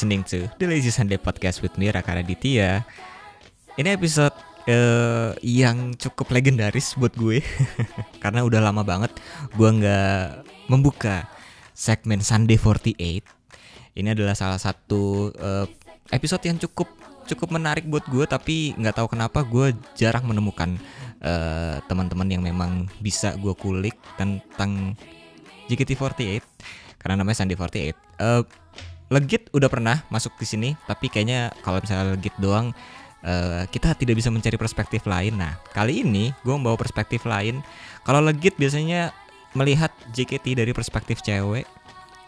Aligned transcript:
Listening 0.00 0.24
to 0.32 0.48
The 0.56 0.64
Lazy 0.64 0.88
Sunday 0.88 1.20
Podcast 1.20 1.60
with 1.60 1.76
me 1.76 1.92
Raka 1.92 2.16
Raditya. 2.16 2.88
Ini 3.76 4.00
episode 4.00 4.32
uh, 4.64 5.36
yang 5.44 5.92
cukup 5.92 6.32
legendaris 6.32 6.96
buat 6.96 7.12
gue 7.12 7.44
karena 8.24 8.40
udah 8.40 8.64
lama 8.64 8.80
banget 8.80 9.12
gue 9.52 9.68
nggak 9.68 10.24
membuka 10.72 11.28
segmen 11.76 12.24
Sunday 12.24 12.56
48. 12.56 12.96
Ini 14.00 14.16
adalah 14.16 14.32
salah 14.32 14.56
satu 14.56 15.36
uh, 15.36 15.68
episode 16.16 16.48
yang 16.48 16.56
cukup 16.56 16.88
cukup 17.28 17.52
menarik 17.60 17.84
buat 17.84 18.08
gue 18.08 18.24
tapi 18.24 18.72
nggak 18.80 19.04
tahu 19.04 19.12
kenapa 19.12 19.44
gue 19.44 19.76
jarang 20.00 20.24
menemukan 20.24 20.80
uh, 21.20 21.76
teman-teman 21.92 22.40
yang 22.40 22.40
memang 22.40 22.88
bisa 23.04 23.36
gue 23.36 23.52
kulik 23.52 24.00
tentang 24.16 24.96
JKT48 25.68 26.40
karena 27.00 27.20
namanya 27.20 27.44
Sunday 27.44 27.60
48. 27.60 27.92
Uh, 28.16 28.48
Legit 29.10 29.50
udah 29.50 29.66
pernah 29.66 30.06
masuk 30.06 30.38
di 30.38 30.46
sini, 30.46 30.70
tapi 30.86 31.10
kayaknya 31.10 31.50
kalau 31.66 31.82
misalnya 31.82 32.14
legit 32.14 32.34
doang 32.38 32.70
uh, 33.26 33.66
kita 33.66 33.92
tidak 33.98 34.22
bisa 34.22 34.30
mencari 34.30 34.54
perspektif 34.54 35.02
lain. 35.04 35.34
Nah, 35.34 35.58
kali 35.74 36.06
ini 36.06 36.30
gue 36.46 36.54
membawa 36.54 36.78
perspektif 36.78 37.26
lain. 37.26 37.58
Kalau 38.06 38.22
legit 38.22 38.54
biasanya 38.54 39.10
melihat 39.58 39.90
JKT 40.14 40.62
dari 40.62 40.70
perspektif 40.70 41.20
cewek. 41.26 41.66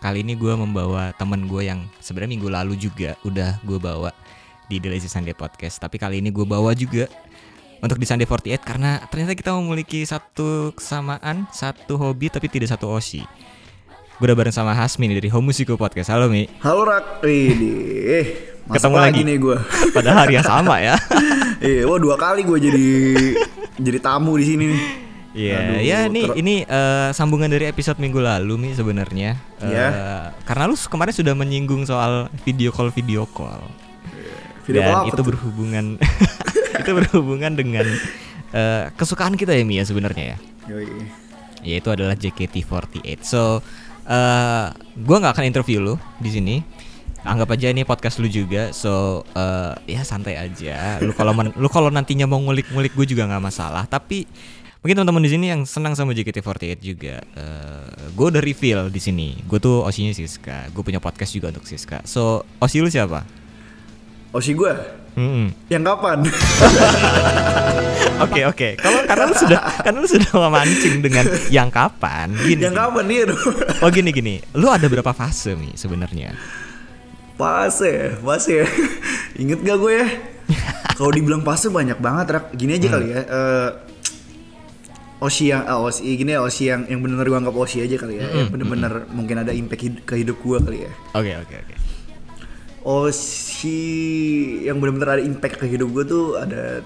Kali 0.03 0.27
ini 0.27 0.34
gue 0.34 0.50
membawa 0.58 1.14
temen 1.14 1.47
gue 1.47 1.62
yang 1.70 1.86
sebenarnya 2.03 2.34
minggu 2.34 2.48
lalu 2.50 2.75
juga 2.75 3.14
udah 3.22 3.62
gue 3.62 3.78
bawa 3.78 4.10
di 4.66 4.83
The 4.83 4.91
Lazy 4.91 5.06
Sunday 5.06 5.30
Podcast. 5.30 5.78
Tapi 5.78 5.94
kali 5.94 6.19
ini 6.19 6.34
gue 6.34 6.42
bawa 6.42 6.75
juga 6.75 7.06
untuk 7.78 8.03
di 8.03 8.06
Sunday 8.06 8.27
48 8.27 8.66
karena 8.66 8.98
ternyata 9.06 9.38
kita 9.38 9.55
memiliki 9.55 10.03
satu 10.03 10.75
kesamaan, 10.75 11.47
satu 11.55 11.94
hobi 11.94 12.34
tapi 12.34 12.50
tidak 12.50 12.75
satu 12.75 12.91
osi. 12.91 13.22
Gue 14.23 14.31
udah 14.31 14.39
bareng 14.39 14.55
sama 14.55 14.70
Hasmi 14.70 15.11
nih 15.11 15.19
dari 15.19 15.34
Home 15.34 15.51
Musico 15.51 15.75
Podcast. 15.75 16.06
Halo 16.06 16.31
Mi. 16.31 16.47
Halo 16.62 16.87
Rak. 16.87 17.27
Ini 17.27 17.75
eh 18.06 18.27
ketemu 18.70 18.95
lagi, 19.03 19.27
nih 19.27 19.34
gue. 19.34 19.59
Pada 19.98 20.15
hari 20.15 20.39
yang 20.39 20.47
sama 20.47 20.78
ya. 20.78 20.95
Iya, 21.59 21.91
wah 21.91 21.98
dua 21.98 22.15
kali 22.15 22.47
gue 22.47 22.55
jadi 22.55 22.87
jadi 23.83 23.98
tamu 23.98 24.39
di 24.39 24.47
sini 24.47 24.65
nih. 24.70 24.83
Iya, 25.34 25.59
yeah, 25.59 25.78
ya 25.83 25.98
ini 26.06 26.23
ini 26.39 26.55
uh, 26.62 27.11
sambungan 27.11 27.50
dari 27.50 27.67
episode 27.67 27.98
minggu 27.98 28.23
lalu 28.23 28.62
nih 28.62 28.78
sebenarnya. 28.78 29.43
Iya. 29.59 29.75
Yeah. 29.75 29.91
Uh, 29.91 30.27
karena 30.47 30.70
lu 30.70 30.78
kemarin 30.78 31.15
sudah 31.19 31.34
menyinggung 31.34 31.83
soal 31.83 32.31
video 32.47 32.70
call 32.70 32.95
video 32.95 33.27
call. 33.27 33.59
Video 34.70 34.87
Dan 34.87 35.03
call 35.03 35.06
itu 35.11 35.23
berhubungan 35.34 35.84
itu 36.87 36.91
berhubungan 36.95 37.59
dengan 37.59 37.91
uh, 38.55 38.87
kesukaan 38.95 39.34
kita 39.34 39.50
ya 39.50 39.67
Mi 39.67 39.83
ya 39.83 39.84
sebenarnya 39.91 40.39
ya. 40.39 40.39
Yoi. 40.70 41.11
Yaitu 41.67 41.91
adalah 41.91 42.15
JKT48. 42.15 43.19
So 43.27 43.67
uh, 44.06 44.72
gue 44.95 45.17
nggak 45.17 45.33
akan 45.39 45.45
interview 45.47 45.78
lu 45.83 45.95
di 46.19 46.31
sini. 46.31 46.56
Anggap 47.22 47.55
aja 47.55 47.70
ini 47.70 47.86
podcast 47.86 48.19
lu 48.19 48.27
juga. 48.27 48.75
So 48.75 49.22
uh, 49.38 49.78
ya 49.87 50.03
santai 50.03 50.38
aja. 50.38 50.99
Lu 50.99 51.15
kalau 51.15 51.34
lu 51.54 51.69
kalau 51.71 51.88
nantinya 51.91 52.27
mau 52.27 52.43
ngulik-ngulik 52.43 52.94
gue 52.99 53.06
juga 53.15 53.31
nggak 53.31 53.43
masalah. 53.43 53.87
Tapi 53.87 54.27
mungkin 54.82 54.99
teman-teman 54.99 55.22
di 55.22 55.31
sini 55.31 55.47
yang 55.54 55.62
senang 55.62 55.94
sama 55.94 56.10
JKT48 56.19 56.78
juga 56.82 57.22
uh, 57.38 58.10
gue 58.10 58.27
udah 58.27 58.43
reveal 58.43 58.91
di 58.91 58.99
sini. 58.99 59.38
Gue 59.47 59.62
tuh 59.62 59.87
osinya 59.87 60.10
Siska. 60.10 60.71
Gue 60.75 60.82
punya 60.82 60.98
podcast 60.98 61.31
juga 61.31 61.54
untuk 61.54 61.66
Siska. 61.69 62.03
So 62.03 62.43
osi 62.59 62.82
lu 62.82 62.91
siapa? 62.91 63.22
Osi 64.34 64.56
gue 64.56 65.03
hmm. 65.16 65.69
yang 65.69 65.84
kapan 65.84 66.25
Oke 68.22 68.41
oke. 68.47 68.69
Kalau 68.78 69.00
karena 69.06 69.25
lu 69.27 69.34
sudah 69.34 69.60
karena 69.83 69.99
lu 69.99 70.09
sudah 70.09 70.31
memancing 70.34 70.97
dengan 71.03 71.25
yang 71.50 71.69
kapan? 71.69 72.33
Gini. 72.38 72.62
Yang 72.62 72.77
kapan 72.78 73.05
nih? 73.06 73.19
oh 73.83 73.88
gini 73.91 74.10
gini. 74.15 74.34
Lu 74.55 74.71
ada 74.71 74.87
berapa 74.87 75.10
fase 75.10 75.59
nih 75.59 75.75
sebenarnya? 75.75 76.34
Fase, 77.34 78.16
fase. 78.22 78.62
Ingat 79.43 79.60
gak 79.65 79.77
gue 79.81 79.93
ya? 79.97 80.06
Kalau 80.94 81.10
dibilang 81.10 81.43
fase 81.43 81.72
banyak 81.72 81.99
banget, 81.99 82.27
Rak. 82.38 82.44
Gini 82.55 82.77
aja 82.78 82.87
hmm. 82.87 82.94
kali 82.94 83.06
ya. 83.10 83.21
Uh, 83.27 83.71
Osi 85.22 85.54
yang 85.54 85.62
uh, 85.71 85.87
Osi 85.87 86.19
gini 86.19 86.34
ya 86.34 86.43
Osi 86.43 86.66
yang 86.66 86.83
yang 86.91 86.99
benar-benar 86.99 87.31
gue 87.31 87.39
anggap 87.47 87.54
Osi 87.54 87.78
aja 87.78 87.94
kali 87.94 88.19
ya. 88.19 88.27
Mm, 88.27 88.34
yang 88.34 88.50
benar-benar 88.50 88.93
mm, 89.06 89.15
mungkin 89.15 89.37
ada 89.39 89.53
impact 89.54 89.83
hid 89.87 89.97
ke 90.03 90.15
hidup 90.19 90.43
gue 90.43 90.59
kali 90.59 90.78
ya. 90.83 90.93
Oke 91.15 91.31
okay, 91.31 91.34
oke 91.39 91.47
okay, 91.47 91.59
oke. 91.62 91.66
Okay. 91.71 91.78
Osi 92.83 93.83
yang 94.66 94.83
benar-benar 94.83 95.19
ada 95.19 95.22
impact 95.22 95.62
ke 95.62 95.71
hidup 95.71 95.94
gue 95.94 96.04
tuh 96.10 96.25
ada 96.43 96.83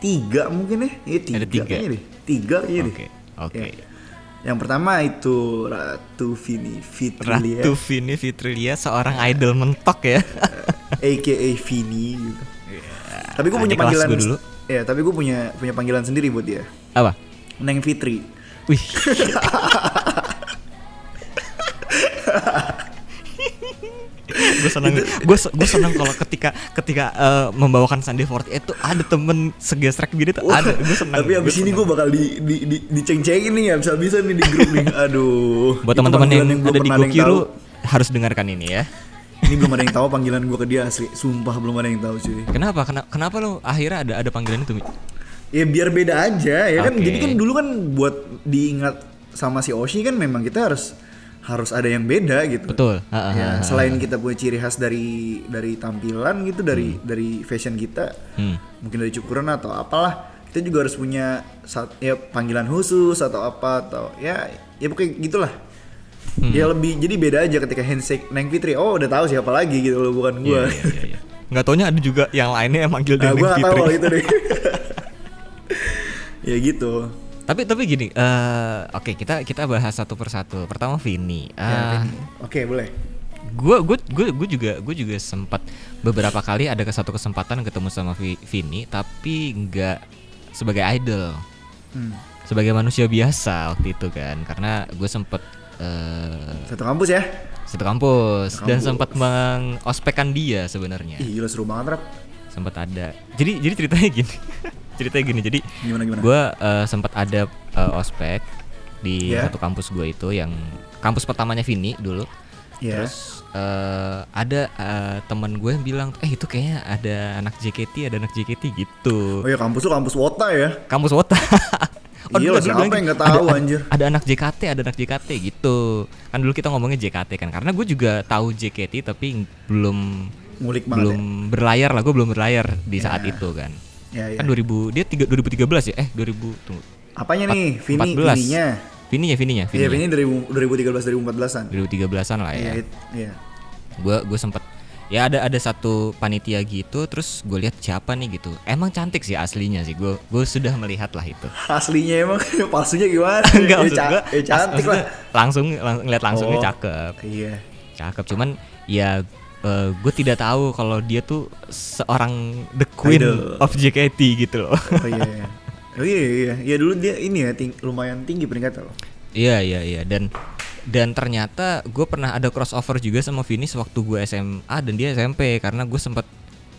tiga 0.00 0.42
mungkin 0.52 0.86
ya, 0.86 0.90
ya 1.04 1.18
tiga, 1.22 1.38
ada 1.38 1.46
tiga. 1.48 1.64
kayaknya 1.64 1.88
deh. 1.88 2.02
Tiga 2.26 2.56
kayaknya 2.62 2.82
okay. 2.82 2.86
deh. 2.86 2.96
Oke. 2.96 3.08
Okay. 3.52 3.70
Ya. 3.72 3.86
Yang 4.46 4.56
pertama 4.62 5.02
itu 5.02 5.66
Ratu 5.66 6.38
Vini 6.38 6.78
Fitrilia. 6.78 7.66
Ratu 7.66 7.74
Vini 7.74 8.14
Fitrilia 8.14 8.78
seorang 8.78 9.18
idol 9.26 9.58
mentok 9.58 10.06
ya. 10.06 10.22
AKA 11.02 11.50
Vini 11.58 12.14
gitu. 12.14 12.42
Yeah. 12.70 13.34
Tapi 13.34 13.46
gue 13.50 13.58
punya 13.58 13.74
panggilan 13.74 14.06
gue 14.06 14.22
dulu. 14.22 14.36
Ya, 14.66 14.82
tapi 14.86 15.02
gue 15.02 15.14
punya 15.14 15.50
punya 15.58 15.74
panggilan 15.74 16.06
sendiri 16.06 16.30
buat 16.30 16.46
dia. 16.46 16.62
Apa? 16.94 17.18
Neng 17.58 17.82
Fitri. 17.82 18.22
Wih. 18.70 18.78
gue 24.36 24.70
seneng 24.70 24.92
gue 25.00 25.36
gue 25.36 25.68
seneng 25.68 25.92
kalau 25.96 26.12
ketika 26.26 26.48
ketika 26.76 27.04
uh, 27.16 27.46
membawakan 27.56 28.04
Sunday 28.04 28.28
48 28.28 28.52
itu 28.52 28.72
ada 28.78 29.02
temen 29.02 29.38
segesrek 29.56 30.12
gini 30.12 30.36
tuh 30.36 30.44
ada. 30.52 30.76
Gue 30.76 30.96
seneng 30.96 31.20
tapi 31.24 31.32
abis 31.40 31.56
ini 31.60 31.70
gue 31.72 31.86
bakal 31.88 32.08
di 32.12 32.38
di 32.40 32.56
di, 32.68 32.76
diceng-cengin 32.92 33.52
nih 33.52 33.64
ya 33.72 33.74
bisa 33.80 33.92
bisa 33.96 34.16
nih 34.20 34.36
di 34.36 34.44
grup 34.44 34.70
nih. 34.70 34.86
Aduh. 35.08 35.80
Buat 35.82 35.96
teman-teman 35.98 36.28
yang, 36.30 36.46
yang 36.48 36.60
ada 36.62 36.80
di 36.80 36.90
Gokiru 36.90 37.38
harus 37.86 38.08
dengarkan 38.12 38.46
ini 38.52 38.66
ya. 38.76 38.82
Ini 39.46 39.54
belum 39.62 39.72
ada 39.78 39.82
yang 39.84 39.94
tahu 39.94 40.06
panggilan 40.10 40.42
gue 40.48 40.58
ke 40.58 40.66
dia 40.66 40.80
asli. 40.88 41.06
Sumpah 41.12 41.56
belum 41.60 41.74
ada 41.78 41.88
yang 41.88 42.02
tahu 42.02 42.16
cuy. 42.18 42.42
Kenapa? 42.50 42.80
Kenapa 42.88 43.06
kenapa 43.08 43.36
lo 43.38 43.50
akhirnya 43.62 43.98
ada 44.02 44.12
ada 44.24 44.30
panggilan 44.32 44.64
itu 44.66 44.80
ya 45.54 45.62
biar 45.62 45.94
beda 45.94 46.14
aja 46.26 46.66
ya 46.66 46.80
okay. 46.82 46.90
kan? 46.90 46.94
Jadi 46.98 47.16
kan 47.22 47.30
dulu 47.38 47.52
kan 47.54 47.66
buat 47.94 48.14
diingat 48.42 48.96
sama 49.36 49.60
si 49.60 49.70
Oshi 49.70 50.00
kan 50.02 50.16
memang 50.16 50.42
kita 50.42 50.72
harus 50.72 50.96
harus 51.46 51.70
ada 51.70 51.86
yang 51.86 52.02
beda 52.02 52.42
gitu. 52.50 52.74
Betul. 52.74 52.98
ya, 53.14 53.62
selain 53.62 53.94
kita 54.02 54.18
punya 54.18 54.34
ciri 54.34 54.58
khas 54.58 54.82
dari 54.82 55.40
dari 55.46 55.78
tampilan 55.78 56.42
gitu, 56.42 56.66
dari 56.66 56.98
hmm. 56.98 57.06
dari 57.06 57.46
fashion 57.46 57.78
kita, 57.78 58.10
hmm. 58.34 58.82
mungkin 58.82 58.98
dari 59.06 59.12
cukuran 59.14 59.46
atau 59.54 59.70
apalah, 59.70 60.42
kita 60.50 60.66
juga 60.66 60.82
harus 60.82 60.98
punya 60.98 61.46
ya 62.02 62.18
panggilan 62.18 62.66
khusus 62.66 63.22
atau 63.22 63.46
apa 63.46 63.86
atau 63.86 64.10
ya 64.18 64.50
ya 64.82 64.86
pokoknya 64.90 65.22
gitulah. 65.22 65.52
Hmm. 66.36 66.52
Ya 66.52 66.68
lebih 66.68 66.98
jadi 67.00 67.14
beda 67.16 67.38
aja 67.48 67.56
ketika 67.62 67.80
handshake 67.80 68.28
Neng 68.34 68.50
Fitri. 68.50 68.74
Oh 68.76 68.98
udah 68.98 69.08
tahu 69.08 69.24
siapa 69.30 69.48
lagi 69.48 69.80
gitu 69.80 70.02
loh 70.02 70.12
bukan 70.12 70.42
gua. 70.42 70.66
Iya, 70.66 70.68
iya, 70.68 70.84
iya, 70.84 71.02
iya. 71.14 71.18
Nggak 71.46 71.64
taunya 71.64 71.86
ada 71.88 72.00
juga 72.02 72.26
yang 72.34 72.50
lainnya 72.50 72.80
yang 72.84 72.92
manggil 72.92 73.16
nah, 73.16 73.32
Neng 73.32 73.38
Fitri. 73.38 73.62
Gua 73.62 73.70
tahu 73.70 73.84
itu 73.94 74.06
deh. 74.10 74.24
ya 76.50 76.56
gitu. 76.58 76.92
Tapi 77.46 77.62
tapi 77.62 77.86
gini, 77.86 78.10
uh, 78.10 78.90
oke 78.90 79.06
okay, 79.06 79.14
kita 79.14 79.46
kita 79.46 79.70
bahas 79.70 79.94
satu 79.94 80.18
persatu. 80.18 80.66
Pertama 80.66 80.98
Vini. 80.98 81.46
Uh, 81.54 81.62
ya, 81.62 82.02
Oke 82.42 82.42
okay, 82.42 82.62
boleh. 82.66 82.90
Gue 83.54 83.78
gue 83.86 83.96
gue 84.02 84.26
gue 84.34 84.48
juga 84.58 84.72
gue 84.82 84.94
juga 84.98 85.14
sempat 85.22 85.62
beberapa 86.02 86.42
kali 86.42 86.66
ada 86.66 86.82
ke 86.82 86.90
satu 86.90 87.14
kesempatan 87.14 87.62
ketemu 87.62 87.86
sama 87.86 88.18
Vini, 88.18 88.90
tapi 88.90 89.54
nggak 89.54 90.02
sebagai 90.50 90.82
idol, 90.98 91.38
hmm. 91.94 92.12
sebagai 92.50 92.74
manusia 92.74 93.06
biasa 93.06 93.78
waktu 93.78 93.94
itu 93.94 94.10
kan, 94.10 94.42
karena 94.42 94.90
gue 94.90 95.06
sempat 95.06 95.38
uh, 95.78 96.66
satu 96.66 96.82
kampus 96.82 97.08
ya. 97.14 97.22
Satu 97.62 97.82
kampus, 97.86 98.58
kampus. 98.58 98.66
dan 98.66 98.78
sempat 98.82 99.14
mengospekkan 99.14 100.34
dia 100.34 100.66
sebenarnya. 100.66 101.22
Iya 101.22 101.46
seru 101.46 101.62
banget 101.62 101.94
rap. 101.94 102.02
Sempat 102.50 102.74
ada. 102.90 103.14
Jadi 103.38 103.62
jadi 103.62 103.74
ceritanya 103.78 104.08
gini. 104.10 104.34
ceritanya 104.96 105.24
gini 105.28 105.40
jadi 105.44 105.58
gimana, 105.84 106.02
gimana? 106.08 106.20
gue 106.24 106.40
uh, 106.58 106.84
sempat 106.88 107.12
ada 107.14 107.46
uh, 107.76 108.00
ospek 108.00 108.40
di 109.04 109.36
yeah. 109.36 109.46
satu 109.46 109.60
kampus 109.60 109.92
gue 109.92 110.10
itu 110.10 110.28
yang 110.32 110.50
kampus 111.04 111.28
pertamanya 111.28 111.62
Vini 111.62 111.94
dulu 112.00 112.24
yeah. 112.80 113.04
terus 113.04 113.44
uh, 113.54 114.24
ada 114.32 114.72
uh, 114.76 115.16
teman 115.28 115.60
gue 115.60 115.70
yang 115.70 115.84
bilang 115.84 116.08
eh 116.24 116.32
itu 116.32 116.48
kayaknya 116.48 116.82
ada 116.84 117.16
anak 117.44 117.54
JKT 117.60 118.10
ada 118.10 118.16
anak 118.18 118.32
JKT 118.32 118.62
gitu 118.74 119.44
oh 119.44 119.48
ya 119.48 119.60
kampus 119.60 119.84
tuh 119.84 119.92
kampus 119.92 120.14
Wota 120.16 120.48
ya 120.50 120.68
kampus 120.88 121.12
Wota 121.12 121.36
Oh, 122.34 122.42
iya, 122.42 122.58
siapa 122.58 122.90
yang 122.90 123.06
nggak 123.06 123.22
tahu 123.22 123.46
ada, 123.46 123.54
anjir. 123.54 123.80
Ada 123.86 124.04
anak 124.10 124.26
JKT, 124.26 124.60
ada 124.66 124.80
anak 124.82 124.96
JKT 124.98 125.28
gitu. 125.46 126.10
Kan 126.10 126.42
dulu 126.42 126.52
kita 126.58 126.74
ngomongnya 126.74 126.98
JKT 126.98 127.38
kan, 127.38 127.54
karena 127.54 127.70
gue 127.70 127.86
juga 127.86 128.26
tahu 128.26 128.50
JKT 128.50 129.06
tapi 129.06 129.46
belum 129.70 129.98
Ngulik 130.56 130.88
belum 130.88 131.20
ya? 131.20 131.48
berlayar 131.54 131.90
lah, 131.94 132.02
gue 132.02 132.14
belum 132.16 132.34
berlayar 132.34 132.66
di 132.82 132.98
saat 132.98 133.22
ya. 133.22 133.30
itu 133.30 133.54
kan. 133.54 133.70
Ya, 134.14 134.24
ya. 134.30 134.38
Kan 134.38 134.46
2000 134.46 134.94
dia 134.94 135.04
tiga, 135.06 135.24
2013 135.26 135.90
ya? 135.92 135.94
Eh 135.98 136.08
2000 136.14 136.66
tunggu. 136.66 136.82
Apanya 137.16 137.44
nih? 137.50 137.80
Vini, 137.80 138.12
14. 138.12 138.36
Vininya. 138.36 138.66
Vininya, 139.06 139.36
Vininya, 139.38 139.64
Iya, 139.70 139.86
Vini 139.86 140.10
2013 140.10 141.06
2014-an. 141.14 141.64
2013-an 141.70 142.38
lah 142.42 142.52
ya. 142.58 142.60
Iya, 142.60 142.72
iya. 143.14 143.32
Gue 144.02 144.18
gue 144.26 144.38
sempet 144.38 144.60
ya 145.06 145.30
ada 145.30 145.38
ada 145.46 145.58
satu 145.58 146.10
panitia 146.18 146.58
gitu 146.66 147.06
terus 147.06 147.46
gue 147.46 147.62
lihat 147.62 147.78
siapa 147.78 148.18
nih 148.18 148.42
gitu 148.42 148.50
emang 148.66 148.90
cantik 148.90 149.22
sih 149.22 149.38
aslinya 149.38 149.86
sih 149.86 149.94
gue 149.94 150.18
gue 150.18 150.42
sudah 150.42 150.74
melihat 150.74 151.14
lah 151.14 151.22
itu 151.22 151.46
aslinya 151.70 152.26
emang 152.26 152.40
palsunya 152.74 153.06
gimana 153.06 153.46
enggak 153.54 153.78
maksud 153.86 154.02
gue 154.02 154.20
ya 154.34 154.42
cantik 154.42 154.84
lah 154.90 155.02
langsung, 155.30 155.78
langsung 155.78 156.02
ngeliat 156.02 156.22
langsungnya 156.26 156.58
oh, 156.58 156.64
cakep 156.66 157.12
iya 157.22 157.54
cakep 157.94 158.24
cuman 158.34 158.48
ya 158.90 159.22
gue 159.96 160.12
tidak 160.14 160.38
tahu 160.38 160.70
kalau 160.70 160.98
dia 160.98 161.20
tuh 161.20 161.46
seorang 161.68 162.32
the 162.72 162.86
queen 162.88 163.20
Idol. 163.20 163.56
of 163.58 163.72
JKT 163.72 164.18
gitu 164.38 164.64
loh. 164.64 164.74
Oh 164.74 165.08
iya. 165.08 165.22
iya. 165.22 165.46
Oh 165.96 166.04
iya 166.04 166.20
iya. 166.22 166.54
Ya 166.60 166.76
dulu 166.76 166.92
dia 166.94 167.16
ini 167.16 167.40
ya 167.40 167.52
ting- 167.52 167.76
lumayan 167.80 168.22
tinggi 168.22 168.44
peringkatnya 168.44 168.84
loh. 168.84 168.94
Iya 169.32 169.60
iya 169.60 169.80
iya 169.80 170.02
dan 170.02 170.32
dan 170.86 171.12
ternyata 171.12 171.82
gue 171.82 172.06
pernah 172.06 172.32
ada 172.32 172.46
crossover 172.48 172.96
juga 172.96 173.18
sama 173.18 173.42
Vini 173.42 173.66
waktu 173.66 173.98
gue 173.98 174.18
SMA 174.22 174.76
dan 174.80 174.94
dia 174.94 175.12
SMP 175.12 175.58
karena 175.58 175.82
gue 175.82 175.98
sempet 175.98 176.24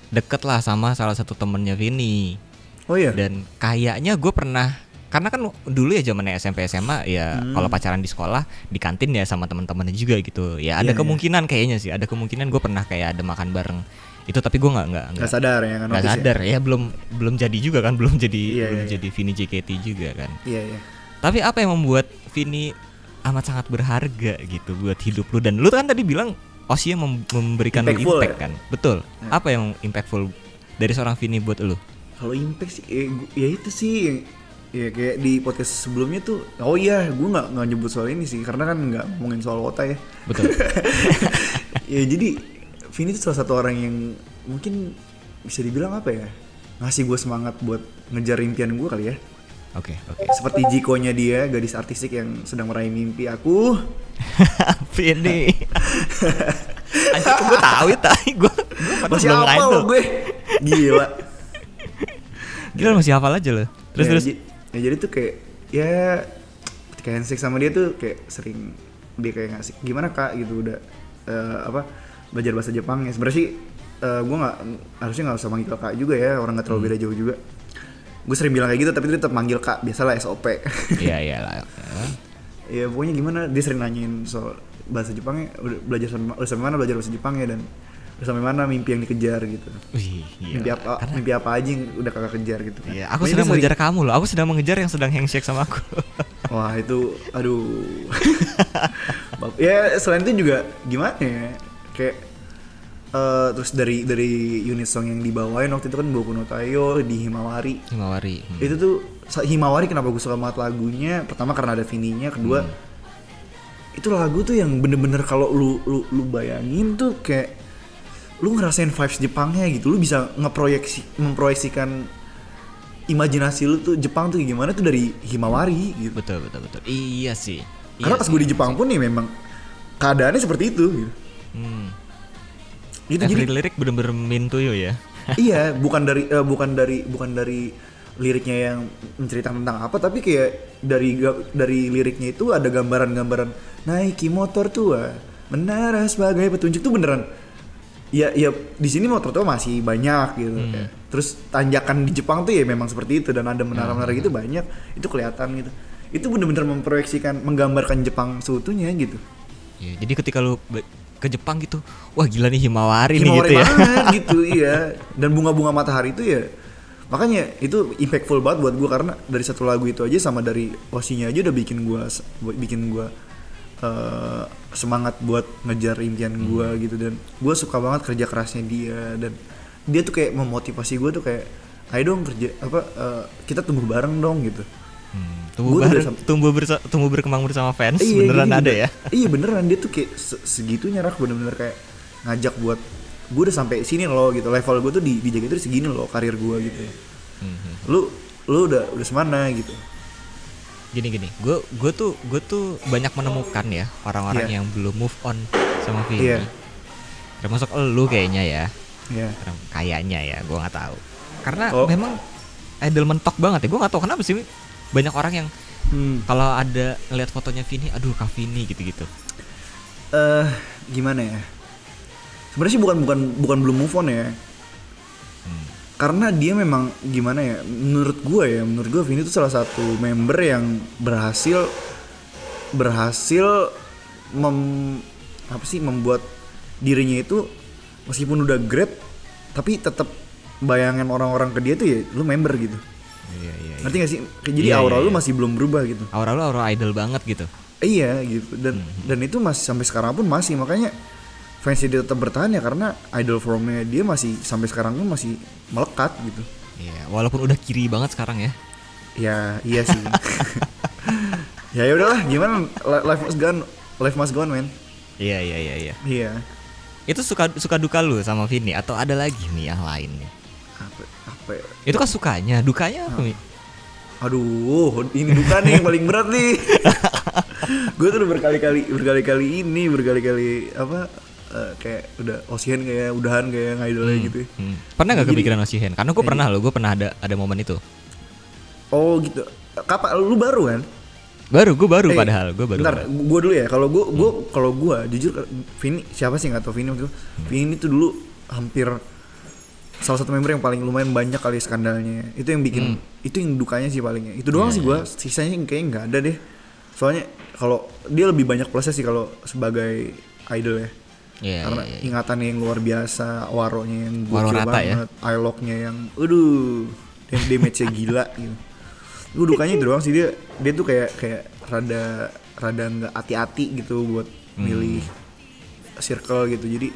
deket 0.07 0.47
lah 0.47 0.63
sama 0.63 0.95
salah 0.95 1.11
satu 1.13 1.35
temennya 1.35 1.75
Vini 1.75 2.39
Oh 2.87 2.95
iya. 2.95 3.11
dan 3.11 3.43
kayaknya 3.59 4.15
gue 4.15 4.31
pernah 4.31 4.79
karena 5.07 5.27
kan 5.27 5.39
dulu 5.63 5.91
ya 5.91 6.03
zamannya 6.03 6.35
SMP 6.35 6.65
SMA 6.65 7.05
ya 7.05 7.37
Hmm. 7.37 7.53
kalau 7.53 7.67
pacaran 7.67 7.97
di 7.97 8.05
sekolah 8.05 8.41
di 8.67 8.75
kantin 8.77 9.11
ya 9.11 9.23
sama 9.23 9.45
teman-temannya 9.45 9.91
juga 9.91 10.19
gitu 10.19 10.57
ya 10.57 10.75
ada 10.75 10.83
Iya, 10.83 10.91
iya. 10.91 10.97
kemungkinan 10.97 11.43
kayaknya 11.45 11.77
sih 11.77 11.89
ada 11.89 12.03
kemungkinan 12.03 12.47
gue 12.47 12.57
pernah 12.57 12.83
kayak 12.83 13.15
ada 13.15 13.23
makan 13.23 13.49
bareng 13.49 13.79
itu 14.25 14.35
tapi 14.37 14.57
gue 14.57 14.67
nggak 14.67 14.87
nggak 14.89 15.05
Nggak 15.15 15.29
sadar 15.29 15.59
ya 15.61 15.75
kan 15.77 15.87
nggak 15.87 16.01
ya? 16.01 16.09
sadar 16.11 16.37
ya. 16.41 16.57
belum 16.59 16.81
belum 17.15 17.33
jadi 17.35 17.57
juga 17.57 17.79
kan 17.79 17.95
belum 17.99 18.17
jadi 18.17 18.41
Iya, 18.53 18.65
belum 18.67 18.81
iya. 18.81 18.89
jadi 18.93 19.07
Vini 19.09 19.31
JKT 19.33 19.69
juga 19.81 20.09
kan 20.13 20.29
Iya 20.43 20.61
iya. 20.65 20.79
tapi 21.17 21.39
apa 21.39 21.57
yang 21.59 21.71
membuat 21.73 22.05
Vini 22.29 22.75
amat 23.23 23.43
sangat 23.45 23.65
berharga 23.67 24.35
gitu 24.41 24.71
buat 24.77 24.95
hidup 24.97 25.27
lu 25.29 25.39
dan 25.39 25.55
lu 25.55 25.67
kan 25.67 25.83
tadi 25.83 25.99
bilang 26.01 26.35
Osia 26.65 26.93
mem- 26.93 27.23
memberikan 27.25 27.81
Impactful 27.81 28.19
impact 28.19 28.35
ya? 28.35 28.41
kan 28.41 28.51
betul 28.67 28.97
Ya. 29.23 29.29
apa 29.33 29.47
yang 29.49 29.63
impactful 29.79 30.27
dari 30.75 30.91
seorang 30.91 31.15
Vini 31.15 31.39
buat 31.39 31.57
lu 31.57 31.79
Kalau 32.13 32.33
impact 32.33 32.71
sih, 32.73 32.85
eh, 32.87 33.07
ya 33.33 33.47
itu 33.47 33.69
sih 33.69 34.25
yang 34.75 34.87
ya 34.87 34.87
kayak 34.91 35.15
di 35.23 35.39
podcast 35.39 35.87
sebelumnya 35.87 36.19
tuh, 36.19 36.43
oh 36.59 36.75
iya, 36.75 37.07
gue 37.07 37.27
nggak 37.27 37.55
nggak 37.55 37.67
nyebut 37.71 37.87
soal 37.87 38.11
ini 38.11 38.27
sih, 38.27 38.43
karena 38.43 38.67
kan 38.67 38.77
nggak 38.77 39.05
ngomongin 39.15 39.39
soal 39.39 39.63
kota 39.63 39.87
ya. 39.87 39.95
betul 40.27 40.51
ya 41.93 42.01
jadi 42.03 42.35
Vini 42.91 43.13
itu 43.13 43.21
salah 43.21 43.37
satu 43.39 43.53
orang 43.61 43.75
yang 43.77 43.95
mungkin 44.49 44.91
bisa 45.45 45.63
dibilang 45.63 45.95
apa 45.95 46.09
ya, 46.11 46.27
ngasih 46.83 47.07
gue 47.07 47.15
semangat 47.15 47.55
buat 47.63 47.79
ngejar 48.11 48.43
impian 48.43 48.75
gue 48.75 48.87
kali 48.91 49.05
ya. 49.13 49.15
oke 49.77 49.93
oke 50.11 50.23
Seperti 50.35 50.61
Jiko-nya 50.73 51.15
dia, 51.15 51.47
gadis 51.47 51.71
artistik 51.77 52.11
yang 52.17 52.43
sedang 52.43 52.67
meraih 52.67 52.91
mimpi 52.91 53.29
aku. 53.31 53.77
Vini 54.97 55.53
Anjir 57.15 57.33
gue 57.37 57.59
tahu 57.61 57.87
ya 57.93 57.99
gue 58.33 58.53
Masih 59.05 59.29
apa 59.29 59.61
lo 59.61 59.85
gue? 59.85 60.01
Gila. 60.65 61.05
Gila 62.73 62.91
masih 62.97 63.13
hafal 63.13 63.37
aja 63.37 63.49
lo 63.53 63.65
Terus 63.93 64.05
ya, 64.05 64.11
terus 64.17 64.25
ya 64.77 64.85
jadi 64.85 64.95
tuh 64.95 65.09
kayak 65.09 65.33
ya 65.67 66.21
ketika 66.93 67.09
handshake 67.11 67.41
sama 67.41 67.57
dia 67.57 67.69
tuh 67.69 67.97
kayak 67.97 68.29
sering 68.29 68.77
dia 69.17 69.31
kayak 69.33 69.57
ngasih 69.57 69.73
gimana 69.81 70.13
kak? 70.13 70.37
gitu 70.37 70.61
udah 70.61 70.77
eh, 71.25 71.57
apa 71.65 71.81
belajar 72.29 72.53
bahasa 72.53 72.69
Jepang 72.69 73.03
ya 73.03 73.11
sebenarnya 73.11 73.35
sih 73.35 73.47
eh, 73.97 74.21
gue 74.21 74.37
nggak 74.37 74.55
harusnya 74.99 75.23
nggak 75.25 75.37
usah 75.37 75.49
manggil 75.49 75.73
kak 75.73 75.93
juga 75.97 76.13
ya 76.13 76.37
orang 76.37 76.53
nggak 76.55 76.67
terlalu 76.69 76.79
Hmm. 76.79 76.87
beda 76.93 76.97
jauh 77.01 77.17
juga. 77.17 77.35
Gue 78.27 78.35
sering 78.35 78.51
bilang 78.51 78.67
kayak 78.67 78.81
gitu 78.83 78.91
tapi 78.91 79.05
dia 79.07 79.17
tetap 79.17 79.31
manggil 79.31 79.57
kak 79.57 79.81
biasalah 79.81 80.13
SOP 80.19 80.45
Iya 81.03 81.17
iya 81.17 81.37
lah. 81.39 81.63
Ya 82.67 82.91
pokoknya 82.91 83.13
gimana 83.15 83.39
dia 83.47 83.63
sering 83.63 83.79
nanyain 83.79 84.27
soal 84.27 84.59
bahasa 84.85 85.15
Jepangnya 85.15 85.51
udah 85.59 85.79
belajar 85.83 86.11
sampai, 86.11 86.35
udah 86.35 86.47
sampai 86.47 86.63
mana 86.63 86.75
belajar 86.75 86.95
bahasa 86.99 87.11
Jepangnya 87.11 87.55
dan 87.55 87.59
sampai 88.17 88.41
mana 88.41 88.65
mimpi 88.65 88.91
yang 88.91 89.01
dikejar 89.01 89.45
gitu 89.45 89.69
Wih, 89.91 90.25
gila. 90.41 90.53
mimpi 90.53 90.69
apa 90.71 90.89
mimpi 91.11 91.31
apa 91.31 91.49
aja 91.53 91.69
yang 91.69 91.83
udah 91.95 92.09
kakak 92.09 92.31
kejar 92.33 92.59
gitu 92.65 92.79
kan 92.81 92.91
Iya, 92.91 93.05
aku 93.07 93.23
dia 93.23 93.29
sedang 93.29 93.45
sering- 93.45 93.49
mengejar 93.53 93.73
kamu 93.75 93.99
loh. 94.01 94.13
Aku 94.13 94.25
sedang 94.25 94.47
mengejar 94.47 94.77
yang 94.77 94.89
sedang 94.89 95.11
handshake 95.11 95.43
sama 95.43 95.61
aku. 95.63 95.77
Wah 96.53 96.73
itu, 96.73 96.97
aduh. 97.29 97.61
Ya 99.57 99.97
selain 99.97 100.23
itu 100.23 100.33
juga 100.39 100.57
gimana 100.83 101.13
ya, 101.19 101.53
kayak 101.93 102.15
eh, 103.11 103.49
terus 103.53 103.71
dari 103.71 104.01
dari 104.01 104.29
unit 104.63 104.87
song 104.87 105.07
yang 105.07 105.21
dibawain 105.21 105.69
waktu 105.69 105.87
itu 105.87 105.97
kan 105.97 106.07
Boku 106.09 106.33
no 106.33 106.43
Tayo 106.43 106.97
di 106.99 107.21
Himawari. 107.21 107.85
Himawari. 107.87 108.41
Hmm. 108.41 108.59
Itu 108.59 108.73
tuh 108.75 108.93
Himawari 109.43 109.85
kenapa 109.85 110.07
gue 110.07 110.17
suka 110.17 110.33
banget 110.33 110.57
lagunya? 110.57 111.21
Pertama 111.21 111.51
karena 111.51 111.75
ada 111.75 111.83
Vininya, 111.83 112.29
kedua 112.29 112.65
itu 113.93 114.13
lagu 114.13 114.41
tuh 114.41 114.53
yang 114.53 114.77
bener-bener 114.77 115.21
kalau 115.21 115.49
lu 115.49 115.81
lu 115.83 116.05
lu 116.07 116.23
bayangin 116.23 116.93
tuh 116.93 117.17
kayak 117.17 117.49
lu 118.37 118.53
ngerasain 118.53 118.93
vibes 118.93 119.17
Jepangnya 119.17 119.65
gitu, 119.71 119.93
lu 119.93 119.97
bisa 119.97 120.29
ngeproyeksi 120.37 121.17
memproyeksikan 121.17 122.05
imajinasi 123.07 123.63
lu 123.65 123.77
tuh 123.81 123.95
Jepang 123.95 124.29
tuh 124.29 124.37
gimana 124.43 124.75
tuh 124.75 124.85
dari 124.85 125.15
Himawari 125.25 125.95
gitu. 125.97 126.13
Betul 126.13 126.45
betul 126.45 126.59
betul. 126.67 126.81
Iya 126.85 127.33
sih. 127.33 127.63
Karena 127.97 128.19
Iya 128.19 128.21
pas 128.21 128.27
gue 128.29 128.39
di 128.43 128.49
Jepang 128.51 128.71
pun 128.77 128.85
nih 128.85 128.99
memang 129.01 129.25
keadaannya 129.97 130.41
seperti 130.43 130.63
itu. 130.75 130.85
Gitu. 130.91 131.11
Hmm. 131.57 131.87
Gitu, 133.07 133.23
Every 133.23 133.47
jadi 133.47 133.47
lirik 133.47 133.73
bener-bener 133.79 134.11
mean 134.11 134.51
to 134.51 134.59
you 134.59 134.75
ya. 134.75 134.93
iya 135.35 135.75
bukan 135.75 136.07
dari 136.07 136.23
eh, 136.31 136.43
bukan 136.43 136.69
dari 136.75 137.03
bukan 137.03 137.35
dari 137.35 137.71
liriknya 138.17 138.57
yang 138.71 138.77
menceritakan 139.19 139.61
tentang 139.61 139.77
apa 139.83 139.97
tapi 140.01 140.25
kayak 140.25 140.81
dari 140.81 141.21
dari 141.53 141.91
liriknya 141.93 142.33
itu 142.33 142.49
ada 142.49 142.65
gambaran-gambaran 142.71 143.49
naiki 143.85 144.31
motor 144.31 144.73
tua 144.73 145.13
menara 145.53 146.07
sebagai 146.09 146.49
petunjuk 146.49 146.81
tuh 146.81 146.93
beneran 146.97 147.29
ya 148.09 148.31
ya 148.31 148.49
di 148.53 148.87
sini 148.87 149.05
motor 149.05 149.29
tua 149.29 149.43
masih 149.43 149.79
banyak 149.79 150.27
gitu 150.37 150.51
Hmm. 150.53 150.71
kayak. 150.71 150.89
terus 151.07 151.27
tanjakan 151.47 152.03
di 152.03 152.11
Jepang 152.13 152.41
tuh 152.41 152.51
ya 152.51 152.63
memang 152.63 152.85
seperti 152.85 153.19
itu 153.19 153.29
dan 153.29 153.45
ada 153.45 153.61
menara-menara 153.61 154.07
Hmm. 154.07 154.17
gitu 154.17 154.29
banyak 154.29 154.63
itu 154.93 155.07
kelihatan 155.07 155.47
gitu 155.55 155.71
itu 156.09 156.25
bener-bener 156.25 156.63
memproyeksikan 156.65 157.41
menggambarkan 157.41 158.01
Jepang 158.01 158.39
seutuhnya 158.39 158.87
gitu 158.93 159.19
Iya, 159.77 159.93
jadi 159.99 160.13
ketika 160.15 160.39
lu 160.39 160.57
ke 161.17 161.27
Jepang 161.27 161.57
gitu, 161.59 161.81
wah 162.11 162.25
gila 162.25 162.45
nih 162.47 162.61
Himawari, 162.63 163.17
nih 163.17 163.23
Himawari 163.23 163.45
gitu 163.45 163.53
ya. 163.53 163.65
banget 163.67 164.05
gitu 164.17 164.37
iya 164.43 164.75
dan 165.13 165.29
bunga-bunga 165.31 165.69
matahari 165.71 166.09
itu 166.11 166.23
ya 166.23 166.45
makanya 167.07 167.55
itu 167.57 167.93
impactful 167.95 168.37
banget 168.37 168.59
buat 168.61 168.73
gue 168.73 168.89
karena 168.89 169.13
dari 169.23 169.39
satu 169.41 169.63
lagu 169.63 169.83
itu 169.83 170.01
aja 170.01 170.17
sama 170.19 170.39
dari 170.39 170.69
osinya 170.89 171.25
aja 171.25 171.39
udah 171.39 171.55
bikin 171.55 171.83
gue 171.83 172.01
bikin 172.53 172.89
gue 172.89 173.05
eh, 173.79 174.43
semangat 174.71 175.17
buat 175.19 175.45
ngejar 175.63 175.97
impian 175.99 176.33
gue 176.33 176.67
Hmm. 176.67 176.79
gitu 176.79 176.95
dan 176.95 177.13
gue 177.15 177.53
suka 177.53 177.77
banget 177.77 178.01
kerja 178.03 178.25
kerasnya 178.25 178.63
dia 178.63 179.15
dan 179.15 179.33
dia 179.83 180.01
tuh 180.01 180.11
kayak 180.11 180.33
memotivasi 180.33 180.95
gue 180.95 181.09
tuh 181.11 181.21
kayak 181.21 181.45
ayo 181.89 182.03
dong 182.05 182.21
kerja 182.23 182.51
apa 182.59 182.79
eh, 182.83 183.23
kita 183.45 183.61
tumbuh 183.61 183.85
bareng 183.85 184.17
dong 184.17 184.43
gitu 184.43 184.65
Hmm, 185.07 185.47
tumbuh, 185.55 185.71
Gua 185.73 185.87
bareng- 185.87 186.03
sam- 186.05 186.19
tumbuh, 186.21 186.51
bersa- 186.51 186.83
tumbuh 186.83 187.07
berkembang 187.07 187.39
bersama 187.41 187.71
fans, 187.71 188.03
Iya, 188.03 188.27
beneran 188.27 188.43
gini, 188.45 188.53
ada 188.53 188.61
bener- 188.61 188.75
ya. 188.77 188.87
Iya 189.09 189.27
beneran 189.29 189.63
dia 189.65 189.77
tuh 189.77 189.87
kayak 189.87 190.09
se- 190.13 190.43
segitunya 190.43 190.99
rak 190.99 191.15
bener-bener 191.15 191.55
kayak 191.55 191.79
ngajak 192.23 192.53
buat 192.57 192.75
gue 193.25 193.41
udah 193.41 193.55
sampai 193.55 193.81
sini 193.81 194.03
loh 194.03 194.29
gitu 194.29 194.47
level 194.47 194.77
gue 194.79 194.91
tuh 194.91 195.01
di 195.01 195.17
di 195.17 195.29
JKT 195.29 195.47
tuh 195.49 195.63
segini 195.63 195.87
loh 195.87 196.05
karir 196.05 196.35
gue 196.35 196.55
gitu 196.61 196.79
ya. 196.81 196.93
Mhm. 197.39 197.71
Lu 197.87 197.99
lu 198.47 198.59
udah 198.67 198.83
udah 198.89 199.05
semana 199.05 199.47
gitu. 199.49 199.71
Gini 200.97 201.13
gini, 201.13 201.29
gue 201.37 201.61
gue 201.61 201.91
tuh 201.93 202.17
gue 202.25 202.41
tuh 202.41 202.81
banyak 202.89 203.13
menemukan 203.13 203.65
ya 203.69 203.85
orang-orang 204.01 204.43
Iya. 204.43 204.53
yang 204.57 204.65
belum 204.67 204.97
move 204.97 205.13
on 205.21 205.37
sama 205.85 206.01
Vini. 206.09 206.25
Iya. 206.27 206.41
Termasuk 207.37 207.69
lu 207.77 208.09
kayaknya 208.09 208.41
ya. 208.41 208.63
Ya. 209.07 209.29
kayaknya 209.69 210.19
ya 210.19 210.37
gue 210.41 210.51
nggak 210.53 210.73
tahu 210.73 210.97
karena 211.39 211.71
Oh. 211.71 211.87
memang 211.87 212.19
idol 212.81 213.07
mentok 213.07 213.39
banget 213.39 213.63
ya 213.63 213.67
gue 213.69 213.79
nggak 213.79 213.87
tahu 213.87 214.03
kenapa 214.03 214.19
sih 214.19 214.35
banyak 214.89 215.13
orang 215.13 215.33
yang 215.33 215.47
Hmm. 215.87 216.19
kalau 216.25 216.43
ada 216.51 216.99
ngeliat 217.07 217.31
fotonya 217.31 217.63
Vini 217.63 217.87
aduh 217.87 218.11
kak 218.11 218.27
Vini 218.33 218.65
gitu 218.65 218.83
gitu 218.83 219.05
Eh 220.07 220.45
gimana 220.89 221.19
ya? 221.21 221.39
Sebenarnya 222.51 222.73
sih 222.73 222.81
bukan 222.81 222.97
bukan 222.99 223.19
bukan 223.37 223.57
belum 223.61 223.75
move 223.77 223.93
on 223.93 224.07
ya. 224.07 224.27
Hmm. 225.97 225.99
Karena 225.99 226.29
dia 226.29 226.53
memang 226.53 226.93
gimana 227.01 227.41
ya? 227.41 227.57
Menurut 227.65 228.21
gue 228.21 228.45
ya, 228.45 228.61
menurut 228.61 228.85
gue 228.87 229.01
Vini 229.01 229.25
itu 229.25 229.33
salah 229.33 229.49
satu 229.49 229.81
member 229.97 230.37
yang 230.37 230.77
berhasil 231.01 231.65
berhasil 232.69 233.71
mem 234.31 234.57
apa 235.47 235.63
sih 235.63 235.79
membuat 235.79 236.19
dirinya 236.77 237.17
itu 237.17 237.47
meskipun 238.05 238.43
udah 238.43 238.59
great 238.59 238.91
tapi 239.55 239.79
tetap 239.79 240.05
bayangan 240.59 241.07
orang-orang 241.07 241.55
ke 241.55 241.59
dia 241.63 241.73
tuh 241.73 241.87
ya 241.87 241.99
lu 242.11 242.27
member 242.27 242.51
gitu. 242.59 242.77
iya 243.39 243.53
iya 243.63 243.75
Ngerti 243.81 243.95
gak 243.97 244.09
sih? 244.11 244.19
Jadi 244.43 244.67
Iya, 244.67 244.83
aura 244.83 244.99
iya, 244.99 245.05
lu 245.07 245.09
iya. 245.09 245.17
masih 245.17 245.31
belum 245.31 245.55
berubah 245.55 245.81
gitu. 245.87 246.03
aura 246.11 246.35
lu 246.35 246.43
aura 246.43 246.67
idol 246.69 246.91
banget 246.91 247.23
gitu 247.23 247.45
Iya 247.77 248.25
gitu 248.25 248.57
dan 248.57 248.81
dan 249.05 249.17
itu 249.21 249.37
masih 249.37 249.63
sampai 249.63 249.85
sekarang 249.85 250.11
pun 250.17 250.25
masih 250.25 250.57
makanya 250.57 250.89
fansnya 251.59 251.87
dia 251.89 252.01
tetap 252.01 252.15
bertahan 252.15 252.49
ya 252.49 252.59
karena 252.59 252.87
idol 253.13 253.37
formnya 253.37 253.81
dia 253.81 254.01
masih 254.01 254.37
sampai 254.37 254.65
sekarang 254.65 254.95
pun 254.95 255.07
masih 255.07 255.35
melekat 255.67 256.13
gitu. 256.21 256.41
iya 256.79 257.07
walaupun 257.07 257.43
udah 257.43 257.57
kiri 257.57 257.85
banget 257.85 258.11
sekarang 258.11 258.39
ya 258.39 258.51
Ya 259.17 259.37
iya 259.63 259.81
sih. 259.81 259.97
ya 261.73 261.83
ya 261.83 261.93
udahlah 261.93 262.21
gimana 262.23 262.61
Li- 262.63 263.03
life 263.03 263.21
must 263.23 263.35
go 263.35 263.47
on, 263.47 263.57
life 263.97 264.13
must 264.15 264.31
go 264.31 264.41
on 264.41 264.49
man. 264.49 264.67
iya 265.17 265.41
iya 265.41 265.57
iya 265.57 265.75
iya 265.75 265.93
Iya. 266.05 266.31
itu 267.05 267.21
suka 267.21 267.49
suka 267.55 267.75
duka 267.75 267.97
lu 267.99 268.21
sama 268.21 268.45
Vini 268.45 268.71
atau 268.71 268.93
ada 268.93 269.13
lagi 269.13 269.49
nih 269.51 269.71
yang 269.71 269.81
lain 269.81 270.11
nih 270.13 270.29
Apa 270.77 271.01
apa 271.25 271.51
ya? 271.51 271.63
itu 271.83 271.97
kan 271.97 272.05
sukanya 272.07 272.57
dukanya 272.59 273.09
apa 273.09 273.19
Mi? 273.19 273.33
Aduh, 274.17 275.05
ini 275.11 275.29
bukan 275.31 275.61
nih 275.61 275.73
yang 275.73 275.85
paling 275.85 276.03
berat 276.03 276.25
nih. 276.27 276.57
gue 277.97 278.07
tuh 278.07 278.21
berkali-kali 278.23 278.85
berkali-kali 278.87 279.61
ini 279.61 279.85
berkali-kali 279.87 280.73
apa 280.73 281.05
eh, 281.49 281.71
kayak 281.77 282.01
udah 282.17 282.37
Osihen 282.47 282.81
kayak 282.81 283.09
udahan 283.11 283.45
kayak 283.47 283.73
ngidolnya 283.77 284.17
gitu. 284.21 284.37
ya. 284.41 284.47
Hmm. 284.57 284.75
Pernah 284.93 285.11
gak 285.13 285.21
Jadi- 285.21 285.31
kepikiran 285.33 285.59
Osihen? 285.59 285.91
Karena 285.93 286.11
gue 286.11 286.23
pernah 286.23 286.45
loh, 286.47 286.59
gue 286.59 286.71
pernah 286.71 286.91
ada 286.91 287.07
ada 287.13 287.35
momen 287.35 287.57
itu. 287.57 287.75
Oh 288.89 289.19
gitu. 289.19 289.43
Kapan 289.77 290.17
lu 290.17 290.33
baru 290.33 290.63
kan? 290.67 290.81
Baru, 291.47 291.71
gue 291.73 291.87
baru 291.87 292.11
Eh, 292.11 292.17
padahal, 292.17 292.47
gue 292.51 292.65
baru. 292.65 292.79
Bentar, 292.81 292.95
banget. 292.97 293.23
gue 293.23 293.39
dulu 293.39 293.53
ya. 293.55 293.65
Kalau 293.65 293.87
gue, 293.87 294.03
gue 294.09 294.29
kalau 294.49 294.71
gue 294.73 294.97
jujur, 295.11 295.31
Vini 295.77 296.03
siapa 296.09 296.35
sih 296.35 296.49
nggak 296.49 296.59
tau 296.59 296.75
Vini 296.75 296.91
waktu 296.91 297.03
itu? 297.03 297.11
Vini 297.45 297.75
tuh 297.75 297.87
dulu 297.87 298.07
hampir 298.49 298.91
salah 299.97 300.19
satu 300.19 300.29
member 300.29 300.51
yang 300.51 300.59
paling 300.59 300.79
lumayan 300.79 301.09
banyak 301.09 301.39
kali 301.39 301.57
skandalnya. 301.57 302.35
Itu 302.35 302.51
yang 302.51 302.61
bikin, 302.61 302.95
itu 303.21 303.39
yang 303.39 303.55
dukanya 303.55 303.87
sih 303.87 303.99
palingnya. 303.99 304.35
Itu 304.35 304.51
doang 304.51 304.69
sih 304.69 304.83
gue. 304.83 305.07
Sisanya 305.07 305.55
kayaknya 305.63 305.85
nggak 305.87 306.03
ada 306.05 306.17
deh. 306.21 306.35
Soalnya 306.93 307.23
kalau 307.53 307.79
dia 308.05 308.27
lebih 308.27 308.43
banyak 308.43 308.67
plusnya 308.67 308.91
sih 308.91 309.01
kalau 309.01 309.31
sebagai 309.43 310.11
idol 310.49 310.83
ya. 310.83 310.89
Iya, 311.37 311.61
Karena 311.63 311.83
iya, 311.83 311.93
iya. 311.93 311.99
ingatannya 312.03 312.47
yang 312.49 312.59
luar 312.59 312.79
biasa, 312.79 313.27
waronya 313.49 313.99
yang 314.05 314.15
Waro 314.25 314.49
gokil 314.49 314.57
rata 314.59 314.79
ya. 314.79 314.93
banget, 314.95 315.09
ilock-nya 315.21 315.75
yang, 315.83 315.97
aduh, 316.13 316.89
yang 317.27 317.43
damage-nya 317.45 317.87
gila 317.89 318.25
gitu. 318.33 318.55
Gue 319.33 319.45
dukanya 319.47 319.73
itu 319.75 319.85
doang 319.85 320.01
sih 320.01 320.11
dia, 320.11 320.27
dia 320.33 320.71
tuh 320.71 320.81
kayak 320.83 321.09
kayak 321.13 321.41
rada 321.63 322.33
rada 322.55 322.83
nggak 322.87 323.13
hati-hati 323.13 323.65
gitu 323.75 324.01
buat 324.07 324.27
Hmm. 324.57 324.65
milih 324.65 325.05
circle 325.97 326.49
gitu. 326.49 326.65
Jadi 326.67 326.89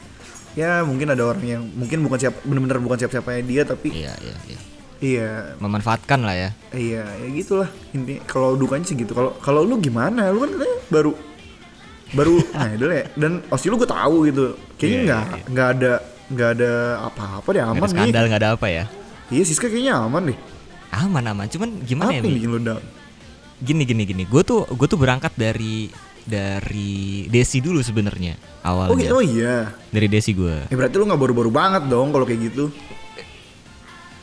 ya 0.52 0.82
mungkin 0.82 1.08
ada 1.08 1.22
orang 1.24 1.46
yang 1.46 1.64
mungkin 1.70 2.02
bukan 2.02 2.18
siapa 2.20 2.42
bener-bener 2.42 2.78
bukan 2.80 2.98
siapa-siapanya 2.98 3.42
dia 3.42 3.62
tapi 3.64 3.88
Iya, 3.94 4.14
iya, 4.18 4.36
iya. 4.46 4.60
iya 5.00 5.30
Memanfaatkan 5.58 6.20
lah 6.20 6.34
ya. 6.34 6.50
iya 6.72 7.06
ya 7.08 7.28
gitulah 7.32 7.70
intinya 7.92 8.20
kalau 8.26 8.54
dukanya 8.54 8.84
sih 8.84 8.96
gitu 8.96 9.12
kalau 9.12 9.32
kalau 9.38 9.62
lu 9.62 9.78
gimana 9.78 10.28
lu 10.28 10.42
kan 10.42 10.52
katanya 10.52 10.78
baru 10.90 11.12
baru 12.12 12.36
idol 12.70 12.92
ya 12.92 13.04
dan 13.14 13.32
osi 13.48 13.68
lu 13.68 13.76
gue 13.76 13.88
tahu 13.88 14.28
gitu. 14.28 14.46
Kayaknya 14.76 14.92
Iya, 14.92 15.04
nggak 15.04 15.24
iya, 15.24 15.44
nggak 15.48 15.68
ada 15.70 15.94
nggak 16.32 16.50
ada 16.56 16.72
apa-apa 17.06 17.48
deh 17.50 17.60
Gak 17.60 17.70
aman 17.70 17.78
ada 17.78 17.86
nih 17.86 17.92
skandal, 17.92 18.24
gak 18.26 18.40
ada 18.40 18.50
apa 18.56 18.68
ya. 18.68 18.84
iya 19.28 19.44
Siska 19.44 19.68
kayaknya 19.68 19.94
aman 19.98 20.22
deh. 20.32 20.38
Aman 20.92 21.24
aman, 21.24 21.48
cuman 21.48 21.70
gimana 21.82 22.10
apa 22.10 22.16
ya 22.16 22.22
yang 22.22 22.36
bikin 22.36 22.50
lu 22.50 22.60
down? 22.62 22.84
Gini 23.58 23.84
gini 23.86 24.04
gini, 24.04 24.24
gue 24.26 24.42
tuh 24.42 24.64
gue 24.66 24.88
tuh 24.88 24.96
berangkat 24.96 25.32
dari 25.36 25.88
dari 26.22 27.26
Desi 27.28 27.60
dulu 27.60 27.80
sebenarnya 27.80 28.36
oh, 28.64 28.68
awalnya. 28.68 29.00
gitu, 29.02 29.16
oh 29.16 29.24
iya. 29.24 29.72
Dari 29.88 30.08
Desi 30.08 30.32
gue. 30.32 30.68
ya 30.68 30.76
berarti 30.76 30.96
lu 30.96 31.06
nggak 31.06 31.22
baru-baru 31.22 31.50
banget 31.50 31.84
dong 31.88 32.12
kalau 32.12 32.24
kayak 32.24 32.42
gitu. 32.48 32.72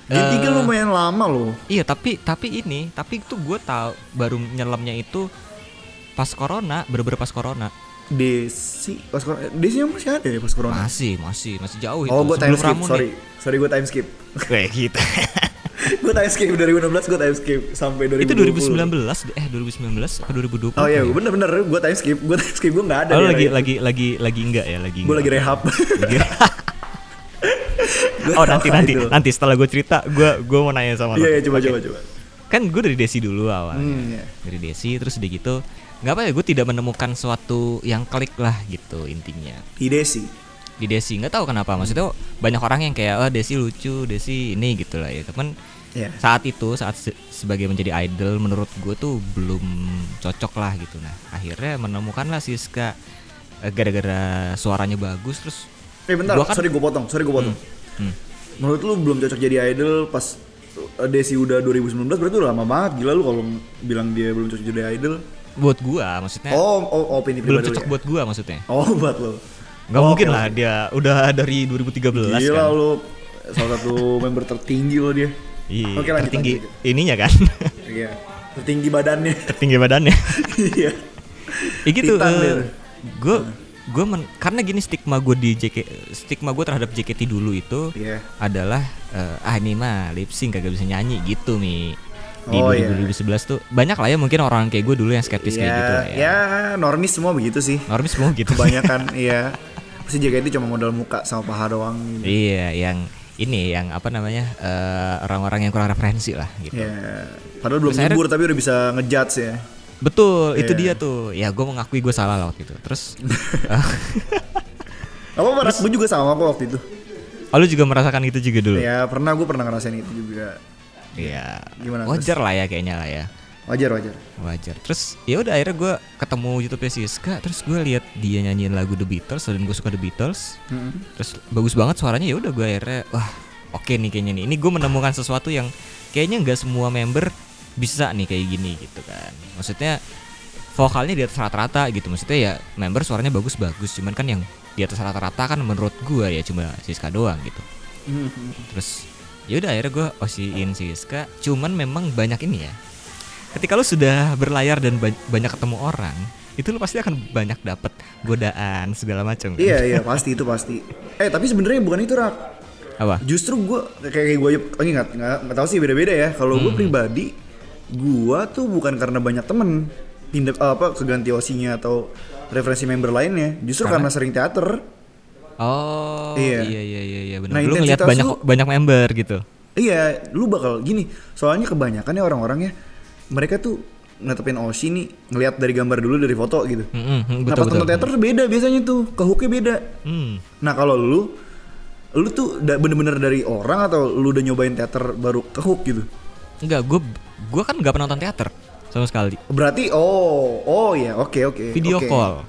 Gen 0.08 0.24
Eh, 0.24 0.40
3 0.40 0.56
lumayan 0.56 0.88
lama 0.88 1.24
loh. 1.24 1.50
Iya 1.68 1.84
tapi 1.84 2.16
tapi 2.16 2.64
ini 2.64 2.88
tapi 2.90 3.20
itu 3.20 3.36
gue 3.36 3.58
tahu 3.60 3.92
baru 4.12 4.40
nyelamnya 4.40 4.96
itu 4.96 5.28
pas 6.18 6.26
corona 6.28 6.82
bener-bener 6.84 7.14
pas 7.14 7.30
corona 7.30 7.70
Desi 8.08 8.98
pas 9.06 9.22
corona 9.22 9.46
Desi 9.52 9.78
yang 9.78 9.88
masih 9.88 10.10
ada 10.10 10.26
ya 10.26 10.40
pas 10.40 10.50
corona 10.50 10.74
masih 10.80 11.14
masih 11.16 11.54
masih 11.56 11.78
jauh 11.78 12.02
itu 12.02 12.10
oh 12.10 12.24
gue 12.24 12.36
time 12.36 12.56
skip 12.56 12.74
sorry 12.82 13.06
nih. 13.06 13.12
sorry 13.38 13.56
gue 13.56 13.70
time 13.70 13.86
skip 13.86 14.06
kayak 14.42 14.68
gitu 14.72 14.98
gue 16.02 16.12
time 16.12 16.26
skip 16.28 16.48
2016 16.50 16.58
gue 17.06 17.18
time 17.18 17.36
skip 17.36 17.60
sampai 17.72 18.04
2020 18.10 18.26
itu 18.26 18.34
2019 18.34 19.38
eh 19.38 19.46
2019 19.46 19.94
atau 20.18 20.32
2020 20.34 20.74
Oh 20.74 20.86
iya, 20.86 21.00
ya? 21.00 21.02
bener-bener 21.06 21.50
gue 21.62 21.80
time 21.80 21.94
skip, 21.94 22.18
gue 22.18 22.36
time 22.36 22.52
skip 22.52 22.72
gue 22.72 22.82
nggak 22.82 23.00
ada. 23.06 23.12
Oh, 23.14 23.22
lagi 23.22 23.46
itu. 23.46 23.54
lagi 23.54 23.74
lagi 23.78 24.08
lagi 24.18 24.40
enggak 24.42 24.66
ya 24.66 24.78
lagi 24.80 25.00
gue 25.00 25.14
lagi 25.14 25.28
enggak. 25.28 25.38
rehab. 25.38 25.58
Oh 28.30 28.44
nanti 28.44 28.68
nanti 28.68 28.92
idol. 28.92 29.08
nanti 29.08 29.30
setelah 29.30 29.54
gue 29.54 29.64
cerita 29.64 30.04
gue 30.04 30.42
gue 30.42 30.58
mau 30.58 30.68
nanya 30.68 30.98
sama 30.98 31.14
lo 31.14 31.18
Iya, 31.18 31.30
iya, 31.30 31.40
coba 31.40 31.56
Oke. 31.56 31.66
coba 31.66 31.78
coba. 31.80 31.98
kan 32.48 32.60
gue 32.62 32.80
dari 32.82 32.92
Desi 32.94 33.18
dulu 33.18 33.48
awalnya 33.48 33.80
Hmm, 33.80 34.04
iya. 34.10 34.24
dari 34.40 34.58
Desi 34.58 34.96
terus 34.96 35.16
udah 35.16 35.30
gitu 35.30 35.54
nggak 35.98 36.12
apa 36.12 36.22
ya 36.22 36.30
gue 36.30 36.44
tidak 36.46 36.64
menemukan 36.64 37.10
suatu 37.12 37.60
yang 37.82 38.04
klik 38.04 38.32
lah 38.36 38.54
gitu 38.66 39.04
intinya 39.04 39.58
Di 39.74 39.86
Desi. 39.86 40.22
di 40.74 40.86
Desi 40.86 41.16
nggak 41.16 41.32
tahu 41.32 41.44
kenapa 41.44 41.74
maksudnya 41.74 42.06
banyak 42.38 42.58
orang 42.58 42.80
yang 42.82 42.94
kayak 42.94 43.18
oh 43.18 43.28
Desi 43.28 43.54
lucu 43.54 44.04
Desi 44.04 44.54
ini 44.54 44.76
gitu 44.76 44.96
lah 44.96 45.08
ya 45.08 45.22
teman 45.22 45.54
Iya. 45.88 46.12
saat 46.14 46.44
itu 46.44 46.76
saat 46.76 46.92
se- 46.94 47.16
sebagai 47.28 47.64
menjadi 47.64 47.90
idol 47.98 48.36
menurut 48.38 48.68
gue 48.78 48.92
tuh 48.94 49.18
belum 49.32 49.64
cocok 50.18 50.52
lah 50.54 50.76
gitu 50.76 51.00
nah 51.00 51.10
akhirnya 51.30 51.74
menemukan 51.76 52.28
lah 52.28 52.38
Siska 52.38 52.92
eh, 53.58 53.72
gara-gara 53.72 54.20
suaranya 54.54 54.94
bagus 54.94 55.40
terus 55.40 55.58
Eh 56.04 56.12
bentar, 56.12 56.36
Gua 56.36 56.44
kan- 56.44 56.54
sorry 56.54 56.68
gue 56.68 56.78
potong, 56.78 57.04
sorry 57.04 57.20
gue 57.20 57.32
potong. 57.32 57.56
hmm, 57.98 58.12
Menurut 58.58 58.80
lu 58.80 58.96
belum 58.98 59.16
cocok 59.18 59.38
jadi 59.38 59.72
idol 59.72 60.06
pas 60.06 60.36
uh, 60.98 61.04
Desi 61.04 61.34
udah 61.34 61.58
2019 61.58 62.04
berarti 62.06 62.36
udah 62.36 62.48
lama 62.48 62.64
banget 62.64 62.92
gila 62.98 63.12
lu 63.12 63.22
kalau 63.22 63.42
bilang 63.80 64.12
dia 64.12 64.28
belum 64.30 64.46
cocok 64.46 64.64
jadi 64.66 64.92
idol. 64.94 65.20
Buat 65.58 65.78
gua 65.78 66.18
maksudnya 66.20 66.52
Oh, 66.52 66.78
oh, 66.82 67.18
opini 67.18 67.38
belum 67.38 67.58
pribadi 67.58 67.68
cocok 67.68 67.84
ya? 67.84 67.88
buat 67.88 68.02
gua 68.02 68.20
maksudnya 68.22 68.58
Oh, 68.66 68.86
buat 68.96 69.16
lo. 69.16 69.32
nggak 69.88 69.98
Oh, 69.98 70.06
mungkin 70.08 70.26
oke, 70.26 70.34
lah 70.34 70.44
dia 70.48 70.72
udah 70.90 71.16
dari 71.30 71.66
2013 71.66 72.38
Gila 72.38 72.54
kan 72.54 72.66
lu 72.70 72.90
salah 73.48 73.70
satu 73.74 73.94
member 74.22 74.44
tertinggi 74.44 74.96
lo 74.96 75.10
dia. 75.10 75.28
iya 75.66 75.92
Oke, 75.94 76.08
lanjut, 76.08 76.24
tertinggi 76.24 76.52
lanjut. 76.58 76.70
ininya 76.84 77.14
kan 77.18 77.32
Iya. 77.90 78.10
Tertinggi 78.54 78.88
badannya. 78.88 79.34
tertinggi 79.46 79.76
badannya 79.76 80.14
Iya. 80.74 80.90
ya 81.80 81.90
gitu 81.90 82.14
dia. 82.14 82.68
gue 83.16 83.36
gue 83.88 84.04
karena 84.36 84.60
gini 84.60 84.78
stigma 84.78 85.16
gue 85.16 85.32
di 85.32 85.56
JK 85.56 85.76
stigma 86.12 86.52
gue 86.52 86.60
terhadap 86.60 86.90
JKT 86.90 87.24
dulu 87.24 87.50
itu 87.50 87.88
Iya. 87.94 88.20
adalah 88.36 88.84
eh, 89.08 89.36
ah 89.40 89.56
ini 89.56 89.72
mah 89.72 90.12
lip 90.12 90.28
sync 90.28 90.52
kagak 90.52 90.70
bisa 90.70 90.84
nyanyi 90.84 91.24
gitu 91.24 91.56
mi 91.56 91.96
di 92.48 92.58
Oh, 92.58 92.72
iya. 92.72 92.88
2011 92.90 93.44
tuh 93.44 93.58
banyak 93.68 93.94
lah 93.94 94.08
ya 94.08 94.16
mungkin 94.16 94.40
orang 94.40 94.68
kayak 94.68 94.84
gue 94.84 94.96
dulu 94.96 95.10
yang 95.12 95.22
skeptis 95.22 95.54
kayak 95.54 95.70
gitu 95.70 95.92
lah 95.92 96.06
ya. 96.08 96.16
ya 96.16 96.34
normis 96.74 97.12
semua 97.12 97.32
begitu 97.32 97.60
sih. 97.60 97.78
Normis 97.84 98.16
semua 98.16 98.32
gitu. 98.32 98.48
Kebanyakan 98.52 99.12
iya. 99.28 99.52
Pasti 100.02 100.18
JKT 100.18 100.56
cuma 100.56 100.66
modal 100.66 100.90
muka 100.90 101.20
sama 101.22 101.44
paha 101.44 101.68
doang 101.68 101.96
gitu. 102.16 102.24
iya, 102.24 102.72
yang 102.72 103.04
ini 103.36 103.70
yang 103.70 103.92
apa 103.92 104.08
namanya 104.08 104.48
eh, 104.58 105.14
orang-orang 105.28 105.68
yang 105.68 105.72
kurang 105.72 105.92
referensi 105.92 106.32
lah 106.32 106.48
gitu. 106.58 106.80
Ya, 106.80 107.28
padahal 107.60 107.78
belum 107.84 107.92
Terus 107.94 108.08
nyebur 108.08 108.26
tapi 108.26 108.42
udah 108.48 108.56
bisa 108.56 108.74
ngejudge 108.96 109.34
ya. 109.38 109.54
Betul, 109.98 110.54
itu 110.56 110.72
Iya. 110.72 110.80
dia 110.80 110.92
tuh. 110.94 111.34
Ya 111.34 111.50
gue 111.50 111.64
mengakui 111.66 111.98
gue 111.98 112.14
salah 112.14 112.38
lah 112.38 112.46
waktu 112.50 112.64
itu. 112.64 112.74
Terus, 112.80 113.18
Apa 115.38 115.48
apa 115.54 115.70
gue 115.70 115.90
juga 115.92 116.06
sama 116.10 116.34
kok 116.34 116.46
waktu 116.56 116.64
itu. 116.72 116.78
oh, 117.48 117.56
lu 117.56 117.66
juga 117.70 117.84
merasakan 117.86 118.22
itu 118.26 118.38
juga 118.42 118.60
dulu. 118.60 118.78
Ya 118.78 119.06
pernah 119.06 119.32
gue 119.34 119.46
pernah 119.46 119.64
ngerasain 119.66 119.94
itu 119.94 120.12
juga. 120.14 120.58
Iya. 121.18 121.60
Gimana, 121.82 122.06
Wajar 122.06 122.38
lah 122.38 122.52
ya 122.54 122.64
kayaknya 122.70 122.94
lah 122.94 123.08
ya. 123.10 123.24
Wajar 123.68 123.92
wajar. 123.92 124.16
wajar 124.40 124.80
terus 124.80 125.20
ya 125.28 125.44
udah 125.44 125.52
akhirnya 125.52 125.76
gue 125.76 125.92
ketemu 126.16 126.50
YouTube 126.64 126.88
Siska 126.88 127.36
terus 127.44 127.60
gue 127.60 127.76
lihat 127.76 128.00
dia 128.16 128.40
nyanyiin 128.40 128.72
lagu 128.72 128.96
The 128.96 129.04
Beatles 129.04 129.44
dan 129.44 129.60
gue 129.60 129.76
suka 129.76 129.92
The 129.92 130.00
Beatles 130.00 130.56
Mm-mm. 130.72 131.04
terus 131.20 131.36
bagus 131.52 131.76
banget 131.76 132.00
suaranya 132.00 132.32
ya 132.32 132.40
udah 132.40 132.48
gue 132.48 132.64
akhirnya 132.64 133.04
wah 133.12 133.28
oke 133.76 133.92
nih 133.92 134.08
kayaknya 134.08 134.40
nih 134.40 134.44
ini 134.48 134.56
gue 134.56 134.70
menemukan 134.72 135.12
sesuatu 135.12 135.52
yang 135.52 135.68
kayaknya 136.16 136.40
nggak 136.40 136.64
semua 136.64 136.88
member 136.88 137.28
bisa 137.76 138.08
nih 138.16 138.24
kayak 138.24 138.56
gini 138.56 138.72
gitu 138.80 139.04
kan 139.04 139.36
maksudnya 139.60 140.00
vokalnya 140.72 141.12
di 141.12 141.22
atas 141.28 141.36
rata-rata 141.36 141.92
gitu 141.92 142.08
maksudnya 142.08 142.38
ya 142.40 142.52
member 142.80 143.04
suaranya 143.04 143.28
bagus-bagus 143.28 144.00
cuman 144.00 144.16
kan 144.16 144.24
yang 144.32 144.40
di 144.72 144.80
atas 144.80 144.96
rata-rata 144.96 145.44
kan 145.44 145.60
menurut 145.60 145.92
gue 146.08 146.24
ya 146.24 146.40
cuma 146.40 146.72
Siska 146.80 147.12
doang 147.12 147.36
gitu 147.44 147.60
terus 148.72 149.04
ya 149.48 149.58
udah 149.58 149.70
akhirnya 149.72 149.92
gue 149.92 150.06
osiin 150.20 150.70
Siska 150.72 151.24
cuman 151.40 151.72
memang 151.72 152.12
banyak 152.12 152.38
ini 152.44 152.68
ya 152.68 152.72
ketika 153.48 153.74
lu 153.74 153.82
sudah 153.82 154.36
berlayar 154.36 154.76
dan 154.78 155.00
ba- 155.00 155.16
banyak 155.26 155.50
ketemu 155.50 155.76
orang 155.80 156.16
itu 156.54 156.68
lu 156.68 156.76
pasti 156.76 156.98
akan 156.98 157.14
banyak 157.30 157.58
dapat 157.62 157.94
godaan 158.26 158.90
segala 158.90 159.22
macam 159.22 159.54
kan? 159.54 159.62
Iya 159.62 159.78
iya 159.86 159.98
pasti 160.02 160.34
itu 160.34 160.42
pasti. 160.42 160.82
Eh 161.14 161.30
tapi 161.30 161.46
sebenarnya 161.46 161.78
bukan 161.78 162.02
itu 162.02 162.18
rak. 162.18 162.34
apa 162.98 163.22
Justru 163.22 163.62
gue 163.62 163.80
kayak 164.02 164.42
gue 164.42 164.50
oh, 164.74 164.82
nggak 164.82 165.06
nggak 165.14 165.36
nggak 165.46 165.54
tahu 165.56 165.66
sih 165.70 165.78
beda-beda 165.78 166.10
ya. 166.10 166.34
Kalau 166.34 166.58
Hmm. 166.58 166.66
gue 166.66 166.72
pribadi, 166.74 167.30
gue 167.88 168.40
tuh 168.50 168.66
bukan 168.66 168.98
karena 168.98 169.22
banyak 169.22 169.46
temen 169.46 169.86
pindah 170.34 170.58
apa 170.58 170.98
keganti 170.98 171.30
osinya 171.30 171.78
atau 171.78 172.10
referensi 172.50 172.90
member 172.90 173.14
lainnya. 173.14 173.54
Justru 173.62 173.86
karena, 173.86 174.10
sering 174.10 174.34
teater. 174.34 174.82
Oh 175.58 176.34
Iya. 176.34 176.60
iya 176.62 176.80
iya 176.80 177.02
iya, 177.02 177.20
iya 177.26 177.36
benar 177.38 177.54
Nah, 177.54 177.62
lu 177.62 177.74
ngeliat 177.76 178.00
banyak 178.00 178.26
lu- 178.26 178.40
banyak 178.40 178.66
member 178.66 179.08
gitu 179.12 179.38
Iya, 179.78 180.26
lu 180.34 180.50
bakal 180.50 180.82
gini. 180.82 181.06
Soalnya 181.38 181.70
kebanyakan 181.70 182.10
ya 182.10 182.26
orang-orang 182.26 182.58
ya 182.66 182.70
mereka 183.30 183.62
tuh 183.62 183.78
netepin 184.18 184.58
Oshi 184.58 184.90
nih 184.90 185.06
ngelihat 185.30 185.54
dari 185.54 185.70
gambar 185.70 186.02
dulu 186.02 186.18
dari 186.18 186.34
foto 186.34 186.66
gitu. 186.66 186.82
Mm, 186.90 186.98
mm, 186.98 187.06
mm, 187.06 187.22
nah 187.22 187.42
betul 187.46 187.54
pas 187.54 187.62
nonton 187.62 187.78
betul 187.78 187.90
teater 187.94 188.10
beda 188.18 188.42
biasanya 188.50 188.80
tuh, 188.82 189.06
ke 189.14 189.22
hooknya 189.22 189.50
beda. 189.54 189.74
Hmm. 190.02 190.42
Nah 190.58 190.74
kalau 190.74 190.98
lu, 190.98 191.30
lu 192.10 192.28
tuh 192.34 192.58
bener-bener 192.58 193.22
dari 193.22 193.46
orang 193.46 193.86
atau 193.86 194.10
lu 194.10 194.34
udah 194.34 194.42
nyobain 194.42 194.74
teater 194.74 195.14
baru 195.14 195.46
ke 195.46 195.60
hook 195.62 195.80
gitu? 195.86 196.02
enggak 196.58 196.82
gue 196.82 196.98
gue 197.54 197.62
kan 197.62 197.78
nggak 197.78 197.92
pernah 197.94 198.10
nonton 198.10 198.18
teater 198.18 198.48
sama 198.90 199.06
sekali 199.06 199.38
Berarti 199.46 199.94
oh 199.94 200.58
oh 200.66 200.90
ya 200.98 201.14
oke 201.14 201.54
oke. 201.54 201.70
video 201.70 202.02
oke. 202.02 202.10
call 202.10 202.42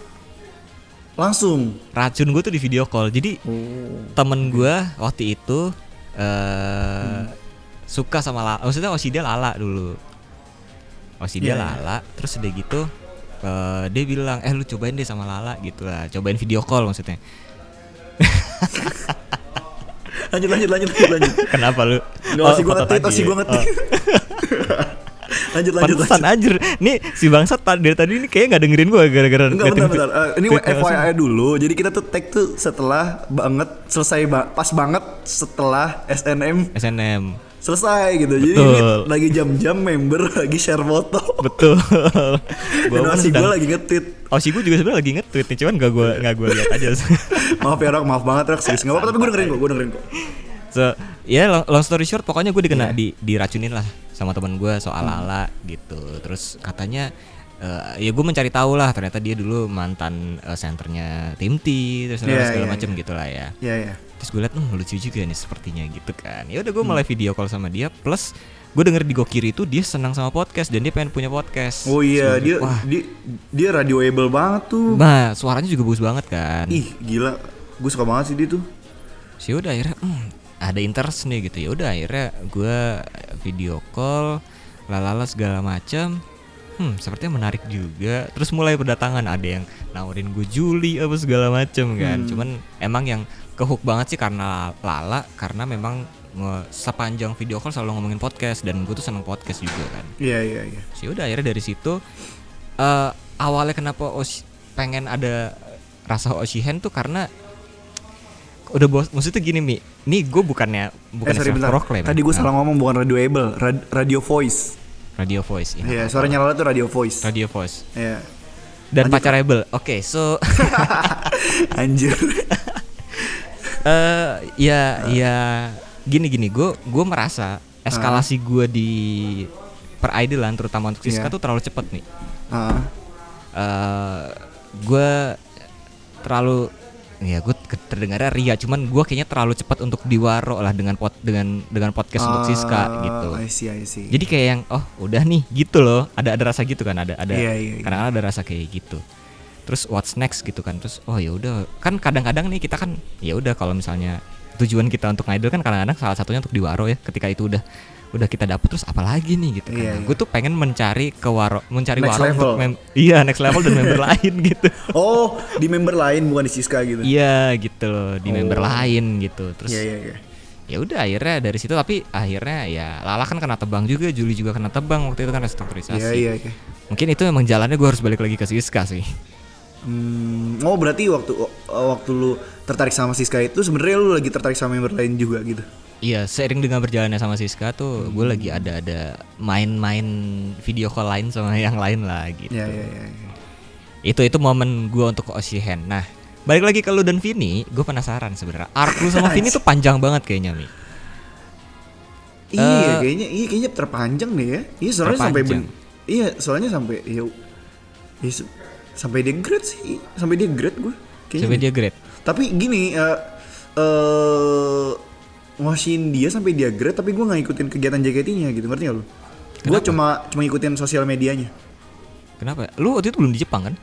Langsung. 1.20 1.76
racun 1.92 2.32
gue 2.32 2.42
tuh 2.42 2.50
di 2.50 2.58
video 2.58 2.88
call 2.88 3.12
jadi 3.12 3.36
Oh. 3.44 4.08
temen 4.16 4.48
gue 4.48 4.72
waktu 4.96 5.36
itu 5.36 5.76
eh 6.16 7.22
suka 7.84 8.22
sama 8.22 8.40
Lala 8.40 8.64
maksudnya 8.64 8.88
dia 9.10 9.20
Lala 9.20 9.52
dulu 9.54 10.00
Osi 11.20 11.38
dia 11.38 11.54
Iya. 11.54 11.60
Lala 11.60 12.00
terus 12.16 12.40
udah 12.40 12.52
gitu 12.52 12.82
eh 13.40 13.84
dia 13.92 14.04
bilang 14.04 14.40
eh 14.40 14.52
lu 14.52 14.64
cobain 14.64 14.96
deh 14.96 15.04
sama 15.04 15.24
Lala 15.24 15.60
gitu 15.60 15.84
lah 15.84 16.08
cobain 16.08 16.36
video 16.36 16.64
call 16.64 16.88
maksudnya 16.88 17.20
lanjut 20.30 20.50
lanjut 20.50 20.70
lanjut 20.70 20.90
lanjut 21.10 21.34
Kenapa 21.58 21.82
lu? 21.84 21.98
Nggak, 21.98 22.46
masih 22.46 22.64
nge-tweet, 22.78 22.90
tadi 22.94 23.02
masih 23.02 23.22
ya? 23.22 23.26
gua 23.26 23.36
nge-tweet. 23.42 23.68
lanjut 25.50 25.74
lanjut 25.74 25.96
Pantesan 25.98 26.20
lanjut 26.20 26.30
anjir. 26.30 26.54
Nih 26.78 26.96
si 27.14 27.26
bangsat 27.28 27.60
tadi 27.60 27.80
dari 27.82 27.96
tadi 27.96 28.12
ini 28.16 28.28
kayaknya 28.28 28.48
nggak 28.50 28.64
dengerin 28.64 28.88
gua 28.88 29.04
gara-gara 29.06 29.44
Enggak 29.48 29.66
bentar 29.70 29.90
bentar. 29.90 30.10
Eh, 30.10 30.30
ini. 30.38 30.48
FYI 30.52 31.12
dulu. 31.14 31.50
Jadi 31.56 31.74
kita 31.74 31.90
tuh 31.90 32.04
tag 32.04 32.24
tuh 32.28 32.54
setelah 32.56 33.06
banget 33.28 33.70
selesai 33.86 34.22
ba- 34.26 34.48
pas 34.48 34.70
banget 34.70 35.02
setelah 35.24 36.06
SNM 36.06 36.74
SNM. 36.74 37.24
selesai 37.60 38.16
gitu. 38.18 38.34
Jadi 38.34 38.56
Betul. 38.56 38.72
ini 38.72 38.82
lagi 39.06 39.28
jam-jam 39.30 39.76
member 39.76 40.22
lagi 40.32 40.56
share 40.56 40.80
foto. 40.80 41.20
Betul. 41.40 41.76
Gua 42.92 43.00
masih 43.06 43.30
gue 43.30 43.50
lagi 43.50 43.66
nge-tweet. 43.68 44.06
Oh 44.30 44.38
sih 44.38 44.50
gue 44.50 44.62
juga 44.62 44.80
sebenarnya 44.80 44.98
lagi 44.98 45.12
nge-tweet 45.18 45.46
nih, 45.46 45.58
cuman 45.60 45.74
gak 45.76 45.92
gue 45.92 46.10
nggak 46.22 46.34
gue 46.36 46.48
lihat 46.54 46.70
aja. 46.72 46.90
maaf 47.64 47.78
ya 47.78 47.90
Rak, 47.92 48.04
maaf 48.04 48.24
banget 48.24 48.46
Rak. 48.48 48.60
Serius 48.62 48.82
nggak 48.82 48.96
apa-apa 48.96 49.08
tapi 49.10 49.18
gue 49.18 49.28
dengerin 49.28 49.48
kok, 49.48 49.60
gue 49.60 49.70
dengerin 49.70 49.90
kok. 49.92 50.04
So, 50.70 50.94
ya 51.26 51.50
long, 51.50 51.66
long 51.68 51.84
story 51.84 52.06
short, 52.06 52.24
pokoknya 52.24 52.50
gue 52.50 52.64
dikena 52.64 52.90
di 52.94 53.14
diracunin 53.18 53.74
lah 53.74 53.86
sama 54.12 54.32
teman 54.32 54.56
gue 54.56 54.78
soal 54.78 55.04
Lala 55.04 55.48
gitu. 55.64 56.00
Terus 56.20 56.60
katanya 56.60 57.08
eh, 57.58 58.08
ya 58.08 58.12
gue 58.12 58.24
mencari 58.24 58.52
tahu 58.52 58.76
lah 58.76 58.92
ternyata 58.92 59.18
dia 59.18 59.36
dulu 59.36 59.68
mantan 59.68 60.38
eh, 60.40 60.58
senternya 60.58 61.34
tim 61.36 61.56
T 61.56 61.68
terus 62.12 62.24
Iya, 62.24 62.52
segala 62.52 62.68
iya, 62.68 62.72
macem 62.72 62.90
iya. 62.92 62.98
gitu 63.00 63.12
lah 63.16 63.28
ya. 63.28 63.48
Iya 63.60 63.76
iya. 63.76 63.94
Terus 64.20 64.30
gue 64.30 64.42
liat, 64.44 64.52
hmm, 64.52 64.76
lucu 64.76 64.96
juga 65.00 65.24
nih 65.24 65.38
sepertinya 65.38 65.84
gitu 65.88 66.12
kan. 66.12 66.44
Ya 66.52 66.60
udah 66.60 66.72
gue 66.76 66.84
mulai 66.84 67.08
video 67.08 67.32
call 67.32 67.48
sama 67.48 67.72
dia. 67.72 67.88
Plus 67.88 68.36
gue 68.70 68.84
denger 68.86 69.02
di 69.02 69.16
Gokiri 69.16 69.50
itu 69.50 69.64
dia 69.64 69.82
senang 69.82 70.12
sama 70.12 70.30
podcast 70.30 70.70
dan 70.70 70.84
dia 70.84 70.92
pengen 70.92 71.10
punya 71.10 71.32
podcast. 71.32 71.88
Oh 71.88 72.04
iya, 72.04 72.36
So, 72.38 72.44
dia 72.44 72.56
wah, 72.60 72.78
dia 72.84 73.02
dia 73.50 73.70
radioable 73.72 74.28
banget 74.28 74.70
tuh. 74.70 74.94
nah 74.94 75.32
suaranya 75.32 75.72
juga 75.72 75.88
bagus 75.88 76.04
banget 76.04 76.26
kan. 76.28 76.68
Ih, 76.68 76.92
gila. 77.00 77.40
Gue 77.80 77.90
suka 77.90 78.04
banget 78.04 78.30
sih 78.30 78.36
dia 78.36 78.50
tuh. 78.52 78.64
sih 79.40 79.56
udah 79.56 79.72
akhirnya 79.72 79.96
hmm, 80.04 80.39
ada 80.60 80.80
interest 80.80 81.26
nih 81.26 81.48
gitu. 81.48 81.58
Ya 81.66 81.70
udah 81.72 81.88
akhirnya 81.96 82.28
gue 82.52 82.78
video 83.44 83.80
call 83.96 84.44
lalala 84.92 85.26
segala 85.26 85.62
macam 85.64 86.20
hmm 86.80 86.96
sepertinya 87.00 87.36
menarik 87.36 87.64
juga. 87.68 88.32
Terus 88.32 88.56
mulai 88.56 88.80
berdatangan 88.80 89.28
ada 89.28 89.48
yang 89.60 89.64
nawarin 89.92 90.32
gue 90.32 90.48
Juli 90.48 91.00
apa 91.00 91.16
segala 91.20 91.52
macam 91.52 92.00
kan. 92.00 92.24
Cuman 92.28 92.60
emang 92.80 93.04
yang 93.04 93.22
kehook 93.60 93.84
banget 93.84 94.16
sih 94.16 94.20
karena 94.20 94.72
Lala 94.80 95.28
karena 95.36 95.68
memang 95.68 96.08
sepanjang 96.72 97.36
video 97.36 97.60
call 97.60 97.76
selalu 97.76 98.00
ngomongin 98.00 98.22
podcast 98.22 98.64
dan 98.64 98.88
gue 98.88 98.96
tuh 98.96 99.04
seneng 99.04 99.28
podcast 99.28 99.60
juga 99.60 99.84
kan. 99.92 100.06
Iya 100.22 100.40
iya 100.40 100.62
iya. 100.72 100.82
sih 100.96 101.12
udah 101.12 101.28
akhirnya 101.28 101.52
dari 101.52 101.60
situ 101.60 102.00
eh 102.80 103.12
awalnya 103.40 103.76
kenapa 103.76 104.08
Osh 104.08 104.48
pengen 104.80 105.12
ada 105.12 105.52
rasa 106.08 106.32
Oshihen 106.32 106.80
tuh 106.80 106.90
karena 106.96 107.28
udah 108.70 108.88
bos 108.88 109.10
maksudnya 109.12 109.42
gini 109.42 109.60
mi 109.60 109.78
nih 110.10 110.26
gue 110.26 110.42
bukannya 110.42 110.90
bukan 111.14 111.30
Eh 111.30 111.36
sorry 111.36 111.52
bentar. 111.52 111.70
proklaim 111.70 112.02
Tadi 112.02 112.20
gue 112.20 112.34
salah 112.34 112.50
ngomong 112.52 112.76
bukan 112.76 112.96
radioable, 113.00 113.54
rad- 113.56 113.86
radio 113.90 114.18
voice. 114.18 114.74
radio 115.14 115.40
voice 115.40 115.76
ya 115.76 115.84
Iya, 115.86 116.04
suaranya 116.08 116.40
Lala 116.40 116.54
tuh 116.54 116.66
radio 116.66 116.88
voice. 116.88 117.22
radio 117.22 117.46
voice 117.46 117.86
Iya. 117.92 118.24
dan 118.90 119.06
pacarable 119.08 119.70
oke 119.70 120.02
so 120.02 120.40
Anjir. 121.78 122.16
eh 123.82 124.30
ya 124.58 124.82
ya 125.08 125.36
gini 126.04 126.28
gini 126.28 126.48
gue 126.48 126.74
gue 126.76 127.04
merasa 127.04 127.58
eskalasi 127.82 128.36
gue 128.38 128.66
di 128.66 128.92
peridolan 129.98 130.56
terutama 130.56 130.90
untuk 130.90 131.04
Siska 131.04 131.22
Iya. 131.22 131.32
tuh 131.32 131.40
terlalu 131.40 131.62
cepet 131.62 131.86
nih 131.92 132.04
Ah. 132.50 132.80
eh 133.54 134.24
gue 134.80 135.12
terlalu 136.22 136.68
ya 137.20 137.44
gue 137.44 137.52
terdengarnya 137.92 138.32
ria 138.32 138.56
cuman 138.56 138.88
gue 138.88 139.04
kayaknya 139.04 139.28
terlalu 139.28 139.52
cepat 139.52 139.84
untuk 139.84 140.00
diwaro 140.08 140.64
lah 140.64 140.72
dengan 140.72 140.96
pot 140.96 141.12
dengan 141.20 141.60
dengan 141.68 141.92
podcast 141.92 142.24
untuk 142.24 142.48
Siska 142.48 142.80
Ah, 142.80 142.88
gitu. 143.04 143.28
I 143.36 143.48
see, 143.52 143.68
I 143.68 143.84
see. 143.84 144.08
jadi 144.08 144.24
kayak 144.24 144.46
yang 144.48 144.62
oh 144.72 144.84
udah 144.98 145.28
nih 145.28 145.44
gitu 145.52 145.84
loh. 145.84 146.08
Ada 146.16 146.40
ada 146.40 146.44
rasa 146.48 146.64
gitu 146.64 146.80
kan 146.88 146.96
ada 146.96 147.20
ada 147.20 147.36
Iya, 147.36 147.54
iya, 147.60 147.74
iya. 147.76 147.84
kadang 147.84 148.08
ada 148.08 148.20
rasa 148.24 148.40
kayak 148.40 148.72
gitu. 148.72 149.04
Terus 149.68 149.84
what's 149.86 150.16
next? 150.16 150.48
gitu 150.48 150.64
kan. 150.64 150.80
Terus 150.80 151.04
oh 151.06 151.20
ya 151.20 151.36
udah. 151.36 151.68
Kan 151.84 152.00
kadang-kadang 152.00 152.48
nih 152.48 152.64
kita 152.64 152.80
kan 152.80 152.96
ya 153.20 153.36
udah 153.36 153.52
kalau 153.54 153.76
misalnya 153.76 154.24
tujuan 154.58 154.88
kita 154.88 155.12
untuk 155.12 155.28
ngidol 155.28 155.52
kan 155.52 155.60
kadang-kadang 155.60 155.96
salah 155.96 156.16
satunya 156.16 156.40
untuk 156.40 156.52
diwaro 156.52 156.88
ya 156.88 156.96
ketika 157.00 157.28
itu 157.28 157.48
udah 157.48 157.60
udah 158.10 158.26
kita 158.26 158.44
dapet 158.44 158.68
terus 158.68 158.82
apa 158.84 159.00
lagi 159.00 159.34
nih 159.34 159.52
gitu 159.56 159.70
kan 159.70 159.78
Iya, 159.78 159.92
Nah, 159.92 159.96
iya. 159.96 160.06
gue 160.06 160.16
tuh 160.16 160.26
pengen 160.26 160.54
mencari 160.54 161.12
ke 161.12 161.28
waro 161.28 161.62
mencari 161.68 162.00
Next 162.00 162.10
waro 162.12 162.24
untuk 162.26 162.42
level. 162.42 162.52
mem- 162.58 162.80
iya 162.94 163.18
next 163.22 163.38
level 163.38 163.62
dan 163.62 163.74
member 163.76 164.00
lain 164.08 164.34
gitu 164.44 164.68
Oh, 164.92 165.26
di 165.56 165.68
member 165.68 165.94
lain 165.94 166.26
bukan 166.26 166.44
di 166.44 166.52
Siska 166.52 166.82
gitu. 166.82 167.02
Iya 167.02 167.54
gitu 167.56 167.86
loh 167.86 168.18
di 168.18 168.30
member 168.30 168.58
Oh. 168.58 168.66
lain 168.66 169.04
gitu 169.20 169.46
terus 169.54 169.70
Iya, 169.70 169.82
iya, 169.84 169.98
iya. 170.04 170.16
ya 170.68 170.78
udah 170.80 171.00
akhirnya 171.00 171.36
dari 171.40 171.58
situ 171.58 171.72
tapi 171.72 172.02
akhirnya 172.08 172.60
ya 172.66 172.88
Lala 173.00 173.24
kan 173.24 173.38
kena 173.38 173.56
tebang 173.56 173.86
juga 173.86 174.10
Juli 174.10 174.34
juga 174.34 174.52
kena 174.52 174.70
tebang 174.70 175.06
waktu 175.06 175.24
itu 175.24 175.32
kan 175.32 175.42
restrukturisasi 175.42 175.98
Iya, 176.00 176.10
iya, 176.12 176.34
iya. 176.36 176.52
mungkin 176.88 177.08
itu 177.08 177.22
emang 177.24 177.42
jalannya 177.44 177.74
gue 177.74 177.88
harus 177.88 178.00
balik 178.00 178.18
lagi 178.20 178.36
ke 178.36 178.46
Siska 178.46 178.84
sih 178.84 179.06
Hmm, 179.80 180.60
oh 180.60 180.76
berarti 180.76 181.08
waktu 181.08 181.32
waktu 181.66 182.12
lu 182.12 182.36
tertarik 182.70 182.92
sama 182.92 183.12
Siska 183.12 183.42
itu 183.42 183.58
sebenarnya 183.60 183.98
lu 183.98 184.14
lagi 184.14 184.30
tertarik 184.30 184.54
sama 184.54 184.78
member 184.78 184.94
lain 184.94 185.18
juga 185.18 185.42
gitu. 185.42 185.66
iya 186.00 186.24
seiring 186.24 186.62
dengan 186.62 186.78
berjalannya 186.78 187.18
sama 187.18 187.34
Siska 187.34 187.74
tuh 187.74 188.08
gue 188.08 188.24
lagi 188.24 188.48
ada 188.48 188.78
ada 188.78 189.00
main-main 189.36 190.06
video 190.60 190.88
call 190.88 191.10
lain 191.10 191.28
sama 191.28 191.58
yang 191.58 191.74
lain 191.76 192.04
lah 192.04 192.30
gitu 192.30 192.52
Iya, 192.52 192.66
iya, 192.66 192.86
iya. 192.86 193.04
iya. 193.10 193.30
itu 194.06 194.22
itu 194.22 194.38
momen 194.38 194.88
gue 194.88 195.04
untuk 195.04 195.26
ke 195.26 195.34
Oshihen 195.34 195.84
nah 195.84 196.06
balik 196.42 196.64
lagi 196.64 196.80
ke 196.80 196.88
lu 196.88 197.02
dan 197.02 197.18
Vini 197.18 197.66
gue 197.66 197.82
penasaran 197.82 198.32
sebenarnya 198.32 198.70
arc 198.72 198.96
lu 199.00 199.10
sama 199.10 199.28
Vini 199.36 199.50
tuh 199.50 199.60
panjang 199.60 199.98
banget 199.98 200.24
kayaknya 200.24 200.54
mi 200.54 200.70
Iya, 202.50 202.98
kayaknya 202.98 203.28
iya 203.28 203.46
kayaknya 203.46 203.72
terpanjang 203.72 204.32
deh 204.34 204.48
ya. 204.48 204.62
Iya, 204.80 204.92
soalnya 204.92 205.20
sampai 205.22 205.42
Terpanjang. 205.44 205.64
ben- 205.64 205.78
Iya, 206.10 206.28
soalnya 206.36 206.70
sampai 206.72 206.96
ya, 207.06 207.22
ya 208.20 208.32
se- 208.34 208.50
sampai 208.96 209.22
dia 209.22 209.38
grade 209.38 209.62
sih, 209.64 210.02
sampai 210.16 210.34
dia 210.34 210.50
grade 210.50 210.78
gue. 210.80 210.96
Sampai 211.32 211.62
dia 211.62 211.70
great 211.70 211.94
Tapi 212.30 212.54
gini, 212.54 212.94
eh 212.94 213.18
eh 213.74 214.90
ngasihin 215.58 216.14
dia 216.14 216.30
sampai 216.30 216.54
dia 216.54 216.70
grade 216.70 216.96
tapi 216.96 217.12
gue 217.12 217.20
nggak 217.20 217.42
ikutin 217.44 217.68
kegiatan 217.68 218.00
JKT-nya 218.00 218.54
gitu, 218.54 218.70
ngerti 218.70 218.86
gak 218.86 218.96
lu? 218.96 219.04
Gue 219.60 219.80
cuma 219.84 220.24
cuma 220.30 220.40
ngikutin 220.40 220.78
sosial 220.78 221.04
medianya. 221.04 221.50
kenapa 222.38 222.72
lu 222.80 222.96
waktu 222.96 223.12
itu 223.12 223.20
belum 223.20 223.34
di 223.34 223.42
Jepang 223.42 223.68
kan 223.68 223.76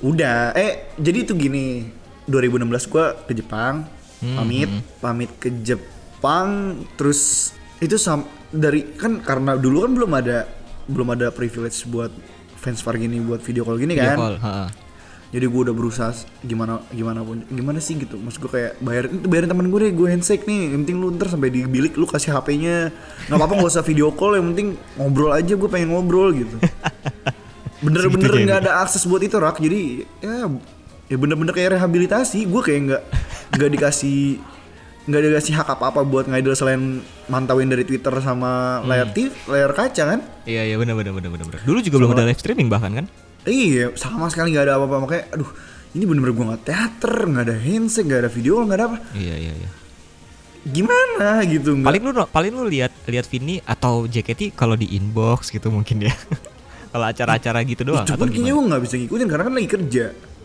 Udah, 0.00 0.52
eh 0.52 0.92
jadi 0.96 1.24
itu 1.24 1.32
gini, 1.34 1.84
2016 2.24 2.64
gua 2.88 3.12
ke 3.18 3.32
Jepang, 3.32 3.84
Hmm, 4.14 4.40
pamit, 4.40 4.70
pamit 4.98 5.28
ke 5.36 5.52
Jepang, 5.60 6.48
terus 6.96 7.52
itu 7.76 7.96
sam 7.96 8.24
dari 8.48 8.96
kan 8.96 9.20
karena 9.20 9.52
dulu 9.52 9.84
kan 9.84 9.92
belum 9.92 10.12
ada 10.14 10.48
belum 10.86 11.08
ada 11.12 11.28
privilege 11.28 11.84
buat 11.84 12.08
fans 12.54 12.80
far 12.80 12.96
gini 12.96 13.20
buat 13.20 13.40
video 13.40 13.68
call 13.68 13.76
gini 13.76 13.92
Video 13.92 14.08
kan. 14.08 14.16
call. 14.16 14.36
Jadi 15.34 15.50
gue 15.50 15.60
udah 15.66 15.74
berusaha 15.74 16.14
gimana 16.46 16.78
gimana 16.94 17.26
pun 17.26 17.42
gimana 17.50 17.82
sih 17.82 17.98
gitu. 17.98 18.14
Maksud 18.14 18.38
gue 18.46 18.50
kayak 18.54 18.72
bayar 18.78 19.10
itu 19.10 19.26
bayarin 19.26 19.50
temen 19.50 19.66
gue 19.66 19.80
deh, 19.82 19.90
gue 19.90 20.06
handshake 20.06 20.46
nih. 20.46 20.70
Yang 20.70 20.80
penting 20.86 20.96
lu 21.02 21.10
ntar 21.18 21.26
sampai 21.26 21.50
di 21.50 21.66
bilik 21.66 21.98
lu 21.98 22.06
kasih 22.06 22.38
HP-nya. 22.38 22.94
nggak 23.26 23.34
apa-apa 23.34 23.58
nggak 23.58 23.72
usah 23.74 23.82
video 23.82 24.14
call, 24.14 24.38
yang 24.38 24.54
penting 24.54 24.78
ngobrol 24.94 25.34
aja. 25.34 25.58
Gue 25.58 25.66
pengen 25.66 25.90
ngobrol 25.90 26.30
gitu. 26.38 26.54
Bener-bener 27.82 28.30
nggak 28.46 28.58
ada 28.62 28.86
akses 28.86 29.02
buat 29.10 29.26
itu 29.26 29.34
rak. 29.34 29.58
Jadi 29.58 30.06
ya 30.22 30.46
ya 31.10 31.16
bener-bener 31.18 31.50
kayak 31.50 31.82
rehabilitasi. 31.82 32.46
Gue 32.46 32.62
kayak 32.62 32.80
nggak 32.86 33.02
nggak 33.58 33.70
dikasih 33.74 34.38
nggak 35.04 35.20
dikasih 35.20 35.52
hak 35.58 35.68
apa-apa 35.68 36.00
buat 36.06 36.30
ngidol 36.30 36.54
selain 36.54 37.02
mantauin 37.26 37.68
dari 37.68 37.82
Twitter 37.82 38.14
sama 38.22 38.80
layar 38.86 39.10
TV, 39.10 39.34
layar 39.50 39.74
kaca 39.74 40.14
kan. 40.14 40.20
Iya 40.46 40.62
iya 40.62 40.78
benar 40.78 40.94
benar 40.94 41.10
benar 41.10 41.30
benar. 41.34 41.46
benar. 41.50 41.60
Dulu 41.66 41.78
juga 41.82 41.96
belum 41.98 42.14
ada 42.14 42.24
live 42.24 42.38
streaming 42.38 42.70
bahkan 42.70 43.02
kan? 43.02 43.06
Iya, 43.44 43.92
sama 43.94 44.26
sekali 44.28 44.52
nggak 44.52 44.64
ada 44.64 44.74
apa-apa 44.76 44.96
makanya, 45.04 45.24
aduh, 45.32 45.50
ini 45.92 46.04
bener-bener 46.04 46.32
gue 46.32 46.44
nggak 46.48 46.62
teater, 46.64 47.14
nggak 47.24 47.44
ada 47.44 47.56
handshake, 47.56 48.06
nggak 48.08 48.20
ada 48.24 48.30
video, 48.32 48.54
nggak 48.60 48.78
ada 48.78 48.86
apa. 48.88 48.98
Iya 49.12 49.34
iya 49.36 49.52
iya. 49.52 49.70
Gimana 50.64 51.44
gitu? 51.44 51.76
Nggak, 51.76 51.86
Paling 51.86 52.02
lu 52.02 52.10
paling 52.26 52.52
lu 52.56 52.64
lihat 52.64 52.92
lihat 53.04 53.28
Vini 53.28 53.60
atau 53.60 54.08
JKT 54.08 54.56
kalau 54.56 54.74
di 54.74 54.96
inbox 54.96 55.52
gitu 55.52 55.68
mungkin 55.68 56.08
ya. 56.08 56.14
kalau 56.94 57.04
acara-acara 57.04 57.58
gitu 57.66 57.82
doang 57.82 58.06
itu 58.06 58.14
pun 58.14 58.30
kayaknya 58.30 58.52
gue 58.54 58.64
nggak 58.70 58.82
bisa 58.86 58.94
ngikutin 58.96 59.26
karena 59.28 59.44
kan 59.44 59.54
lagi 59.54 59.68
kerja. 59.68 60.04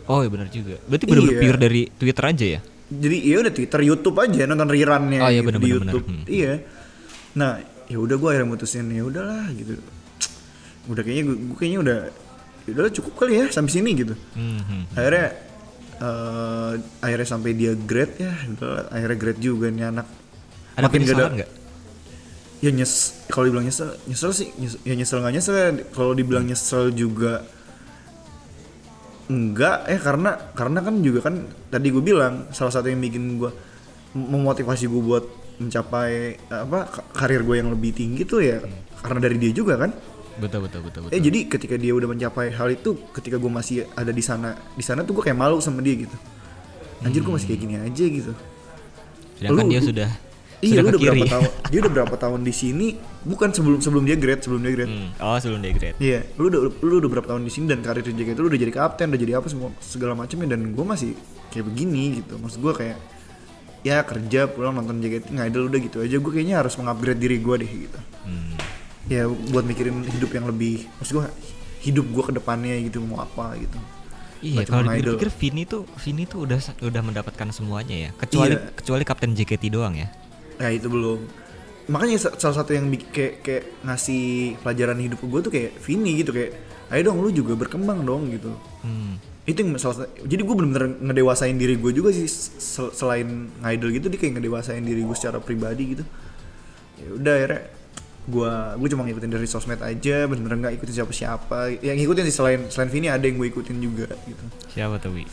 Oh 0.10 0.20
iya 0.20 0.30
benar 0.34 0.48
juga. 0.50 0.76
Berarti 0.84 1.06
benar-benar 1.08 1.36
Iya. 1.38 1.42
pure 1.46 1.60
dari 1.62 1.82
Twitter 1.88 2.24
aja 2.26 2.46
ya? 2.58 2.60
Jadi 2.90 3.18
ya 3.22 3.36
udah 3.40 3.54
Twitter, 3.54 3.80
YouTube 3.86 4.18
aja 4.18 4.42
nonton 4.44 4.68
rerunnya 4.68 5.20
Oh, 5.22 5.30
iya, 5.30 5.40
gitu, 5.40 5.48
bener, 5.48 5.60
di 5.62 5.70
bener, 5.70 5.76
YouTube. 5.78 6.06
bener. 6.10 6.20
Hmm. 6.20 6.26
Iya. 6.28 6.54
Nah, 7.38 7.52
ya 7.86 7.98
udah 8.02 8.16
gue 8.18 8.30
akhirnya 8.34 8.50
mutusin 8.50 8.86
ya 8.90 9.04
udahlah 9.06 9.46
gitu. 9.54 9.74
Udah 10.90 11.02
kayaknya 11.06 11.24
gue, 11.30 11.36
kayaknya 11.56 11.80
udah 11.86 12.00
udahlah 12.72 12.94
cukup 12.94 13.14
kali 13.16 13.34
ya 13.38 13.46
sampai 13.48 13.72
sini 13.72 13.92
gitu. 13.94 14.14
Hmm, 14.34 14.62
hmm. 14.62 14.84
Akhirnya 14.94 15.28
eh 16.00 16.72
akhirnya 17.00 17.28
sampai 17.28 17.52
dia 17.54 17.72
grade 17.76 18.16
ya, 18.18 18.32
udah 18.50 18.88
akhirnya 18.90 19.18
grade 19.18 19.40
juga 19.40 19.68
nih 19.68 19.86
anak. 19.90 20.08
Ada 20.76 20.86
Makin 20.86 20.94
penyesalan 20.96 21.34
nggak? 21.38 21.52
ya 22.60 22.76
nyes 22.76 22.94
kalau 23.32 23.48
dibilang 23.48 23.64
nyesel 23.64 23.96
nyesel 24.04 24.36
sih 24.36 24.52
nyes- 24.60 24.84
ya 24.84 24.92
nyesel 24.92 25.24
nggak 25.24 25.32
nyesel 25.32 25.56
ya. 25.56 25.68
kalau 25.96 26.12
dibilang 26.12 26.44
nyesel 26.44 26.92
juga 26.92 27.48
enggak 29.30 29.86
eh 29.88 29.96
karena 29.96 30.32
karena 30.52 30.80
kan 30.82 30.96
juga 31.00 31.20
kan 31.24 31.36
tadi 31.70 31.88
gue 31.88 32.02
bilang 32.02 32.50
salah 32.50 32.74
satu 32.74 32.90
yang 32.90 33.00
bikin 33.00 33.38
gue 33.38 33.52
memotivasi 34.12 34.90
gue 34.90 35.00
buat 35.00 35.24
mencapai 35.62 36.36
apa 36.50 36.80
ka- 36.90 37.08
karir 37.14 37.46
gue 37.46 37.62
yang 37.62 37.70
lebih 37.70 37.94
tinggi 37.94 38.26
tuh 38.26 38.42
ya 38.42 38.58
karena 39.00 39.20
dari 39.22 39.38
dia 39.38 39.52
juga 39.54 39.78
kan 39.78 39.94
betul 40.40 40.60
betul 40.62 40.82
betul 40.82 41.02
betul 41.04 41.12
eh 41.12 41.22
jadi 41.22 41.40
ketika 41.48 41.76
dia 41.76 41.92
udah 41.92 42.08
mencapai 42.08 42.50
hal 42.50 42.70
itu 42.70 42.90
ketika 43.12 43.36
gue 43.36 43.52
masih 43.52 43.76
ada 43.94 44.10
di 44.10 44.22
sana 44.22 44.50
di 44.72 44.82
sana 44.82 45.02
tuh 45.02 45.14
gue 45.14 45.24
kayak 45.24 45.36
malu 45.36 45.60
sama 45.60 45.80
dia 45.80 45.96
gitu 45.98 46.16
anjir 47.00 47.20
gue 47.20 47.30
masih 47.30 47.48
kayak 47.48 47.62
gini 47.62 47.76
aja 47.76 48.06
gitu 48.06 48.32
sedangkan 49.36 49.64
lu- 49.64 49.72
dia 49.72 49.82
sudah 49.82 50.10
iya 50.60 50.72
sudah 50.74 50.84
lu 50.84 50.90
udah 50.90 51.00
berapa 51.02 51.26
tahun 51.30 51.44
dia 51.66 51.80
udah 51.80 51.92
berapa 51.94 52.16
tahun 52.18 52.40
di 52.42 52.54
sini 52.54 52.88
bukan 53.22 53.50
sebelum 53.50 53.80
sebelum 53.80 54.04
dia 54.04 54.16
grade 54.16 54.42
sebelum 54.42 54.60
dia 54.60 54.74
grade 54.74 54.92
Hmm, 54.92 55.08
oh 55.18 55.38
sebelum 55.38 55.60
dia 55.60 55.72
grade 55.72 55.96
Iya, 55.98 56.20
lu 56.36 56.48
udah 56.48 56.60
lu 56.78 56.94
udah 56.98 57.10
berapa 57.10 57.28
tahun 57.30 57.42
di 57.42 57.50
sini 57.50 57.66
dan 57.66 57.80
karir 57.80 58.02
di 58.02 58.12
JKT 58.14 58.36
lu 58.38 58.48
udah 58.48 58.60
jadi 58.60 58.74
kapten, 58.74 59.08
udah 59.08 59.20
jadi 59.20 59.34
apa 59.34 59.48
semua 59.48 59.72
segala 59.80 60.12
macamnya 60.14 60.54
dan 60.54 60.68
gue 60.70 60.86
masih 60.86 61.16
kayak 61.50 61.64
begini 61.66 62.20
gitu. 62.20 62.36
Maksud 62.36 62.60
gue 62.60 62.74
kayak 62.74 62.98
ya 63.82 64.04
kerja 64.04 64.42
pulang 64.46 64.72
nonton 64.74 65.00
JKT 65.00 65.32
ngidol 65.32 65.64
udah 65.66 65.80
gitu 65.82 65.98
aja. 66.00 66.16
Gue 66.18 66.32
kayaknya 66.34 66.56
harus 66.58 66.76
mengupgrade 66.76 67.16
diri 67.18 67.38
gue 67.38 67.56
deh 67.58 67.72
gitu. 67.82 68.00
Hmm. 68.22 68.56
Ya 69.10 69.26
buat 69.26 69.66
mikirin 69.66 70.06
hidup 70.06 70.32
yang 70.32 70.46
lebih, 70.46 70.86
maksud 70.96 71.18
gue 71.18 71.26
hidup 71.82 72.06
gue 72.06 72.24
ke 72.24 72.34
depannya 72.36 72.78
gitu 72.80 73.02
mau 73.02 73.20
apa 73.20 73.58
gitu. 73.58 73.80
Iya, 74.40 74.64
kalau 74.64 74.88
dipikir 74.88 75.28
Vini 75.34 75.66
tuh 75.66 75.84
Vini 75.98 76.24
tuh 76.24 76.48
udah 76.48 76.56
udah 76.80 77.02
mendapatkan 77.02 77.50
semuanya 77.50 78.08
ya. 78.08 78.10
Kecuali 78.16 78.54
Iya. 78.54 78.72
kecuali 78.72 79.04
kapten 79.04 79.34
JKT 79.34 79.68
doang 79.68 79.98
ya. 79.98 80.08
Nah 80.56 80.70
itu 80.70 80.88
belum. 80.88 81.20
Makanya 81.90 82.22
sa- 82.22 82.38
salah 82.38 82.56
satu 82.56 82.72
yang 82.72 82.86
kayak 83.10 83.42
kayak 83.42 83.64
ngasih 83.82 84.22
pelajaran 84.62 84.96
hidup 84.96 85.20
gue 85.20 85.40
tuh 85.42 85.50
kayak 85.50 85.82
Vini 85.82 86.22
gitu 86.22 86.30
kayak, 86.30 86.54
ayo 86.88 87.02
dong 87.04 87.20
lu 87.20 87.30
juga 87.30 87.58
berkembang 87.58 88.02
dong 88.02 88.30
gitu. 88.30 88.54
Hmm. 88.80 89.18
itu 89.44 89.66
yang 89.66 89.82
salah 89.82 89.96
satu 89.98 90.30
jadi 90.30 90.46
gue 90.46 90.54
bener-bener 90.54 91.02
ngedewasain 91.02 91.58
diri 91.58 91.74
gue 91.74 91.90
juga 91.90 92.14
sih 92.14 92.30
sel- 92.30 92.94
selain 92.94 93.26
ngidol 93.58 93.90
gitu 93.90 94.06
dia 94.06 94.22
kayak 94.22 94.38
ngedewasain 94.38 94.86
diri 94.86 95.02
gue 95.02 95.18
secara 95.18 95.42
pribadi 95.42 95.98
gitu 95.98 96.04
ya 96.96 97.18
udah 97.18 97.34
akhirnya 97.34 97.62
gue 98.30 98.54
gue 98.78 98.88
cuma 98.94 99.02
ngikutin 99.10 99.32
dari 99.34 99.48
sosmed 99.50 99.82
aja 99.82 100.30
bener-bener 100.30 100.58
nggak 100.70 100.74
ikutin 100.78 100.94
siapa 101.02 101.12
siapa 101.12 101.60
yang 101.82 101.98
ngikutin 101.98 102.24
sih 102.30 102.36
selain 102.36 102.62
selain 102.70 102.90
Vini 102.94 103.10
ada 103.10 103.26
yang 103.26 103.42
gue 103.42 103.50
ikutin 103.50 103.78
juga 103.82 104.08
gitu 104.30 104.44
Siapa 104.70 105.02
tuh 105.02 105.18
Wi? 105.18 105.26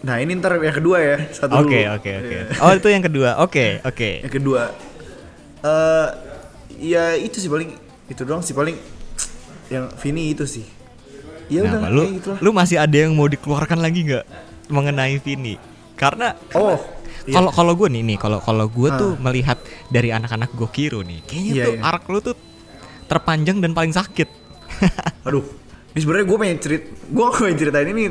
nah 0.00 0.16
ini 0.16 0.32
ntar 0.40 0.56
yang 0.56 0.72
kedua 0.72 0.96
ya 0.96 1.16
satu 1.28 1.60
Oke 1.60 1.84
oke 1.84 2.10
oke. 2.24 2.36
Iya. 2.40 2.64
Oh 2.64 2.72
itu 2.72 2.88
yang 2.88 3.04
kedua. 3.04 3.36
Oke 3.44 3.84
oke. 3.84 4.10
yang 4.24 4.32
kedua 4.32 4.72
eh 5.60 6.08
ya 6.80 7.12
itu 7.20 7.36
sih 7.36 7.52
paling 7.52 7.76
itu 8.08 8.22
doang 8.24 8.40
sih 8.40 8.56
paling 8.56 8.80
yang 9.68 9.92
Vini 10.00 10.32
itu 10.32 10.48
sih 10.48 10.64
ya 11.52 11.68
udah 11.68 11.92
lu 11.92 12.02
kayak 12.06 12.16
gitu 12.16 12.28
lah. 12.32 12.38
lu 12.40 12.50
masih 12.56 12.76
ada 12.80 12.96
yang 12.96 13.12
mau 13.12 13.28
dikeluarkan 13.28 13.78
lagi 13.82 14.08
nggak 14.08 14.24
mengenai 14.70 15.18
Vini? 15.20 15.58
Karena 15.98 16.32
oh 16.56 16.80
iya. 17.28 17.34
kalau 17.36 17.50
kalau 17.52 17.72
gue 17.76 17.92
nih 17.92 18.02
nih 18.06 18.16
kalau 18.16 18.38
kalau 18.40 18.66
gue 18.70 18.88
tuh 18.96 19.12
melihat 19.20 19.60
dari 19.90 20.08
anak-anak 20.08 20.54
Gokiro 20.54 21.02
nih, 21.02 21.20
kayaknya 21.22 21.52
Iya, 21.52 21.64
tuh 21.64 21.74
iya. 21.74 21.82
arc 21.84 22.04
lu 22.06 22.18
tuh 22.20 22.36
terpanjang 23.04 23.58
dan 23.58 23.70
paling 23.70 23.90
sakit. 23.90 24.28
Aduh, 25.26 25.42
ini 25.90 25.98
sebenarnya 25.98 26.24
gue 26.24 26.38
pengen 26.38 26.58
cerit, 26.58 26.82
gue 27.04 27.24
pengen 27.28 27.58
ceritain 27.58 27.86
ini. 27.86 28.04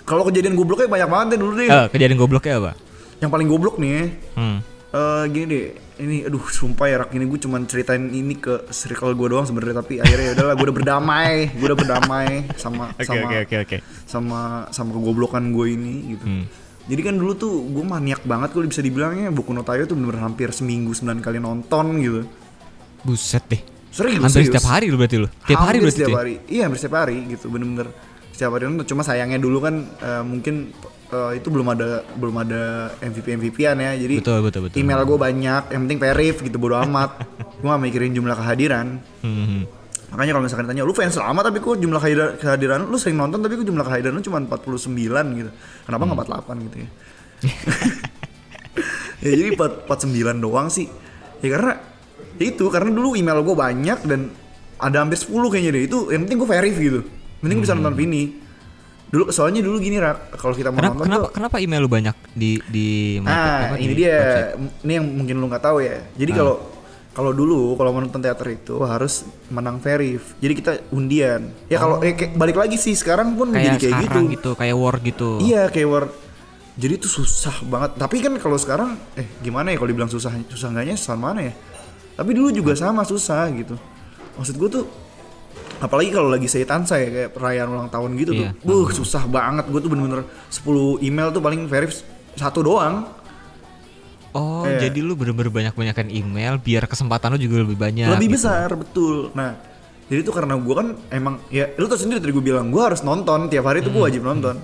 Kalau 0.00 0.22
kejadian 0.22 0.54
gobloknya 0.54 0.86
banyak 0.86 1.08
banget 1.08 1.26
deh 1.28 1.38
dulu 1.38 1.52
deh. 1.56 1.66
Eh, 1.66 1.86
kejadian 1.90 2.14
gobloknya 2.16 2.54
apa? 2.56 2.72
Yang 3.18 3.30
paling 3.32 3.48
goblok 3.48 3.76
nih, 3.76 4.14
Hmm. 4.32 4.58
eh 4.88 5.24
gini 5.28 5.46
deh. 5.46 5.66
Ini, 5.96 6.28
aduh, 6.28 6.44
sumpah 6.44 6.86
ya 6.86 6.96
rak 6.98 7.10
ini 7.10 7.24
gue 7.24 7.40
cuman 7.40 7.64
ceritain 7.64 8.04
ini 8.06 8.36
ke 8.36 8.68
circle 8.68 9.16
gue 9.16 9.28
doang 9.28 9.42
sebenarnya 9.42 9.80
tapi 9.80 9.96
akhirnya 9.96 10.28
ya 10.28 10.32
udahlah 10.36 10.54
gue 10.54 10.66
udah 10.68 10.76
berdamai, 10.76 11.32
gue 11.50 11.66
udah 11.66 11.78
berdamai 11.78 12.28
sama 12.54 12.92
Oke 12.92 13.02
sama 13.02 13.24
oke 13.24 13.36
oke 13.42 13.56
oke. 13.58 13.76
sama 14.04 14.40
sama 14.68 14.90
kegoblokan 14.92 15.50
gue 15.50 15.66
ini 15.66 15.94
gitu. 16.12 16.24
Hmm. 16.24 16.44
Jadi 16.86 17.00
kan 17.02 17.14
dulu 17.14 17.34
tuh 17.34 17.66
gue 17.66 17.82
maniak 17.82 18.22
banget 18.22 18.50
kalau 18.50 18.62
bisa 18.64 18.78
dibilangnya 18.78 19.28
Boku 19.28 19.50
no 19.50 19.60
Tayo 19.60 19.84
tuh 19.84 19.94
bener-bener 19.94 20.22
hampir 20.22 20.48
seminggu 20.50 20.90
9 20.90 21.18
kali 21.18 21.38
nonton 21.38 21.98
gitu. 21.98 22.22
Buset 23.02 23.42
deh. 23.46 23.62
Serius, 23.90 24.20
Hampir 24.20 24.30
serius. 24.44 24.52
setiap 24.52 24.66
hari 24.68 24.86
lu 24.86 24.96
berarti 24.96 25.16
lu. 25.16 25.28
Tiap 25.42 25.60
hari 25.62 25.76
berarti 25.80 25.98
setiap 25.98 26.18
hari 26.18 26.34
iya 26.46 26.62
hampir 26.64 26.78
setiap 26.78 26.96
hari 27.00 27.16
gitu 27.26 27.46
bener-bener 27.48 27.88
setiap 28.28 28.52
hari 28.52 28.68
nonton 28.68 28.84
cuma 28.84 29.00
sayangnya 29.00 29.40
dulu 29.40 29.58
kan 29.58 29.74
eh, 29.82 30.20
mungkin 30.20 30.68
eh, 31.08 31.32
itu 31.34 31.48
belum 31.48 31.66
ada 31.66 32.04
belum 32.12 32.36
ada 32.36 32.62
MVP 33.00 33.26
MVP-an 33.32 33.76
ya 33.80 33.96
jadi 33.96 34.20
Betul, 34.20 34.44
betul, 34.44 34.60
betul. 34.68 34.76
email 34.76 35.00
gue 35.00 35.16
banyak 35.16 35.62
yang 35.72 35.80
penting 35.82 35.98
verif 35.98 36.36
gitu 36.38 36.60
bodo 36.60 36.76
amat 36.78 37.24
gue 37.56 37.66
gak 37.66 37.80
mikirin 37.80 38.12
jumlah 38.12 38.36
kehadiran 38.36 39.00
Hmm, 39.24 39.32
hmm. 39.32 39.62
Makanya 40.06 40.32
kalau 40.32 40.44
misalkan 40.44 40.64
ditanya 40.64 40.82
lu 40.82 40.92
fans 40.92 41.14
lama 41.14 41.40
tapi 41.40 41.58
kok 41.58 41.76
jumlah 41.76 42.00
kehadiran, 42.36 42.80
lu 42.84 42.96
sering 42.96 43.16
nonton 43.16 43.38
tapi 43.38 43.54
kok 43.54 43.64
jumlah 43.64 43.82
kehadiran 43.82 44.12
lu 44.12 44.22
cuma 44.22 44.38
49 44.38 44.92
gitu? 45.34 45.50
Kenapa 45.82 46.02
Hmm. 46.02 46.10
nggak 46.12 46.18
48 46.46 46.56
gitu 46.62 46.76
ya? 46.78 46.88
Ya 49.16 49.32
jadi 49.32 49.56
4, 49.56 49.88
49 49.88 50.12
doang 50.38 50.68
sih. 50.68 50.86
Ya 51.40 51.48
karena 51.50 51.72
ya 52.36 52.46
itu 52.46 52.68
karena 52.68 52.92
dulu 52.92 53.16
email 53.16 53.40
gue 53.40 53.56
banyak 53.56 53.98
dan 54.04 54.28
ada 54.76 54.96
hampir 55.00 55.16
10 55.16 55.32
kayaknya 55.48 55.72
deh. 55.72 55.82
Itu 55.84 55.98
yang 56.08 56.24
penting 56.24 56.36
gue 56.36 56.48
verif 56.48 56.76
gitu. 56.76 57.00
Yang 57.02 57.42
penting 57.42 57.56
gue 57.56 57.64
bisa 57.64 57.74
nonton 57.74 57.96
Vini. 57.96 58.24
Dulu 59.06 59.30
soalnya 59.30 59.62
dulu 59.62 59.78
gini 59.78 59.96
rak 59.96 60.36
kalau 60.36 60.52
kita 60.52 60.68
mau 60.68 60.76
Hmm. 60.76 60.84
Kenapa 60.84 60.92
nonton 60.92 61.06
kenapa 61.08 61.24
tuh 61.24 61.32
kenapa 61.32 61.56
email 61.58 61.80
lu 61.80 61.88
banyak 61.88 62.16
di 62.30 62.50
di 62.68 62.88
ah 63.24 63.72
apa, 63.72 63.74
ini 63.78 63.88
di 63.88 63.96
dia. 63.96 64.12
website? 64.12 64.84
ini 64.84 64.92
yang 64.92 65.06
mungkin 65.08 65.34
lu 65.38 65.46
nggak 65.48 65.64
tahu 65.64 65.78
ya. 65.80 65.96
Jadi 66.12 66.30
Ah. 66.30 66.36
kalau 66.36 66.54
kalau 67.16 67.32
dulu 67.32 67.72
kalau 67.74 67.90
menonton 67.90 68.20
teater 68.20 68.44
itu 68.52 68.76
harus 68.78 69.24
menang 69.48 69.80
verif 69.80 70.36
jadi 70.36 70.52
kita 70.52 70.72
undian. 70.90 71.48
Ya 71.66 71.80
kalau 71.80 71.98
eh, 71.98 72.12
kayak- 72.12 72.36
balik 72.36 72.54
lagi 72.54 72.76
sih 72.76 72.92
sekarang 72.92 73.32
pun 73.32 73.48
Oh. 73.48 73.56
Kayak 73.56 73.80
jadi 73.80 73.88
kayak 73.88 74.04
gitu. 74.04 74.18
gitu. 74.30 74.50
kayak 74.54 74.76
war 74.76 74.96
gitu. 75.00 75.28
iya 75.40 75.66
kayak 75.66 75.88
war. 75.88 76.04
Jadi 76.76 76.92
itu 76.94 77.08
susah 77.08 77.56
banget. 77.64 77.96
Tapi 77.96 78.20
kan 78.20 78.36
kalau 78.36 78.54
sekarang 78.54 79.00
eh 79.14 79.24
gimana 79.40 79.72
ya 79.72 79.80
kalau 79.80 79.88
dibilang 79.88 80.12
susah 80.12 80.28
susah 80.46 80.68
enggaknya 80.68 80.92
sama 80.94 81.32
mana 81.32 81.48
ya? 81.48 81.54
Tapi 82.14 82.30
dulu 82.30 82.52
juga 82.52 82.76
sama 82.76 83.00
susah 83.02 83.48
gitu. 83.50 83.80
Maksud 84.36 84.54
gue 84.54 84.68
tuh 84.70 84.84
apalagi 85.76 86.08
kalau 86.10 86.28
lagi 86.28 86.44
saya 86.46 86.64
tansa 86.64 86.96
ya 86.96 87.08
kayak 87.08 87.30
perayaan 87.32 87.68
ulang 87.70 87.88
tahun 87.88 88.12
gitu 88.16 88.32
Iya. 88.34 88.52
tuh 88.52 88.60
buh 88.62 88.88
susah 88.90 89.24
banget. 89.24 89.64
Gue 89.66 89.80
tuh 89.80 89.88
bener-bener 89.88 90.28
10 90.48 91.00
email 91.00 91.32
tuh 91.32 91.40
paling 91.40 91.64
verif 91.64 91.96
satu 92.36 92.60
doang 92.60 93.08
Oh, 94.36 94.62
Iya. 94.62 94.86
jadi 94.86 94.98
lu 95.00 95.16
bener-bener 95.16 95.48
banyak-banyakan 95.48 96.06
email 96.08 96.60
biar 96.60 96.84
kesempatan 96.84 97.32
lu 97.32 97.40
juga 97.40 97.64
lebih 97.64 97.74
banyak. 97.74 98.04
lebih 98.06 98.28
gitu. 98.28 98.36
besar 98.36 98.68
betul 98.72 99.32
nah 99.32 99.56
jadi 100.06 100.20
tuh 100.20 100.30
karena 100.30 100.54
gue 100.54 100.74
kan 100.76 100.88
emang 101.08 101.40
ya 101.48 101.72
lu 101.74 101.88
tau 101.88 101.96
sendiri 101.96 102.20
tadi 102.20 102.30
gue 102.30 102.44
bilang 102.44 102.68
gue 102.68 102.78
harus 102.78 103.00
nonton 103.00 103.48
tiap 103.48 103.64
hari 103.64 103.80
tuh 103.80 103.88
gue 103.88 104.02
wajib 104.02 104.20
nonton 104.22 104.60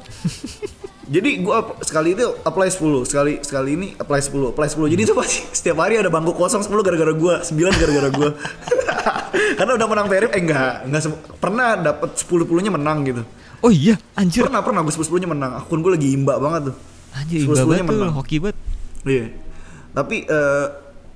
jadi 1.15 1.31
gue 1.37 1.57
sekali 1.83 2.15
itu 2.15 2.27
apply 2.43 2.69
10 2.69 3.05
sekali 3.05 3.33
sekali 3.41 3.71
ini 3.75 3.89
apply 3.95 4.21
10 4.23 4.53
apply 4.53 4.69
10 4.71 4.93
jadi 4.93 5.03
itu 5.03 5.13
pasti 5.13 5.39
setiap 5.59 5.81
hari 5.81 5.97
ada 5.97 6.09
bangku 6.09 6.31
kosong 6.33 6.61
10 6.61 6.71
gara-gara 6.79 7.11
gue 7.11 7.35
9 7.43 7.59
gara-gara 7.75 8.09
gue 8.09 8.29
karena 9.59 9.73
udah 9.75 9.89
menang 9.89 10.07
verif 10.07 10.31
eh 10.31 10.39
enggak 10.39 10.85
enggak 10.85 11.01
pernah 11.39 11.75
dapat 11.75 12.15
10 12.15 12.29
10 12.45 12.61
nya 12.61 12.73
menang 12.73 13.01
gitu 13.03 13.25
Oh 13.63 13.71
iya, 13.71 13.95
anjir. 14.13 14.43
pernah 14.43 14.59
pernah 14.59 14.83
gue 14.83 14.91
10 14.91 15.07
10 15.07 15.23
nya 15.23 15.31
menang 15.31 15.53
akun 15.55 15.81
gue 15.81 15.95
lagi 15.95 16.11
imba 16.11 16.35
banget 16.37 16.71
tuh 16.71 16.77
Anjir, 17.13 17.39
10 17.41 17.47
iba 17.47 17.55
10 17.55 17.63
nya 17.63 17.63
banget 17.63 17.83
tuh, 17.85 17.95
menang 17.95 18.15
hoki 18.15 18.37
banget. 18.39 18.57
Iya. 19.03 19.25
Tapi 19.93 20.17
eh, 20.25 20.67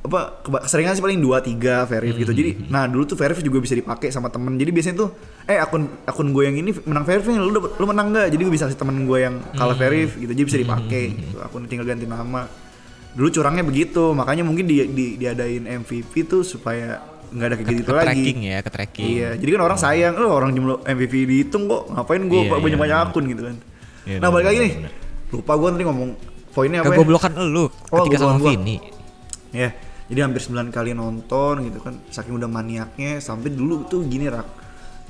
apa 0.07 0.21
keseringan 0.63 0.95
sih 0.95 1.03
paling 1.03 1.19
2 1.19 1.35
3 1.43 1.83
verif 1.85 2.15
gitu. 2.15 2.31
Hmm, 2.31 2.39
Jadi 2.39 2.51
nah 2.69 2.87
dulu 2.87 3.03
tuh 3.05 3.19
verif 3.19 3.43
juga 3.43 3.59
bisa 3.59 3.75
dipakai 3.75 4.09
sama 4.09 4.29
temen. 4.29 4.55
Jadi 4.55 4.71
biasanya 4.71 4.97
tuh 4.97 5.09
eh 5.45 5.59
akun 5.59 5.91
akun 6.05 6.31
gue 6.31 6.43
yang 6.45 6.57
ini 6.57 6.71
menang 6.85 7.03
verif 7.03 7.27
nih, 7.27 7.37
lu 7.37 7.51
dapet- 7.51 7.75
lu 7.75 7.85
menang 7.85 8.09
nggak? 8.11 8.27
Jadi 8.29 8.43
gue 8.43 8.55
bisa 8.55 8.65
kasih 8.67 8.79
temen 8.79 9.03
gue 9.03 9.19
yang 9.19 9.35
kalah 9.53 9.73
Hmm. 9.73 9.83
verif 9.83 10.15
gitu. 10.15 10.31
Jadi 10.31 10.45
bisa 10.45 10.59
dipakai 10.59 11.03
gitu. 11.13 11.37
Akun 11.41 11.67
tinggal 11.67 11.85
ganti 11.85 12.07
nama. 12.07 12.47
Dulu 13.13 13.29
curangnya 13.33 13.65
begitu, 13.65 14.13
makanya 14.13 14.45
mungkin 14.45 14.69
di, 14.69 14.85
di 14.87 15.07
diadain 15.17 15.65
MVP 15.65 16.13
tuh 16.23 16.45
supaya 16.45 17.01
nggak 17.27 17.47
ada 17.49 17.57
kayak 17.57 17.69
gitu 17.75 17.91
lagi. 17.91 18.07
tracking 18.07 18.39
ya, 18.45 18.59
ke 18.61 18.71
tracking. 18.71 19.07
Iya, 19.11 19.29
jadi 19.35 19.51
kan 19.57 19.63
orang 19.65 19.79
sayang, 19.81 20.15
lo 20.15 20.31
orang 20.31 20.53
jumlah 20.53 20.85
MVP 20.85 21.25
dihitung 21.25 21.67
kok, 21.67 21.91
ngapain 21.91 22.23
gue 22.23 22.39
Iya, 22.39 22.55
banyak 22.55 22.79
banyak 22.79 22.95
iya, 22.95 23.03
akun 23.03 23.25
gitu 23.27 23.43
kan. 23.43 23.57
Iya, 24.07 24.19
nah 24.21 24.29
balik 24.29 24.47
lagi 24.47 24.59
nih, 24.61 24.73
lupa 25.33 25.53
gue 25.57 25.69
tadi 25.73 25.83
ngomong 25.83 26.11
poinnya 26.57 26.81
apa? 26.81 26.89
ya? 26.89 26.97
Kegoblokan 26.97 27.33
lu 27.53 27.69
ketika 27.69 28.17
sama. 28.17 28.41
Vini. 28.41 28.81
Ya, 29.53 29.77
jadi 30.09 30.25
hampir 30.25 30.41
9 30.41 30.73
kali 30.73 30.97
nonton 30.97 31.69
gitu 31.69 31.79
kan, 31.85 32.01
saking 32.09 32.41
udah 32.41 32.49
maniaknya 32.49 33.21
sampai 33.21 33.53
dulu 33.53 33.85
tuh 33.85 34.09
gini 34.09 34.33
rak, 34.33 34.49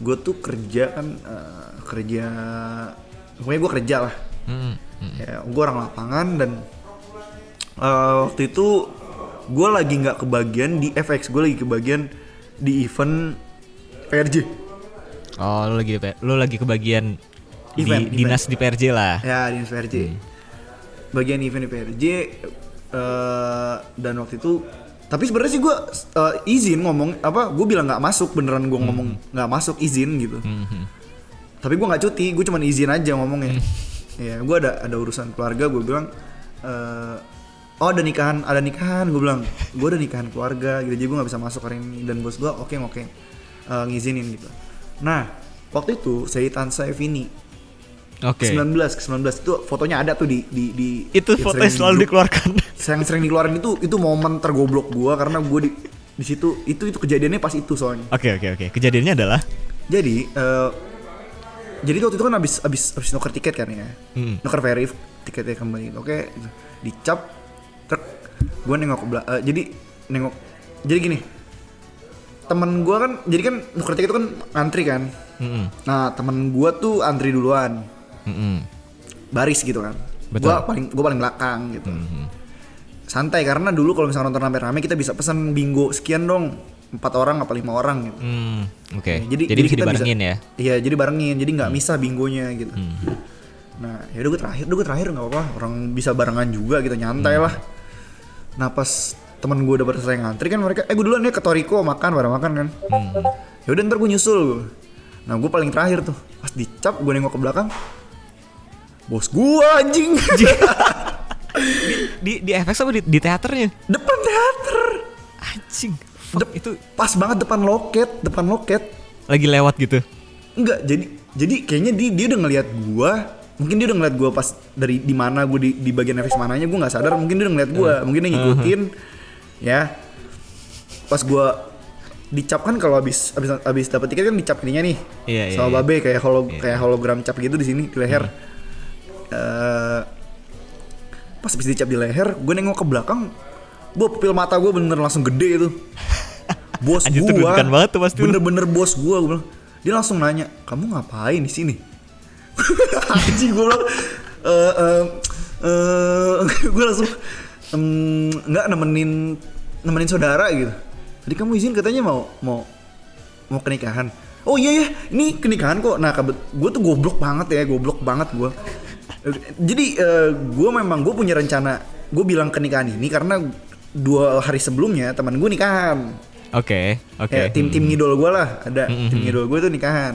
gue 0.03 0.17
tuh 0.19 0.43
kerja 0.43 0.99
kan 0.99 1.07
eh, 1.23 1.71
kerja, 1.87 2.27
pokoknya 3.39 3.61
gue 3.63 3.71
kerja 3.79 3.97
lah, 4.11 4.15
Hmm, 4.47 4.79
hmm. 5.03 5.15
ya 5.19 5.43
gue 5.43 5.63
orang 5.63 5.79
lapangan 5.91 6.27
dan 6.39 6.51
eh, 7.83 8.15
waktu 8.27 8.43
itu 8.51 8.67
gue 9.51 9.69
lagi 9.71 9.95
nggak 10.03 10.19
kebagian 10.23 10.71
di 10.83 10.89
FX, 10.95 11.31
gue 11.31 11.43
lagi 11.51 11.57
kebagian 11.59 12.03
di 12.59 12.87
event 12.87 13.35
PRJ. 14.11 14.37
Oh, 15.37 15.69
lu 15.69 15.75
lagi 15.77 16.01
lu 16.25 16.35
lagi 16.39 16.57
kebagian 16.57 17.21
Event, 17.77 18.09
di 18.09 18.25
dinas 18.25 18.49
di 18.49 18.57
PRJ 18.57 18.83
lah. 18.89 19.21
Ya 19.21 19.53
di 19.53 19.61
PRJ. 19.61 19.97
Bagian 21.15 21.43
event 21.43 21.67
di 21.67 21.71
PRJ 21.71 22.05
eh, 22.95 23.77
dan 23.99 24.15
waktu 24.19 24.39
itu 24.41 24.65
tapi 25.07 25.23
sebenarnya 25.23 25.53
sih 25.55 25.63
gue 25.63 25.75
izin 26.51 26.83
ngomong 26.83 27.23
apa 27.23 27.55
gue 27.55 27.67
bilang 27.67 27.87
nggak 27.87 28.03
masuk 28.03 28.35
beneran 28.35 28.67
gue 28.67 28.81
ngomong 28.81 29.15
nggak 29.31 29.51
masuk 29.51 29.79
izin 29.79 30.19
gitu. 30.19 30.43
Hmm, 30.43 30.67
hmm. 30.67 30.85
tapi 31.63 31.79
gue 31.79 31.87
nggak 31.87 32.03
cuti 32.03 32.35
gue 32.35 32.45
cuma 32.47 32.59
izin 32.59 32.91
aja 32.91 33.15
ngomongnya. 33.15 33.55
Ya 34.19 34.43
gue 34.43 34.57
ada 34.59 34.83
ada 34.83 34.97
urusan 34.99 35.31
keluarga 35.39 35.71
gue 35.71 35.79
bilang 35.79 36.11
eh, 36.67 37.17
oh 37.79 37.89
ada 37.93 38.03
nikahan 38.03 38.43
ada 38.43 38.59
nikahan 38.59 39.07
gue 39.07 39.21
bilang. 39.23 39.47
Gue 39.79 39.95
ada 39.95 39.99
nikahan 40.01 40.27
keluarga 40.35 40.83
gitu. 40.83 40.99
Jadi 40.99 41.05
gue 41.07 41.17
nggak 41.23 41.29
bisa 41.31 41.39
masuk 41.39 41.63
hari 41.63 41.79
ini. 41.79 42.03
Dan 42.03 42.27
bos 42.27 42.35
gue 42.43 42.51
oke 42.51 42.75
oke 42.75 43.03
eh, 43.71 43.85
ngizinin 43.87 44.27
gitu. 44.35 44.51
Nah 45.07 45.31
waktu 45.71 46.03
itu 46.03 46.27
saya 46.27 46.51
Tansa 46.51 46.83
Vini 46.91 47.31
Oke. 48.25 48.49
19 48.49 48.73
ke 48.97 49.03
19 49.05 49.43
itu 49.45 49.53
fotonya 49.69 50.01
ada 50.01 50.17
tuh 50.17 50.25
di 50.25 50.41
di 50.49 50.73
di 50.73 50.89
Itu 51.13 51.37
foto 51.37 51.61
sering 51.61 51.69
yang 51.69 51.77
selalu 51.77 51.97
di 51.97 52.03
dikeluarkan. 52.09 52.49
yang 52.81 53.03
sering 53.05 53.23
dikeluarin 53.23 53.55
itu 53.61 53.71
itu 53.85 53.97
momen 54.01 54.41
tergoblok 54.41 54.89
gua 54.89 55.21
karena 55.21 55.37
gua 55.45 55.61
di 55.61 55.71
di 56.17 56.25
situ 56.25 56.65
itu 56.65 56.89
itu 56.89 56.97
kejadiannya 56.97 57.37
pas 57.37 57.53
itu 57.53 57.77
soalnya. 57.77 58.09
Oke 58.09 58.41
oke 58.41 58.47
oke. 58.57 58.67
Kejadiannya 58.73 59.13
adalah? 59.13 59.41
Jadi 59.93 60.25
eh, 60.33 60.71
jadi 61.85 61.97
waktu 62.01 62.17
itu 62.17 62.25
kan 62.25 62.35
abis 62.41 62.55
abis 62.65 62.83
abis 62.97 63.11
nuker 63.13 63.31
tiket 63.37 63.53
kan 63.53 63.69
ya. 63.69 63.85
Hmm. 64.17 64.41
nuker 64.41 64.61
verif 64.65 64.97
tiketnya 65.29 65.53
kembali. 65.53 65.93
Oke 66.01 66.33
dicap 66.81 67.29
truk. 67.85 68.01
Gue 68.65 68.77
nengok 68.81 69.01
ke 69.05 69.07
belakang 69.13 69.45
jadi 69.45 69.63
nengok 70.09 70.35
jadi 70.89 70.99
gini. 71.05 71.19
Temen 72.47 72.81
gua 72.81 72.97
kan 73.05 73.13
jadi 73.29 73.43
kan 73.45 73.55
nuker 73.77 73.93
tiket 73.93 74.09
itu 74.09 74.17
kan 74.17 74.27
antri 74.57 74.89
kan. 74.89 75.03
Mm-mm. 75.37 75.69
nah 75.85 76.17
temen 76.17 76.49
gua 76.49 76.73
tuh 76.73 77.05
antri 77.05 77.29
duluan 77.29 77.85
Mm-mm. 78.27 78.57
baris 79.31 79.63
gitu 79.63 79.81
kan 79.81 79.95
gua 80.37 80.63
paling 80.63 80.91
gua 80.91 81.05
paling 81.07 81.21
belakang 81.23 81.61
gitu 81.73 81.91
Mhm. 81.91 82.25
santai 83.07 83.47
karena 83.47 83.71
dulu 83.71 83.95
kalau 83.95 84.11
misalnya 84.11 84.35
nonton 84.35 84.43
rame-rame 84.43 84.83
kita 84.83 84.99
bisa 84.99 85.15
pesan 85.15 85.55
bingo 85.55 85.95
sekian 85.95 86.27
dong 86.27 86.59
empat 86.87 87.13
orang 87.15 87.43
apa 87.43 87.51
lima 87.51 87.75
orang 87.75 87.99
gitu 88.05 88.19
Hmm, 88.19 88.63
Oke. 88.95 89.27
Ya, 89.27 89.47
Jadi, 89.47 89.61
bisa 89.61 89.75
dibarengin 89.75 90.19
ya. 90.23 90.35
Iya, 90.55 90.75
jadi 90.79 90.95
barengin. 90.95 91.35
Jadi 91.35 91.51
nggak 91.59 91.71
misah 91.75 91.99
bingonya 91.99 92.55
gitu. 92.55 92.71
Hmm. 92.71 92.95
Nah, 93.77 94.07
ya 94.15 94.23
udah 94.23 94.31
gue 94.31 94.41
terakhir, 94.41 94.65
udah 94.65 94.77
gue 94.79 94.87
terakhir 94.87 95.07
nggak 95.11 95.25
apa-apa. 95.27 95.43
Orang 95.59 95.73
bisa 95.93 96.15
barengan 96.15 96.47
juga 96.47 96.79
gitu, 96.81 96.95
nyantai 96.95 97.37
lah. 97.37 97.55
Nah 98.57 98.71
pas 98.71 98.87
temen 99.37 99.59
gue 99.61 99.75
udah 99.77 99.87
selesai 99.93 100.17
ngantri 100.17 100.47
kan 100.49 100.63
mereka, 100.63 100.87
eh 100.87 100.95
gue 100.95 101.05
duluan 101.05 101.21
ya 101.21 101.35
ke 101.35 101.43
Toriko 101.43 101.83
makan, 101.83 102.11
bareng 102.15 102.33
makan 102.33 102.51
kan. 102.55 102.67
Hmm. 102.87 103.11
Ya 103.67 103.71
udah 103.75 103.83
ntar 103.85 103.99
gue 103.99 104.09
nyusul 104.09 104.39
gue. 104.47 104.61
Nah 105.27 105.35
gue 105.37 105.51
paling 105.51 105.69
terakhir 105.69 106.07
tuh, 106.07 106.17
pas 106.39 106.55
dicap 106.55 106.95
gue 106.97 107.13
nengok 107.13 107.35
ke 107.35 107.41
belakang, 107.43 107.67
bos 109.07 109.27
gue 109.27 109.67
anjing, 109.77 110.19
Di 112.19 112.43
di 112.43 112.51
FX 112.53 112.85
apa 112.85 112.91
di, 112.93 113.01
di 113.01 113.19
teaternya? 113.19 113.69
depan 113.87 114.17
teater, 114.21 114.79
Anjing. 115.41 115.93
Fuck, 116.27 116.41
Dep- 116.43 116.55
itu 116.55 116.69
pas 116.93 117.09
banget 117.15 117.47
depan 117.47 117.61
loket, 117.61 118.11
depan 118.21 118.45
loket. 118.45 118.83
lagi 119.25 119.47
lewat 119.47 119.75
gitu. 119.77 119.99
Enggak, 120.53 120.85
jadi 120.85 121.05
jadi 121.33 121.55
kayaknya 121.65 121.93
dia 121.93 122.09
dia 122.13 122.27
udah 122.29 122.41
ngelihat 122.41 122.67
gua. 122.85 123.13
Mungkin 123.57 123.75
dia 123.75 123.87
udah 123.89 123.97
ngeliat 123.97 124.17
gua 124.17 124.31
pas 124.31 124.47
dari 124.73 125.01
di 125.01 125.15
mana 125.15 125.43
gua 125.43 125.59
di, 125.59 125.73
di 125.73 125.91
bagian 125.91 126.21
FX 126.21 126.37
mananya 126.37 126.67
gua 126.67 126.79
nggak 126.85 126.93
sadar. 126.93 127.17
Mungkin 127.17 127.35
dia 127.35 127.45
udah 127.47 127.55
ngeliat 127.57 127.71
gua, 127.73 127.93
mungkin 128.05 128.21
dia 128.21 128.31
ngikutin. 128.33 128.81
Ya. 129.59 129.81
Pas 131.07 131.23
gua 131.23 131.73
dicap 132.27 132.67
kan 132.67 132.75
kalau 132.77 132.99
habis 132.99 133.31
habis 133.33 133.55
habis 133.63 133.87
dapat 133.87 134.11
tiket 134.11 134.29
kan 134.29 134.37
dicap 134.37 134.59
ininya 134.61 134.83
nih. 134.85 134.97
Iya, 135.25 135.45
iya, 135.47 135.57
sama 135.57 135.71
iya. 135.73 135.79
babe 135.81 135.95
kayak 136.03 136.21
holo 136.21 136.41
kayak 136.53 136.79
hologram 136.79 137.19
cap 137.23 137.39
gitu 137.39 137.55
di 137.55 137.65
sini 137.65 137.83
di 137.89 137.97
leher. 137.97 138.27
Eh, 139.27 140.01
pas 141.43 141.51
habis 141.51 141.67
dicap 141.67 141.87
di 141.91 141.99
leher, 141.99 142.35
gue 142.39 142.55
nengok 142.55 142.83
ke 142.83 142.85
belakang, 142.87 143.31
gua 143.95 144.09
pupil 144.11 144.37
mata 144.37 144.55
gua 144.59 144.75
bener 144.77 144.99
langsung 144.99 145.25
gede 145.27 145.51
itu. 145.63 145.69
Bos 146.85 147.09
banget 147.09 147.89
tuh 147.89 148.01
pasti 148.05 148.21
lu. 148.21 148.29
bener-bener 148.29 148.69
bos 148.69 148.93
gua, 149.01 149.17
gua 149.19 149.29
bilang. 149.33 149.45
Dia 149.81 149.93
langsung 149.97 150.21
nanya, 150.21 150.53
kamu 150.69 150.93
ngapain 150.93 151.41
di 151.41 151.49
sini? 151.49 151.75
Anjing 153.17 153.57
gua 153.57 153.73
bilang, 153.73 153.83
eh 154.45 154.73
eh 154.77 155.03
gua 156.75 156.85
langsung 156.93 157.09
nggak 158.45 158.67
nemenin 158.69 159.41
nemenin 159.83 160.11
saudara 160.11 160.53
gitu. 160.53 160.75
Tadi 161.27 161.35
kamu 161.35 161.57
izin 161.57 161.73
katanya 161.73 162.05
mau 162.05 162.29
mau 162.45 162.63
mau 163.49 163.59
ke 163.65 163.73
nikahan. 163.73 164.13
Oh 164.47 164.55
iya 164.55 164.71
ya, 164.79 164.87
ini 165.11 165.35
ke 165.43 165.51
nikahan 165.51 165.83
kok. 165.83 165.99
Nah, 165.99 166.15
gue 166.15 166.71
tuh 166.71 166.79
goblok 166.79 167.19
banget 167.19 167.51
ya, 167.51 167.63
goblok 167.67 167.99
banget 167.99 168.31
gue. 168.31 168.47
Jadi 169.57 169.87
gue 170.53 170.71
memang 170.71 171.03
gue 171.03 171.15
punya 171.15 171.35
rencana, 171.35 171.79
gue 172.09 172.25
bilang 172.25 172.51
ke 172.51 172.59
nikahan 172.59 172.87
ini 172.89 173.07
karena 173.07 173.39
dua 173.91 174.39
hari 174.39 174.59
sebelumnya 174.59 175.13
teman 175.13 175.35
gue 175.35 175.51
nikahan. 175.51 176.13
Oke, 176.53 177.03
oke. 177.19 177.33
Ya, 177.33 177.51
tim 177.51 177.69
tim 177.69 177.85
ngidol 177.85 178.15
gue 178.15 178.31
lah 178.31 178.63
ada 178.63 178.87
Hmm, 178.87 179.11
tim 179.11 179.19
hmm, 179.19 179.25
ngidol 179.25 179.45
gue 179.47 179.59
tuh 179.61 179.73
nikahan. 179.73 180.15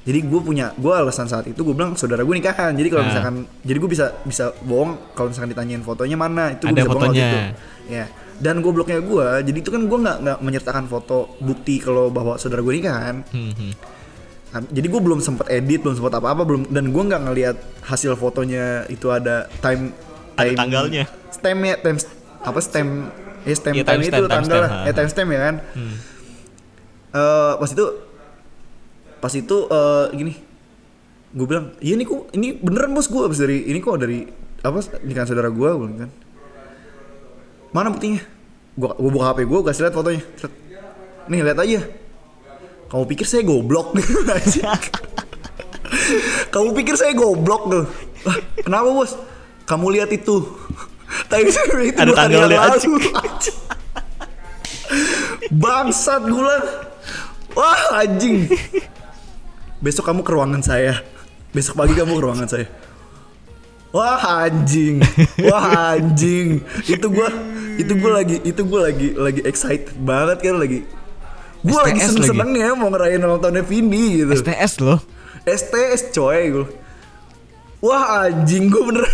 Jadi 0.00 0.24
gue 0.24 0.40
punya 0.40 0.72
gue 0.74 0.88
alasan 0.88 1.28
saat 1.28 1.44
itu 1.44 1.60
gue 1.60 1.74
bilang 1.74 1.92
saudara 1.92 2.22
gue 2.22 2.32
nikahan. 2.32 2.72
Jadi 2.72 2.88
kalau 2.88 3.02
Ah. 3.04 3.08
misalkan 3.10 3.34
jadi 3.60 3.78
gue 3.78 3.90
bisa 3.90 4.06
bisa 4.22 4.44
bohong 4.62 5.12
kalau 5.12 5.28
misalkan 5.28 5.50
ditanyain 5.50 5.82
fotonya 5.82 6.16
mana 6.16 6.54
itu 6.54 6.64
gue 6.64 6.72
bisa 6.72 6.88
bohong 6.88 7.02
fotonya. 7.12 7.26
itu. 7.26 7.38
Ya. 7.90 8.04
Dan 8.40 8.64
gobloknya 8.64 9.04
gue, 9.04 9.26
jadi 9.44 9.58
itu 9.60 9.68
kan 9.68 9.84
gue 9.84 9.98
nggak 10.00 10.16
nggak 10.24 10.38
menyertakan 10.40 10.88
foto 10.88 11.36
bukti 11.44 11.76
kalau 11.76 12.08
bahwa 12.08 12.40
saudara 12.40 12.64
gue 12.64 12.72
nikahan. 12.72 13.20
Hmm, 13.28 13.52
hmm. 13.52 13.72
Nah, 14.50 14.60
Jadi 14.66 14.86
gue 14.90 15.00
belum 15.00 15.20
sempat 15.22 15.46
edit, 15.46 15.86
belum 15.86 15.94
sempat 15.94 16.18
apa-apa, 16.18 16.42
belum 16.42 16.62
dan 16.74 16.90
gue 16.90 17.02
nggak 17.06 17.22
ngelihat 17.22 17.56
hasil 17.86 18.18
fotonya 18.18 18.82
itu 18.90 19.06
ada 19.10 19.46
time, 19.62 19.94
Ada 20.34 20.50
time 20.50 20.58
tanggalnya. 20.58 21.04
Stemnya, 21.30 21.74
time 21.78 21.98
apa 22.40 22.58
stem, 22.58 22.88
ya 23.46 23.54
stem 23.54 23.74
Iya, 23.78 23.84
time, 23.86 24.02
timestamp, 24.02 24.18
itu 24.18 24.26
tanggal 24.26 24.60
lah, 24.64 24.70
ha, 24.70 24.78
ya 24.88 24.92
ha. 24.92 24.96
timestamp 24.98 25.28
ya 25.30 25.40
kan. 25.40 25.54
Hmm. 25.76 25.94
Eh, 27.10 27.52
pas 27.62 27.70
itu, 27.70 27.86
pas 29.22 29.32
itu 29.34 29.56
eh, 29.70 30.04
gini, 30.18 30.32
gue 31.30 31.46
bilang, 31.46 31.66
iya 31.78 31.94
nih 31.94 32.06
kok, 32.10 32.34
ini 32.34 32.48
beneran 32.58 32.90
bos 32.90 33.06
gue 33.06 33.22
abis 33.22 33.38
dari 33.38 33.70
ini 33.70 33.78
kok 33.78 34.02
dari 34.02 34.26
apa 34.66 34.78
nikahan 35.06 35.28
saudara 35.30 35.48
gue, 35.52 35.68
gue 35.70 35.86
bilang 35.86 36.00
kan. 36.08 36.10
Mana 37.70 37.94
buktinya? 37.94 38.18
Gua, 38.74 38.98
gua 38.98 39.10
buka 39.14 39.24
HP 39.30 39.38
gue, 39.46 39.58
kasih 39.62 39.82
lihat 39.86 39.94
fotonya. 39.94 40.22
Nih 41.30 41.40
lihat 41.46 41.58
aja. 41.62 41.80
Kamu 42.90 43.04
pikir 43.06 43.26
saya 43.26 43.46
goblok? 43.46 43.94
Kamu 46.54 46.74
pikir 46.74 46.94
saya 46.98 47.14
goblok 47.14 47.70
tuh? 47.70 47.84
"Lah, 48.26 48.36
Kenapa 48.66 48.88
bos? 48.90 49.14
Kamu 49.62 49.86
lihat 49.94 50.10
itu. 50.10 50.42
Tapi 51.30 51.46
itu 51.46 51.58
Ada 51.94 52.26
yang 52.26 52.50
lalu. 52.50 52.98
Bangsat 55.50 56.22
gue. 56.26 56.56
Wah 57.54 58.02
anjing. 58.02 58.50
Besok 59.80 60.10
kamu 60.10 60.26
ke 60.26 60.30
ruangan 60.34 60.62
saya. 60.62 61.02
Besok 61.50 61.78
pagi 61.78 61.94
kamu 61.94 62.18
ke 62.18 62.22
ruangan 62.22 62.48
saya. 62.50 62.66
Wah 63.90 64.46
anjing, 64.46 65.02
wah 65.50 65.98
anjing. 65.98 66.62
Itu 66.86 67.10
gua, 67.10 67.26
itu 67.74 67.90
gua 67.98 68.22
lagi, 68.22 68.38
itu 68.46 68.62
gua 68.62 68.86
lagi, 68.86 69.18
lagi 69.18 69.42
excited 69.42 69.98
banget 69.98 70.46
kan 70.46 70.62
lagi. 70.62 70.86
Gua 71.60 71.80
lagi 71.84 72.00
STS 72.00 72.08
seneng 72.16 72.28
senengnya 72.32 72.72
mau 72.72 72.88
ngerayain 72.88 73.20
ulang 73.20 73.40
tahunnya 73.40 73.64
Vindi 73.64 74.24
gitu. 74.24 74.32
STS 74.32 74.72
loh. 74.80 74.98
STS 75.44 76.00
coy 76.12 76.40
gue. 76.52 76.66
Wah 77.80 78.28
anjing 78.28 78.68
gue 78.68 78.82
bener. 78.92 79.04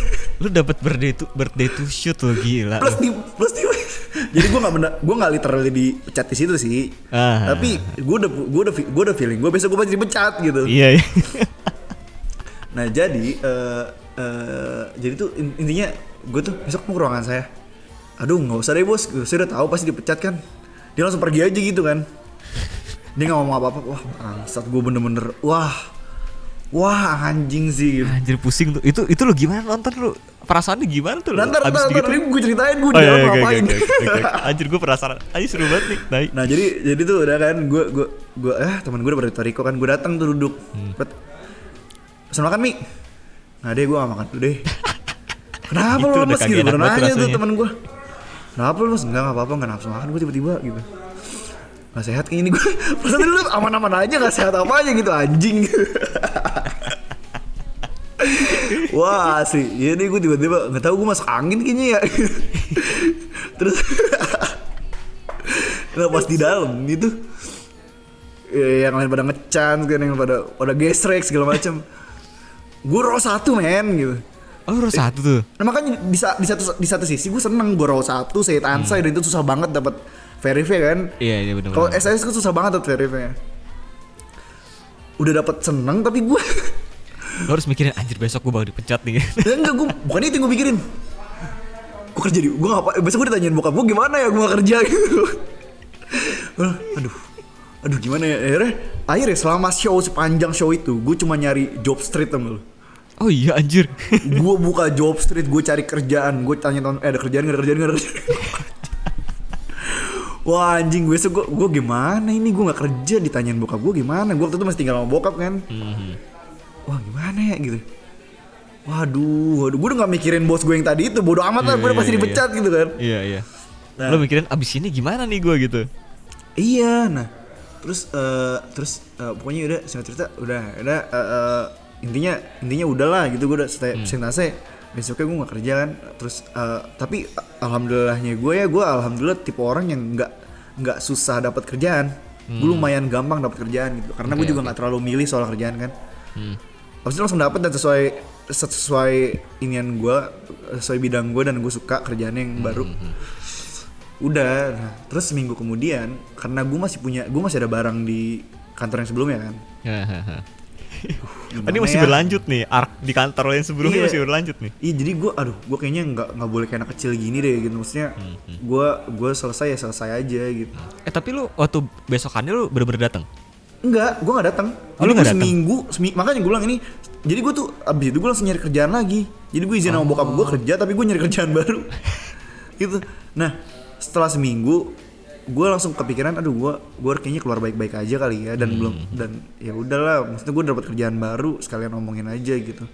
Lu 0.43 0.51
dapat 0.51 0.79
birthday 0.83 1.15
to 1.15 1.25
birthday 1.33 1.71
to 1.71 1.87
shoot 1.87 2.19
lo 2.23 2.35
gila. 2.35 2.83
plus 2.83 2.97
di 2.99 3.09
plus 3.11 3.53
di. 3.55 3.63
Jadi 4.17 4.47
gue 4.49 4.61
nggak 4.61 4.75
bener, 4.75 4.91
gue 5.05 5.15
nggak 5.15 5.33
literally 5.39 5.71
dipecat 5.71 6.27
di 6.27 6.37
situ 6.37 6.55
sih. 6.57 6.89
Ah. 7.13 7.53
Tapi 7.55 7.79
gue 8.01 8.17
udah, 8.17 8.31
gue 8.31 8.61
udah, 8.69 8.75
gue 8.75 9.03
udah 9.07 9.17
feeling 9.17 9.39
gue 9.39 9.51
besok 9.53 9.77
gue 9.77 9.79
pasti 9.85 9.93
dipecat 9.95 10.33
gitu. 10.41 10.63
Iya, 10.67 10.99
iya. 10.99 11.05
Nah 12.75 12.87
jadi 12.91 13.27
eh 13.39 13.85
eh, 14.19 14.83
jadi 14.99 15.15
tuh 15.17 15.29
in- 15.37 15.57
intinya 15.57 15.89
gue 16.27 16.41
tuh 16.43 16.55
besok 16.65 16.85
mau 16.91 16.95
ke 16.97 17.01
ruangan 17.07 17.25
saya. 17.25 17.45
Aduh 18.19 18.41
nggak 18.41 18.59
usah 18.67 18.73
deh 18.75 18.83
bos, 18.83 19.07
saya 19.29 19.45
udah 19.45 19.51
tahu 19.53 19.67
pasti 19.71 19.85
dipecat 19.89 20.19
kan. 20.19 20.35
Dia 20.97 21.03
langsung 21.07 21.23
pergi 21.23 21.41
aja 21.45 21.61
gitu 21.61 21.85
kan. 21.85 22.03
Dia 23.17 23.25
nggak 23.33 23.39
ngomong 23.41 23.57
apa-apa. 23.57 23.79
Wah 23.87 24.01
bangsat 24.21 24.65
gue 24.69 24.81
bener-bener 24.85 25.33
wah 25.41 25.73
wah 26.75 27.25
anjing 27.31 27.73
sih. 27.73 28.03
gitu. 28.03 28.09
Anjir 28.11 28.37
pusing 28.37 28.77
tuh. 28.77 28.83
Itu 28.83 29.07
itu 29.07 29.23
lu 29.25 29.33
gimana 29.33 29.65
nonton 29.65 29.93
lu? 29.97 30.11
Perasaannya 30.47 30.87
gimana 30.87 31.19
tuh? 31.25 31.35
lu? 31.35 31.43
Nanti 31.43 31.59
nanti 31.59 31.75
nanti 31.75 31.95
gitu? 31.99 32.31
gue 32.31 32.41
ceritain 32.43 32.77
gue 32.79 32.91
Oh 32.93 33.01
iya, 33.03 33.13
iya, 33.19 33.27
ngapain. 33.27 33.65
oke, 33.67 33.75
oke. 33.75 34.21
Anjir 34.53 34.67
gue 34.71 34.81
penasaran. 34.81 35.19
Anjir 35.35 35.49
seru 35.51 35.67
banget 35.67 35.87
nih. 35.91 35.99
Naik. 36.13 36.29
Nah 36.35 36.45
jadi 36.47 36.65
jadi 36.93 37.03
tuh 37.03 37.17
udah 37.27 37.37
kan 37.41 37.57
gue 37.67 37.83
gue 37.91 38.07
gue 38.39 38.55
eh 38.63 38.75
teman 38.83 38.99
gue 39.03 39.11
udah 39.11 39.21
pada 39.27 39.33
Toriko 39.35 39.61
kan 39.67 39.75
gue 39.75 39.89
datang 39.89 40.13
tuh 40.21 40.27
duduk. 40.35 40.55
Hmm. 40.75 40.93
Bet, 40.95 41.11
makan 42.37 42.61
mi. 42.63 42.73
Nah 43.65 43.71
deh 43.75 43.85
gue 43.89 43.97
gak 43.97 44.11
makan 44.13 44.27
dulu 44.31 44.41
deh. 44.45 44.57
Kenapa 45.73 45.99
Itu 45.99 46.07
lu 46.07 46.13
udah 46.15 46.23
lemes 46.23 46.41
gitu? 46.47 46.63
Baru 46.63 46.79
nanya 46.79 47.13
tuh 47.19 47.29
temen 47.33 47.51
gue. 47.59 47.69
Kenapa 48.55 48.77
lu 48.79 48.87
lemes? 48.93 49.03
Enggak 49.03 49.23
gak 49.27 49.35
apa-apa 49.35 49.53
gak 49.59 49.71
nafsu 49.73 49.89
makan 49.91 50.07
gue 50.15 50.21
tiba-tiba 50.23 50.55
gitu. 50.63 50.81
Gak 51.97 52.05
sehat 52.05 52.25
kayaknya 52.29 52.43
ini 52.45 52.51
gue. 52.53 52.61
Perasaan 53.01 53.21
tadi 53.25 53.33
lu 53.33 53.41
aman-aman 53.49 53.93
aja 54.05 54.21
gak 54.21 54.35
sehat 54.37 54.53
apa 54.53 54.73
aja 54.85 54.93
gitu 54.93 55.09
anjing. 55.09 55.65
Wah 58.97 59.41
asli, 59.45 59.65
ya 59.77 59.93
nih 59.93 60.09
gue 60.09 60.21
tiba-tiba 60.25 60.73
nggak 60.73 60.83
tahu 60.83 61.05
gue 61.05 61.09
masuk 61.09 61.29
angin 61.29 61.61
kayaknya 61.61 61.87
ya. 61.97 62.01
Terus, 63.61 63.77
nah 65.95 66.09
pas 66.09 66.25
di 66.25 66.37
dalam 66.41 66.81
itu, 66.89 67.13
eh, 68.51 68.89
yang 68.89 68.97
lain 68.97 69.09
pada 69.13 69.25
ngecan 69.25 69.85
kan 69.85 70.01
yang 70.01 70.17
pada 70.17 70.49
pada 70.49 70.73
gesrek 70.73 71.23
segala 71.29 71.55
macam 71.55 71.85
gue 72.83 73.01
row 73.05 73.21
satu 73.21 73.59
men 73.59 73.87
gitu 73.97 74.17
Oh, 74.67 74.75
lu 74.75 74.91
satu 74.91 75.23
tuh. 75.23 75.41
nah 75.63 75.71
makanya 75.71 75.95
di, 75.95 76.19
di 76.19 76.47
satu 76.51 76.75
di 76.75 76.89
satu 76.91 77.07
sisi 77.07 77.31
gue 77.31 77.39
seneng 77.39 77.79
gue 77.79 77.87
row 77.87 78.03
satu 78.03 78.43
saya 78.43 78.59
tansai 78.59 78.99
dan 78.99 79.15
itu 79.15 79.23
susah 79.23 79.47
banget 79.47 79.71
dapat 79.71 79.95
verify 80.39 80.79
kan? 80.79 80.99
Iya, 81.17 81.37
iya 81.43 81.53
benar. 81.57 81.71
kalau 81.73 81.89
SIS 81.91 82.23
gue 82.23 82.35
susah 82.35 82.53
banget 82.53 82.79
dapat 82.79 82.87
verify 82.93 83.23
udah 85.17 85.33
dapat 85.41 85.65
seneng 85.65 86.05
tapi 86.05 86.21
gue 86.21 86.43
Lu 87.37 87.53
harus 87.53 87.69
mikirin 87.69 87.93
anjir 87.93 88.17
besok 88.17 88.49
gue 88.49 88.53
bakal 88.53 88.69
dipecat 88.69 89.05
nih. 89.05 89.21
Ya 89.21 89.55
enggak 89.61 89.75
gue 89.77 89.87
bukan 90.09 90.21
itu 90.25 90.35
yang 90.41 90.45
gue 90.49 90.53
pikirin 90.57 90.77
Gue 92.17 92.23
kerja 92.25 92.41
di 92.41 92.49
Gue 92.49 92.65
ngapa 92.65 92.97
Besok 93.05 93.19
gue 93.21 93.29
ditanyain 93.29 93.53
bokap 93.53 93.77
gue 93.77 93.87
gimana 93.93 94.15
ya 94.17 94.29
gue 94.33 94.41
gak 94.41 94.55
kerja? 94.57 94.77
Gitu 94.89 95.21
Aduh. 96.97 97.13
Aduh 97.85 97.99
gimana 98.01 98.25
ya? 98.25 98.37
Akhirnya 98.41 98.73
Akhirnya 99.05 99.37
selama 99.37 99.69
show 99.69 100.01
sepanjang 100.01 100.57
show 100.57 100.73
itu 100.73 100.97
Gue 100.97 101.13
cuma 101.21 101.37
nyari 101.37 101.77
job 101.85 102.01
street 102.01 102.33
gak 102.33 102.41
lu? 102.41 102.57
Oh 103.21 103.29
iya 103.29 103.57
anjir. 103.61 103.85
Gue 104.17 104.55
buka 104.73 104.89
job 104.89 105.21
street 105.21 105.53
Gue 105.53 105.61
cari 105.61 105.85
kerjaan 105.85 106.41
Gue 106.41 106.57
tanya 106.57 106.89
tahun 106.89 107.05
Eh 107.05 107.09
ada 107.13 107.21
kerjaan 107.21 107.45
gak 107.45 107.53
ada 107.53 107.61
kerjaan 107.61 107.77
gak 107.77 107.89
ada 107.89 107.95
kerjaan 108.01 108.66
Wah 110.47 110.79
anjing 110.79 111.05
gue 111.05 111.19
gue 111.19 111.45
gue 111.45 111.69
gimana 111.75 112.31
ini? 112.31 112.55
Gue 112.55 112.71
nggak 112.71 112.79
kerja 112.79 113.17
ditanyain 113.19 113.59
bokap 113.59 113.83
gue 113.83 113.99
gimana? 113.99 114.31
Gue 114.31 114.47
waktu 114.47 114.57
itu 114.57 114.65
masih 114.65 114.79
tinggal 114.79 115.03
sama 115.03 115.11
bokap 115.11 115.35
kan? 115.35 115.59
Wah 116.87 116.99
gimana 117.03 117.41
ya 117.51 117.57
gitu. 117.59 117.79
Waduh 118.87 119.67
waduh 119.67 119.77
gue 119.77 119.89
udah 119.91 119.99
gak 120.07 120.13
mikirin 120.15 120.47
bos 120.47 120.63
gue 120.63 120.71
yang 120.71 120.87
tadi 120.87 121.11
itu 121.11 121.19
bodoh 121.19 121.43
amat 121.43 121.67
lah 121.67 121.75
Iya, 121.75 121.81
gue 121.83 121.87
udah 121.91 121.91
iya, 121.91 121.99
pasti 121.99 122.13
iya, 122.15 122.19
dipecat 122.23 122.49
gitu 122.55 122.69
kan. 122.71 122.89
Iya, 122.97 123.21
iya. 123.27 123.41
Nah. 123.99 124.09
Lu 124.15 124.17
mikirin 124.23 124.47
abis 124.47 124.71
ini 124.79 124.89
gimana 124.89 125.27
nih 125.27 125.41
gue 125.43 125.55
gitu. 125.67 125.81
iya 126.55 127.11
nah. 127.11 127.27
Terus 127.83 128.07
eh, 128.15 128.59
terus 128.71 128.93
eh, 129.19 129.33
pokoknya 129.35 129.61
udah 129.67 129.81
singkat 129.85 130.07
cerita 130.07 130.25
udah 130.39 130.63
udah 130.79 130.99
eh, 131.11 131.27
eh, 131.27 131.65
intinya 132.07 132.33
intinya 132.63 132.87
udahlah 132.87 133.23
gitu. 133.35 133.51
Gue 133.51 133.67
udah 133.67 133.69
stay 133.69 133.99
Hmm. 133.99 134.07
presentasi 134.07 134.47
besoknya 134.97 135.25
gue 135.29 135.37
nggak 135.45 135.53
kerja 135.53 135.73
kan. 135.85 135.91
Terus 136.17 136.37
eh, 136.49 136.81
tapi 136.97 137.29
alhamdulillahnya 137.61 138.33
gue 138.41 138.53
ya 138.57 138.67
gue 138.67 138.85
alhamdulillah 138.85 139.39
tipe 139.45 139.61
orang 139.61 139.93
yang 139.93 140.01
nggak 140.17 140.31
nggak 140.81 140.99
susah 141.05 141.45
dapat 141.45 141.69
kerjaan. 141.69 142.09
Gue 142.47 142.73
lumayan 142.73 143.11
gampang 143.11 143.43
dapat 143.43 143.69
kerjaan 143.69 144.01
gitu. 144.01 144.17
Karena 144.17 144.33
gue 144.33 144.43
Hmm. 144.43 144.49
Oke, 144.49 144.53
juga 144.57 144.61
nggak 144.65 144.77
terlalu 144.79 144.99
milih 145.13 145.27
soal 145.29 145.45
kerjaan 145.53 145.77
kan. 145.77 145.91
Hmm. 146.33 146.57
Habis 147.05 147.15
itu 147.19 147.23
langsung 147.23 147.43
dapet 147.43 147.61
dan 147.63 147.73
sesuai 147.75 148.03
sesuai 148.47 149.15
inian 149.63 149.99
gue 149.99 150.17
sesuai 150.79 150.99
bidang 151.03 151.35
gue 151.35 151.43
dan 151.43 151.59
gue 151.59 151.73
suka 151.75 152.03
kerjaannya 152.07 152.43
yang 152.43 152.55
baru. 152.63 152.87
Udah. 154.23 154.73
Nah, 154.73 154.93
terus 155.11 155.29
seminggu 155.29 155.59
kemudian 155.59 156.17
karena 156.39 156.63
gue 156.65 156.79
masih 156.79 156.99
punya 157.03 157.27
gue 157.27 157.43
masih 157.43 157.61
ada 157.61 157.69
barang 157.69 158.07
di 158.07 158.47
kantor 158.79 159.03
yang 159.03 159.09
sebelumnya 159.11 159.39
kan. 159.51 159.55
Gimana 161.47 161.69
Ini 161.69 161.79
masih 161.79 161.97
ya? 161.97 162.03
berlanjut 162.03 162.43
nih, 162.45 162.63
arc 162.67 162.91
di 162.99 163.13
kantor 163.13 163.45
yang 163.51 163.65
sebelumnya 163.65 163.97
Iya. 163.97 164.07
masih 164.07 164.21
berlanjut 164.21 164.57
nih. 164.59 164.73
Iya 164.79 164.93
jadi 164.95 165.13
gue 165.15 165.31
aduh 165.33 165.57
gue 165.59 165.77
kayaknya 165.77 166.03
nggak 166.07 166.29
nggak 166.33 166.51
boleh 166.51 166.67
kayak 166.67 166.81
anak 166.81 166.91
kecil 166.93 167.11
gini 167.13 167.39
deh 167.39 167.55
gitu 167.61 167.75
maksudnya 167.75 168.09
gue 168.47 168.87
gue 169.11 169.31
selesai 169.33 169.67
ya 169.69 169.79
selesai 169.79 170.09
aja 170.17 170.43
gitu 170.49 170.73
Eh 171.01 171.11
tapi 171.11 171.29
lu 171.31 171.49
waktu 171.53 171.79
besokannya 172.05 172.53
lu 172.53 172.65
bener-bener 172.67 173.09
datang. 173.09 173.25
Enggak, 173.79 174.19
gue 174.19 174.33
gak 174.33 174.49
datang. 174.49 174.69
Oh, 174.97 175.05
Jadi 175.05 175.13
gue 175.13 175.27
seminggu, 175.29 175.77
semi- 175.89 176.11
makanya 176.11 176.41
gue 176.41 176.49
bilang 176.49 176.65
ini. 176.65 176.81
Jadi 177.23 177.39
gue 177.39 177.53
tuh 177.53 177.67
abis 177.83 178.07
itu 178.09 178.19
gue 178.19 178.27
langsung 178.27 178.45
nyari 178.45 178.59
kerjaan 178.59 178.91
lagi. 178.91 179.29
Jadi 179.49 179.63
gue 179.63 179.77
izin 179.77 179.93
sama 179.93 180.03
bokap 180.03 180.27
gue 180.29 180.47
kerja, 180.49 180.73
tapi 180.75 180.93
gue 180.93 181.05
nyari 181.05 181.21
kerjaan 181.21 181.51
baru. 181.55 181.85
gitu. 182.75 182.99
Nah, 183.33 183.55
setelah 183.97 184.27
seminggu, 184.27 184.97
gue 185.47 185.67
langsung 185.71 185.95
kepikiran, 185.95 186.39
aduh 186.43 186.55
gue 186.55 186.73
gue 186.99 187.13
kayaknya 187.23 187.43
keluar 187.43 187.59
baik-baik 187.63 187.95
aja 187.95 188.17
kali 188.19 188.51
ya. 188.51 188.53
Dan 188.59 188.77
belum 188.77 188.95
dan 189.15 189.31
ya 189.63 189.73
udahlah, 189.73 190.27
maksudnya 190.27 190.53
gue 190.53 190.65
dapat 190.75 190.85
kerjaan 190.91 191.17
baru, 191.17 191.63
sekalian 191.63 191.95
ngomongin 191.95 192.27
aja 192.27 192.55
gitu. 192.59 192.85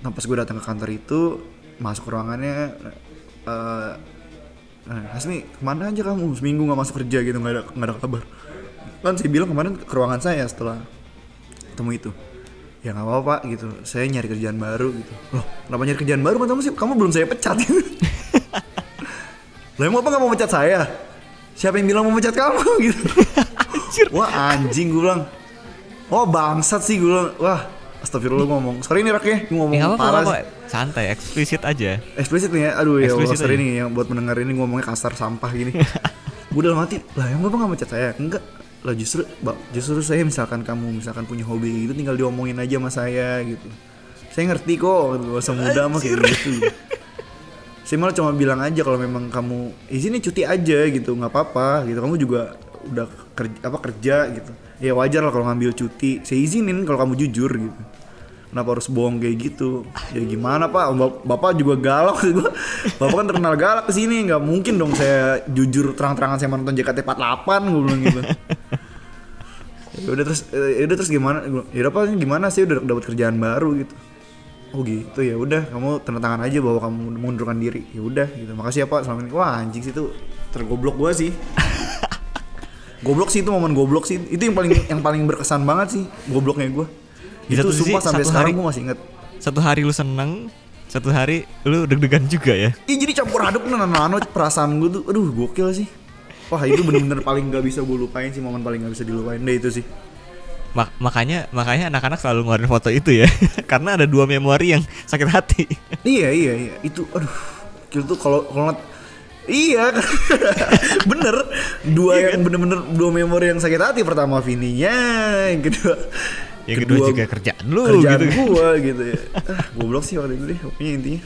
Nah 0.00 0.10
pas 0.14 0.24
gue 0.24 0.36
datang 0.38 0.56
ke 0.58 0.64
kantor 0.64 0.90
itu, 0.94 1.20
masuk 1.82 2.10
ruangannya, 2.10 2.74
eh 3.44 3.92
Nah, 4.84 5.16
Hasmi 5.16 5.48
ke 5.48 5.60
mana 5.64 5.88
aja 5.88 6.04
kamu? 6.04 6.36
Seminggu 6.36 6.68
nggak 6.68 6.76
masuk 6.76 6.94
kerja 7.00 7.24
gitu 7.24 7.40
nggak 7.40 7.52
ada 7.56 7.62
nggak 7.72 7.88
ada 7.88 7.94
kabar. 7.96 8.22
Kan 9.00 9.16
saya 9.16 9.30
bilang 9.32 9.48
kemarin 9.48 9.72
ke 9.80 9.88
ruangan 9.88 10.20
saya 10.20 10.44
setelah 10.44 10.76
ketemu 11.72 11.90
itu. 11.96 12.10
Ya 12.84 12.92
nggak 12.92 13.06
apa-apa 13.08 13.24
pak 13.24 13.40
gitu. 13.48 13.66
Saya 13.88 14.04
nyari 14.12 14.28
kerjaan 14.28 14.60
baru 14.60 14.92
gitu. 14.92 15.12
Loh 15.32 15.44
kenapa 15.68 15.82
nyari 15.88 15.98
kerjaan 16.04 16.20
baru? 16.20 16.36
Kan 16.44 16.48
kamu 16.52 16.60
sih 16.60 16.72
kamu 16.76 16.92
belum 17.00 17.12
saya 17.16 17.24
pecat. 17.24 17.56
Gitu 17.64 17.80
lah 19.80 19.90
emang 19.90 20.06
apa 20.06 20.08
nggak 20.12 20.22
mau 20.22 20.30
pecat 20.30 20.50
saya 20.52 20.86
siapa 21.54 21.78
yang 21.78 21.86
bilang 21.86 22.02
mau 22.04 22.14
pecat 22.14 22.34
kamu 22.34 22.62
gitu 22.90 23.02
wah 24.10 24.54
anjing 24.54 24.90
gue 24.90 25.02
bilang 25.02 25.22
oh 26.08 26.24
bangsat 26.26 26.82
sih 26.82 26.98
gue 26.98 27.08
bilang 27.08 27.30
wah 27.38 27.60
astagfirullah 28.04 28.44
ngomong 28.44 28.76
sorry 28.82 29.00
nih 29.00 29.12
rak 29.14 29.24
ya 29.24 29.36
gue 29.46 29.56
ngomong 29.56 29.74
Ya 29.74 29.88
parah 29.96 30.20
nggak 30.22 30.44
sih. 30.44 30.68
santai, 30.68 31.04
eksplisit 31.08 31.62
aja. 31.62 31.96
Eksplisit 32.20 32.52
nih 32.52 32.68
ya, 32.68 32.70
aduh 32.76 33.00
ya 33.00 33.12
Allah 33.12 33.32
sorry 33.32 33.56
nih 33.56 33.80
yang 33.80 33.96
buat 33.96 34.12
mendengar 34.12 34.36
ini 34.36 34.52
ngomongnya 34.52 34.92
kasar 34.92 35.16
sampah 35.16 35.48
gini. 35.48 35.72
gue 36.52 36.60
dalam 36.60 36.84
hati, 36.84 37.00
lah 37.16 37.32
yang 37.32 37.40
bapak 37.40 37.56
nggak 37.56 37.70
mecat 37.72 37.88
saya? 37.88 38.08
Enggak, 38.20 38.42
lah 38.84 38.92
justru, 38.92 39.24
Bak, 39.40 39.56
justru 39.72 40.04
saya 40.04 40.20
misalkan 40.20 40.60
kamu 40.60 41.00
misalkan 41.00 41.24
punya 41.24 41.48
hobi 41.48 41.88
gitu 41.88 41.96
tinggal 41.96 42.12
diomongin 42.12 42.60
aja 42.60 42.76
sama 42.76 42.90
saya 42.92 43.40
gitu. 43.40 43.68
Saya 44.28 44.52
ngerti 44.52 44.76
kok, 44.76 45.24
gak 45.24 45.40
usah 45.40 45.54
muda 45.56 45.82
mah 45.88 46.00
kayak 46.02 46.20
gitu. 46.28 46.52
Saya 47.84 48.00
malah 48.00 48.16
cuma 48.16 48.32
bilang 48.32 48.64
aja 48.64 48.80
kalau 48.80 48.96
memang 48.96 49.28
kamu 49.28 49.76
izinin 49.92 50.24
cuti 50.24 50.40
aja 50.48 50.88
gitu, 50.88 51.12
nggak 51.12 51.28
apa-apa 51.28 51.84
gitu. 51.84 52.00
Kamu 52.00 52.16
juga 52.16 52.56
udah 52.88 53.06
kerja 53.36 53.58
apa 53.60 53.78
kerja 53.84 54.16
gitu. 54.32 54.50
Ya 54.80 54.96
wajar 54.96 55.20
lah 55.20 55.28
kalau 55.28 55.44
ngambil 55.52 55.76
cuti. 55.76 56.24
Saya 56.24 56.40
izinin 56.40 56.88
kalau 56.88 57.04
kamu 57.04 57.28
jujur 57.28 57.52
gitu. 57.52 57.82
Kenapa 58.48 58.78
harus 58.78 58.88
bohong 58.88 59.20
kayak 59.20 59.36
gitu? 59.36 59.84
Ya 60.16 60.24
gimana 60.24 60.70
pak? 60.70 60.96
Bap- 60.96 61.22
bapak 61.28 61.60
juga 61.60 61.76
galak 61.76 62.24
gua. 62.24 62.54
Bapak 62.96 63.16
kan 63.20 63.26
terkenal 63.28 63.54
galak 63.60 63.84
ke 63.90 63.92
sini 63.92 64.30
nggak 64.32 64.40
mungkin 64.40 64.80
dong 64.80 64.96
saya 64.96 65.44
jujur 65.50 65.92
terang-terangan 65.92 66.40
saya 66.40 66.48
menonton 66.54 66.72
JKT48 66.78 67.48
gue 67.68 67.82
bilang 67.84 68.00
gitu. 68.00 68.20
Ya 69.94 70.10
udah 70.10 70.26
terus 70.26 70.42
ya 70.50 70.82
udah 70.90 70.96
terus 70.98 71.06
gimana? 71.06 71.38
Ya 71.70 71.86
udah 71.86 72.10
ini 72.10 72.18
gimana 72.18 72.50
sih? 72.50 72.66
Udah 72.66 72.82
dapat 72.82 73.14
kerjaan 73.14 73.38
baru 73.38 73.78
gitu 73.78 73.94
oh 74.74 74.82
gitu 74.82 75.20
ya. 75.22 75.38
Udah 75.38 75.70
kamu 75.70 76.02
tanda 76.02 76.18
tangan 76.18 76.42
aja 76.42 76.58
bahwa 76.58 76.78
kamu 76.82 76.98
mengundurkan 77.16 77.56
diri. 77.62 77.86
Ya 77.94 78.02
udah 78.02 78.26
gitu. 78.34 78.52
Makasih 78.58 78.80
ya 78.84 78.86
pak. 78.90 79.00
Selama 79.06 79.20
ini 79.22 79.30
wah 79.30 79.50
anjing 79.62 79.82
sih 79.86 79.94
itu 79.94 80.10
tergoblok 80.50 80.98
gua 80.98 81.14
sih. 81.14 81.30
Goblok 83.04 83.28
sih 83.28 83.44
itu 83.44 83.52
momen 83.52 83.76
goblok 83.76 84.08
sih. 84.08 84.16
Itu 84.16 84.48
yang 84.48 84.56
paling 84.56 84.72
yang 84.88 85.00
paling 85.04 85.28
berkesan 85.28 85.62
banget 85.68 86.00
sih 86.00 86.04
gobloknya 86.32 86.72
gua. 86.72 86.86
Di 87.44 87.60
itu 87.60 87.68
sumpah 87.68 88.00
sampai 88.00 88.24
satu 88.24 88.32
sekarang 88.32 88.56
gua 88.56 88.72
masih 88.72 88.82
inget 88.88 88.98
Satu 89.36 89.60
hari 89.60 89.84
lu 89.84 89.92
seneng, 89.92 90.48
satu 90.88 91.12
hari 91.12 91.44
lu 91.68 91.84
deg-degan 91.84 92.24
juga 92.24 92.56
ya. 92.56 92.72
Ih 92.88 92.96
jadi 92.96 93.12
campur 93.20 93.44
aduk 93.44 93.68
nano. 93.68 94.16
Perasaan 94.32 94.80
gue 94.80 94.88
tuh, 94.88 95.02
aduh 95.04 95.28
gokil 95.36 95.68
sih. 95.84 95.88
Wah 96.48 96.64
itu 96.64 96.80
bener-bener 96.80 97.20
paling 97.20 97.52
gak 97.52 97.64
bisa 97.64 97.84
gue 97.84 97.96
lupain 97.96 98.32
sih 98.32 98.40
momen 98.40 98.64
paling 98.64 98.88
gak 98.88 98.92
bisa 98.96 99.04
dilupain 99.04 99.36
deh 99.36 99.56
itu 99.60 99.68
sih. 99.68 99.84
Mak- 100.74 100.90
makanya 100.98 101.46
makanya 101.50 101.86
anak-anak 101.86 102.18
selalu 102.18 102.40
ngeluarin 102.44 102.66
foto 102.68 102.88
itu 102.90 103.10
ya. 103.14 103.28
Karena 103.70 103.94
ada 103.94 104.04
dua 104.04 104.26
memori 104.26 104.74
yang 104.74 104.82
sakit 105.06 105.28
hati. 105.28 105.64
iya 106.04 106.28
iya 106.28 106.52
iya 106.54 106.74
itu, 106.82 107.06
aduh 107.10 107.30
gokil 107.86 108.02
tuh 108.04 108.18
kalau 108.18 108.42
kalau 108.50 108.74
Iya, 109.44 109.92
bener. 111.10 111.36
Dua 111.84 112.16
Iya 112.16 112.22
kan? 112.24 112.32
yang 112.32 112.42
bener-bener 112.42 112.78
dua 112.90 113.10
memori 113.12 113.52
yang 113.52 113.60
sakit 113.60 113.76
hati. 113.76 114.00
Pertama 114.00 114.40
Vininya, 114.40 114.96
yang 115.46 115.60
kedua, 115.60 115.94
Yang 116.64 116.78
kedua 116.82 116.98
juga 117.12 117.22
kerjaan 117.28 117.64
lu 117.68 117.82
kerjaan 117.84 118.20
gitu. 118.24 118.40
gua 118.40 118.68
gitu 118.80 119.02
ya. 119.04 119.18
Ah, 119.36 119.68
goblok 119.76 120.00
sih 120.00 120.16
waktu 120.16 120.40
itu 120.40 120.44
deh, 120.48 120.58
pokoknya 120.58 120.90
intinya. 120.96 121.20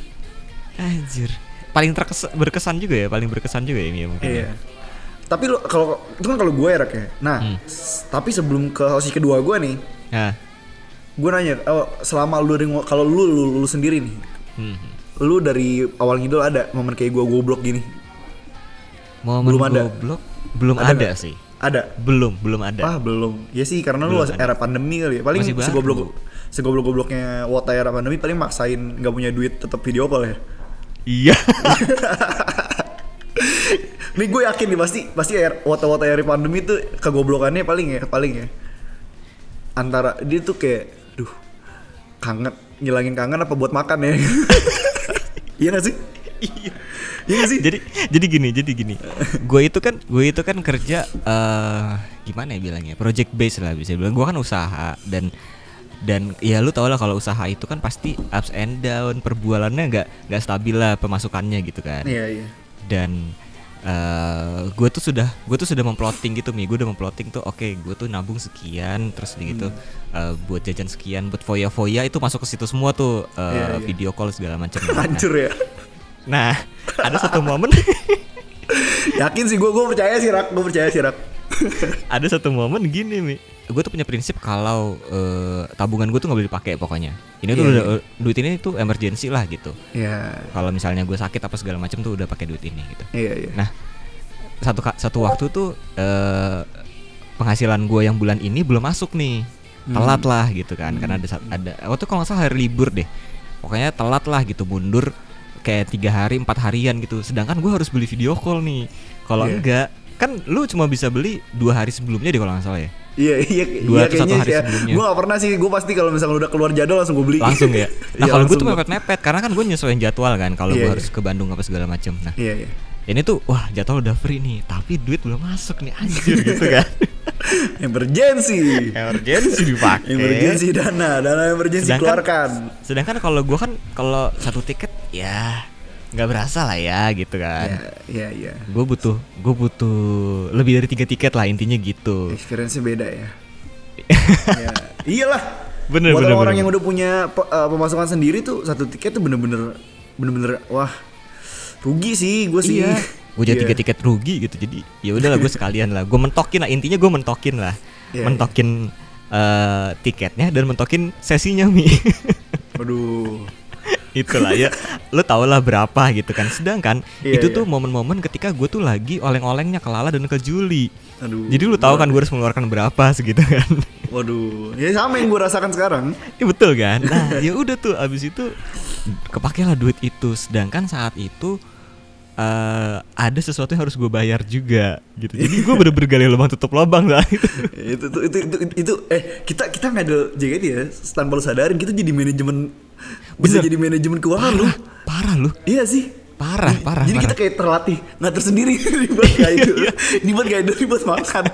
Anjir. 0.77 1.31
Paling 1.71 1.93
terkesan 1.95 2.31
berkesan 2.35 2.77
juga 2.83 2.97
ya, 2.99 3.07
paling 3.07 3.31
berkesan 3.31 3.63
juga 3.63 3.81
ini 3.81 4.03
ya 4.03 4.09
mungkin. 4.11 4.29
ya. 4.29 4.51
Tapi 5.29 5.45
lo 5.45 5.61
kalau 5.61 5.87
itu 6.15 6.25
kan 6.25 6.37
kalau 6.37 6.51
gue 6.51 6.69
ya 6.69 6.79
Rak, 6.79 6.91
ya. 6.91 7.05
Nah, 7.21 7.39
Hmm. 7.39 7.57
tapi 8.09 8.33
sebelum 8.33 8.73
ke 8.73 8.81
sesi 8.97 9.13
kedua 9.13 9.39
gue 9.39 9.57
nih, 9.59 9.75
Nah. 10.09 10.33
gue 11.15 11.31
nanya, 11.31 11.55
oh, 11.67 11.85
selama 12.01 12.41
lu 12.41 12.57
dari 12.57 12.65
kalau 12.83 13.05
lu, 13.05 13.23
lu 13.25 13.61
lu 13.61 13.67
sendiri 13.67 14.01
nih, 14.01 14.17
Hmm. 14.57 14.77
lu 15.21 15.37
dari 15.39 15.85
awal 15.95 16.17
ngidol 16.17 16.41
ada 16.41 16.73
momen 16.73 16.93
kayak 16.93 17.13
gue 17.13 17.21
goblok 17.23 17.61
gini? 17.61 17.85
Momen 19.21 19.51
Belum 19.51 19.63
ada. 19.63 19.81
goblok 19.85 20.21
belum 20.55 20.77
Ada 20.77 20.87
ada, 20.87 20.95
nggak? 20.97 21.15
sih. 21.15 21.35
Ada. 21.59 21.81
Belum, 21.99 22.33
belum 22.39 22.63
ada. 22.63 22.81
Ah 22.81 22.97
belum. 22.97 23.51
Ya 23.51 23.67
sih 23.67 23.83
karena 23.83 24.07
Belum 24.07 24.23
lu 24.23 24.25
ada. 24.25 24.39
era 24.39 24.55
pandemi 24.55 25.03
kali 25.03 25.21
ya. 25.21 25.23
Paling 25.23 25.43
segoblok 25.45 26.15
segoblok 26.49 26.87
gobloknya 26.87 27.45
Wota 27.45 27.75
era 27.75 27.91
pandemi 27.91 28.17
paling 28.17 28.39
maksain 28.39 28.79
nggak 28.97 29.13
punya 29.13 29.29
duit 29.29 29.59
tetap 29.59 29.83
video 29.83 30.07
call 30.07 30.25
ya. 30.25 30.37
Iya. 31.05 31.35
Nih 34.19 34.27
gue 34.27 34.43
yakin 34.43 34.67
nih 34.67 34.79
pasti 34.79 35.01
pasti 35.09 35.33
era- 35.39 35.63
Wota-Wota 35.63 36.03
era 36.03 36.19
pandemi 36.21 36.59
tuh 36.61 36.83
kegoblokannya 36.99 37.63
paling 37.63 37.87
ya 37.89 38.03
paling 38.05 38.33
ya. 38.37 38.47
Antara 39.73 40.19
dia 40.21 40.43
tuh 40.43 40.59
kayak, 40.59 40.91
duh 41.15 41.31
kangen 42.19 42.51
ngilangin 42.79 43.15
kangen 43.15 43.39
apa 43.39 43.55
buat 43.55 43.71
makan 43.71 43.99
ya? 44.03 44.13
Iya 45.59 45.75
gak 45.75 45.85
sih? 45.85 45.95
iya 46.39 46.71
Iya 47.27 47.45
sih? 47.45 47.59
jadi 47.59 47.79
jadi 48.09 48.27
gini 48.27 48.49
jadi 48.55 48.71
gini 48.73 48.95
gue 49.43 49.61
itu 49.61 49.79
kan 49.79 49.99
gue 49.99 50.23
itu 50.25 50.39
kan 50.41 50.55
kerja 50.63 51.03
eh 51.05 51.91
gimana 52.23 52.55
ya 52.55 52.63
bilangnya 52.63 52.95
project 52.95 53.35
base 53.35 53.59
lah 53.59 53.75
bisa 53.75 53.93
bilang 53.93 54.15
gue 54.15 54.23
kan 54.23 54.33
usaha 54.35 54.95
dan 55.03 55.35
dan 56.01 56.39
ya 56.39 56.63
lu 56.63 56.71
tau 56.71 56.87
lah 56.87 56.95
kalau 56.95 57.19
usaha 57.19 57.43
itu 57.45 57.67
kan 57.67 57.83
pasti 57.83 58.15
ups 58.15 58.55
and 58.55 58.81
down 58.81 59.19
perbualannya 59.19 59.85
nggak 59.91 60.07
nggak 60.31 60.41
stabil 60.41 60.73
lah 60.73 60.95
pemasukannya 60.95 61.59
gitu 61.61 61.83
kan 61.83 62.07
Iya 62.07 62.25
iya. 62.33 62.47
dan 62.87 63.35
eh 63.89 64.69
gue 64.69 64.89
tuh 64.93 65.01
sudah 65.01 65.25
gue 65.49 65.57
tuh 65.57 65.65
sudah 65.65 65.81
memplotting 65.81 66.37
gitu 66.37 66.53
mi 66.53 66.69
gue 66.69 66.77
udah 66.77 66.93
memplotting 66.93 67.33
tuh 67.33 67.41
oke 67.41 67.65
gue 67.65 67.95
tuh 67.97 68.05
nabung 68.05 68.37
sekian 68.37 69.09
terus 69.17 69.33
gitu 69.41 69.73
eh, 70.13 70.33
buat 70.45 70.61
jajan 70.61 70.93
sekian 70.93 71.33
buat 71.33 71.41
foya 71.41 71.73
foya 71.73 72.05
itu 72.05 72.21
masuk 72.21 72.45
ke 72.45 72.53
situ 72.53 72.69
semua 72.69 72.93
tuh 72.93 73.25
eh, 73.33 73.49
Iya, 73.49 73.65
iya. 73.73 73.79
video 73.81 74.11
call 74.13 74.29
segala 74.29 74.61
macam 74.61 74.85
Hancur 75.01 75.33
ya. 75.33 75.51
nah 76.29 76.53
ada 77.01 77.17
satu 77.17 77.41
momen 77.41 77.73
Yakin 79.21 79.45
sih 79.49 79.57
gue 79.57 79.71
gue 79.73 79.85
percaya 79.89 80.21
sih 80.21 80.29
rak 80.29 80.53
gue 80.53 80.61
percaya 80.63 80.93
sih 80.93 81.01
rak. 81.01 81.17
ada 82.13 82.27
satu 82.29 82.53
momen 82.53 82.85
gini 82.87 83.25
mi 83.25 83.37
gue 83.69 83.83
tuh 83.85 83.93
punya 83.93 84.09
prinsip 84.09 84.41
kalau 84.41 84.97
eh, 85.13 85.69
tabungan 85.77 86.09
gue 86.09 86.19
tuh 86.19 86.27
nggak 86.27 86.39
boleh 86.41 86.49
dipakai 86.49 86.75
pokoknya. 86.75 87.13
Ini 87.45 87.53
tuh 87.53 87.65
Iya, 87.65 87.71
udah 87.71 87.85
duit 88.19 88.37
ini 88.41 88.57
tuh 88.59 88.81
emergency 88.81 89.29
lah 89.29 89.45
gitu. 89.45 89.71
Iya. 89.93 90.41
Kalau 90.51 90.73
misalnya 90.73 91.05
gue 91.05 91.15
sakit 91.15 91.39
apa 91.39 91.55
segala 91.55 91.77
macam 91.77 92.01
tuh 92.01 92.17
udah 92.17 92.25
pakai 92.25 92.49
duit 92.49 92.65
ini 92.65 92.81
gitu. 92.89 93.05
Iya 93.13 93.33
iya. 93.47 93.51
nah 93.53 93.69
satu 94.59 94.81
satu 94.83 95.19
waktu 95.23 95.45
tuh 95.53 95.69
eh, 95.95 96.61
penghasilan 97.37 97.87
gue 97.87 98.01
yang 98.09 98.17
bulan 98.19 98.41
ini 98.41 98.65
belum 98.65 98.83
masuk 98.83 99.13
nih. 99.15 99.45
Telat 99.89 100.21
lah 100.29 100.53
gitu 100.53 100.77
kan 100.77 100.93
karena 101.01 101.17
ada 101.17 101.29
ada 101.49 101.73
waktu 101.89 102.05
kalau 102.05 102.21
nggak 102.21 102.29
salah 102.29 102.45
hari 102.49 102.69
libur 102.69 102.93
deh. 102.93 103.09
Pokoknya 103.65 103.89
telat 103.93 104.25
lah 104.29 104.45
gitu 104.45 104.69
mundur 104.69 105.13
kayak 105.65 105.93
tiga 105.93 106.13
hari 106.13 106.37
empat 106.37 106.61
harian 106.61 107.01
gitu. 107.01 107.25
Sedangkan 107.25 107.57
gue 107.61 107.73
harus 107.73 107.89
beli 107.89 108.05
video 108.05 108.37
call 108.37 108.61
nih. 108.61 108.85
Kalau 109.25 109.49
Iya. 109.49 109.55
enggak 109.61 109.87
kan 110.19 110.35
lu 110.51 110.67
cuma 110.67 110.91
bisa 110.91 111.07
beli 111.09 111.39
dua 111.55 111.79
hari 111.79 111.95
sebelumnya 111.95 112.35
deh 112.35 112.41
kalau 112.43 112.53
nggak 112.59 112.67
salah 112.67 112.83
ya 112.83 112.91
Iya 113.19 113.35
iya 113.43 113.65
Dua 113.83 113.97
iya 113.97 114.05
atau 114.07 114.19
satu 114.21 114.35
hari 114.37 114.47
ya. 114.49 114.61
sebelumnya. 114.63 114.95
Gue 114.95 115.03
gak 115.05 115.19
pernah 115.19 115.37
sih 115.37 115.51
gue 115.53 115.71
pasti 115.71 115.93
kalau 115.93 116.11
misalnya 116.11 116.37
udah 116.39 116.49
keluar 116.49 116.71
jadwal 116.71 116.99
langsung 116.99 117.17
gue 117.17 117.27
beli. 117.27 117.41
langsung 117.41 117.71
ya 117.71 117.91
nah 118.17 118.25
Iya, 118.25 118.31
kalau 118.31 118.45
gue 118.45 118.57
tuh 118.57 118.67
mepet-mepet 118.69 119.19
karena 119.19 119.41
kan 119.41 119.51
gue 119.51 119.65
nyesuaiin 119.67 119.99
jadwal 119.99 120.33
kan 120.33 120.53
kalau 120.55 120.71
Iya, 120.71 120.77
gue 120.77 120.85
iya. 120.85 120.95
harus 120.95 121.07
ke 121.09 121.19
Bandung 121.19 121.51
apa 121.51 121.61
segala 121.61 121.85
macam 121.85 122.15
nah 122.21 122.31
Iya 122.33 122.55
iya. 122.57 122.69
ini 123.07 123.21
tuh 123.21 123.43
wah 123.45 123.67
jadwal 123.69 123.99
udah 123.99 124.15
free 124.15 124.39
nih 124.39 124.63
tapi 124.63 124.97
duit 124.97 125.19
belum 125.19 125.41
masuk 125.41 125.81
nih 125.81 125.93
anjir 125.93 126.37
gitu 126.47 126.65
kan 126.71 126.87
Emergency. 127.79 128.91
emergency 128.91 129.63
dipakai 129.65 130.11
Emergency 130.11 130.69
dana, 130.71 131.19
dana 131.19 131.43
emergency 131.49 131.89
Sedangkan- 131.89 132.03
keluarkan. 132.21 132.51
sedangkan 132.83 133.17
kalau 133.19 133.41
gue 133.41 133.57
kan 133.57 133.73
kalau 133.93 134.31
satu 134.37 134.61
tiket 134.61 134.91
ya 135.09 135.65
nggak 136.09 136.25
berasa 136.25 136.65
lah 136.65 136.75
ya 136.75 137.13
gitu 137.13 137.37
kan 137.37 137.69
Iya 137.69 137.93
iya 138.09 138.29
iya. 138.33 138.53
gue 138.65 138.81
butuh 138.81 139.17
gue 139.17 139.55
butuh 139.55 139.99
lebih 140.57 140.81
dari 140.81 140.89
tiga 140.89 141.05
tiket 141.05 141.37
lah 141.37 141.45
intinya 141.45 141.77
gitu 141.77 142.33
Experience-nya 142.33 142.81
beda 142.81 143.07
ya. 143.07 143.29
ya. 144.65 144.73
Iyalah. 145.05 145.43
Bener, 145.89 146.13
Buat 146.13 146.21
bener, 146.25 146.37
orang 146.37 146.45
bener. 146.53 146.61
yang 146.61 146.69
udah 146.69 146.83
punya 146.83 147.11
eh, 147.29 147.69
pemasukan 147.69 148.09
sendiri 148.09 148.41
tuh 148.41 148.61
satu 148.61 148.85
tiket 148.85 149.13
tuh 149.13 149.21
bener-bener 149.21 149.77
bener-bener 150.17 150.61
wah 150.69 150.93
rugi 151.81 152.13
sih 152.13 152.37
gue 152.49 152.61
sih. 152.61 152.81
iya 152.81 152.93
gue 153.33 153.45
jadi 153.45 153.55
Iya. 153.55 153.65
tiga 153.65 153.75
tiket 153.77 153.99
rugi 154.03 154.35
gitu 154.43 154.57
jadi 154.59 154.79
ya 155.01 155.13
udahlah 155.15 155.39
gue 155.39 155.47
sekalian 155.47 155.93
lah 155.93 156.03
gue 156.03 156.19
mentokin 156.19 156.61
lah 156.61 156.69
intinya 156.69 156.97
gue 156.97 157.11
mentokin 157.11 157.57
lah 157.57 157.73
Iya, 158.11 158.25
mentokin 158.25 158.89
eh, 159.29 159.89
tiketnya 160.01 160.49
dan 160.49 160.65
mentokin 160.65 161.13
sesinya 161.21 161.65
mi 161.65 161.85
Waduh. 162.79 163.45
Itulah 164.17 164.53
ya 164.57 164.69
lo 165.13 165.21
tau 165.25 165.45
lah 165.45 165.61
berapa 165.61 166.03
gitu 166.17 166.33
kan 166.33 166.49
sedangkan 166.49 167.05
Iya, 167.21 167.41
itu 167.41 167.47
iya. 167.53 167.57
tuh 167.57 167.65
momen-momen 167.69 168.21
ketika 168.25 168.53
gue 168.53 168.69
tuh 168.69 168.81
lagi 168.81 169.21
oleng-olengnya 169.21 169.81
ke 169.83 169.89
Lala 169.89 170.09
dan 170.13 170.25
ke 170.25 170.37
Juli 170.41 170.89
Aduh. 171.21 171.49
jadi 171.51 171.65
lu 171.69 171.77
tahu 171.77 171.97
kan 172.01 172.09
gue 172.09 172.19
harus 172.19 172.33
mengeluarkan 172.33 172.69
berapa 172.71 173.05
segitu 173.13 173.43
kan 173.45 173.69
Waduh. 174.09 174.73
Ya 174.81 174.89
sama 174.97 175.21
yang 175.21 175.29
gue 175.29 175.37
rasakan 175.37 175.69
sekarang. 175.69 176.17
ya 176.41 176.45
betul 176.49 176.73
kan 176.73 177.05
nah 177.05 177.37
ya 177.45 177.53
udah 177.53 177.77
tuh 177.77 177.93
abis 177.93 178.33
itu 178.33 178.49
kepakailah 179.29 179.77
duit 179.77 179.97
itu 180.01 180.33
sedangkan 180.33 180.89
saat 180.89 181.13
itu 181.21 181.61
eh 182.39 182.97
ada 183.19 183.41
sesuatu 183.43 183.75
yang 183.75 183.83
harus 183.83 183.99
gue 183.99 184.07
bayar 184.07 184.47
juga 184.47 185.03
gitu 185.19 185.35
jadi 185.35 185.57
gue 185.59 185.75
bener-bener 185.83 186.07
gali 186.07 186.27
lubang 186.31 186.47
tutup 186.47 186.71
lubang 186.71 187.11
lah 187.11 187.27
itu 187.27 187.43
itu, 187.99 188.07
itu, 188.07 188.19
itu, 188.31 188.57
itu, 188.63 188.75
itu, 188.79 188.93
eh 189.11 189.43
kita 189.43 189.67
kita 189.75 189.91
nggak 189.91 190.05
ada 190.07 190.19
JKT 190.39 190.65
ya 190.71 190.83
tanpa 191.19 191.35
lu 191.35 191.43
sadarin 191.43 191.75
kita 191.75 191.91
jadi 191.91 192.15
manajemen 192.15 192.71
bisa 193.37 193.57
Bener. 193.57 193.67
jadi 193.67 193.77
manajemen 193.77 194.19
keuangan 194.19 194.53
lu. 194.53 194.65
parah 194.65 194.77
parah 195.05 195.35
lu. 195.37 195.51
Iya 195.65 195.85
sih. 195.85 196.05
Parah 196.35 196.71
parah 196.79 197.03
jadi 197.03 197.19
kita 197.19 197.27
parah. 197.29 197.39
kayak 197.41 197.55
terlatih 197.57 197.99
nggak 198.15 198.33
tersendiri 198.33 198.73
dibuat 199.05 199.31
kayak 199.33 199.53
itu. 199.59 199.73
dibuat 200.23 200.47
kayak 200.47 200.63
itu 200.65 200.75
dibuat 200.79 201.03
makan. 201.05 201.45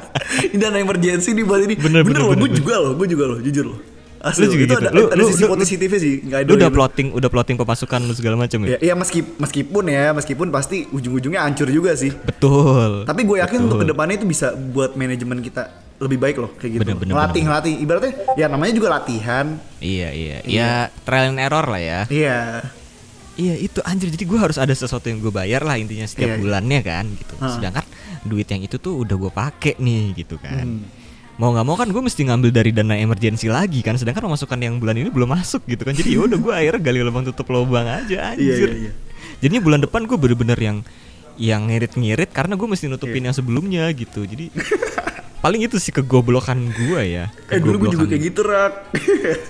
Ini 0.45 0.57
dana 0.59 0.77
emergency 0.77 1.31
dibuat 1.33 1.61
ini. 1.63 1.75
Bener, 1.75 2.05
bener, 2.05 2.21
loh 2.21 2.29
bener, 2.31 2.39
gue 2.39 2.49
bener. 2.49 2.59
juga 2.59 2.75
loh 2.79 2.93
gue 2.95 3.07
juga 3.09 3.25
loh 3.27 3.39
jujur 3.41 3.67
loh. 3.67 3.81
Asli 4.21 4.49
Lu 4.49 4.53
juga 4.53 4.65
itu 4.65 4.73
gitu? 4.73 4.81
ada, 4.81 4.89
Lu- 4.91 5.09
ada 5.09 5.21
lu- 5.21 5.29
sisi 5.29 5.45
lu- 5.45 5.53
positifnya 5.53 6.01
sih 6.01 6.15
nggak 6.19 6.39
ada 6.39 6.49
lu 6.49 6.55
udah 6.57 6.71
plotting 6.73 7.09
udah 7.13 7.29
plotting 7.29 7.57
pemasukan 7.57 8.01
lu 8.03 8.13
segala 8.13 8.37
macam 8.37 8.57
ya? 8.65 8.69
Ya, 8.77 8.79
ya 8.81 8.95
meski, 8.95 9.21
meskipun 9.21 9.85
ya 9.85 10.13
meskipun 10.13 10.49
pasti 10.49 10.89
ujung-ujungnya 10.89 11.41
hancur 11.41 11.69
juga 11.69 11.93
sih. 11.93 12.09
Betul. 12.09 13.05
Tapi 13.05 13.21
gue 13.21 13.37
yakin 13.39 13.59
untuk 13.63 13.79
Betul. 13.79 13.85
ke 13.85 13.93
depannya 13.93 14.17
itu 14.17 14.25
bisa 14.25 14.53
buat 14.53 14.97
manajemen 14.97 15.41
kita 15.41 15.69
lebih 15.97 16.19
baik 16.19 16.37
loh 16.37 16.51
kayak 16.55 16.71
gitu. 16.73 16.83
Bener, 16.83 16.97
bener, 16.97 17.13
ngelatih 17.13 17.33
bener. 17.37 17.47
ngelatih. 17.47 17.75
Ibaratnya 17.79 18.13
ya 18.35 18.47
namanya 18.47 18.73
juga 18.73 18.89
latihan. 18.93 19.47
iya 19.79 20.09
iya 20.11 20.39
ya 20.43 20.71
trial 21.03 21.31
and 21.31 21.39
error 21.39 21.65
lah 21.65 21.79
ya 21.79 22.01
Iya. 22.09 22.39
Iya 23.35 23.55
itu 23.59 23.83
anjir 23.83 24.09
jadi 24.09 24.25
gue 24.25 24.39
harus 24.39 24.57
ada 24.57 24.71
sesuatu 24.71 25.05
yang 25.05 25.19
gue 25.19 25.29
bayar 25.29 25.61
lah 25.61 25.75
intinya 25.75 26.03
setiap 26.05 26.29
Iya, 26.29 26.35
iya. 26.35 26.41
bulannya 26.41 26.81
kan 26.83 27.05
gitu. 27.11 27.35
Ha. 27.37 27.47
Sedangkan 27.53 27.85
duit 28.23 28.47
yang 28.47 28.63
itu 28.63 28.77
tuh 28.77 28.95
udah 28.97 29.17
gue 29.17 29.29
pakai 29.29 29.75
nih 29.77 30.15
gitu 30.17 30.39
kan. 30.39 30.63
Hmm. 30.63 30.87
Mau 31.35 31.51
nggak 31.51 31.67
mau 31.67 31.75
kan 31.75 31.91
gue 31.91 31.99
mesti 31.99 32.23
ngambil 32.25 32.51
dari 32.51 32.71
dana 32.71 32.95
emergency 32.95 33.51
lagi 33.51 33.83
kan. 33.83 33.99
Sedangkan 33.99 34.23
pemasukan 34.25 34.55
yang 34.57 34.79
bulan 34.79 34.95
ini 34.95 35.11
belum 35.11 35.27
masuk 35.29 35.67
gitu 35.67 35.83
kan. 35.83 35.91
Jadi 35.93 36.15
ya 36.15 36.23
udah 36.23 36.39
gue 36.39 36.53
akhirnya 36.55 36.79
gali 36.81 37.01
lubang 37.01 37.27
tutup 37.27 37.51
lubang 37.51 37.87
aja 37.87 38.35
Iya, 38.35 38.55
anjir. 38.55 38.71
iya, 38.71 38.79
iya. 38.87 38.93
Jadinya 39.43 39.63
bulan 39.63 39.81
depan 39.83 40.07
gue 40.07 40.15
bener-bener 40.15 40.59
yang 40.59 40.79
yang 41.35 41.67
ngirit-ngirit 41.67 42.31
karena 42.31 42.55
gue 42.55 42.69
mesti 42.69 42.87
nutupin 42.87 43.19
Iya. 43.19 43.27
yang 43.27 43.35
sebelumnya 43.35 43.83
gitu. 43.91 44.23
Jadi 44.23 44.55
paling 45.45 45.61
itu 45.61 45.77
sih 45.77 45.93
kegoblokan 45.93 46.57
gue 46.73 47.01
ya. 47.05 47.29
Eh 47.47 47.61
dulu 47.61 47.85
gue 47.85 47.91
juga 47.93 48.09
kayak 48.09 48.23
gitu 48.25 48.41
rak. 48.43 48.73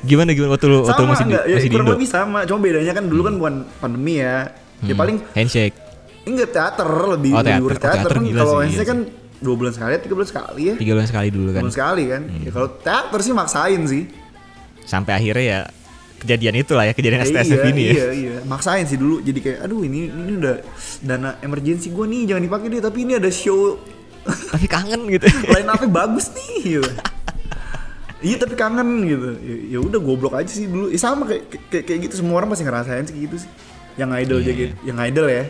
Gimana 0.03 0.34
gimana 0.34 0.51
waktu 0.53 0.66
lu 0.66 0.82
waktu 0.82 1.01
lu 1.01 1.09
masih 1.09 1.22
di, 1.22 1.30
enggak? 1.30 1.45
Ya, 1.45 1.55
masih 1.55 1.62
di 1.62 1.70
Indo? 1.70 1.84
Hmm. 1.84 1.92
lebih 1.95 2.09
sama. 2.11 2.38
Cuma 2.42 2.59
bedanya 2.59 2.92
kan 2.92 3.05
dulu 3.07 3.22
kan 3.22 3.34
bukan 3.36 3.55
pandemi 3.78 4.14
ya. 4.18 4.51
Ya 4.80 4.90
Hmm. 4.90 4.99
paling 4.99 5.16
handshake. 5.32 5.76
enggak 6.24 6.51
teater 6.51 6.88
lebih 6.88 7.30
Oh, 7.30 7.38
lebih 7.38 7.47
teater. 7.47 7.62
urus 7.62 7.70
Oh, 7.70 7.78
teater, 7.78 7.95
teater 7.95 8.12
kan 8.12 8.22
gila 8.24 8.38
kalau 8.40 8.55
sih, 8.57 8.64
NC 8.64 8.74
iya 8.74 8.84
kan 8.84 8.99
dua 9.38 9.55
bulan 9.55 9.72
sekali, 9.72 9.90
tiga 9.99 10.14
bulan 10.14 10.28
sekali 10.28 10.62
ya. 10.64 10.74
Tiga 10.74 10.92
bulan 10.92 11.07
sekali 11.07 11.28
dulu 11.28 11.45
Tiga 11.45 11.53
kan. 11.53 11.62
bulan 11.62 11.74
sekali 11.74 12.03
kan. 12.09 12.22
Ya, 12.34 12.51
kalau 12.51 12.68
teater 12.76 13.20
sih 13.20 13.32
maksain 13.32 13.82
sih. 13.86 14.05
sampai 14.84 15.12
akhirnya 15.14 15.45
ya 15.47 15.61
kejadian 16.18 16.55
itu 16.59 16.72
lah 16.72 16.84
ya 16.84 16.92
kejadian 16.92 17.20
Eh, 17.20 17.26
STSF 17.26 17.57
iya, 17.59 17.68
ini 17.70 17.82
ya 17.82 17.92
Iya, 17.95 18.07
iya. 18.12 18.36
Maksain 18.42 18.84
sih 18.84 18.97
dulu. 18.97 19.20
Jadi 19.20 19.38
kayak, 19.38 19.59
aduh 19.61 19.80
ini 19.80 20.09
ini 20.09 20.32
udah 20.34 20.55
dana 21.01 21.30
emergency 21.38 21.88
gue 21.88 22.05
nih, 22.05 22.22
jangan 22.26 22.42
dipakai 22.42 22.66
deh. 22.68 22.80
Tapi 22.80 22.99
ini 23.01 23.12
ada 23.14 23.30
show 23.30 23.80
tapi 24.25 24.66
kangen 24.66 25.01
gitu 25.09 25.27
line 25.53 25.68
up 25.68 25.81
bagus 25.87 26.33
nih. 26.33 26.81
Gitu. 26.81 26.91
iya 28.20 28.37
tapi 28.37 28.55
kangen 28.55 28.89
gitu. 29.05 29.29
Ya, 29.39 29.57
ya 29.77 29.79
udah 29.81 30.01
goblok 30.01 30.35
aja 30.35 30.49
sih 30.49 30.64
dulu. 30.64 30.89
Ya, 30.89 30.97
sama 30.97 31.29
kayak, 31.29 31.45
kayak 31.68 31.85
kayak 31.85 32.01
gitu 32.09 32.14
semua 32.18 32.41
orang 32.41 32.49
pasti 32.49 32.64
ngerasain 32.64 33.05
sih 33.05 33.16
gitu 33.20 33.37
sih. 33.37 33.51
Yang 33.95 34.11
idol 34.25 34.39
Iya, 34.39 34.47
JKT, 34.49 34.72
yang 34.83 34.99
idol 34.99 35.27
ya. 35.29 35.45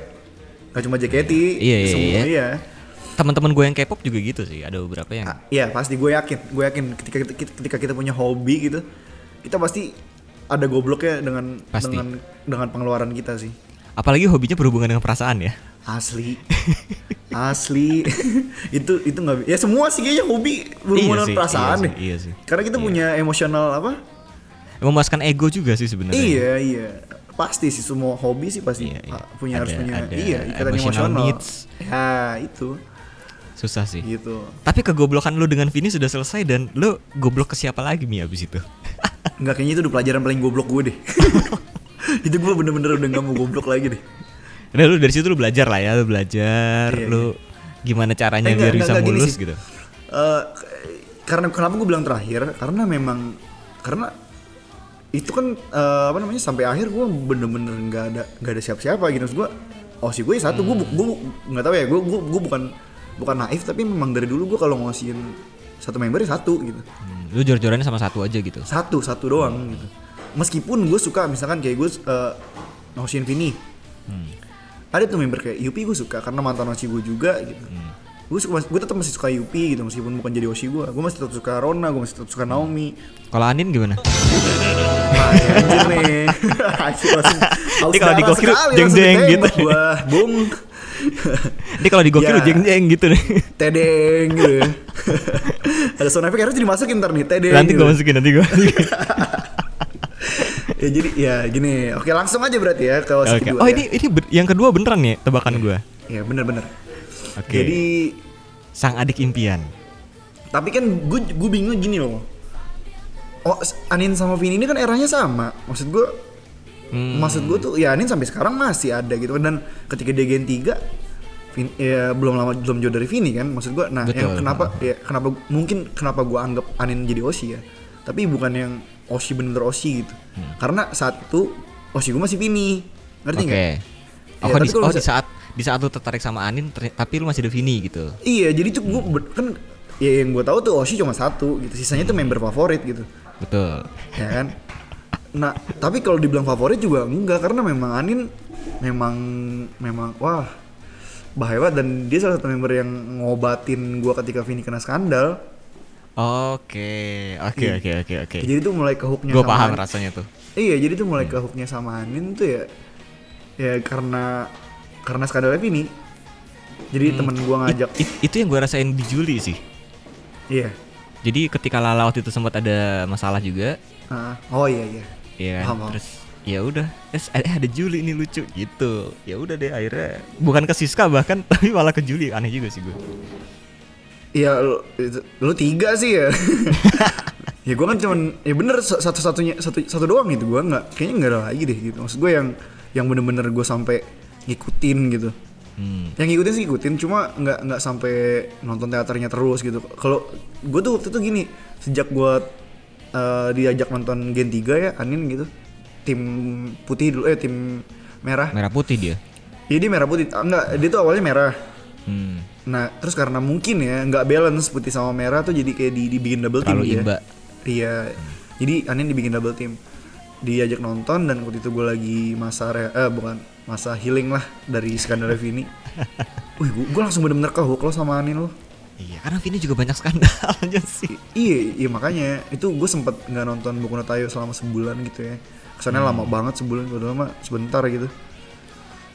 Gak 0.70 0.82
cuma 0.82 0.96
JKT, 0.96 1.32
Iya, 1.56 1.76
iya, 1.78 1.88
semua 1.88 2.10
iya. 2.10 2.22
iya. 2.26 2.46
teman-teman 3.14 3.54
gue 3.54 3.62
yang 3.62 3.72
K-pop 3.72 4.02
juga 4.02 4.18
gitu 4.18 4.42
sih 4.42 4.60
ada 4.60 4.74
beberapa 4.76 5.06
yang 5.14 5.30
Ah, 5.30 5.38
Iya 5.46 5.70
pasti 5.70 5.94
gue 5.94 6.10
yakin, 6.10 6.38
gue 6.50 6.62
yakin 6.66 6.84
ketika 6.98 7.16
kita, 7.22 7.32
ketika 7.54 7.76
kita 7.78 7.92
punya 7.94 8.10
hobi 8.10 8.66
gitu, 8.66 8.82
kita 9.40 9.54
pasti 9.54 9.94
ada 10.44 10.66
gobloknya 10.66 11.22
dengan 11.22 11.62
Pasti. 11.70 11.94
dengan 11.94 12.18
dengan 12.42 12.66
pengeluaran 12.68 13.14
kita 13.14 13.38
sih. 13.38 13.54
apalagi 13.94 14.26
hobinya 14.26 14.58
berhubungan 14.58 14.90
dengan 14.90 15.00
perasaan 15.00 15.38
ya 15.40 15.54
Asli, 15.84 16.40
asli 17.30 18.00
itu 18.78 18.92
itu 19.02 19.18
nggak 19.18 19.44
ya 19.44 19.56
semua 19.56 19.88
sih 19.88 20.00
kayaknya 20.00 20.24
hobi 20.24 20.72
berhubungan 20.80 21.24
Iya 21.24 21.34
perasaan 21.34 21.76
iya 21.76 21.84
sih, 21.84 21.92
iya 21.98 22.16
sih. 22.18 22.32
Karena 22.44 22.62
kita 22.62 22.76
Iya. 22.76 22.84
punya 22.84 23.06
emosional 23.16 23.66
apa? 23.74 23.92
memuaskan 24.80 25.20
ego 25.22 25.48
juga 25.48 25.72
sih 25.72 25.84
sebenarnya 25.84 26.16
Iya 26.16 26.52
iya 26.56 26.88
pasti 27.32 27.68
sih 27.68 27.80
semua 27.80 28.14
hobi 28.14 28.48
sih 28.48 28.60
pasti 28.60 28.88
Iya, 28.88 29.00
iya. 29.02 29.20
punya 29.36 29.54
harus 29.58 29.70
Ada- 29.70 29.80
punya 29.80 29.94
ada 29.98 30.14
iya 30.14 30.38
ikatan 30.46 30.72
emosional. 30.74 31.20
needs. 31.20 31.48
Ya 31.78 32.04
itu 32.38 32.68
susah 33.54 33.84
sih 33.84 34.00
gitu. 34.00 34.44
tapi 34.60 34.80
kegoblokan 34.80 35.32
lu 35.32 35.44
dengan 35.44 35.68
Vini 35.68 35.88
sudah 35.88 36.04
selesai 36.06 36.42
dan 36.42 36.68
lu 36.72 36.96
goblok 37.14 37.52
ke 37.52 37.56
siapa 37.56 37.80
lagi 37.80 38.04
mi 38.04 38.20
abis 38.20 38.44
itu 38.44 38.60
Enggak 39.34 39.56
kayaknya 39.56 39.72
itu 39.74 39.82
udah 39.82 39.92
pelajaran 39.94 40.20
paling 40.20 40.38
goblok 40.38 40.64
gue 40.66 40.82
deh. 40.86 40.96
itu 42.26 42.34
gue 42.34 42.52
bener-bener 42.52 42.94
udah 42.94 43.08
nggak 43.10 43.20
mau 43.22 43.34
goblok 43.34 43.66
lagi 43.66 43.92
deh. 43.92 44.02
Udah 44.74 44.84
lu 44.84 44.98
dari 44.98 45.12
situ 45.14 45.26
lu 45.26 45.38
belajar 45.38 45.70
lah 45.70 45.78
ya 45.78 45.94
lu 45.94 46.04
belajar 46.04 46.90
Iya, 46.90 47.06
lu 47.06 47.22
gimana 47.86 48.12
caranya 48.12 48.50
Eh, 48.50 48.58
biar 48.58 48.74
enggak, 48.74 48.82
bisa 48.82 48.92
enggak, 48.92 49.06
mulus 49.06 49.30
sih. 49.30 49.40
gitu? 49.46 49.54
Eh, 50.10 50.42
karena 51.24 51.46
kenapa 51.48 51.74
gue 51.78 51.86
bilang 51.86 52.02
terakhir? 52.02 52.58
Karena 52.58 52.82
memang 52.82 53.38
karena 53.80 54.10
itu 55.14 55.30
kan 55.30 55.54
eh, 55.54 56.06
apa 56.10 56.18
namanya 56.18 56.42
sampai 56.42 56.66
akhir 56.66 56.90
gue 56.90 57.04
bener-bener 57.06 57.70
nggak 57.86 58.04
ada 58.10 58.22
nggak 58.42 58.52
ada 58.52 58.62
siapa-siapa 58.62 59.04
gitu. 59.14 59.24
Gue 59.32 59.48
osi 60.02 60.20
gue 60.20 60.34
satu 60.36 60.60
gue 60.60 60.74
gue 60.82 61.06
nggak 61.48 61.64
tahu 61.64 61.74
ya 61.74 61.84
gue 61.86 62.00
gue 62.02 62.20
gue 62.34 62.40
bukan 62.42 62.62
bukan 63.14 63.36
naif 63.38 63.62
tapi 63.62 63.86
memang 63.86 64.10
dari 64.10 64.26
dulu 64.26 64.50
gue 64.50 64.58
kalau 64.58 64.74
ngosiin 64.82 65.16
satu 65.78 66.02
member 66.02 66.18
ya 66.18 66.34
satu 66.34 66.58
gitu. 66.60 66.80
Hmm, 66.82 67.30
lu 67.30 67.40
jor-jorannya 67.40 67.86
sama 67.86 68.02
satu 68.02 68.26
aja 68.26 68.42
gitu. 68.42 68.58
satu 68.66 68.98
satu 68.98 69.24
doang 69.30 69.70
gitu. 69.70 69.86
Meskipun 70.34 70.90
gue 70.90 70.98
suka 70.98 71.30
misalkan 71.30 71.62
kayak 71.62 71.78
gue 71.78 71.88
uh, 72.04 72.34
ngosiin 72.98 73.22
Vini 73.22 73.54
ada 74.94 75.04
tuh 75.04 75.18
member 75.18 75.42
kayak 75.42 75.58
Yupi 75.58 75.82
gue 75.82 75.96
suka 75.96 76.22
karena 76.22 76.38
mantan 76.38 76.70
osi 76.70 76.86
gue 76.86 77.02
juga 77.02 77.42
gitu 77.42 77.66
gue 78.24 78.38
suka 78.40 78.62
gue 78.62 78.80
tetap 78.80 78.94
masih 78.94 79.12
suka 79.12 79.26
Yupi 79.28 79.74
gitu 79.74 79.82
meskipun 79.82 80.14
bukan 80.16 80.30
jadi 80.30 80.46
osi 80.46 80.70
gue 80.70 80.86
gue 80.86 81.02
masih 81.02 81.18
tetap 81.18 81.32
suka 81.34 81.58
Rona 81.58 81.90
gue 81.90 82.00
masih 82.00 82.14
tetap 82.16 82.30
suka 82.30 82.46
Naomi 82.46 82.94
Kalau 83.28 83.44
Anin 83.44 83.68
gimana? 83.68 83.98
Nah, 83.98 85.30
ya, 85.34 85.58
anjir 85.58 85.82
nih. 85.90 86.26
Ini 87.90 87.98
kalau 87.98 88.14
digokil, 88.14 88.50
jeng-jeng 88.74 89.18
langsung 89.18 89.30
gitu. 89.34 89.48
Gua, 89.66 89.82
bung. 90.06 90.34
Ini 91.82 91.88
kalau 91.90 92.02
digokil 92.02 92.30
Ya. 92.30 92.36
lu 92.38 92.42
jeng-jeng 92.42 92.82
gitu 92.86 93.06
nih. 93.10 93.22
Tedeng 93.58 94.28
gitu. 94.38 94.54
Ada 95.98 96.08
sound 96.08 96.30
effect 96.30 96.42
harus 96.46 96.54
dimasukin 96.54 97.02
ntar 97.02 97.10
nih, 97.10 97.26
tedeng. 97.26 97.52
nanti 97.52 97.74
gitu. 97.74 97.82
gue 97.82 97.86
masukin, 97.90 98.14
nanti 98.14 98.30
gue. 98.30 98.46
Ya 100.84 100.88
jadi 100.92 101.08
ya 101.16 101.34
gini. 101.48 101.96
Oke, 101.96 102.12
langsung 102.12 102.44
aja 102.44 102.56
berarti 102.60 102.84
ya 102.84 103.00
ke 103.00 103.12
osi 103.16 103.40
Oke. 103.40 103.48
kedua. 103.48 103.60
Oh 103.64 103.68
ya. 103.68 103.72
ini 103.72 103.82
ini 103.88 104.06
yang 104.28 104.44
kedua 104.44 104.68
beneran 104.68 105.00
nih 105.00 105.16
tebakan 105.24 105.56
gue. 105.56 105.76
Ya 106.12 106.20
bener-bener. 106.20 106.64
Oke. 107.40 107.56
Jadi 107.64 107.82
sang 108.76 109.00
adik 109.00 109.18
impian. 109.24 109.64
tapi 110.54 110.70
kan 110.70 110.86
gue 110.86 111.20
gue 111.34 111.50
bingung 111.50 111.74
gini 111.82 111.98
loh. 111.98 112.22
Oh, 113.42 113.58
Anin 113.90 114.14
sama 114.14 114.38
Vini 114.38 114.54
ini 114.54 114.70
kan 114.70 114.78
eranya 114.78 115.10
sama. 115.10 115.50
Maksud 115.66 115.88
gue 115.90 116.06
Hmm. 116.94 117.18
Maksud 117.18 117.50
gue 117.50 117.58
tuh 117.58 117.72
ya 117.74 117.90
Anin 117.90 118.06
sampai 118.06 118.28
sekarang 118.30 118.54
masih 118.54 118.94
ada 118.94 119.18
gitu 119.18 119.34
dan 119.40 119.58
ketika 119.90 120.14
dia 120.14 120.30
Gen 120.30 120.46
3 120.46 120.78
Vin, 121.54 121.66
ya 121.74 122.14
belum 122.14 122.38
lama 122.38 122.54
belum 122.54 122.78
jauh 122.78 122.94
dari 122.94 123.06
Vini 123.10 123.34
kan 123.34 123.50
maksud 123.50 123.74
gue 123.74 123.86
nah 123.90 124.06
yang 124.06 124.30
Betul. 124.30 124.38
kenapa 124.38 124.64
ya 124.78 124.94
kenapa 125.02 125.28
mungkin 125.50 125.90
kenapa 125.90 126.22
gue 126.22 126.38
anggap 126.38 126.66
Anin 126.78 127.02
jadi 127.02 127.22
Oshi 127.22 127.54
ya 127.54 127.60
tapi 128.06 128.30
bukan 128.30 128.52
yang 128.54 128.72
Oshi 129.06 129.32
bener 129.32 129.60
Oshi 129.60 130.02
gitu 130.02 130.14
Hmm. 130.34 130.50
karena 130.58 130.90
saat 130.90 131.20
itu 131.20 131.54
Oshi 131.90 132.10
gue 132.10 132.18
masih 132.18 132.34
Vini 132.34 132.82
ngerti 133.22 133.42
Oke. 133.42 133.48
nggak? 133.48 133.74
Oh, 134.42 134.48
Ya, 134.50 134.58
di, 134.58 134.68
oh 134.74 134.90
di 134.90 135.00
saat 135.00 135.24
di 135.54 135.62
saat 135.62 135.78
lu 135.78 135.86
tertarik 135.86 136.18
sama 136.18 136.42
Anin, 136.42 136.68
ter- 136.68 136.90
tapi 136.90 137.16
lu 137.16 137.24
masih 137.24 137.40
ada 137.40 137.48
Vini 137.48 137.86
gitu. 137.86 138.10
Iya 138.20 138.50
jadi 138.50 138.74
tuh 138.74 138.82
gue 138.82 139.00
kan 139.30 139.54
ya 139.96 140.20
yang 140.20 140.34
gue 140.34 140.42
tahu 140.42 140.58
tuh 140.60 140.74
Oshi 140.74 140.98
cuma 140.98 141.14
satu 141.14 141.62
gitu 141.62 141.70
sisanya 141.72 142.02
tuh 142.04 142.12
member 142.12 142.42
favorit 142.42 142.82
gitu 142.82 143.06
Betul. 143.38 143.86
ya 144.14 144.26
kan 144.32 144.46
nah 145.30 145.50
tapi 145.78 145.98
kalau 145.98 146.18
dibilang 146.18 146.42
favorit 146.42 146.78
juga 146.78 147.06
enggak 147.06 147.42
karena 147.42 147.62
memang 147.62 147.90
Anin 147.94 148.20
memang 148.78 149.14
memang 149.78 150.14
wah 150.18 150.46
bahaya 151.34 151.58
banget 151.58 151.74
dan 151.78 151.88
dia 152.06 152.18
salah 152.18 152.38
satu 152.38 152.46
member 152.46 152.70
yang 152.70 152.86
ngobatin 153.18 153.98
gua 153.98 154.14
ketika 154.18 154.42
Vini 154.42 154.62
kena 154.62 154.78
skandal 154.78 155.38
Oke, 156.14 156.94
oke, 157.36 157.66
oke, 157.74 157.90
oke, 158.00 158.14
oke. 158.22 158.38
jadi 158.38 158.58
tuh 158.58 158.70
mulai 158.70 158.94
ke 158.94 159.02
hooknya 159.02 159.34
Gue 159.34 159.42
paham 159.42 159.74
rasanya 159.74 160.10
tuh. 160.12 160.22
iya 160.54 160.78
jadi 160.78 160.94
tuh 160.94 161.04
mulai 161.04 161.26
ke 161.26 161.34
hooknya 161.34 161.66
sama 161.66 161.98
Anin 161.98 162.32
tuh 162.32 162.46
ya 162.46 162.62
ya 163.54 163.72
karena 163.80 164.46
karena 165.02 165.24
skandalnya 165.24 165.58
Vini 165.58 165.90
jadi 166.90 167.12
temen 167.12 167.34
gua 167.40 167.66
ngajak 167.66 167.90
Hmm. 167.90 167.98
It- 167.98 168.14
itu 168.22 168.34
yang 168.36 168.48
gue 168.48 168.60
rasain 168.60 168.88
di 168.88 169.02
Juli 169.04 169.36
sih. 169.38 169.58
iya 170.46 170.70
Jadi 171.20 171.48
ketika 171.48 171.80
Lala 171.80 172.04
waktu 172.04 172.20
itu 172.20 172.28
sempat 172.28 172.54
ada 172.54 173.02
masalah 173.04 173.40
juga, 173.40 173.80
Ah, 174.06 174.36
oh 174.52 174.68
iya 174.68 174.84
iya 174.84 175.04
ya 175.34 175.56
Paham, 175.64 175.80
paham. 175.80 175.90
terus 175.90 176.06
ya 176.44 176.60
udah, 176.60 176.84
eh 177.10 177.22
ada 177.48 177.64
Juli 177.64 177.98
ini 177.98 178.12
lucu 178.12 178.44
gitu. 178.46 178.92
Ya 179.24 179.34
udah 179.34 179.56
deh 179.56 179.72
akhirnya 179.72 180.20
bukan 180.36 180.62
ke 180.62 180.74
Siska 180.76 181.08
bahkan 181.08 181.40
tapi 181.50 181.72
malah 181.72 181.90
ke 181.90 181.98
Juli 181.98 182.28
aneh 182.28 182.52
juga 182.52 182.68
sih 182.68 182.78
gue. 182.78 182.92
Iya 184.34 184.58
lu, 184.58 184.82
lu 185.40 185.52
tiga 185.54 185.94
sih 185.94 186.12
ya. 186.12 186.28
ya 187.64 187.72
gue 187.72 187.86
kan 187.86 187.96
cuman 187.96 188.18
ya 188.42 188.52
bener 188.52 188.76
sa- 188.80 189.00
satu-satunya 189.00 189.56
satu 189.56 189.80
satu 189.82 190.04
doang 190.04 190.28
gitu 190.28 190.44
gue 190.46 190.60
nggak 190.60 190.92
kayaknya 190.92 191.14
nggak 191.16 191.30
ada 191.30 191.40
lagi 191.44 191.62
deh 191.64 191.78
gitu 191.82 191.96
maksud 191.96 192.18
gue 192.18 192.30
yang 192.30 192.46
yang 192.92 193.06
bener-bener 193.06 193.48
gue 193.48 193.64
sampai 193.64 194.04
ngikutin 194.44 195.00
gitu 195.10 195.30
Hmm. 195.74 196.14
yang 196.14 196.30
ngikutin 196.30 196.52
sih 196.52 196.62
ngikutin 196.62 196.94
cuma 196.96 197.34
nggak 197.34 197.58
nggak 197.66 197.80
sampai 197.80 198.14
nonton 198.62 198.86
teaternya 198.86 199.26
terus 199.26 199.58
gitu 199.58 199.82
kalau 199.92 200.22
gue 200.60 200.78
tuh 200.78 200.94
waktu 200.94 201.10
itu 201.10 201.18
gini 201.20 201.42
sejak 201.80 202.06
gue 202.08 202.32
eh, 203.10 203.48
diajak 203.50 203.90
nonton 203.90 204.30
Gen 204.30 204.54
3 204.54 204.62
ya 204.76 204.90
Anin 204.94 205.26
gitu 205.26 205.50
tim 206.04 206.20
putih 206.84 207.10
dulu 207.10 207.26
eh 207.26 207.34
tim 207.34 207.82
merah 208.20 208.54
Merah 208.54 208.70
putih 208.70 208.94
dia. 208.94 209.16
jadi 209.66 209.82
merah 209.88 210.06
putih 210.06 210.30
ah, 210.30 210.42
enggak 210.42 210.78
dia 210.78 210.88
tuh 210.88 211.00
awalnya 211.00 211.22
merah 211.24 211.52
Hmm. 212.04 212.38
Nah, 212.64 212.88
terus 212.96 213.12
karena 213.12 213.44
mungkin 213.44 213.84
ya 213.84 214.00
nggak 214.08 214.24
balance 214.24 214.72
putih 214.72 214.88
sama 214.88 215.12
merah 215.12 215.44
tuh 215.44 215.52
jadi 215.52 215.68
kayak 215.68 215.92
di, 215.92 216.08
dibikin 216.08 216.40
double 216.40 216.64
team 216.64 216.80
Terlalu 216.80 216.96
imba. 216.96 217.16
Iya. 217.68 218.12
Jadi 218.56 218.88
Anin 218.88 219.06
dibikin 219.08 219.36
double 219.36 219.52
team. 219.52 219.76
Diajak 220.44 220.80
nonton 220.80 221.24
dan 221.24 221.40
waktu 221.44 221.60
itu 221.60 221.72
gue 221.72 221.84
lagi 221.84 222.20
masa 222.36 222.72
re- 222.72 222.92
eh 222.92 223.08
bukan 223.08 223.36
masa 223.64 223.96
healing 223.96 224.28
lah 224.32 224.44
dari 224.68 224.96
skandal 224.96 225.32
Vini. 225.40 225.64
Wih, 226.60 226.70
gue 226.72 227.02
langsung 227.04 227.24
bener-bener 227.24 227.52
kehook 227.52 227.80
lo 227.80 227.92
sama 227.92 228.16
Anin 228.16 228.44
lo. 228.44 228.48
Iya, 228.94 229.18
karena 229.26 229.38
Vini 229.42 229.58
juga 229.58 229.74
banyak 229.74 229.96
skandal 229.96 230.30
aja 230.64 230.80
sih. 231.00 231.16
Iya, 231.34 231.84
iya 231.84 231.88
makanya 231.90 232.44
itu 232.48 232.70
gue 232.70 232.88
sempet 232.88 233.16
nggak 233.26 233.44
nonton 233.44 233.76
Boku 233.82 233.98
no 233.98 234.04
Tayo 234.06 234.28
selama 234.30 234.52
sebulan 234.54 234.96
gitu 235.08 235.20
ya. 235.32 235.36
Kesannya 235.74 236.00
lama 236.00 236.22
banget 236.24 236.62
sebulan, 236.62 236.86
padahal 236.86 237.16
mah 237.18 237.30
sebentar 237.42 237.82
gitu. 237.90 238.06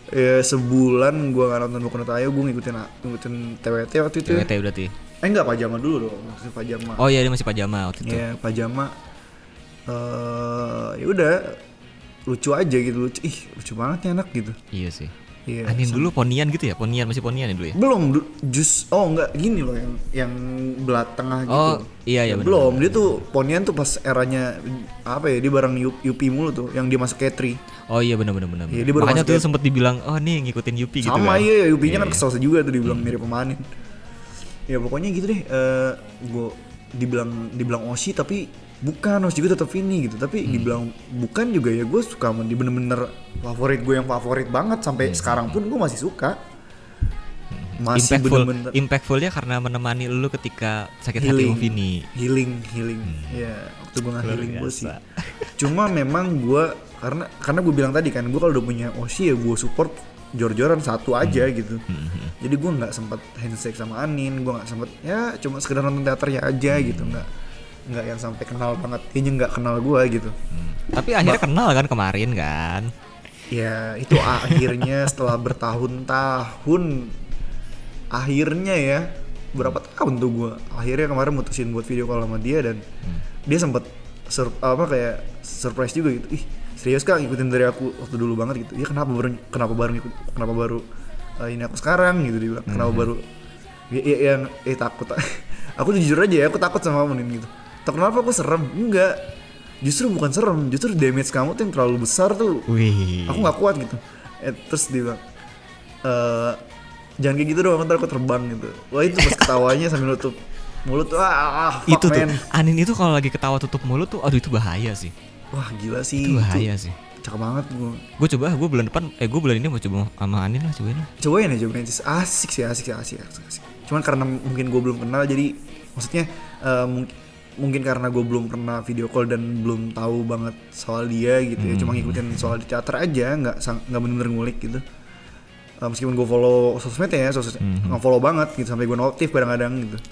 Ya 0.09 0.41
sebulan 0.41 1.33
gue 1.33 1.45
nggak 1.45 1.59
nonton 1.69 1.81
Boku 1.85 1.97
no 2.01 2.05
Tayo, 2.05 2.33
gue 2.33 2.43
ngikutin 2.49 2.75
ngikutin 3.05 3.33
TWT 3.61 3.93
waktu 4.01 4.17
itu. 4.25 4.29
ya. 4.33 4.41
TWT 4.41 4.53
berarti. 4.61 4.85
Eh 5.19 5.27
enggak 5.27 5.45
pajama 5.45 5.77
dulu 5.77 6.09
dong, 6.09 6.17
maksudnya 6.25 6.53
pajama. 6.55 6.91
Oh 6.97 7.07
iya 7.11 7.19
dia 7.21 7.29
masih 7.29 7.45
pajama 7.45 7.91
waktu 7.91 8.01
itu. 8.07 8.15
Iya, 8.15 8.29
pajama. 8.39 8.85
eh 9.89 10.89
ya 11.01 11.05
udah 11.09 11.33
lucu 12.25 12.49
aja 12.53 12.77
gitu 12.77 12.97
lucu. 13.09 13.19
Ih, 13.25 13.37
lucu 13.53 13.73
banget 13.77 13.97
nih 14.05 14.11
anak 14.17 14.27
gitu. 14.33 14.51
Iya 14.69 14.89
sih. 14.93 15.09
Iya. 15.49 15.63
Anin 15.65 15.89
dulu 15.89 16.07
ponian 16.13 16.47
gitu 16.47 16.69
ya? 16.69 16.75
Ponian 16.77 17.09
masih 17.09 17.25
ponian 17.25 17.49
ya 17.49 17.55
dulu 17.57 17.67
ya? 17.67 17.75
Belum 17.75 18.01
jus 18.45 18.85
oh 18.93 19.09
enggak 19.09 19.33
gini 19.33 19.65
loh 19.65 19.73
yang 19.73 19.91
yang 20.13 20.31
belat 20.85 21.09
tengah 21.17 21.49
gitu. 21.49 21.57
Oh, 21.57 21.75
iya, 22.05 22.21
iya, 22.21 22.21
Ya, 22.29 22.33
benar, 22.37 22.45
Belum, 22.45 22.71
dia 22.77 22.89
tuh 22.89 23.09
ponian 23.29 23.61
tuh 23.65 23.73
pas 23.73 23.89
eranya 24.01 24.61
apa 25.01 25.25
ya? 25.27 25.41
Dia 25.41 25.51
bareng 25.51 25.73
Yup- 25.75 26.01
Yupi 26.05 26.29
mulu 26.29 26.49
tuh 26.53 26.67
yang 26.77 26.85
dia 26.85 27.01
masuk 27.01 27.17
K3. 27.17 27.57
Oh 27.89 27.99
iya 27.99 28.13
benar 28.13 28.37
benar 28.37 28.45
benar. 28.45 28.65
Iya, 28.69 28.85
baru 28.85 29.01
Makanya 29.01 29.25
tuh 29.25 29.33
ya. 29.33 29.41
sempet 29.41 29.61
dibilang, 29.65 29.97
"Oh, 30.05 30.13
nih 30.15 30.45
ngikutin 30.45 30.75
Yupi 30.77 30.99
gitu 31.01 31.09
Sama 31.09 31.35
kan." 31.35 31.41
iya, 31.41 31.65
Yupinya 31.67 32.05
kan 32.05 32.09
Iya, 32.09 32.13
kesel 32.13 32.37
juga 32.37 32.61
tuh 32.61 32.73
dibilang 32.77 33.01
mirip 33.01 33.25
sama 33.25 33.41
Anin. 33.41 33.57
Ya 34.69 34.77
pokoknya 34.77 35.09
gitu 35.09 35.25
deh. 35.25 35.41
Eh 35.41 35.91
gua 36.29 36.53
dibilang 36.93 37.29
dibilang 37.53 37.81
Oshi 37.89 38.13
tapi 38.13 38.45
bukan 38.79 39.19
Oshi 39.21 39.39
juga 39.39 39.53
tetap 39.53 39.67
Vini 39.67 40.05
gitu. 40.05 40.15
Tapi 40.15 40.39
Hmm. 40.39 40.51
dibilang 40.51 40.83
bukan 41.13 41.45
juga 41.49 41.69
ya 41.69 41.83
gue 41.83 42.01
suka 42.01 42.31
dia 42.33 42.55
bener-bener 42.55 43.11
favorit 43.39 43.79
gue 43.79 43.93
yang 43.93 44.05
favorit 44.05 44.47
banget 44.47 44.79
sampai 44.81 45.11
sekarang 45.11 45.47
pun 45.47 45.63
gue 45.63 45.75
masih 45.77 45.99
suka. 46.01 46.39
Masih 47.79 47.87
Hmm. 48.11 48.19
impactful 48.19 48.39
bener-bener 48.43 48.71
impactfulnya 48.73 49.29
karena 49.31 49.55
menemani 49.57 50.05
lu 50.05 50.27
ketika 50.27 50.91
sakit 50.99 51.21
hati 51.21 51.27
healing, 51.29 51.49
sama 51.49 51.61
Vini. 51.61 51.91
healing, 52.13 52.51
healing. 52.69 53.01
Ya 53.31 53.55
waktu 53.81 53.97
gue 53.97 54.11
nggak 54.11 54.25
healing 54.25 54.51
gue 54.59 54.71
sih. 54.73 54.91
Cuma 55.55 55.87
memang 55.87 56.39
gue 56.39 56.63
karena 56.99 57.31
karena 57.39 57.59
gue 57.61 57.73
bilang 57.73 57.93
tadi 57.95 58.11
kan 58.11 58.27
gue 58.27 58.35
kalau 58.35 58.51
udah 58.51 58.65
punya 58.65 58.87
Oshi 58.95 59.31
ya 59.31 59.35
gue 59.35 59.55
support 59.55 59.95
jor-joran 60.29 60.77
satu 60.77 61.15
aja 61.15 61.47
Hmm. 61.47 61.55
gitu. 61.55 61.75
Jadi 62.37 62.55
gue 62.55 62.71
nggak 62.77 62.91
sempat 62.91 63.17
handshake 63.35 63.75
sama 63.75 64.03
Anin, 64.03 64.39
gue 64.39 64.51
nggak 64.51 64.67
sempet 64.67 64.89
ya 65.01 65.33
cuma 65.35 65.57
sekedar 65.57 65.81
nonton 65.81 66.03
teaternya 66.03 66.43
aja 66.45 66.73
Hmm. 66.75 66.83
gitu, 66.85 67.01
nggak 67.05 67.27
nggak 67.89 68.05
yang 68.05 68.19
sampai 68.21 68.45
kenal 68.45 68.77
banget. 68.77 69.01
Kayaknya 69.09 69.31
nggak 69.43 69.51
kenal 69.57 69.75
gue 69.81 70.01
gitu. 70.13 70.29
Tapi 70.93 71.09
akhirnya 71.17 71.41
kenal 71.41 71.69
kan 71.73 71.85
kemarin 71.89 72.29
kan. 72.37 72.81
Ya 73.49 73.97
itu 73.97 74.13
akhirnya 74.17 75.05
setelah 75.11 75.35
bertahun-tahun. 75.41 76.83
Akhirnya 78.09 78.75
ya 78.77 78.99
berapa 79.49 79.81
tahun 79.97 80.21
tuh 80.21 80.29
gue 80.29 80.51
akhirnya 80.77 81.09
kemarin 81.09 81.33
mutusin 81.33 81.73
buat 81.73 81.81
video 81.81 82.05
call 82.05 82.21
sama 82.21 82.37
dia 82.37 82.61
dan 82.61 82.77
dia 83.49 83.57
sempet 83.57 83.81
sur- 84.29 84.53
apa 84.61 84.85
kayak 84.85 85.15
surprise 85.41 85.93
juga 85.93 86.13
gitu. 86.13 86.27
Ih 86.37 86.43
serius 86.77 87.01
kak? 87.05 87.21
Ngikutin 87.21 87.49
dari 87.49 87.65
aku 87.65 87.93
waktu 88.01 88.15
dulu 88.17 88.33
banget 88.37 88.65
gitu. 88.65 88.77
Ya 88.77 88.85
kenapa 88.85 89.09
baru 89.09 89.33
kenapa 89.49 89.73
baru 89.73 89.91
ngikut 89.97 90.13
kenapa 90.37 90.53
baru 90.53 90.79
eh, 91.41 91.49
ini 91.53 91.65
aku 91.65 91.75
sekarang 91.77 92.25
gitu 92.29 92.37
dia 92.37 92.49
bilang. 92.57 92.65
Kenapa 92.65 92.91
baru? 92.93 93.13
Ya, 93.89 94.01
ya, 94.05 94.17
yang 94.33 94.41
eh 94.69 94.77
takut. 94.77 95.09
Aku 95.79 95.95
jujur 95.95 96.19
aja 96.19 96.35
ya 96.35 96.45
aku 96.51 96.59
takut 96.59 96.83
sama 96.83 97.07
kamu 97.07 97.23
Nin, 97.23 97.39
gitu 97.39 97.47
kenapa 97.91 98.19
aku 98.19 98.31
serem? 98.31 98.63
Enggak. 98.71 99.15
Justru 99.79 100.11
bukan 100.11 100.27
serem 100.29 100.67
justru 100.67 100.91
damage 100.91 101.31
kamu 101.31 101.55
tuh 101.55 101.63
yang 101.63 101.71
terlalu 101.71 102.03
besar 102.03 102.35
tuh. 102.35 102.59
Wih. 102.67 103.23
aku 103.25 103.39
nggak 103.39 103.57
kuat 103.57 103.75
gitu. 103.79 103.95
Eh, 104.39 104.53
terus 104.67 104.87
dia 104.87 105.01
bilang 105.05 105.21
"Eh, 105.99 106.51
jangan 107.15 107.35
kayak 107.35 107.49
gitu 107.49 107.59
dong 107.61 107.83
ntar 107.83 107.95
aku 107.95 108.07
terbang 108.07 108.43
gitu. 108.49 108.69
Wah 108.91 109.03
itu 109.03 109.15
pas 109.15 109.35
ketawanya 109.35 109.87
sambil 109.87 110.15
nutup 110.15 110.35
mulut. 110.83 111.07
Tuh 111.07 111.19
ah, 111.19 111.31
ah 111.31 111.73
fuck, 111.79 111.91
itu 111.91 112.07
tuh. 112.07 112.19
man. 112.19 112.31
Anin 112.51 112.75
itu 112.75 112.91
kalau 112.91 113.11
lagi 113.11 113.27
ketawa 113.27 113.55
tutup 113.55 113.83
mulut 113.83 114.07
tuh 114.07 114.19
aduh 114.19 114.35
itu 114.35 114.47
bahaya 114.47 114.91
sih. 114.91 115.11
Wah 115.51 115.67
gila 115.75 116.03
sih. 116.03 116.23
Itu 116.23 116.35
bahaya 116.35 116.75
sih. 116.75 116.91
Cakep 117.19 117.35
banget 117.35 117.65
gue 117.69 117.91
gue 117.99 118.27
coba 118.35 118.55
gue 118.55 118.67
bulan 118.67 118.85
depan 118.87 119.11
eh 119.15 119.27
gue 119.27 119.39
bulan 119.39 119.55
ini 119.55 119.67
mau 119.67 119.75
coba 119.77 120.07
sama 120.09 120.37
Anin 120.39 120.63
lah 120.63 120.71
cobain 120.71 120.95
lah. 120.95 121.07
Cobain 121.19 121.49
aja 121.51 121.63
cobain 121.67 121.83
aja. 121.83 122.03
Asik 122.19 122.49
sih 122.49 122.63
asik 122.63 122.85
sih 122.87 122.95
asik, 122.95 123.19
asik, 123.19 123.43
asik. 123.43 123.63
cuman 123.87 123.99
karena 123.99 124.23
mungkin 124.23 124.69
gue 124.69 124.81
belum 124.81 124.97
kenal 125.01 125.25
jadi 125.25 125.51
maksudnya 125.91 126.29
eh, 126.59 126.85
mung- 126.85 127.11
mungkin 127.59 127.81
karena 127.81 128.07
gue 128.07 128.23
belum 128.23 128.47
pernah 128.47 128.79
video 128.79 129.05
call 129.05 129.27
dan 129.27 129.39
belum 129.59 129.91
tahu 129.91 130.23
banget 130.23 130.55
soal 130.69 131.05
dia 131.05 131.37
gitu 131.39 131.61
ya. 131.61 131.75
Cuma 131.75 131.91
ngikutin 131.91 132.33
soal 132.33 132.57
di 132.57 132.65
teater 132.65 132.95
aja 132.97 133.35
nggak 133.35 133.55
nggak 133.59 133.99
bener-bener 133.99 134.29
ngulik 134.29 134.57
gitu. 134.57 134.79
Eh, 135.75 135.87
meskipun 135.87 136.11
gue 136.11 136.23
follow 136.23 136.75
sosmednya 136.77 137.27
ya 137.27 137.31
sosmed 137.31 137.59
nggak 137.59 137.99
follow 137.99 138.19
banget 138.19 138.51
gitu 138.53 138.67
sampai 138.67 138.83
gue 138.83 138.95
notif 138.95 139.29
kadang-kadang 139.29 139.73
gitu. 139.81 139.97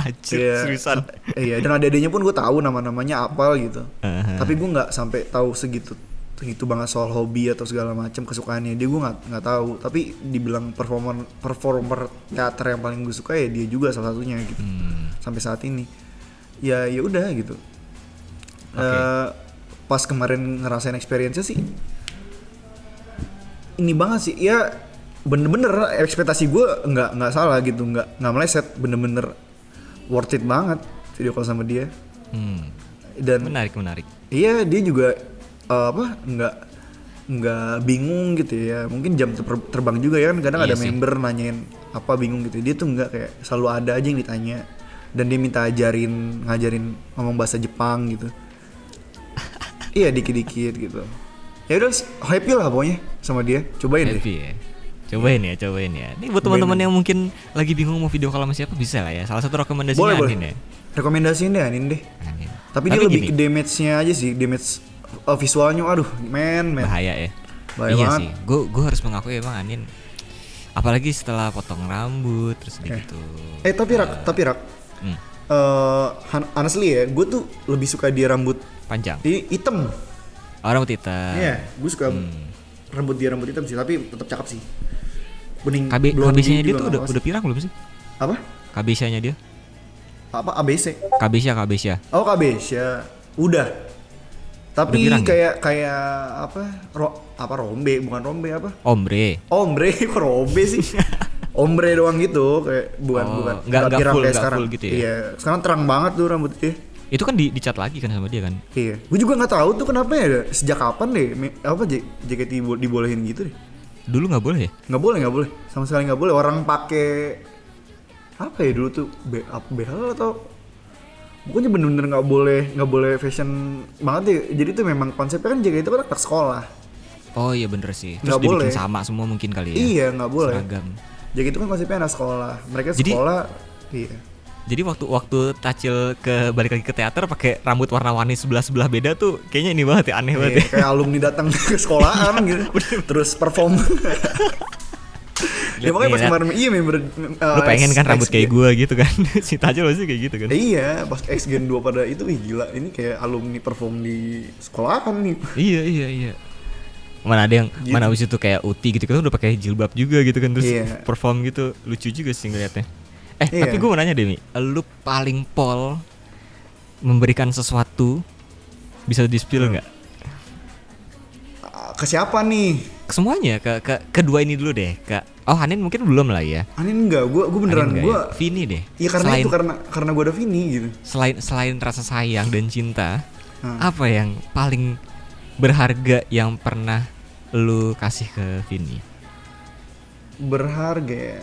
Anjir, 0.00 0.38
Iya. 0.38 0.56
seriusan. 0.64 0.98
Iya 1.36 1.56
dan 1.58 1.70
ada-adanya 1.72 2.08
pun 2.08 2.20
gue 2.20 2.32
tahu 2.32 2.58
nama-namanya 2.58 3.26
apa 3.26 3.54
gitu. 3.56 3.82
Aha. 4.00 4.38
tapi 4.38 4.54
gue 4.54 4.68
nggak 4.68 4.90
sampai 4.90 5.26
tahu 5.26 5.52
segitu 5.52 5.92
segitu 6.34 6.64
banget 6.64 6.88
soal 6.88 7.12
hobi 7.12 7.52
atau 7.52 7.68
segala 7.68 7.92
macam 7.92 8.24
kesukaannya. 8.24 8.72
Dia 8.72 8.88
gue 8.88 8.96
nggak 8.96 9.16
nggak 9.28 9.44
tahu. 9.44 9.76
Tapi 9.76 10.00
dibilang 10.24 10.72
performer 10.72 11.20
performer 11.36 12.08
teater 12.26 12.72
yang 12.72 12.80
paling 12.80 13.04
gue 13.04 13.12
suka 13.12 13.36
ya 13.36 13.44
dia 13.46 13.66
juga 13.66 13.92
salah 13.92 14.10
satunya 14.10 14.40
gitu. 14.40 14.56
Hmm. 14.56 15.12
sampai 15.20 15.36
saat 15.36 15.60
ini 15.62 15.84
ya 16.60 16.84
ya 16.86 17.00
udah 17.00 17.26
gitu. 17.32 17.56
Oke. 18.70 18.80
Eh, 18.80 19.26
pas 19.84 20.02
kemarin 20.06 20.62
ngerasain 20.62 20.94
experience 20.94 21.42
sih 21.42 21.58
ini 23.80 23.92
banget 23.96 24.20
sih. 24.30 24.34
Ya 24.36 24.70
bener-bener 25.20 25.68
ekspektasi 26.00 26.48
gue 26.48 26.66
nggak 26.86 27.10
nggak 27.16 27.32
salah 27.32 27.58
gitu 27.60 27.82
nggak 27.84 28.20
nggak 28.20 28.32
meleset. 28.32 28.66
Bener-bener 28.76 29.32
worth 30.06 30.32
it 30.32 30.44
banget 30.44 30.80
video 31.16 31.32
call 31.32 31.44
sama 31.44 31.64
dia. 31.64 31.88
Hmm. 32.30 32.70
dan 33.20 33.42
menarik 33.42 33.74
menarik. 33.74 34.06
Iya 34.30 34.62
dia 34.64 34.80
juga 34.80 35.12
eh, 35.66 35.86
apa 35.92 36.14
nggak 36.24 36.54
nggak 37.30 37.74
bingung 37.84 38.38
gitu 38.38 38.54
ya. 38.56 38.86
Mungkin 38.86 39.18
jam 39.18 39.34
ter- 39.34 39.66
terbang 39.68 39.98
juga 39.98 40.16
ya 40.16 40.30
kan 40.32 40.38
kadang 40.40 40.60
Iya 40.64 40.72
ada 40.72 40.76
sih. 40.78 40.86
member 40.88 41.10
nanyain 41.18 41.58
apa 41.90 42.12
bingung 42.16 42.46
gitu. 42.46 42.62
Dia 42.62 42.74
tuh 42.78 42.86
nggak 42.88 43.08
kayak 43.10 43.30
selalu 43.42 43.66
ada 43.68 43.90
aja 43.98 44.06
yang 44.06 44.20
ditanya 44.22 44.58
dan 45.10 45.24
dia 45.26 45.38
minta 45.38 45.66
ajarin 45.66 46.46
ngajarin 46.46 46.94
ngomong 47.18 47.34
bahasa 47.34 47.58
Jepang 47.58 48.10
gitu. 48.10 48.30
Iya 49.90 50.14
dikit-dikit 50.14 50.74
gitu. 50.78 51.02
Ya 51.66 51.82
udah 51.82 51.90
happy 52.22 52.52
lah 52.54 52.70
pokoknya 52.70 53.02
sama 53.22 53.42
dia. 53.42 53.66
Cobain 53.78 54.06
deh. 54.06 54.22
Happy 54.22 54.34
ya. 54.38 54.50
Cobain 55.10 55.42
ya 55.42 55.54
cobain 55.58 55.90
ya. 55.90 56.14
Ini 56.14 56.30
buat 56.30 56.46
teman-teman 56.46 56.78
yang 56.78 56.94
mungkin 56.94 57.34
lagi 57.54 57.74
bingung 57.74 57.98
mau 57.98 58.06
video 58.06 58.30
call 58.30 58.46
sama 58.46 58.54
siapa 58.54 58.74
bisa 58.78 59.02
lah 59.02 59.10
ya. 59.10 59.26
Salah 59.26 59.42
satu 59.42 59.58
rekomendasinya 59.66 60.02
boleh 60.02 60.18
boleh. 60.18 60.30
Anin 60.30 60.46
ya. 60.46 60.54
Rekomendasiin 60.94 61.50
deh 61.54 61.62
Anin 61.62 61.84
deh. 61.90 62.00
Anin. 62.22 62.50
tapi, 62.70 62.86
dia 62.86 63.02
lebih 63.02 63.26
gini, 63.26 63.30
ke 63.30 63.34
damage-nya 63.34 63.98
aja 63.98 64.12
sih 64.14 64.30
damage 64.30 64.78
eh, 65.26 65.38
visualnya. 65.42 65.82
Aduh 65.90 66.06
men 66.22 66.70
men. 66.70 66.86
Bahaya 66.86 67.18
ya. 67.18 67.30
Bahaya 67.74 67.94
iya 67.98 68.06
banget. 68.06 68.20
sih. 68.22 68.28
Gue 68.46 68.60
gue 68.70 68.82
harus 68.86 69.00
mengakui 69.02 69.34
emang 69.42 69.58
Anin. 69.58 69.82
Apalagi 70.70 71.10
setelah 71.10 71.50
potong 71.50 71.82
rambut 71.90 72.54
terus 72.62 72.78
gitu 72.78 73.18
eh 73.66 73.74
tapi 73.76 73.92
rak 73.98 74.24
tapi 74.24 74.46
rak 74.46 74.58
Hmm, 75.00 75.16
han- 76.26 76.50
honestly 76.54 76.92
ya, 76.92 77.02
gue 77.04 77.24
tuh 77.24 77.42
lebih 77.66 77.84
suka 77.84 78.08
dia 78.08 78.28
rambut 78.28 78.60
panjang 78.86 79.18
di 79.18 79.44
hitam. 79.46 79.88
oh 80.56 80.70
rambut 80.70 80.90
hitam 80.90 81.34
Iya, 81.34 81.64
gue 81.72 81.90
suka 81.90 82.06
Hmm. 82.06 82.46
rambut 82.90 83.16
dia 83.16 83.28
rambut 83.28 83.46
hitam 83.46 83.64
sih, 83.64 83.74
tapi 83.74 83.98
tetap 84.04 84.26
cakep 84.26 84.46
sih. 84.48 84.60
Bening. 85.60 85.88
KB 85.88 86.04
KBC-nya 86.14 86.62
dia 86.62 86.74
tuh 86.74 86.86
udah 86.86 87.00
udah 87.02 87.22
pirang 87.22 87.42
belum 87.42 87.58
sih 87.58 87.72
apa? 88.16 88.36
KBC-nya 88.72 89.20
dia 89.20 89.34
Apa 90.30 90.54
ABC? 90.56 90.94
KBC 91.18 91.50
KBC 91.50 91.84
Oh 92.10 92.22
KBC 92.22 92.70
udah. 93.36 93.66
Tapi 94.70 94.94
Udah 94.94 95.02
pirang 95.02 95.20
ya? 95.20 95.26
kayak 95.26 95.54
kayak 95.58 96.00
apa? 96.46 96.62
Ro, 96.94 97.08
apa 97.34 97.54
rombe 97.56 97.98
bukan 97.98 98.22
rombe 98.22 98.48
apa? 98.48 98.70
ombre 98.82 99.42
Ombre 99.50 99.90
kok 100.06 100.16
rombe 100.16 100.62
sih? 100.62 100.78
Ombre 101.52 101.90
doang 101.92 102.16
gitu 102.16 102.62
kayak 102.62 102.94
bukan 102.96 103.24
Oh, 103.24 103.34
bukan 103.36 103.54
nggak- 103.60 103.84
nggak 103.88 104.00
full, 104.06 104.22
kayak 104.22 104.22
nggak 104.22 104.34
sekarang. 104.36 104.58
full 104.58 104.68
gitu 104.70 104.84
ya? 104.84 104.92
Iya, 104.92 105.14
sekarang 105.34 105.60
terang 105.60 105.82
banget 105.84 106.12
tuh 106.14 106.26
rambut 106.26 106.52
dia. 106.54 106.74
itu 107.10 107.22
kan 107.22 107.34
di 107.34 107.50
dicat 107.50 107.74
lagi 107.74 107.98
kan 107.98 108.06
sama 108.06 108.26
dia 108.26 108.38
kan 108.40 108.54
Iya, 108.70 108.94
gue 109.00 109.18
juga 109.18 109.34
nggak 109.34 109.50
tahu 109.50 109.68
tuh 109.74 109.82
kenapa 109.84 110.14
ya. 110.14 110.46
Sejak 110.48 110.78
kapan 110.78 111.08
deh? 111.10 111.26
Apa 111.60 111.82
J- 111.84 112.06
JKT 112.20 112.50
dibo- 112.56 112.78
dibolehin 112.78 113.18
gitu 113.24 113.44
deh? 113.44 113.54
dulu 114.02 114.26
nggak 114.26 114.40
boleh 114.40 114.60
ya 114.60 114.70
Nggak 114.86 115.02
boleh, 115.02 115.16
nggak 115.18 115.34
boleh. 115.34 115.48
Sama 115.66 115.84
sekali 115.84 116.02
nggak 116.04 116.16
boleh. 116.16 116.32
Orang 116.32 116.62
pakai 116.62 117.42
apa 118.38 118.58
ya 118.60 118.70
dulu 118.70 118.88
tuh? 118.90 119.06
B 119.22 119.42
apa 119.44 119.66
BH 119.68 119.90
atau 120.12 120.30
pokoknya 121.42 121.68
bener-bener 121.68 122.06
nggak 122.08 122.26
boleh 122.28 122.62
nggak 122.72 122.88
boleh 122.88 123.12
fashion 123.16 123.50
banget 123.98 124.22
deh. 124.24 124.38
Jadi 124.56 124.70
tuh 124.72 124.84
memang 124.84 125.10
konsepnya 125.10 125.50
kan 125.50 125.58
JKT 125.58 125.78
itu 125.80 125.90
kan 125.90 126.00
anak 126.04 126.20
sekolah. 126.20 126.62
oh 127.32 127.50
iya 127.50 127.66
bener 127.66 127.90
sih 127.92 128.18
terus 128.18 128.26
Nggak 128.28 128.38
dibikin 128.40 128.58
boleh. 128.60 128.70
sama 128.72 128.98
semua 129.00 129.22
mungkin 129.22 129.50
kali 129.50 129.70
ya 129.70 129.76
Iya 129.76 130.06
nggak 130.12 130.30
boleh. 130.30 130.54
seragam 130.56 130.86
JKT 131.30 131.48
itu 131.48 131.58
kan 131.58 131.68
konsepnya 131.68 131.96
anak 132.00 132.10
sekolah. 132.10 132.52
Mereka 132.68 132.88
Jadi- 132.92 133.12
sekolah. 133.14 133.40
Iya. 133.90 134.16
Jadi 134.60 134.82
waktu 134.86 135.02
waktu 135.02 135.38
Tacil 135.58 136.14
ke 136.16 136.52
balik 136.52 136.70
lagi 136.70 136.84
ke 136.84 136.94
teater 136.94 137.26
pakai 137.26 137.58
rambut 137.60 137.90
warna-warni 137.90 138.38
sebelah 138.38 138.62
sebelah 138.62 138.86
beda 138.86 139.18
tuh 139.18 139.42
kayaknya 139.50 139.72
ini 139.74 139.82
banget 139.82 140.14
ya 140.14 140.22
aneh 140.22 140.38
banget 140.38 140.52
Iya, 140.52 140.62
ya. 140.62 140.70
kayak 140.70 140.88
alumni 140.88 141.18
datang 141.18 141.46
ke 141.70 141.74
sekolahan 141.74 142.34
gitu. 142.44 142.64
Terus 143.02 143.34
perform. 143.34 143.74
ya 145.80 145.88
makanya 145.90 146.12
nih, 146.12 146.14
pas 146.20 146.22
kemarin 146.28 146.48
iya 146.52 146.68
member 146.68 146.94
Lu 147.40 147.60
pengen 147.64 147.90
kan 147.96 148.04
rambut 148.04 148.28
kayak 148.28 148.52
gua 148.52 148.68
gitu 148.76 148.94
kan. 148.94 149.08
si 149.48 149.56
Tacil 149.56 149.82
pasti 149.88 150.04
kayak 150.04 150.20
gitu 150.28 150.36
kan. 150.38 150.48
Iya, 150.52 151.08
pas 151.08 151.18
X 151.24 151.48
Gen 151.48 151.64
2 151.64 151.80
pada 151.80 152.04
itu 152.04 152.28
ih 152.28 152.38
gila, 152.38 152.68
ini 152.70 152.92
kayak 152.92 153.16
alumni 153.18 153.58
perform 153.58 154.04
di 154.04 154.44
sekolahan 154.60 155.16
nih. 155.24 155.36
Iya 155.56 155.82
iya 155.82 156.08
iya. 156.12 156.32
Mana 157.20 157.44
ada 157.44 157.54
yang 157.54 157.68
Gitu. 157.68 157.90
mana 157.90 158.06
abis 158.06 158.24
itu 158.24 158.36
kayak 158.36 158.60
Uti 158.62 158.88
gitu 158.90 159.04
kan 159.04 159.20
udah 159.20 159.28
pakai 159.28 159.52
jilbab 159.54 159.92
juga 159.92 160.20
gitu 160.20 160.36
kan 160.36 160.50
terus 160.50 160.64
Iya. 160.66 161.04
perform 161.04 161.44
gitu 161.44 161.76
lucu 161.84 162.08
juga 162.08 162.30
sih 162.30 162.48
ngeliatnya. 162.48 162.84
Eh 163.36 163.48
Iya. 163.50 163.62
tapi 163.64 163.76
gue 163.76 163.84
mau 163.84 163.94
nanya 163.94 164.12
deh 164.12 164.24
Mi, 164.24 164.36
lu 164.54 164.80
paling 165.02 165.44
pol 165.46 166.00
memberikan 167.00 167.48
sesuatu 167.48 168.20
bisa 169.04 169.24
di 169.24 169.36
spill 169.36 169.68
nggak? 169.68 169.86
Ah, 171.62 171.92
Ke 171.92 172.04
siapa 172.04 172.40
nih? 172.40 172.80
Ke 173.04 173.12
semuanya 173.12 173.58
ke 173.58 173.80
ke 173.80 173.94
kedua 174.10 174.40
ini 174.40 174.54
dulu 174.54 174.70
deh. 174.70 174.96
Ke 174.98 175.20
oh 175.44 175.56
Hanin 175.56 175.80
mungkin 175.80 176.04
belum 176.04 176.28
lah 176.28 176.40
ya. 176.40 176.62
Anin 176.74 177.04
enggak, 177.04 177.26
gua 177.26 177.48
gua 177.48 177.60
beneran 177.60 177.90
Hanin 177.90 178.00
gua 178.02 178.16
ya? 178.28 178.34
Vini 178.34 178.62
deh. 178.64 178.82
Iya 178.96 179.08
karena 179.10 179.24
selain, 179.26 179.42
itu 179.42 179.50
karena 179.50 179.72
karena 179.88 180.10
gua 180.10 180.22
ada 180.24 180.34
Vini 180.34 180.62
gitu. 180.70 180.88
selain 181.02 181.36
selain 181.38 181.76
rasa 181.76 182.00
sayang 182.00 182.48
dan 182.48 182.64
cinta, 182.66 183.20
Hmm. 183.60 183.76
apa 183.78 184.04
yang 184.04 184.28
paling 184.52 184.96
berharga 185.60 186.24
yang 186.28 186.56
pernah 186.56 187.04
lu 187.52 187.92
kasih 187.94 188.26
ke 188.26 188.46
Vini? 188.66 188.98
Berharga 190.40 191.12
ya. 191.36 191.40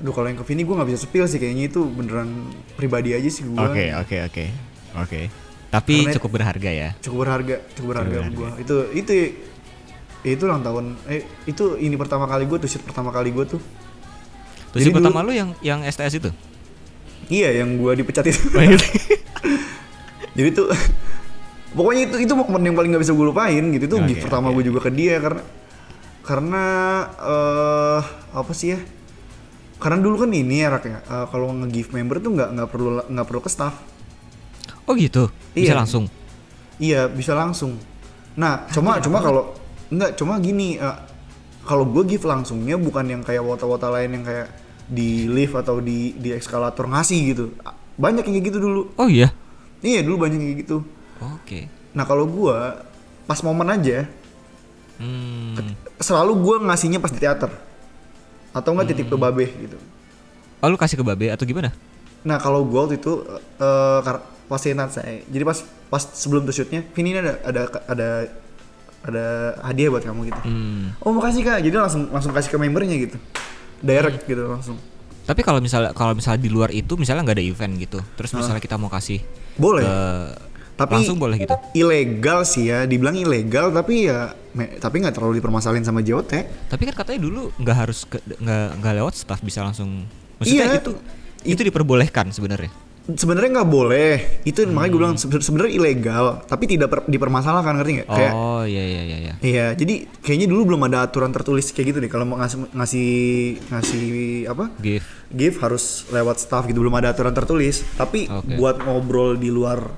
Aduh 0.00 0.16
kalau 0.16 0.26
yang 0.26 0.40
ke 0.40 0.46
Vini 0.48 0.64
gua 0.64 0.80
nggak 0.80 0.88
bisa 0.88 1.00
spill 1.04 1.28
sih 1.28 1.36
kayaknya 1.36 1.68
itu 1.68 1.84
beneran 1.84 2.48
pribadi 2.74 3.12
aja 3.12 3.28
sih 3.28 3.44
gua. 3.44 3.68
Oke 3.68 3.92
oke 3.92 4.16
oke 4.26 4.44
oke. 4.96 5.20
Tapi 5.70 5.94
Karena- 6.02 6.14
cukup 6.16 6.30
berharga 6.34 6.70
ya. 6.72 6.90
Cukup 6.98 7.18
berharga, 7.22 7.56
cukup 7.76 7.88
berharga 7.92 8.16
berharga. 8.16 8.34
gua. 8.34 8.50
Itu 8.56 8.76
itu 8.90 9.12
itu 10.20 10.42
ulang 10.42 10.60
tahun 10.60 10.84
eh 11.06 11.22
itu 11.44 11.76
ini 11.76 11.94
pertama 11.94 12.24
kali 12.24 12.44
gua 12.44 12.56
tuh 12.56 12.68
shoot 12.68 12.80
pertama 12.80 13.12
kali 13.12 13.28
gua 13.28 13.44
tuh. 13.44 13.60
Terus 14.72 14.88
Jadi 14.88 14.92
pertama 14.94 15.20
dulu- 15.20 15.30
lu 15.30 15.36
yang 15.36 15.50
yang 15.60 15.80
STS 15.84 16.16
itu? 16.16 16.30
Iya 17.28 17.60
yang 17.60 17.76
gua 17.76 17.92
dipecat 17.92 18.24
itu. 18.24 18.40
Oh, 18.50 18.62
iya. 18.64 18.78
Jadi 20.38 20.48
tuh 20.54 20.66
pokoknya 21.70 22.02
itu 22.08 22.16
itu 22.22 22.32
momen 22.34 22.62
yang 22.62 22.74
paling 22.74 22.90
nggak 22.90 23.02
bisa 23.02 23.14
gue 23.14 23.26
lupain 23.26 23.64
gitu. 23.70 23.84
Itu 23.86 23.96
Oke, 23.98 24.06
gift 24.08 24.22
pertama 24.26 24.50
gue 24.50 24.64
juga 24.64 24.80
ke 24.84 24.90
dia 24.90 25.18
karena 25.18 25.42
karena 26.20 26.64
eh 27.18 28.00
apa 28.32 28.52
sih 28.52 28.74
ya? 28.74 28.80
Karena 29.80 29.96
dulu 29.96 30.20
kan 30.20 30.30
ini 30.30 30.60
ya 30.60 30.68
rak 30.68 30.84
ya 30.84 30.98
eh, 31.00 31.26
kalau 31.28 31.48
nge-gift 31.56 31.90
member 31.90 32.20
tuh 32.20 32.36
nggak 32.36 32.48
nggak 32.52 32.68
perlu 32.68 32.88
nggak 33.06 33.26
perlu 33.26 33.40
ke 33.40 33.50
staff. 33.50 33.74
Oh 34.84 34.94
gitu. 34.94 35.30
Bisa 35.54 35.72
Iya. 35.72 35.78
langsung. 35.78 36.04
iya 36.80 37.00
bisa 37.06 37.36
langsung. 37.36 37.76
Nah 38.36 38.64
cuma 38.72 38.96
cuma 38.98 39.20
kalau 39.20 39.52
nggak 39.88 40.16
cuma 40.16 40.36
gini 40.38 40.76
eh, 40.76 40.96
kalau 41.62 41.84
gue 41.84 42.04
gift 42.06 42.24
langsungnya 42.24 42.76
bukan 42.76 43.04
yang 43.04 43.22
kayak 43.22 43.44
wota-wota 43.44 43.88
lain 43.88 44.20
yang 44.20 44.24
kayak 44.24 44.48
di 44.90 45.30
lift 45.30 45.54
atau 45.54 45.78
di 45.78 46.16
di 46.16 46.32
eskalator 46.32 46.84
ngasih 46.84 47.20
gitu. 47.30 47.44
Banyak 47.94 48.24
yang 48.26 48.34
kayak 48.36 48.46
gitu 48.48 48.58
dulu. 48.58 48.82
Oh 48.96 49.06
iya. 49.06 49.30
iya 49.80 50.00
dulu 50.00 50.24
banyak 50.24 50.36
yang 50.36 50.48
kayak 50.52 50.60
gitu 50.68 50.78
Oke. 51.20 51.68
Nah 51.92 52.04
kalau 52.04 52.24
gua 52.24 52.82
pas 53.24 53.40
momen 53.40 53.68
aja 53.68 54.08
Hmm. 55.00 55.56
selalu 55.96 56.32
gua 56.36 56.56
ngasihnya 56.62 57.00
pas 57.00 57.08
di 57.08 57.16
teater 57.16 57.48
atau 58.50 58.70
enggak 58.72 58.92
titip 58.92 59.06
ke 59.06 59.16
Hmm. 59.16 59.24
babe 59.24 59.46
gitu. 59.48 59.78
Oh 60.60 60.68
lu 60.68 60.76
kasih 60.76 61.00
ke 61.00 61.04
Babe 61.04 61.32
atau 61.32 61.48
gimana? 61.48 61.72
Nah 62.20 62.36
kalau 62.36 62.60
gua 62.64 62.84
waktu 62.84 63.00
itu 63.00 63.24
eh 63.56 63.98
kar- 64.00 64.24
pas 64.44 64.60
senat 64.60 64.92
saya, 64.92 65.24
jadi 65.24 65.40
pas 65.40 65.56
pas 65.88 66.02
sebelum 66.04 66.42
tuh 66.42 66.52
shootnya, 66.52 66.84
Vini 66.92 67.14
ini 67.14 67.18
ada 67.18 67.38
ada 67.40 67.62
ada 67.86 68.08
ada 69.00 69.24
hadiah 69.64 69.88
buat 69.88 70.04
kamu 70.04 70.28
gitu. 70.28 70.40
Hmm. 70.44 70.92
Oh 71.00 71.16
makasih 71.16 71.40
kak, 71.40 71.64
jadi 71.64 71.80
langsung 71.80 72.12
langsung 72.12 72.34
kasih 72.34 72.52
ke 72.52 72.58
membernya 72.58 72.98
gitu, 72.98 73.16
direct 73.80 74.26
gitu 74.26 74.44
langsung. 74.44 74.76
Tapi 75.24 75.40
kalau 75.40 75.62
misalnya 75.62 75.94
kalau 75.94 76.12
misalnya 76.12 76.42
di 76.42 76.50
luar 76.50 76.68
itu 76.68 76.92
misalnya 76.98 77.24
nggak 77.24 77.38
ada 77.38 77.46
event 77.46 77.72
gitu, 77.78 77.98
terus 78.18 78.34
misalnya 78.34 78.60
kita 78.60 78.76
mau 78.76 78.90
kasih 78.90 79.22
Boleh. 79.56 79.80
ke 79.80 79.96
Tapi 80.80 80.92
langsung 80.96 81.16
boleh 81.16 81.36
gitu. 81.36 81.54
ilegal 81.74 82.40
sih 82.42 82.66
ya, 82.66 82.84
dibilang 82.84 83.14
ilegal 83.14 83.68
tapi 83.68 84.08
ya 84.08 84.32
me- 84.50 84.76
tapi 84.76 84.98
nggak 84.98 85.12
terlalu 85.12 85.36
dipermasalahin 85.36 85.82
sama 85.82 86.00
JOT. 86.00 86.32
Tapi 86.66 86.82
kan 86.84 86.94
katanya 86.96 87.20
dulu 87.22 87.52
nggak 87.54 87.76
harus 87.78 88.08
nggak 88.08 88.66
nggak 88.76 88.94
lewat 88.96 89.14
staff 89.14 89.40
bisa 89.40 89.60
langsung. 89.60 90.08
Maksudnya 90.36 90.66
Iya. 90.66 90.80
itu 90.80 90.92
itu 91.42 91.60
diperbolehkan 91.62 92.28
sebenarnya. 92.30 92.72
Sebenarnya 93.10 93.58
nggak 93.58 93.70
boleh. 93.70 94.12
Itu 94.42 94.62
makanya 94.66 94.88
gue 94.88 95.00
bilang 95.00 95.16
sebe- 95.16 95.42
sebenarnya 95.42 95.72
ilegal, 95.74 96.24
tapi 96.44 96.64
tidak 96.64 96.88
per- 96.88 97.06
dipermasalahkan 97.06 97.74
ngerti 97.74 97.92
nggak? 97.96 98.08
Kayak 98.08 98.32
Oh 98.32 98.62
iya 98.62 98.84
iya 98.86 99.02
iya. 99.02 99.16
iya. 99.18 99.34
Iya, 99.40 99.66
jadi 99.72 99.94
kayaknya 100.20 100.46
dulu 100.46 100.62
belum 100.68 100.86
ada 100.86 101.02
aturan 101.02 101.28
tertulis 101.28 101.68
kayak 101.68 101.86
gitu 101.88 101.98
deh. 101.98 102.06
Kalau 102.06 102.22
mau 102.24 102.38
ngasih 102.38 102.70
ngasih 102.70 103.08
ngasih 103.66 104.04
apa? 104.46 104.64
Gift. 104.78 105.08
Gift 105.28 105.58
harus 105.58 105.84
lewat 106.08 106.38
staff 106.38 106.64
gitu. 106.64 106.78
Belum 106.78 106.92
ada 106.92 107.10
aturan 107.10 107.32
tertulis. 107.32 107.82
Tapi 107.94 108.26
Oke. 108.26 108.54
buat 108.54 108.78
ngobrol 108.78 109.34
di 109.34 109.48
luar 109.48 109.90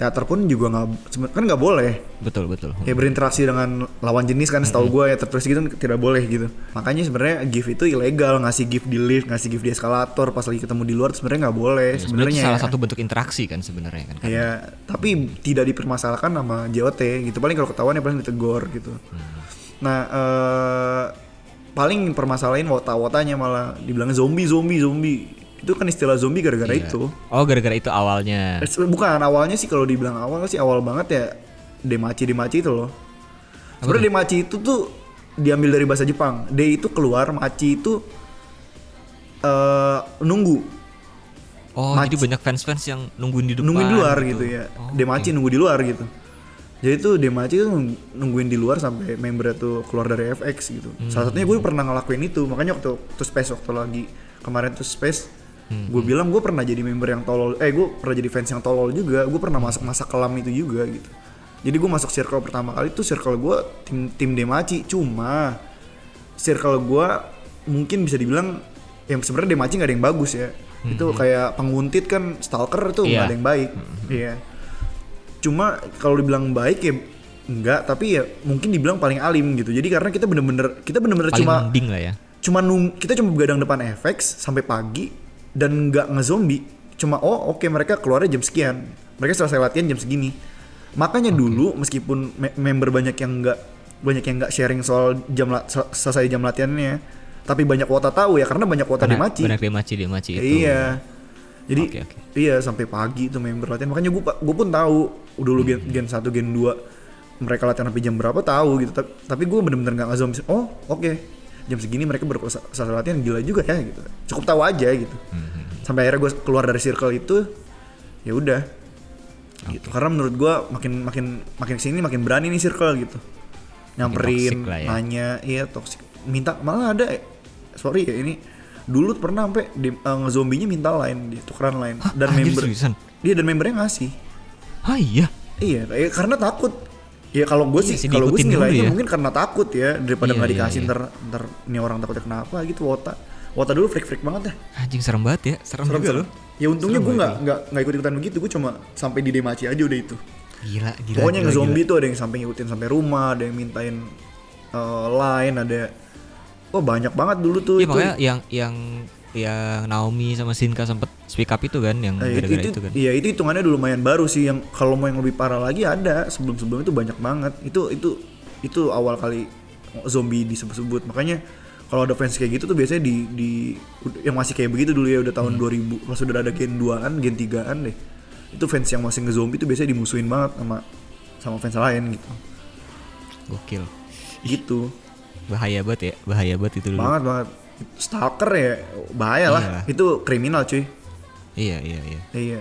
teater 0.00 0.24
pun 0.24 0.48
juga 0.48 0.72
nggak 0.72 0.86
kan 1.36 1.44
nggak 1.44 1.60
boleh. 1.60 2.00
Betul 2.24 2.48
betul. 2.48 2.72
Ya 2.88 2.96
berinteraksi 2.96 3.44
dengan 3.44 3.84
lawan 4.00 4.24
jenis 4.24 4.48
kan 4.48 4.64
setahu 4.64 4.88
gue 4.88 5.12
ya 5.12 5.16
tertulis 5.20 5.44
gitu 5.44 5.60
tidak 5.76 6.00
boleh 6.00 6.24
gitu. 6.24 6.48
Makanya 6.72 7.04
sebenarnya 7.04 7.44
gift 7.44 7.68
itu 7.68 7.84
ilegal 7.84 8.40
ngasih 8.40 8.64
gift 8.64 8.88
di 8.88 8.96
lift, 8.96 9.28
ngasih 9.28 9.52
gift 9.52 9.60
di 9.60 9.76
eskalator 9.76 10.32
pas 10.32 10.48
lagi 10.48 10.64
ketemu 10.64 10.82
di 10.88 10.94
luar 10.96 11.12
sebenarnya 11.12 11.52
nggak 11.52 11.58
boleh. 11.60 11.90
Ya, 12.00 12.00
sebenarnya 12.00 12.40
salah 12.48 12.56
ya. 12.56 12.64
satu 12.64 12.76
bentuk 12.80 12.96
interaksi 12.96 13.44
kan 13.44 13.60
sebenarnya 13.60 14.04
kan. 14.08 14.14
Ya, 14.24 14.72
tapi 14.88 15.36
tidak 15.44 15.68
dipermasalahkan 15.68 16.32
sama 16.32 16.64
JOT 16.72 17.00
gitu. 17.28 17.36
Paling 17.36 17.56
kalau 17.60 17.68
ketahuan 17.68 18.00
ya 18.00 18.00
paling 18.00 18.24
ditegur 18.24 18.72
gitu. 18.72 18.96
Nah, 19.84 19.98
eh 20.08 21.04
paling 21.70 22.16
permasalahin 22.16 22.66
wota-wotanya 22.66 23.36
malah 23.36 23.76
dibilangnya 23.78 24.16
zombie, 24.16 24.48
zombie, 24.48 24.80
zombie. 24.80 25.20
Itu 25.60 25.72
kan 25.72 25.84
istilah 25.84 26.16
zombie 26.16 26.40
gara-gara 26.40 26.70
Iya. 26.70 26.86
itu. 26.86 27.08
Oh 27.28 27.42
gara-gara 27.44 27.72
itu 27.72 27.88
awalnya. 27.88 28.64
Bukan 28.64 29.20
awalnya 29.20 29.54
sih 29.54 29.66
kalau 29.66 29.84
dibilang 29.84 30.16
awal 30.16 30.44
sih 30.44 30.56
awal 30.56 30.80
banget 30.80 31.06
ya 31.10 31.24
Demachi 31.78 32.24
Demachi 32.24 32.58
itu 32.58 32.70
loh. 32.70 32.88
Sebenarnya 33.78 34.08
Demachi 34.08 34.36
itu 34.42 34.56
tuh 34.56 34.88
diambil 35.34 35.70
dari 35.70 35.84
bahasa 35.84 36.02
Jepang. 36.02 36.48
De 36.48 36.74
itu 36.74 36.88
keluar, 36.88 37.28
machi 37.30 37.74
itu 37.74 38.00
eh 39.40 39.98
nunggu. 40.20 40.58
Oh 41.72 41.94
Mac- 41.94 42.10
jadi 42.10 42.16
banyak 42.18 42.40
fans-fans 42.40 42.82
yang 42.84 43.00
nungguin 43.14 43.46
di 43.46 43.54
depan. 43.54 43.64
nungguin 43.64 43.86
di 43.86 43.94
luar 43.94 44.16
gitu, 44.20 44.44
ya. 44.44 44.64
Oh, 44.74 44.90
Demachi 44.90 45.30
nunggu 45.30 45.48
di 45.48 45.58
luar 45.58 45.78
gitu. 45.80 46.04
Jadi 46.80 46.94
tuh 46.98 47.14
Demachi 47.16 47.56
tuh 47.56 47.70
nungguin 48.12 48.48
di 48.48 48.56
luar 48.56 48.76
sampai 48.76 49.14
membernya 49.14 49.54
tuh 49.54 49.84
keluar 49.86 50.08
dari 50.08 50.28
FX 50.30 50.58
gitu. 50.72 50.90
Hmm. 50.90 51.08
Salah 51.08 51.28
satunya 51.28 51.46
gue 51.46 51.56
pernah 51.58 51.84
ngelakuin 51.84 52.20
itu. 52.22 52.44
Makanya 52.44 52.74
waktu 52.74 52.90
tuh 52.98 53.24
space 53.24 53.54
waktu 53.54 53.70
lagi 53.70 54.02
kemarin 54.40 54.72
tuh 54.72 54.82
space 54.82 55.28
Hmm, 55.70 55.86
gue 55.86 56.02
bilang 56.02 56.28
gue 56.28 56.42
pernah 56.42 56.66
jadi 56.66 56.82
member 56.82 57.06
yang 57.08 57.22
tolol 57.22 57.54
eh 57.56 57.70
gue 57.70 57.86
pernah 57.94 58.10
jadi 58.12 58.26
fans 58.26 58.50
yang 58.50 58.58
tolol 58.58 58.90
juga 58.90 59.22
gue 59.22 59.38
pernah 59.38 59.62
masuk 59.62 59.86
masa 59.86 60.02
kelam 60.02 60.34
itu 60.34 60.50
juga 60.50 60.82
gitu. 60.82 61.06
Jadi 61.62 61.76
gue 61.78 61.86
masuk 61.88 62.10
circle 62.10 62.42
pertama 62.42 62.74
kali 62.74 62.90
tuh 62.90 63.06
circle 63.06 63.38
gue 63.38 63.56
tim 63.86 64.10
tim 64.10 64.34
Demachi 64.34 64.82
cuma 64.82 65.62
circle 66.34 66.80
gue 66.80 67.06
mungkin 67.66 68.02
bisa 68.02 68.16
dibilang 68.16 68.58
yang 69.06 69.22
sebenarnya 69.22 69.54
Demachi 69.54 69.78
nggak 69.78 69.86
ada 69.86 69.94
yang 69.94 70.02
bagus 70.02 70.30
ya. 70.34 70.50
Itu 70.82 71.12
kayak 71.12 71.54
penguntit 71.54 72.10
kan 72.10 72.34
stalker 72.40 72.90
tuh 72.90 73.04
nggak 73.04 73.14
Iya. 73.14 73.26
ada 73.26 73.34
yang 73.36 73.46
baik. 73.46 73.70
Iya. 74.10 74.32
Cuma 75.38 75.66
kalau 75.96 76.18
dibilang 76.18 76.50
baik 76.50 76.78
ya 76.80 76.92
enggak 77.46 77.80
tapi 77.84 78.14
ya 78.14 78.26
mungkin 78.42 78.70
dibilang 78.70 78.98
paling 78.98 79.18
alim 79.18 79.54
gitu. 79.54 79.70
Jadi 79.70 79.86
karena 79.86 80.10
kita 80.10 80.26
bener-bener 80.26 80.82
kita 80.82 80.98
bener-bener 80.98 81.30
cuma 81.30 81.70
lah 81.70 82.00
ya. 82.00 82.12
cuma 82.40 82.58
nung 82.58 82.90
kita 82.90 83.14
cuma 83.14 83.30
begadang 83.30 83.60
depan 83.60 83.78
FX 83.94 84.40
sampai 84.40 84.62
pagi 84.62 85.29
dan 85.52 85.90
nggak 85.90 86.06
ngezombie 86.10 86.62
cuma 86.94 87.16
oh 87.16 87.48
oke 87.50 87.64
mereka 87.66 87.96
keluarnya 87.96 88.36
jam 88.36 88.42
sekian. 88.44 88.76
Mereka 89.16 89.32
selesai 89.36 89.56
latihan 89.56 89.88
jam 89.88 89.98
segini. 89.98 90.32
Makanya 90.94 91.30
dulu 91.30 91.72
meskipun 91.76 92.34
me- 92.34 92.56
member 92.56 92.90
banyak 92.90 93.14
yang 93.14 93.40
nggak 93.40 93.58
banyak 94.00 94.24
yang 94.24 94.36
nggak 94.40 94.52
sharing 94.52 94.80
soal 94.80 95.16
jam 95.28 95.48
sel- 95.68 95.88
selesai 95.92 96.24
jam 96.26 96.40
latihannya 96.40 97.00
tapi 97.40 97.64
banyak 97.64 97.84
kuota 97.84 98.08
tahu 98.08 98.38
ya 98.38 98.46
karena 98.46 98.62
banyak 98.62 98.86
kuota 98.86 99.04
di 99.04 99.16
Karena 99.16 99.26
maci 99.26 99.42
Banyak 99.42 99.60
demaci 99.60 99.92
demaci 99.96 100.30
itu. 100.36 100.44
iya. 100.60 101.00
Jadi 101.70 101.82
Oke, 101.86 101.98
oke. 102.02 102.16
iya 102.34 102.58
sampai 102.58 102.84
pagi 102.84 103.26
itu 103.26 103.38
member 103.38 103.70
latihan. 103.70 103.90
Makanya 103.90 104.10
gue 104.10 104.22
gue 104.22 104.54
pun 104.54 104.68
tahu 104.68 104.98
dulu 105.38 105.60
gen 105.62 105.80
gen 105.88 106.06
satu 106.06 106.28
gen 106.28 106.50
2 106.52 107.40
mereka 107.40 107.64
latihan 107.64 107.88
sampai 107.88 108.02
jam 108.02 108.14
berapa 108.14 108.40
tahu 108.40 108.70
gitu. 108.84 108.92
Tapi, 108.92 109.08
tapi 109.24 109.42
gue 109.48 109.60
bener-bener 109.62 109.92
nggak 109.94 110.08
ngezoom 110.12 110.30
oh 110.46 110.68
oke 110.86 111.39
jam 111.70 111.78
segini 111.78 112.02
mereka 112.02 112.26
selesai 112.26 112.90
latihan 112.90 113.22
gila 113.22 113.38
juga 113.46 113.62
ya 113.62 113.78
gitu. 113.78 114.00
Cukup 114.34 114.44
tahu 114.44 114.60
aja 114.66 114.88
gitu. 114.90 115.16
Sampai 115.86 116.06
akhirnya 116.06 116.20
gue 116.26 116.30
keluar 116.42 116.66
dari 116.66 116.80
circle 116.82 117.14
itu 117.14 117.46
ya 118.26 118.34
udah. 118.34 118.60
Gitu. 119.70 119.86
Karena 119.92 120.08
menurut 120.10 120.34
gue 120.34 120.54
makin 120.74 120.92
makin 121.06 121.24
makin 121.60 121.74
ke 121.78 121.82
sini 121.82 122.02
makin 122.02 122.26
berani 122.26 122.50
nih 122.50 122.58
circle 122.58 122.98
gitu. 122.98 123.18
Nyamperin 123.94 124.66
ya. 124.66 124.86
nanya 124.90 125.26
iya 125.46 125.70
toxic. 125.70 126.02
Minta 126.26 126.58
malah 126.60 126.92
ada 126.92 127.06
eh, 127.06 127.22
sorry 127.78 128.04
ya 128.04 128.14
ini 128.18 128.34
dulu 128.90 129.14
pernah 129.22 129.46
sampai 129.46 129.70
di, 129.78 129.94
eh, 129.94 130.16
ngezombinya 130.26 130.66
minta 130.66 130.90
lain 130.90 131.30
dia 131.30 131.42
tukeran 131.46 131.78
lain. 131.78 131.96
Hah, 132.02 132.12
dan 132.18 132.34
anjir, 132.34 132.50
member 132.50 132.64
seriusan? 132.66 132.92
dia 133.22 133.32
dan 133.38 133.44
membernya 133.46 133.74
ngasih. 133.84 134.10
Ah 134.82 134.98
iya. 134.98 135.30
iya 135.60 135.84
eh, 135.92 136.10
karena 136.10 136.34
takut 136.40 136.89
ya 137.30 137.44
kalau 137.44 137.64
gue 137.66 137.78
Iya 137.80 137.94
sih 137.96 138.08
kalau 138.08 138.26
gue 138.26 138.38
sih 138.38 138.48
nilainya 138.48 138.84
ya. 138.84 138.90
mungkin 138.90 139.06
karena 139.06 139.30
takut 139.30 139.68
ya 139.70 139.94
daripada 139.96 140.30
Iya, 140.30 140.38
nggak 140.38 140.48
iya, 140.50 140.56
dikasih 140.58 140.78
iya. 140.78 140.86
ntar 140.86 140.98
ntar 141.26 141.42
ini 141.64 141.78
orang 141.78 141.96
takutnya 141.98 142.24
kenapa 142.24 142.56
gitu 142.64 142.82
wota 142.84 143.12
wota 143.50 143.70
dulu 143.70 143.86
freak 143.86 144.06
freak 144.06 144.22
banget 144.22 144.50
ya 144.50 144.54
Anjing 144.78 144.98
serem 145.00 145.22
banget 145.22 145.42
ya. 145.42 145.56
Serem, 145.62 145.86
serem 145.86 146.00
juga 146.00 146.12
loh. 146.22 146.26
ya 146.56 146.66
untungnya 146.68 146.98
gue 146.98 147.14
nggak 147.14 147.32
nggak 147.40 147.58
nggak 147.70 147.82
ikut 147.82 147.94
ikutan 147.96 148.14
begitu 148.14 148.36
gue 148.36 148.50
cuma 148.50 148.68
sampai 148.92 149.20
di 149.20 149.30
demaci 149.30 149.64
aja 149.64 149.78
udah 149.80 149.98
itu 150.00 150.16
Gila, 150.60 150.92
gila. 151.00 151.16
pokoknya 151.16 151.40
gila, 151.40 151.48
ngezombie 151.48 151.84
tuh 151.84 151.94
ada 151.96 152.06
yang 152.06 152.18
sampai 152.18 152.36
ngikutin 152.38 152.66
sampai 152.68 152.86
rumah 152.86 153.32
ada 153.32 153.42
yang 153.42 153.56
mintain 153.56 153.94
eh, 154.70 155.06
line 155.08 155.56
ada 155.56 155.80
oh 156.70 156.82
banyak 156.82 157.10
banget 157.10 157.36
dulu 157.40 157.58
tuh 157.60 157.76
Iya 157.78 157.86
makanya 157.86 158.14
yang 158.18 158.38
yang 158.50 158.74
yang 159.32 159.86
Naomi 159.86 160.34
sama 160.34 160.50
Shinka 160.50 160.82
sempet 160.82 161.06
speak 161.24 161.48
up 161.48 161.60
itu 161.60 161.78
kan 161.78 161.94
yang 161.96 162.18
Eh, 162.18 162.34
gara-gara 162.34 162.58
itu, 162.58 162.68
itu, 162.68 162.80
kan. 162.80 162.90
Iya 162.90 163.10
itu 163.12 163.26
hitungannya 163.30 163.62
udah 163.62 163.72
lumayan 163.72 164.00
baru 164.00 164.24
sih 164.24 164.44
yang 164.44 164.66
kalau 164.68 164.94
mau 164.94 165.06
yang 165.06 165.18
lebih 165.18 165.32
parah 165.32 165.58
lagi 165.58 165.82
ada 165.82 166.26
sebelum 166.26 166.54
sebelum 166.54 166.80
itu 166.80 166.90
banyak 166.90 167.14
banget 167.16 167.54
itu 167.62 167.90
itu 167.90 168.18
itu 168.60 168.80
awal 168.88 169.14
kali 169.14 169.46
zombie 170.04 170.42
disebut-sebut 170.42 171.04
makanya 171.04 171.38
kalau 171.86 172.04
ada 172.04 172.14
fans 172.14 172.34
kayak 172.34 172.54
gitu 172.54 172.64
tuh 172.64 172.74
biasanya 172.74 173.00
di 173.00 173.26
di 173.28 173.50
yang 174.20 174.34
masih 174.34 174.52
kayak 174.52 174.68
begitu 174.68 174.90
dulu 174.90 175.06
ya 175.06 175.18
udah 175.20 175.30
tahun 175.32 175.54
Hmm. 175.54 175.62
2000 175.98 176.06
pas 176.06 176.18
udah 176.18 176.40
ada 176.40 176.50
gen 176.50 176.74
2-an 176.76 177.12
gen 177.18 177.34
3-an 177.34 177.76
deh 177.86 177.96
itu 178.50 178.64
fans 178.66 178.88
yang 178.88 179.00
masih 179.00 179.22
nge-zombie 179.22 179.56
tuh 179.56 179.66
biasanya 179.66 179.90
dimusuhin 179.90 180.26
banget 180.26 180.54
sama 180.56 180.76
sama 181.38 181.56
fans 181.56 181.76
lain 181.76 182.14
gitu 182.14 182.30
Gokil. 183.48 183.82
gitu 184.42 184.90
Bahaya 185.46 185.82
banget 185.82 186.00
ya, 186.02 186.14
bahaya 186.22 186.54
banget 186.54 186.78
itu 186.78 186.94
dulu. 186.94 186.98
banget 187.00 187.22
banget 187.24 187.46
stalker 187.94 188.50
ya 188.50 188.72
bahaya 189.10 189.48
lah 189.48 189.62
Iyalah. 189.62 189.84
itu 189.86 190.04
kriminal 190.22 190.64
cuy 190.64 190.84
Iya, 191.52 191.82
iya, 191.82 192.00
iya. 192.00 192.20
iya 192.32 192.60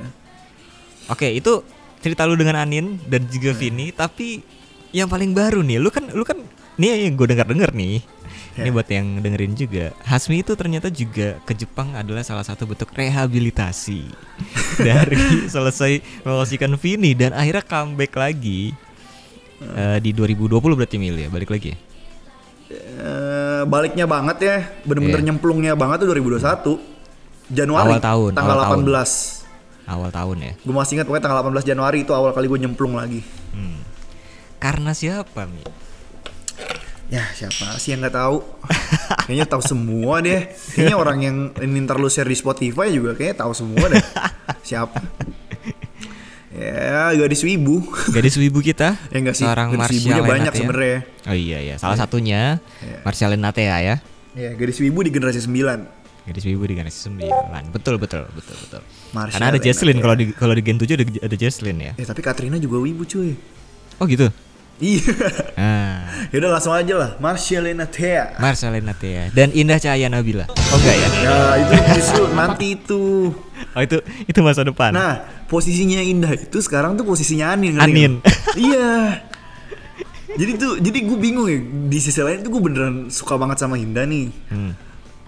Oke, 1.07 1.26
itu 1.28 1.61
cerita 1.99 2.24
lu 2.24 2.34
dengan 2.34 2.57
Anin 2.57 3.01
dan 3.03 3.26
juga 3.26 3.49
Hmm. 3.49 3.59
Vini, 3.59 3.89
tapi 3.89 4.45
yang 4.89 5.05
paling 5.05 5.32
baru 5.32 5.61
nih, 5.61 5.78
lu 5.78 5.89
kan 5.89 6.05
lu 6.05 6.22
kan 6.22 6.38
nih 6.76 7.05
yang 7.05 7.13
gue 7.13 7.28
dengar-dengar 7.28 7.72
nih. 7.72 8.01
Ini 8.51 8.65
Ya. 8.65 8.74
buat 8.74 8.86
yang 8.86 9.17
dengerin 9.17 9.53
juga. 9.53 9.93
Hasmi 10.03 10.41
itu 10.41 10.51
ternyata 10.53 10.89
juga 10.89 11.39
ke 11.41 11.53
Jepang 11.53 11.93
adalah 11.93 12.22
salah 12.22 12.43
satu 12.43 12.65
bentuk 12.65 12.91
rehabilitasi 12.91 14.03
dari 14.88 15.17
selesai 15.47 15.97
meloloskan 16.22 16.76
Vini 16.76 17.13
dan 17.13 17.32
akhirnya 17.32 17.63
comeback 17.63 18.13
lagi 18.13 18.74
Hmm. 19.59 19.76
eh, 19.76 19.99
di 19.99 20.11
2020 20.11 20.55
berarti 20.74 20.95
Mil 20.95 21.15
ya, 21.15 21.28
balik 21.28 21.49
lagi 21.49 21.74
ya. 21.74 21.78
Eh, 22.70 23.61
baliknya 23.65 24.05
banget 24.05 24.38
ya 24.39 24.57
bener-bener 24.84 25.17
Iya. 25.17 25.26
nyemplungnya 25.26 25.74
banget 25.74 25.97
tuh 25.99 26.07
2021 26.07 26.78
Januari 27.49 27.89
Awal 27.89 27.99
tahun, 27.99 28.32
tanggal 28.32 28.53
awal 28.55 28.65
tahun. 28.70 28.82
18 28.86 29.89
Awal 29.89 30.09
tahun 30.13 30.38
ya. 30.39 30.53
gue 30.55 30.76
masih 30.76 30.93
ingat 30.93 31.05
pokoknya 31.05 31.24
tanggal 31.24 31.39
18 31.43 31.65
Januari 31.65 31.97
itu 32.01 32.13
awal 32.13 32.30
kali 32.30 32.45
gue 32.45 32.59
nyemplung 32.59 32.93
lagi 32.93 33.26
Hmm. 33.49 33.82
Karena 34.57 34.93
siapa, 34.93 35.49
Mi? 35.49 35.65
ya 37.09 37.26
siapa 37.28 37.74
sih 37.76 37.89
yang 37.89 38.05
nggak 38.05 38.13
tahu 38.13 38.38
kayaknya 39.26 39.49
tahu 39.49 39.65
semua 39.65 40.22
deh 40.22 40.45
kayaknya 40.70 40.93
orang 40.93 41.17
yang 41.20 41.36
ini 41.57 41.82
ntar 41.82 41.97
lu 41.97 42.05
share 42.05 42.22
di 42.24 42.38
Spotify 42.38 42.93
juga 42.93 43.17
kayaknya 43.17 43.41
tahu 43.41 43.53
semua 43.55 43.82
deh 43.88 43.97
siapa 44.70 45.01
ya 46.60 47.16
gadis 47.16 47.39
wibu 47.41 47.80
Gadis 48.12 48.36
wibu 48.36 48.60
kita, 48.60 48.99
ya 49.12 49.18
enggak 49.18 49.34
sih 49.34 49.47
seorang 49.47 49.72
wibunya 49.72 50.20
banyak 50.20 50.51
Lenatea. 50.51 50.60
sebenarnya 50.60 50.97
Oh 51.24 51.34
iya 51.34 51.57
iya, 51.62 51.76
salah 51.76 51.95
satunya 51.95 52.60
Iya. 52.80 52.99
Marsha 53.01 53.26
Lenatea 53.26 53.78
ya. 53.80 53.95
ya 54.36 54.49
gadis 54.53 54.78
wibu 54.78 54.99
di 54.99 55.10
generasi 55.10 55.39
9 55.41 56.28
Gadis 56.28 56.43
wibu 56.45 56.64
di 56.64 56.76
generasi 56.76 57.10
9 57.10 57.72
Betul 57.72 57.95
betul 57.97 58.28
betul 58.30 58.55
betul 58.60 58.82
Marsha 59.10 59.39
Karena 59.39 59.47
ada. 59.49 59.57
Jesslyn 59.57 59.97
kalau 59.97 60.14
di 60.14 60.30
kalau 60.30 60.51
di 60.51 60.62
Gen 60.62 60.78
7 60.78 60.86
ada, 60.93 61.05
ada 61.24 61.36
Jesslyn 61.36 61.78
ya 61.80 61.91
ya 61.95 62.05
tapi 62.05 62.20
Katrina 62.20 62.55
juga 62.55 62.78
wibu 62.78 63.01
cuy 63.03 63.34
Oh 63.95 64.05
gitu 64.05 64.28
Iya. 64.80 65.12
Nah, 65.60 66.07
Yaudah 66.32 66.55
langsung 66.55 66.72
aja 66.72 66.95
lah. 66.95 67.12
Marcelina 67.20 67.84
Thea. 67.84 68.39
Marcelina 68.39 68.95
Thea 68.95 69.28
dan 69.30 69.51
Indah 69.51 69.76
Cahaya 69.76 70.07
Nabila. 70.07 70.47
Oh 70.47 70.80
enggak 70.80 70.95
ya? 70.95 71.10
Ya 71.20 71.36
itu 71.60 71.74
justru 71.97 72.24
nanti 72.32 72.66
itu. 72.76 73.03
Oh 73.76 73.84
itu 73.84 73.99
itu 74.24 74.39
masa 74.39 74.64
depan. 74.64 74.95
Nah, 74.95 75.20
posisinya 75.50 76.00
Indah 76.00 76.38
itu 76.38 76.62
sekarang 76.62 76.95
tuh 76.95 77.04
posisinya 77.04 77.58
Anin. 77.58 77.82
Anin. 77.82 78.22
iya. 78.56 79.26
Jadi 80.30 80.52
tuh, 80.62 80.78
jadi 80.78 80.97
gue 81.04 81.18
bingung 81.18 81.50
ya. 81.50 81.58
Di 81.89 82.00
sisi 82.00 82.22
lain 82.22 82.45
tuh 82.45 82.54
gue 82.54 82.62
beneran 82.62 83.10
suka 83.10 83.36
banget 83.36 83.66
sama 83.66 83.82
Indah 83.82 84.06
nih. 84.06 84.30
Hmm. 84.54 84.78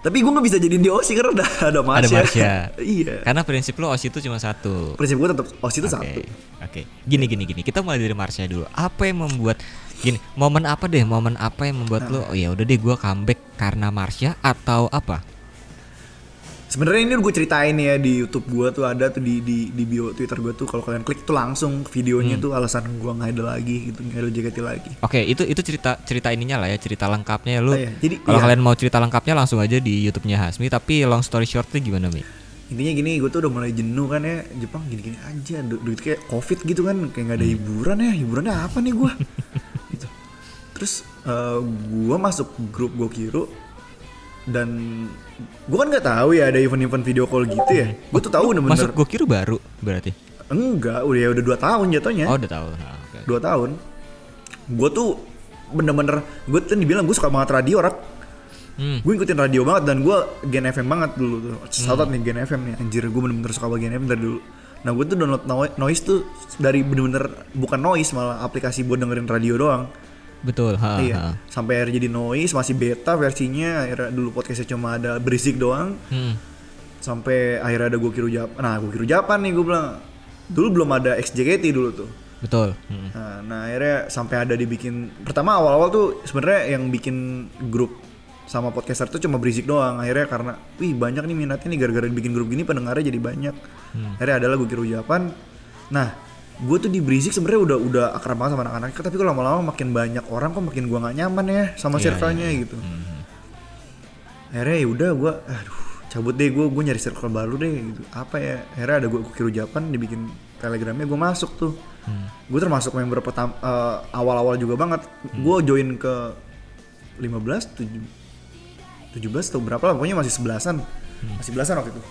Tapi 0.02 0.18
gue 0.18 0.30
nggak 0.34 0.46
bisa 0.46 0.58
jadiin 0.58 0.82
dia 0.82 0.94
Osi 0.94 1.14
karena 1.14 1.30
udah 1.30 1.48
ada 1.62 1.80
Marsha. 1.82 2.06
Ada 2.06 2.08
Marsha. 2.10 2.52
iya. 2.98 3.22
Karena 3.22 3.42
prinsip 3.46 3.74
lo 3.78 3.90
OSI 3.94 4.10
itu 4.10 4.18
cuma 4.22 4.38
satu. 4.38 4.98
Prinsip 4.98 5.14
gue 5.18 5.28
tetap 5.30 5.46
Osi 5.62 5.78
itu 5.78 5.86
Oke, 5.86 5.94
satu. 5.94 6.20
Oke. 6.58 6.80
Gini 7.06 7.24
gini 7.30 7.42
gini. 7.46 7.62
Kita 7.62 7.82
mulai 7.86 8.02
dari 8.02 8.14
Marsha 8.14 8.46
dulu. 8.50 8.66
Apa 8.74 9.06
yang 9.06 9.22
membuat 9.26 9.62
gini? 10.02 10.18
Momen 10.34 10.66
apa 10.66 10.90
deh? 10.90 11.06
Momen 11.06 11.38
apa 11.38 11.70
yang 11.70 11.86
membuat 11.86 12.10
lo 12.10 12.26
oh 12.26 12.34
ya 12.34 12.50
udah 12.50 12.66
deh 12.66 12.78
gua 12.82 12.98
comeback 12.98 13.38
karena 13.54 13.94
Marsha 13.94 14.34
atau 14.42 14.90
apa? 14.90 15.22
Sebenarnya 16.72 17.04
ini 17.04 17.20
gue 17.20 17.32
ceritain 17.36 17.76
ya 17.76 18.00
di 18.00 18.24
YouTube 18.24 18.48
gue 18.48 18.72
tuh 18.72 18.88
ada 18.88 19.12
tuh 19.12 19.20
di 19.20 19.44
di, 19.44 19.68
di 19.68 19.84
bio 19.84 20.16
Twitter 20.16 20.40
gue 20.40 20.56
tuh 20.56 20.64
kalau 20.64 20.80
kalian 20.80 21.04
klik 21.04 21.20
tuh 21.28 21.36
langsung 21.36 21.84
videonya 21.84 22.40
Hmm. 22.40 22.44
tuh 22.48 22.50
alasan 22.56 22.88
gue 22.96 23.12
nggak 23.12 23.28
ada 23.36 23.42
lagi 23.44 23.92
gitu 23.92 24.00
nggak 24.00 24.20
ada 24.24 24.30
JKT 24.32 24.56
lagi. 24.64 24.90
Oke, 25.04 25.20
itu 25.20 25.44
itu 25.44 25.60
cerita 25.60 26.00
cerita 26.00 26.32
ininya 26.32 26.64
lah 26.64 26.72
ya, 26.72 26.80
cerita 26.80 27.12
lengkapnya 27.12 27.60
lu. 27.60 27.76
Oh, 27.76 27.76
iya. 27.76 27.92
Jadi, 28.00 28.24
kalau 28.24 28.40
iya. 28.40 28.44
kalian 28.48 28.60
mau 28.64 28.72
cerita 28.72 28.96
lengkapnya 29.04 29.36
langsung 29.36 29.60
aja 29.60 29.76
di 29.76 30.00
YouTube-nya 30.00 30.48
Hasmi, 30.48 30.72
tapi 30.72 31.04
long 31.04 31.20
story 31.20 31.44
shortnya 31.44 31.76
gimana, 31.76 32.08
Mi? 32.08 32.24
Intinya 32.72 32.92
gini, 32.96 33.20
gue 33.20 33.28
tuh 33.28 33.44
udah 33.44 33.52
mulai 33.52 33.76
jenuh 33.76 34.08
kan 34.08 34.24
ya 34.24 34.40
Jepang 34.56 34.88
gini-gini 34.88 35.20
aja, 35.28 35.60
du 35.60 35.76
duit 35.76 36.00
kayak 36.00 36.24
covid 36.24 36.56
gitu 36.64 36.88
kan, 36.88 36.96
kayak 37.12 37.24
nggak 37.28 37.38
ada 37.44 37.48
hiburan 37.52 37.96
ya, 38.00 38.12
hiburannya 38.16 38.54
apa 38.56 38.80
nih 38.80 38.96
gue? 38.96 39.12
gitu. 39.92 40.08
Terus 40.72 41.04
gue 41.68 42.16
masuk 42.16 42.48
grup 42.72 42.96
Gokiro 42.96 43.44
dan 44.44 44.68
gue 45.64 45.76
kan 45.76 45.88
nggak 45.88 46.02
tahu 46.02 46.28
ya 46.32 46.48
ada 46.48 46.58
event-event 46.58 47.02
video 47.02 47.24
call 47.24 47.44
gitu 47.44 47.72
ya. 47.72 47.94
Gue 47.94 48.20
tuh 48.20 48.28
tahu 48.28 48.50
bener-bener 48.50 48.74
Masuk 48.74 48.94
Gokiru 48.94 49.24
baru 49.24 49.56
berarti. 49.78 50.10
enggak, 50.48 51.00
udah 51.00 51.16
ya 51.18 51.28
udah 51.30 51.42
dua 51.42 51.56
tahun 51.56 51.86
jatuhnya. 51.92 52.26
Oh, 52.26 52.36
udah 52.36 52.50
tahu. 52.50 52.66
Nah, 52.70 52.92
oke. 52.98 53.18
dua 53.24 53.38
tahun 53.38 53.70
gue 54.64 54.88
tuh 54.90 55.08
bener-bener 55.68 56.16
gue 56.44 56.60
tuh 56.60 56.74
dibilang 56.74 57.02
gue 57.02 57.12
suka 57.12 57.28
banget 57.28 57.50
radio 57.54 57.80
rak 57.80 57.96
Hmm. 58.72 58.98
gue 58.98 59.12
ngikutin 59.12 59.36
radio 59.36 59.68
banget 59.68 59.84
dan 59.84 60.00
gue 60.00 60.16
Gen 60.48 60.64
FM 60.64 60.88
banget 60.88 61.12
dulu 61.12 61.36
tuh 61.42 61.56
Shoutout 61.68 62.08
nih 62.08 62.24
Gen 62.24 62.40
FM 62.40 62.60
nih 62.62 62.74
anjir 62.78 63.04
gue 63.04 63.20
bener-bener 63.20 63.52
suka 63.52 63.68
banget 63.68 63.84
Gen 63.84 63.94
FM 63.94 64.08
dari 64.08 64.20
dulu 64.22 64.38
nah 64.80 64.90
gue 64.90 65.04
tuh 65.04 65.14
download 65.14 65.44
no- 65.44 65.76
noise 65.78 66.00
tuh 66.00 66.24
dari 66.56 66.80
bener-bener 66.80 67.24
bukan 67.52 67.76
noise 67.78 68.10
malah 68.10 68.40
aplikasi 68.40 68.80
buat 68.80 68.96
dengerin 68.96 69.28
radio 69.28 69.60
doang 69.60 69.92
Betul, 70.42 70.74
ha, 70.78 70.98
ha. 70.98 71.02
iya 71.02 71.38
sampai 71.46 71.78
akhirnya 71.78 72.02
jadi 72.02 72.08
noise 72.10 72.50
masih 72.50 72.74
beta 72.74 73.14
versinya 73.14 73.86
akhirnya 73.86 74.10
dulu 74.10 74.34
podcastnya 74.34 74.74
cuma 74.74 74.98
ada 74.98 75.18
berisik 75.22 75.56
doang. 75.58 75.94
Hmm. 76.10 76.34
sampai 77.02 77.58
akhirnya 77.58 77.90
ada 77.90 77.98
gue 77.98 78.12
kiru 78.14 78.30
Japan 78.30 78.60
nah 78.62 78.78
gue 78.78 78.90
kiru 78.94 79.06
Japan 79.06 79.38
nih 79.42 79.52
gue 79.54 79.64
bilang. 79.66 79.88
Dulu 80.52 80.68
belum 80.74 80.90
ada 80.92 81.16
XJKT 81.16 81.64
dulu 81.72 81.90
tuh. 81.94 82.10
Betul. 82.42 82.74
Hmm. 82.90 83.08
Nah, 83.14 83.38
nah 83.46 83.60
akhirnya 83.70 84.10
sampai 84.10 84.36
ada 84.42 84.54
dibikin 84.58 85.08
pertama 85.22 85.54
awal-awal 85.56 85.88
tuh 85.88 86.06
sebenarnya 86.26 86.74
yang 86.76 86.90
bikin 86.90 87.46
grup 87.70 88.02
sama 88.50 88.74
podcaster 88.74 89.06
tuh 89.06 89.22
cuma 89.22 89.38
berisik 89.38 89.64
doang. 89.64 90.02
Akhirnya 90.02 90.26
karena 90.26 90.52
wih 90.82 90.92
banyak 90.92 91.22
nih 91.24 91.36
minatnya 91.38 91.68
nih 91.70 91.78
gara-gara 91.86 92.06
bikin 92.10 92.34
grup 92.34 92.50
gini 92.50 92.66
pendengarnya 92.66 93.08
jadi 93.08 93.20
banyak. 93.22 93.54
Akhirnya 94.18 94.36
adalah 94.42 94.54
gue 94.58 94.68
kira 94.68 94.82
Japan. 95.00 95.30
Nah 95.94 96.31
gue 96.60 96.76
tuh 96.78 96.90
di 96.92 97.00
berisik 97.02 97.32
sebenarnya 97.32 97.60
udah 97.64 97.78
udah 97.80 98.04
akrab 98.14 98.38
banget 98.38 98.54
sama 98.54 98.62
anak-anak 98.68 98.94
tapi 98.94 99.16
kalau 99.16 99.30
lama-lama 99.34 99.72
makin 99.74 99.88
banyak 99.90 100.24
orang 100.30 100.52
kok 100.52 100.62
makin 100.62 100.84
gue 100.86 100.98
nggak 101.00 101.16
nyaman 101.18 101.46
ya 101.48 101.64
sama 101.80 101.96
Iya, 101.98 102.04
circle-nya 102.12 102.48
gitu. 102.62 102.76
Akhirnya 104.52 104.76
ya 104.78 104.86
udah 104.86 105.10
gue 105.16 105.32
aduh 105.32 105.78
cabut 106.12 106.34
deh 106.36 106.48
gue 106.52 106.64
gue 106.68 106.82
nyari 106.84 107.00
circle 107.00 107.32
baru 107.32 107.56
deh 107.56 107.70
gitu. 107.72 108.02
Apa 108.12 108.36
ya? 108.38 108.56
Akhirnya 108.76 108.96
ada 109.02 109.06
gue 109.08 109.20
kira 109.32 109.50
Japan 109.50 109.82
dibikin 109.90 110.28
telegramnya 110.60 111.08
gue 111.08 111.18
masuk 111.18 111.50
tuh. 111.58 111.72
Gue 112.46 112.60
termasuk 112.60 112.92
member 112.94 113.18
pertama 113.24 113.56
eh, 113.58 113.96
awal-awal 114.14 114.54
juga 114.60 114.76
banget. 114.78 115.02
Gue 115.34 115.56
join 115.66 115.96
ke 115.98 116.14
15 117.18 117.80
7 117.80 119.18
17 119.18 119.50
atau 119.50 119.60
berapa 119.60 119.82
lah 119.82 119.94
pokoknya 119.98 120.14
masih 120.20 120.30
sebelasan. 120.30 120.78
Masih 121.38 121.50
belasan 121.54 121.80
waktu 121.80 121.90
itu 121.96 122.02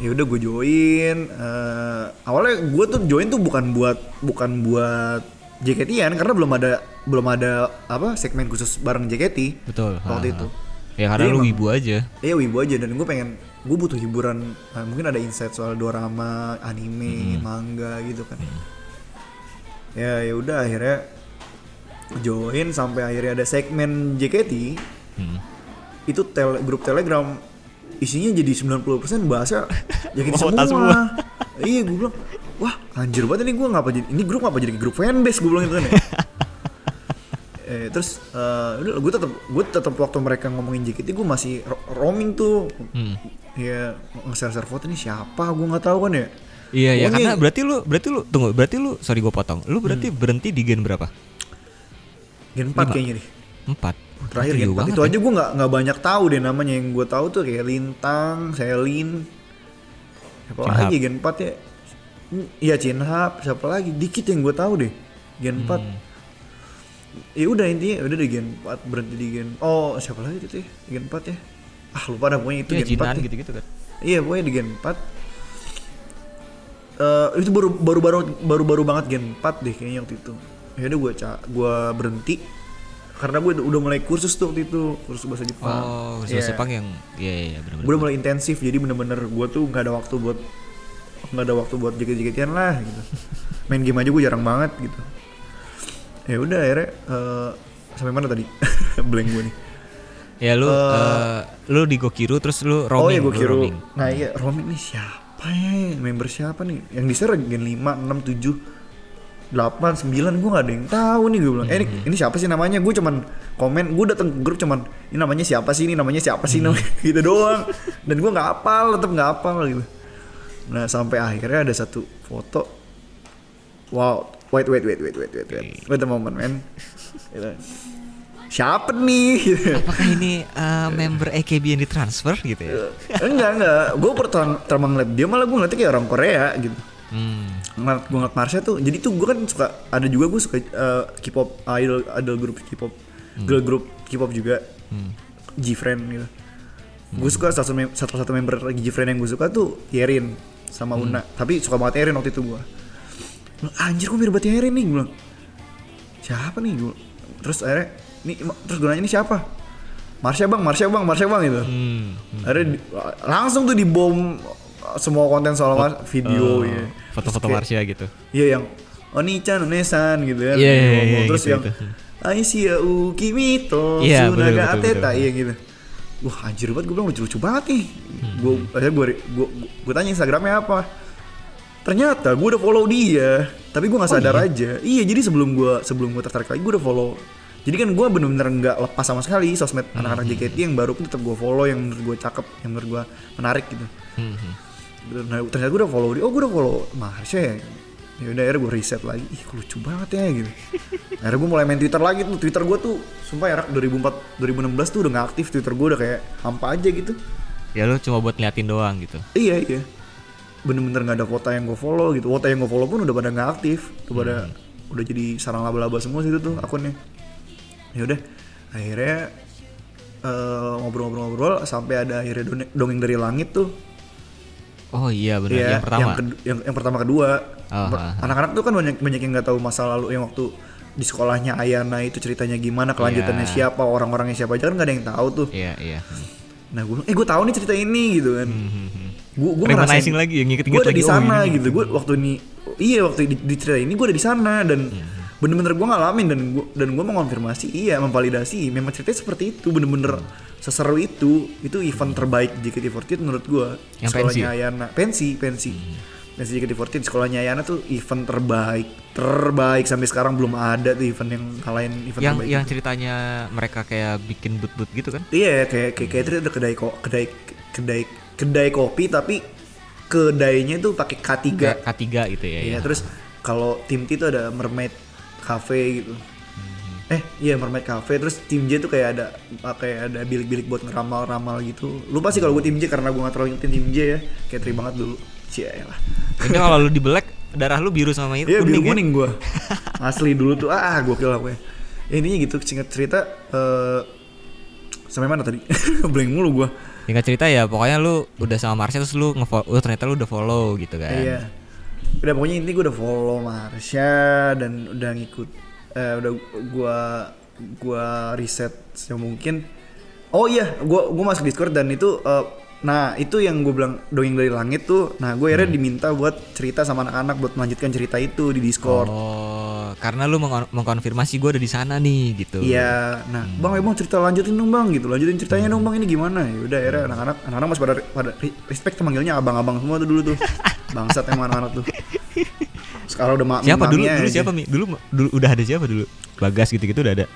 ya 0.00 0.08
udah 0.10 0.24
gue 0.26 0.38
join 0.40 1.16
eh, 1.28 2.04
awalnya 2.24 2.56
gue 2.64 2.84
tuh 2.86 3.00
join 3.04 3.28
tuh 3.28 3.38
bukan 3.38 3.70
buat 3.70 3.96
bukan 4.18 4.50
buat 4.62 5.22
JKT-an 5.60 6.16
karena 6.16 6.32
belum 6.32 6.50
ada 6.52 6.70
belum 7.04 7.26
ada 7.28 7.52
apa 7.84 8.16
segmen 8.16 8.48
khusus 8.48 8.76
bareng 8.76 9.04
JKT 9.06 9.68
Betul. 9.68 10.00
waktu 10.02 10.28
ha. 10.28 10.34
itu 10.34 10.48
Ya 10.96 11.08
karena 11.08 11.22
Jadi 11.22 11.32
lu 11.32 11.38
emang- 11.38 11.48
wibu 11.48 11.64
aja. 11.66 11.96
Iya 12.20 12.34
wibu 12.34 12.56
aja 12.60 12.76
dan 12.76 12.92
gue 12.92 13.06
pengen 13.06 13.28
gue 13.62 13.72
butuh 13.74 13.96
hiburan 13.96 14.52
eh, 14.52 14.84
mungkin 14.84 15.06
ada 15.06 15.16
insight 15.16 15.48
soal 15.50 15.72
dorama, 15.72 16.60
anime, 16.60 17.40
manga 17.40 18.04
gitu 18.04 18.20
kan. 18.24 18.36
Ya 19.92 20.20
ya 20.20 20.34
udah 20.34 20.60
akhirnya 20.60 21.08
join 22.20 22.68
sampai 22.70 23.06
akhirnya 23.06 23.32
ada 23.32 23.44
segmen 23.44 24.16
JKT 24.16 24.76
Hmm. 25.16 25.36
itu 26.04 26.20
tel 26.26 26.60
grup 26.60 26.80
Telegram 26.80 27.36
isinya 28.00 28.32
jadi 28.32 28.52
90% 28.56 29.28
bahasa 29.28 29.68
jadi 30.16 30.32
semua. 30.34 30.64
semua. 30.64 30.98
iya 31.68 31.84
gue 31.84 31.96
bilang, 31.96 32.14
wah 32.56 32.74
anjir 32.96 33.28
banget 33.28 33.44
ini 33.44 33.52
gue 33.60 33.66
apa 33.68 33.88
jadi 33.92 34.06
ini 34.08 34.22
grup 34.24 34.42
apa 34.48 34.56
jadi 34.56 34.72
grup 34.74 34.96
fanbase 34.96 35.38
gue 35.44 35.50
bilang 35.52 35.64
itu 35.68 35.74
kan 35.76 35.84
ya. 35.84 35.92
eh, 37.70 37.86
terus 37.92 38.18
eh, 38.32 38.96
uh, 38.96 38.98
gue 38.98 39.12
tetap 39.12 39.30
gue 39.30 39.64
tetap 39.68 39.94
waktu 40.00 40.18
mereka 40.18 40.46
ngomongin 40.48 40.88
JKT 40.88 41.12
gue 41.12 41.26
masih 41.28 41.54
roaming 41.92 42.32
tuh. 42.32 42.72
Hmm. 42.96 43.20
Ya 43.54 44.00
nge-share 44.24 44.64
foto 44.64 44.88
ini 44.88 44.96
siapa 44.96 45.52
gue 45.52 45.66
nggak 45.68 45.84
tahu 45.84 46.08
kan 46.08 46.12
ya. 46.16 46.26
Iya 46.70 46.92
iya 46.96 47.06
karena 47.12 47.34
berarti 47.36 47.60
lu 47.66 47.82
berarti 47.84 48.08
lu 48.08 48.20
tunggu 48.30 48.56
berarti 48.56 48.76
lu 48.80 48.94
sorry 49.02 49.20
gue 49.20 49.34
potong 49.34 49.60
lu 49.68 49.82
berarti 49.84 50.08
hmm. 50.08 50.16
berhenti 50.16 50.48
di 50.56 50.62
gen 50.64 50.80
berapa? 50.80 51.06
Gen 52.56 52.72
empat 52.72 52.96
kayaknya 52.96 53.20
nih. 53.20 53.26
4 53.68 54.09
terakhir 54.28 54.54
4 54.54 54.76
banget 54.76 54.90
itu 54.90 55.00
ya. 55.00 55.06
aja 55.06 55.16
gue 55.18 55.32
nggak 55.32 55.50
nggak 55.54 55.70
banyak 55.70 55.98
tahu 55.98 56.22
deh 56.28 56.40
namanya 56.40 56.72
yang 56.72 56.86
gue 56.90 57.06
tahu 57.06 57.26
tuh 57.30 57.40
kayak 57.40 57.64
Lintang 57.64 58.52
Selin 58.52 59.24
siapa 60.44 60.60
Chinhap. 60.60 60.78
lagi 60.82 60.96
Gen 60.98 61.14
4 61.16 61.24
ya 61.38 61.52
Iya 62.60 62.74
Chinhap 62.76 63.32
siapa 63.40 63.66
lagi 63.66 63.90
dikit 63.90 64.24
yang 64.24 64.40
gue 64.40 64.52
tahu 64.52 64.72
deh 64.78 64.92
Gen 65.38 65.64
4 65.64 65.72
Hmm. 65.72 65.98
ya 67.32 67.42
udah 67.44 67.66
intinya 67.66 68.04
udah 68.04 68.16
di 68.16 68.28
Gen 68.28 68.46
4 68.60 68.86
berhenti 68.86 69.14
di 69.14 69.28
Gen 69.32 69.48
oh 69.58 69.96
siapa 69.96 70.20
lagi 70.20 70.38
itu 70.40 70.56
ya 70.56 70.66
Gen 70.88 71.04
4 71.06 71.26
ya 71.26 71.36
ah 71.90 72.04
lupa 72.06 72.24
dah 72.28 72.38
pokoknya 72.38 72.60
itu 72.60 72.72
Iya, 72.72 72.78
Gen 72.78 72.86
4 72.86 72.90
Jinan 72.92 73.10
deh. 73.10 73.22
gitu-gitu 73.24 73.50
kan. 73.50 73.64
Iya, 74.00 74.18
pokoknya 74.20 74.44
di 74.44 74.52
Gen 74.52 74.68
4. 74.76 74.94
Eh 76.96 77.28
itu 77.36 77.50
baru 77.50 77.68
baru 77.72 77.98
baru 77.98 78.18
baru 78.38 78.62
baru 78.62 78.82
banget 78.84 79.04
Gen 79.08 79.24
4 79.34 79.42
deh 79.58 79.72
kayaknya 79.72 80.00
waktu 80.04 80.14
itu. 80.14 80.32
Ya 80.76 80.86
udah 80.86 81.14
ca 81.14 81.30
gua 81.46 81.74
berhenti 81.90 82.38
karena 83.20 83.36
gue 83.38 83.52
udah 83.60 83.80
mulai 83.80 84.00
kursus 84.00 84.32
tuh 84.32 84.48
waktu 84.48 84.64
itu, 84.64 84.96
kursus 85.04 85.28
bahasa 85.28 85.44
Jepang. 85.44 85.68
Oh, 85.76 86.24
Iya. 86.24 86.40
yeah. 86.40 86.48
Jepang 86.48 86.68
yang 86.72 86.86
iya 87.20 87.32
iya 87.36 87.46
iya, 87.52 87.58
benar 87.60 87.84
Gue 87.84 87.92
udah 87.92 88.00
mulai 88.00 88.14
intensif 88.16 88.56
jadi 88.58 88.80
bener-bener 88.80 89.20
gue 89.20 89.46
tuh 89.46 89.68
nggak 89.68 89.82
ada 89.84 89.92
waktu 89.92 90.14
buat 90.16 90.38
nggak 91.30 91.44
ada 91.44 91.54
waktu 91.54 91.74
buat 91.76 91.94
jaket-jaketian 91.94 92.50
lah 92.50 92.80
gitu. 92.80 93.00
Main 93.68 93.84
game 93.84 94.00
aja 94.00 94.08
gue 94.08 94.22
jarang 94.24 94.40
banget 94.40 94.72
gitu. 94.80 95.00
Ya 96.26 96.36
udah 96.40 96.58
akhirnya 96.58 96.88
eh, 96.88 97.50
sampai 97.94 98.12
mana 98.12 98.26
tadi? 98.26 98.44
Blank 99.12 99.28
gue 99.28 99.42
nih. 99.46 99.54
Ya 100.40 100.56
lu 100.56 100.72
eh, 100.72 101.40
lu 101.68 101.84
di 101.84 102.00
Gokiru 102.00 102.40
terus 102.40 102.64
lu 102.64 102.88
roaming. 102.88 103.20
oh 103.20 103.28
iya 103.28 103.44
roaming. 103.44 103.76
Nah 103.94 104.08
iya 104.08 104.28
roaming 104.32 104.72
nih 104.72 104.80
siapa 104.80 105.46
ya? 105.46 105.92
Member 106.00 106.24
siapa 106.24 106.64
nih? 106.64 106.80
Yang 106.88 107.04
di 107.04 107.14
share 107.14 107.36
gen 107.36 107.68
5, 107.68 107.76
6, 107.76 108.40
7 108.40 108.79
8, 109.50 109.82
9 110.06 110.10
gue 110.36 110.48
gak 110.48 110.62
ada 110.62 110.72
yang 110.72 110.86
tahu 110.86 111.22
nih 111.26 111.38
gue 111.38 111.52
bilang 111.52 111.66
Eh 111.66 111.76
ini, 111.76 111.86
Hmm. 111.86 112.06
ini 112.06 112.14
siapa 112.14 112.36
sih 112.36 112.46
namanya? 112.46 112.78
Gue 112.78 112.92
cuman 112.92 113.26
komen 113.54 113.92
Gue 113.92 114.06
dateng 114.06 114.30
ke 114.30 114.38
grup 114.40 114.56
cuman 114.56 114.78
Ini 115.06 115.16
namanya 115.16 115.42
siapa 115.42 115.70
sih? 115.70 115.84
Ini 115.84 115.94
namanya 115.94 116.18
siapa 116.18 116.44
sih? 116.44 116.58
Hmm. 116.58 116.70
Namanya 116.70 116.86
gitu 117.02 117.20
doang 117.20 117.66
Dan 118.00 118.16
gue 118.16 118.30
gak 118.30 118.46
hafal 118.48 118.94
Tetep 118.94 119.10
gak 119.10 119.28
hafal 119.32 119.58
gitu 119.66 119.82
Nah 120.68 120.86
sampai 120.86 121.18
akhirnya 121.18 121.62
ada 121.62 121.72
satu 121.72 122.00
foto 122.22 122.62
Wow 123.90 124.30
Wait 124.50 124.66
wait 124.66 124.82
wait 124.82 124.98
wait 124.98 125.14
wait 125.14 125.32
wait 125.32 125.48
wait 125.48 125.82
Wait 125.84 125.98
a 126.00 126.06
moment 126.06 126.30
man 126.32 126.62
Gitu. 127.28 127.50
Siapa 128.48 128.90
nih? 128.92 129.34
Gitu. 129.40 129.70
Apakah 129.76 130.06
ini 130.08 130.42
eh, 130.42 130.88
member 130.90 131.30
AKB 131.32 131.64
yang 131.68 131.80
ditransfer 131.80 132.34
gitu 132.36 132.58
ya? 132.60 132.74
enggak 133.20 133.50
enggak 133.56 133.82
gue 133.94 134.12
pertama 134.12 134.58
pertama 134.58 134.84
ngeliat 134.88 135.10
dia 135.12 135.26
malah 135.26 135.42
gue 135.42 135.54
ngeliatnya 135.54 135.74
kayak 135.76 135.92
orang 135.92 136.06
Korea 136.06 136.46
gitu 136.56 136.78
Hmm. 137.10 137.59
Ngeliat 137.72 138.02
gue 138.04 138.18
ngeliat 138.18 138.34
Marsha 138.34 138.58
tuh 138.60 138.76
jadi 138.78 138.96
tuh 138.98 139.14
gue 139.14 139.26
kan 139.26 139.38
suka 139.44 139.66
ada 139.88 140.06
juga 140.06 140.26
gue 140.26 140.40
suka 140.40 140.56
eh, 140.58 141.04
K-pop 141.18 141.48
idol 141.70 142.02
idol 142.14 142.36
grup 142.36 142.56
K-pop 142.60 142.92
girl 143.40 143.62
group 143.62 143.84
K-pop 144.04 144.30
juga. 144.30 144.58
Hmm. 144.90 145.14
G-Friend 145.54 146.00
gitu. 146.08 146.26
Gue 147.12 147.26
suka 147.26 147.50
satu, 147.50 147.70
mem- 147.70 147.90
satu 147.90 148.14
satu 148.14 148.30
member 148.30 148.70
G-Friend 148.70 149.06
yang 149.06 149.18
gue 149.18 149.26
suka 149.28 149.46
tuh 149.46 149.78
Yerin 149.90 150.34
sama 150.66 150.94
Una. 150.94 151.22
Tapi 151.22 151.58
suka 151.58 151.74
banget 151.74 152.02
Yerin 152.02 152.14
waktu 152.14 152.30
itu 152.30 152.42
gue 152.42 152.60
anjir 153.76 154.08
gue 154.08 154.16
mirip 154.16 154.32
banget 154.32 154.50
Yerin 154.50 154.72
nih? 154.72 154.84
Gue 154.84 154.94
bilang 154.96 155.10
siapa 156.20 156.58
nih? 156.58 156.72
Gua- 156.76 156.98
terus 157.40 157.58
akhirnya 157.60 157.86
nih 158.22 158.34
terus 158.64 158.78
gue 158.78 158.88
nanya 158.88 159.00
ini 159.00 159.10
siapa? 159.10 159.36
Marsha 160.20 160.44
bang 160.44 160.60
Marsha 160.60 160.84
bang 160.86 161.04
Marsha 161.04 161.24
bang 161.26 161.40
gitu. 161.44 161.62
Hmm. 161.62 162.06
akhirnya 162.42 162.66
di- 162.74 162.82
langsung 163.24 163.62
tuh 163.64 163.74
dibom 163.74 164.36
semua 164.96 165.26
konten 165.26 165.52
soal 165.52 165.74
Mar- 165.74 166.02
video 166.02 166.42
Oh, 166.56 166.64
ya 166.64 166.88
Foto-foto 167.10 167.44
Terus 167.44 167.54
Marsha 167.54 167.78
gitu. 167.84 168.06
kayak, 168.06 168.32
iya 168.32 168.44
yang 168.50 168.64
Oni-chan 169.10 169.60
Onesan 169.60 170.22
gitu 170.22 170.40
kan 170.40 170.56
Iya, 170.56 170.70
iya, 170.70 170.86
Ngomong. 170.88 171.04
iya, 171.04 171.20
terus 171.26 171.42
gitu, 171.42 171.50
yang 171.50 171.62
gitu. 171.62 171.84
Aisia 172.20 172.74
u 172.78 172.92
Kimito 173.12 174.00
Iya, 174.00 174.26
betul, 174.26 174.34
Sunaga 174.36 174.62
betul, 174.64 174.74
Ateta 174.76 175.10
iya 175.12 175.28
gitu 175.30 175.52
Wah 176.20 176.38
anjir 176.44 176.68
banget 176.70 176.84
gue 176.84 176.94
bilang 176.94 177.08
lucu-lucu 177.08 177.36
banget 177.36 177.64
nih 177.68 177.84
Hmm. 178.20 178.36
Gue 178.36 178.52
akhirnya 178.70 178.92
gue 178.92 179.04
gue 179.32 179.46
gue 179.80 179.94
tanya 179.94 180.10
Instagramnya 180.10 180.54
apa 180.60 180.78
Ternyata 181.80 182.28
gue 182.30 182.46
udah 182.46 182.60
follow 182.60 182.84
dia 182.84 183.48
Tapi 183.70 183.86
gue 183.86 183.96
Oh, 183.96 184.00
gak 184.00 184.12
sadar 184.12 184.36
aja 184.36 184.76
Iya 184.78 185.02
jadi 185.02 185.20
sebelum 185.22 185.54
gue 185.54 185.80
sebelum 185.80 186.10
gue 186.10 186.20
tertarik 186.20 186.46
lagi 186.46 186.60
gue 186.60 186.72
udah 186.72 186.82
follow 186.82 187.10
jadi 187.60 187.76
kan 187.76 187.92
gue 187.92 188.06
bener-bener 188.10 188.48
nggak 188.50 188.76
lepas 188.80 189.04
sama 189.04 189.20
sekali 189.20 189.52
sosmed 189.52 189.84
Hmm. 189.86 190.00
anak-anak 190.00 190.24
JKT 190.26 190.56
yang 190.58 190.72
baru 190.72 190.92
pun 190.92 191.04
tetap 191.04 191.20
gue 191.20 191.32
follow 191.34 191.64
yang 191.64 191.76
menurut 191.78 192.00
gue 192.02 192.16
cakep, 192.18 192.46
yang 192.60 192.72
menurut 192.72 192.88
gue 192.88 193.02
menarik 193.36 193.68
gitu. 193.68 193.84
Hmm, 194.16 194.32
hmm. 194.32 194.52
Gitu. 195.08 195.20
Nah, 195.26 195.38
ternyata 195.48 195.70
gue 195.72 195.80
udah 195.80 195.90
follow 195.90 196.10
dia, 196.12 196.22
oh 196.26 196.30
gue 196.30 196.40
udah 196.44 196.52
follow 196.52 196.76
Marsha 196.98 197.40
ya. 197.40 197.54
Ya 198.20 198.28
udah 198.36 198.42
akhirnya 198.44 198.60
gue 198.60 198.72
riset 198.76 199.00
lagi, 199.00 199.24
ih 199.32 199.42
lucu 199.48 199.80
banget 199.80 200.08
ya 200.20 200.24
gitu. 200.28 200.50
akhirnya 201.24 201.38
gue 201.40 201.48
mulai 201.48 201.64
main 201.64 201.80
Twitter 201.80 202.02
lagi 202.04 202.20
tuh, 202.28 202.36
Twitter 202.36 202.62
gue 202.68 202.76
tuh 202.76 202.96
sumpah 203.24 203.46
ya 203.48 203.56
Rak, 203.64 203.68
2004 203.72 204.44
2016 204.44 204.92
tuh 204.92 204.98
udah 205.00 205.12
gak 205.16 205.26
aktif 205.32 205.46
Twitter 205.48 205.72
gue 205.72 205.86
udah 205.88 205.98
kayak 206.00 206.20
hampa 206.44 206.66
aja 206.76 206.88
gitu. 206.92 207.12
Ya 207.72 207.88
lu 207.88 207.96
cuma 207.96 208.20
buat 208.20 208.36
ngeliatin 208.36 208.68
doang 208.68 209.00
gitu. 209.00 209.16
Iya 209.32 209.56
iya, 209.64 209.80
bener-bener 210.68 211.00
gak 211.08 211.16
ada 211.16 211.24
kota 211.24 211.48
yang 211.56 211.64
gue 211.64 211.78
follow 211.80 212.12
gitu. 212.12 212.28
Kota 212.28 212.52
yang 212.52 212.60
gue 212.60 212.68
follow 212.68 212.84
pun 212.84 213.08
udah 213.08 213.14
pada 213.16 213.32
gak 213.32 213.48
aktif, 213.56 213.88
udah 214.12 214.16
pada 214.20 214.36
udah 214.92 215.04
jadi 215.06 215.40
sarang 215.40 215.64
laba-laba 215.64 215.96
semua 215.96 216.20
situ 216.20 216.36
tuh 216.44 216.60
akunnya. 216.60 216.92
Ya 217.96 218.04
udah, 218.04 218.20
akhirnya 218.76 219.32
eh, 220.28 220.74
ngobrol-ngobrol-ngobrol 220.76 221.64
sampai 221.64 222.04
ada 222.04 222.20
akhirnya 222.20 222.68
dongeng 222.76 223.00
dari 223.00 223.16
langit 223.16 223.56
tuh 223.56 223.72
Oh 224.90 225.08
iya 225.08 225.38
benar. 225.38 225.54
Iya, 225.54 225.66
yang 225.70 225.84
pertama. 225.84 226.00
Yang, 226.02 226.16
kedu- 226.18 226.40
yang, 226.42 226.58
yang 226.66 226.74
pertama 226.74 226.96
kedua. 226.98 227.28
Oh. 227.70 227.88
Anak-anak 228.20 228.50
tuh 228.52 228.62
kan 228.62 228.72
banyak 228.74 228.96
banyak 228.98 229.20
yang 229.22 229.32
nggak 229.38 229.46
tahu 229.46 229.58
masa 229.62 229.86
lalu 229.86 230.14
yang 230.14 230.26
waktu 230.26 230.50
di 230.90 231.04
sekolahnya 231.06 231.54
Ayana 231.54 232.02
itu 232.02 232.18
ceritanya 232.18 232.58
gimana, 232.58 232.92
kelanjutannya 232.92 233.46
Iya. 233.46 233.54
siapa, 233.70 233.82
orang-orangnya 233.86 234.34
siapa 234.34 234.58
aja 234.58 234.66
kan 234.66 234.74
nggak 234.74 234.86
ada 234.86 234.94
yang 234.98 235.06
tahu 235.06 235.26
tuh. 235.30 235.46
Iya 235.54 235.72
iya. 235.78 236.00
Nah 236.74 236.82
gue, 236.82 237.06
eh 237.06 237.14
gue 237.14 237.26
tahu 237.26 237.42
nih 237.46 237.54
cerita 237.54 237.74
ini 237.74 238.18
gitu 238.18 238.30
kan. 238.36 238.48
Hmm, 238.50 238.68
hmm, 238.68 238.88
hmm. 238.90 239.08
Gue 239.30 239.50
gue 239.54 239.66
Reminiscing 239.70 240.16
lagi, 240.18 240.34
ya, 240.38 240.44
nginget-nginget 240.44 240.82
Gue 240.82 240.90
ada 240.90 240.98
di 240.98 241.06
oh, 241.06 241.08
sana 241.08 241.36
ini. 241.46 241.54
gitu. 241.58 241.68
Gue 241.70 241.84
waktu 241.86 242.12
ini, 242.18 242.32
iya 242.82 243.00
waktu 243.06 243.30
di, 243.30 243.36
di 243.38 243.54
cerita 243.54 243.78
ini 243.78 243.92
gue 243.94 244.06
ada 244.10 244.16
di 244.16 244.22
sana 244.22 244.54
dan 244.66 244.80
Hmm, 244.90 245.18
bener-bener 245.40 245.72
gue 245.72 245.86
ngalamin 245.88 246.26
dan 246.28 246.40
gue 246.52 246.64
dan 246.76 246.88
gue 246.92 247.00
mengonfirmasi 247.00 247.72
iya 247.72 247.96
memvalidasi 247.96 248.68
memang 248.68 248.92
ceritanya 248.92 249.24
seperti 249.24 249.56
itu 249.56 249.72
bener-bener 249.72 250.20
seseru 250.60 250.96
itu 250.96 251.48
itu 251.60 251.80
event 251.80 252.12
terbaik 252.12 252.60
JKT48 252.60 253.16
menurut 253.18 253.44
gue 253.44 253.68
Yang 253.98 254.10
sekolahnya 254.12 254.28
pensi? 254.28 254.40
Hmm. 254.40 254.52
Ayana 254.52 254.86
pensi 254.92 255.28
pensi 255.34 255.72
pensi 256.30 256.50
JKT48 256.54 257.00
sekolahnya 257.02 257.38
Ayana 257.40 257.60
tuh 257.60 257.80
event 257.88 258.24
terbaik 258.24 258.88
terbaik 259.10 259.84
sampai 259.84 260.04
sekarang 260.04 260.36
belum 260.36 260.52
ada 260.52 260.92
tuh 260.92 261.04
event 261.04 261.30
yang 261.32 261.44
kalahin 261.58 261.92
event 262.04 262.20
Yang 262.20 262.34
terbaik 262.36 262.48
yang 262.48 262.62
itu. 262.62 262.70
ceritanya 262.70 263.14
mereka 263.50 263.80
kayak 263.82 264.20
bikin 264.22 264.52
but-but 264.56 264.88
gitu 264.92 265.10
kan? 265.10 265.22
iya 265.32 265.64
kayak 265.64 265.96
kayak 265.96 266.08
kayak 266.08 266.22
itu 266.22 266.30
ada 266.38 266.50
kedai 266.50 266.72
kok 266.72 266.94
kedai 267.00 267.24
kedai 267.70 268.02
kedai 268.36 268.68
kopi 268.68 269.04
tapi 269.06 269.36
kedainya 270.06 270.76
tuh 270.76 270.92
pakai 270.92 271.16
K3 271.18 271.44
Kayak 271.54 271.78
K3 271.86 272.04
gitu 272.34 272.46
ya. 272.46 272.60
Iya, 272.60 272.72
ya. 272.76 272.78
terus 272.82 273.06
kalau 273.40 273.80
tim 273.86 274.04
T 274.04 274.18
itu 274.18 274.26
ada 274.26 274.50
Mermaid 274.50 274.90
Cafe 275.40 276.02
gitu. 276.02 276.12
Eh, 277.10 277.18
iya 277.42 277.58
Mermaid 277.58 277.82
Cafe 277.82 278.22
terus 278.22 278.38
tim 278.46 278.70
J 278.70 278.78
tuh 278.78 278.86
kayak 278.86 279.18
ada 279.18 279.26
kayak 279.74 280.14
ada 280.14 280.22
bilik-bilik 280.22 280.70
buat 280.70 280.86
ngeramal-ramal 280.86 281.58
gitu. 281.66 282.06
Lupa 282.06 282.30
sih 282.30 282.38
kalau 282.38 282.54
gue 282.54 282.62
tim 282.62 282.78
J 282.78 282.86
karena 282.86 283.10
gue 283.10 283.18
gak 283.18 283.34
terlalu 283.34 283.48
ngikutin 283.58 283.70
tim 283.74 283.86
J 283.90 283.96
ya. 283.98 284.18
Kayak 284.46 284.60
tri 284.62 284.72
banget 284.72 284.94
dulu. 284.94 285.16
Cia 285.50 285.74
lah. 285.82 285.98
Ini 286.46 286.54
kalau 286.54 286.78
lu 286.78 286.88
di 286.88 287.02
black 287.02 287.26
darah 287.50 287.82
lu 287.82 287.90
biru 287.90 288.14
sama 288.14 288.38
itu 288.38 288.46
Iya, 288.46 288.62
biru 288.62 288.78
kuning 288.78 288.86
ya? 288.86 288.90
kuning 288.94 289.08
gue. 289.10 289.28
Asli 290.06 290.38
dulu 290.38 290.54
tuh 290.54 290.68
ah 290.70 291.02
gokil 291.02 291.34
apa 291.34 291.50
ya. 291.50 291.58
Intinya 292.14 292.36
gitu 292.46 292.56
singkat 292.62 292.86
cerita 292.94 293.26
eh 293.50 294.00
sampai 295.10 295.26
mana 295.26 295.42
tadi? 295.42 295.58
Blank 296.14 296.30
mulu 296.30 296.62
gue. 296.62 296.68
Singkat 297.10 297.24
cerita 297.26 297.50
ya 297.50 297.66
pokoknya 297.66 297.98
lu 297.98 298.22
udah 298.38 298.54
sama 298.54 298.86
Marsha 298.86 299.02
terus 299.02 299.18
lu 299.18 299.34
nge 299.34 299.50
oh 299.50 299.80
ternyata 299.82 300.06
lu 300.06 300.14
udah 300.14 300.30
follow 300.30 300.78
gitu 300.78 300.94
kan. 300.94 301.10
Iya. 301.10 301.38
Udah 302.22 302.32
pokoknya 302.38 302.54
intinya 302.62 302.74
gue 302.78 302.84
udah 302.86 302.94
follow 302.94 303.38
Marsha 303.42 304.14
dan 304.54 304.94
udah 304.94 305.10
ngikut 305.18 305.50
eh 305.92 306.14
udah 306.16 306.32
gua 306.68 306.98
gua 307.76 308.06
riset 308.34 308.72
semungkin. 308.92 309.66
Oh 310.30 310.46
iya, 310.46 310.78
gua 310.80 311.10
gua 311.10 311.24
masuk 311.28 311.44
Discord 311.44 311.70
dan 311.70 311.90
itu 311.90 312.20
eh, 312.20 312.44
nah 312.80 313.12
itu 313.12 313.44
yang 313.44 313.60
gue 313.60 313.76
bilang 313.76 314.00
dongeng 314.08 314.40
dari 314.40 314.48
langit 314.48 314.88
tuh. 314.88 315.12
Nah, 315.20 315.36
gue 315.36 315.52
akhirnya 315.52 315.68
diminta 315.68 316.16
buat 316.16 316.56
cerita 316.56 316.80
sama 316.80 317.04
anak-anak 317.04 317.36
buat 317.36 317.52
melanjutkan 317.52 317.92
cerita 317.92 318.16
itu 318.16 318.56
di 318.56 318.60
Discord. 318.64 319.04
Oh, 319.04 319.92
karena 320.00 320.24
lu 320.24 320.40
meng- 320.40 320.64
mengkonfirmasi 320.72 321.36
gue 321.36 321.50
ada 321.52 321.60
di 321.60 321.68
sana 321.68 322.00
nih 322.00 322.40
gitu. 322.40 322.64
Iya, 322.64 323.20
nah 323.28 323.44
bang 323.44 323.84
emang 323.84 323.92
cerita 323.92 324.16
lanjutin 324.16 324.56
dong 324.56 324.72
bang 324.72 324.96
gitu, 324.96 325.12
lanjutin 325.12 325.36
ceritanya 325.36 325.68
dong 325.68 325.84
bang 325.84 326.00
ini 326.00 326.06
gimana 326.08 326.40
ya 326.40 326.56
udah 326.56 326.78
akhirnya 326.80 327.02
anak-anak 327.04 327.36
anak-anak 327.44 327.68
masih 327.68 327.82
pada 327.84 327.94
pada 328.16 328.30
re- 328.40 328.56
respect 328.72 328.94
tuh 328.96 329.04
manggilnya 329.04 329.36
abang-abang 329.36 329.76
semua 329.76 330.00
tuh 330.00 330.08
dulu 330.08 330.20
tuh, 330.32 330.36
bangsat 330.96 331.24
emang 331.28 331.52
anak-anak 331.52 331.70
tuh. 331.76 331.84
Sekarang 333.10 333.34
udah 333.34 333.46
mak 333.48 333.60
Siapa 333.62 333.84
dulu? 333.84 334.02
Dulu 334.02 334.22
aja. 334.22 334.30
siapa 334.30 334.50
Mi? 334.50 334.62
Dulu 334.64 334.84
dulu 335.10 335.28
udah 335.34 335.50
ada 335.50 335.62
siapa 335.62 335.84
dulu? 335.84 336.06
Bagas 336.38 336.70
gitu-gitu 336.70 337.00
udah 337.00 337.12
ada. 337.12 337.26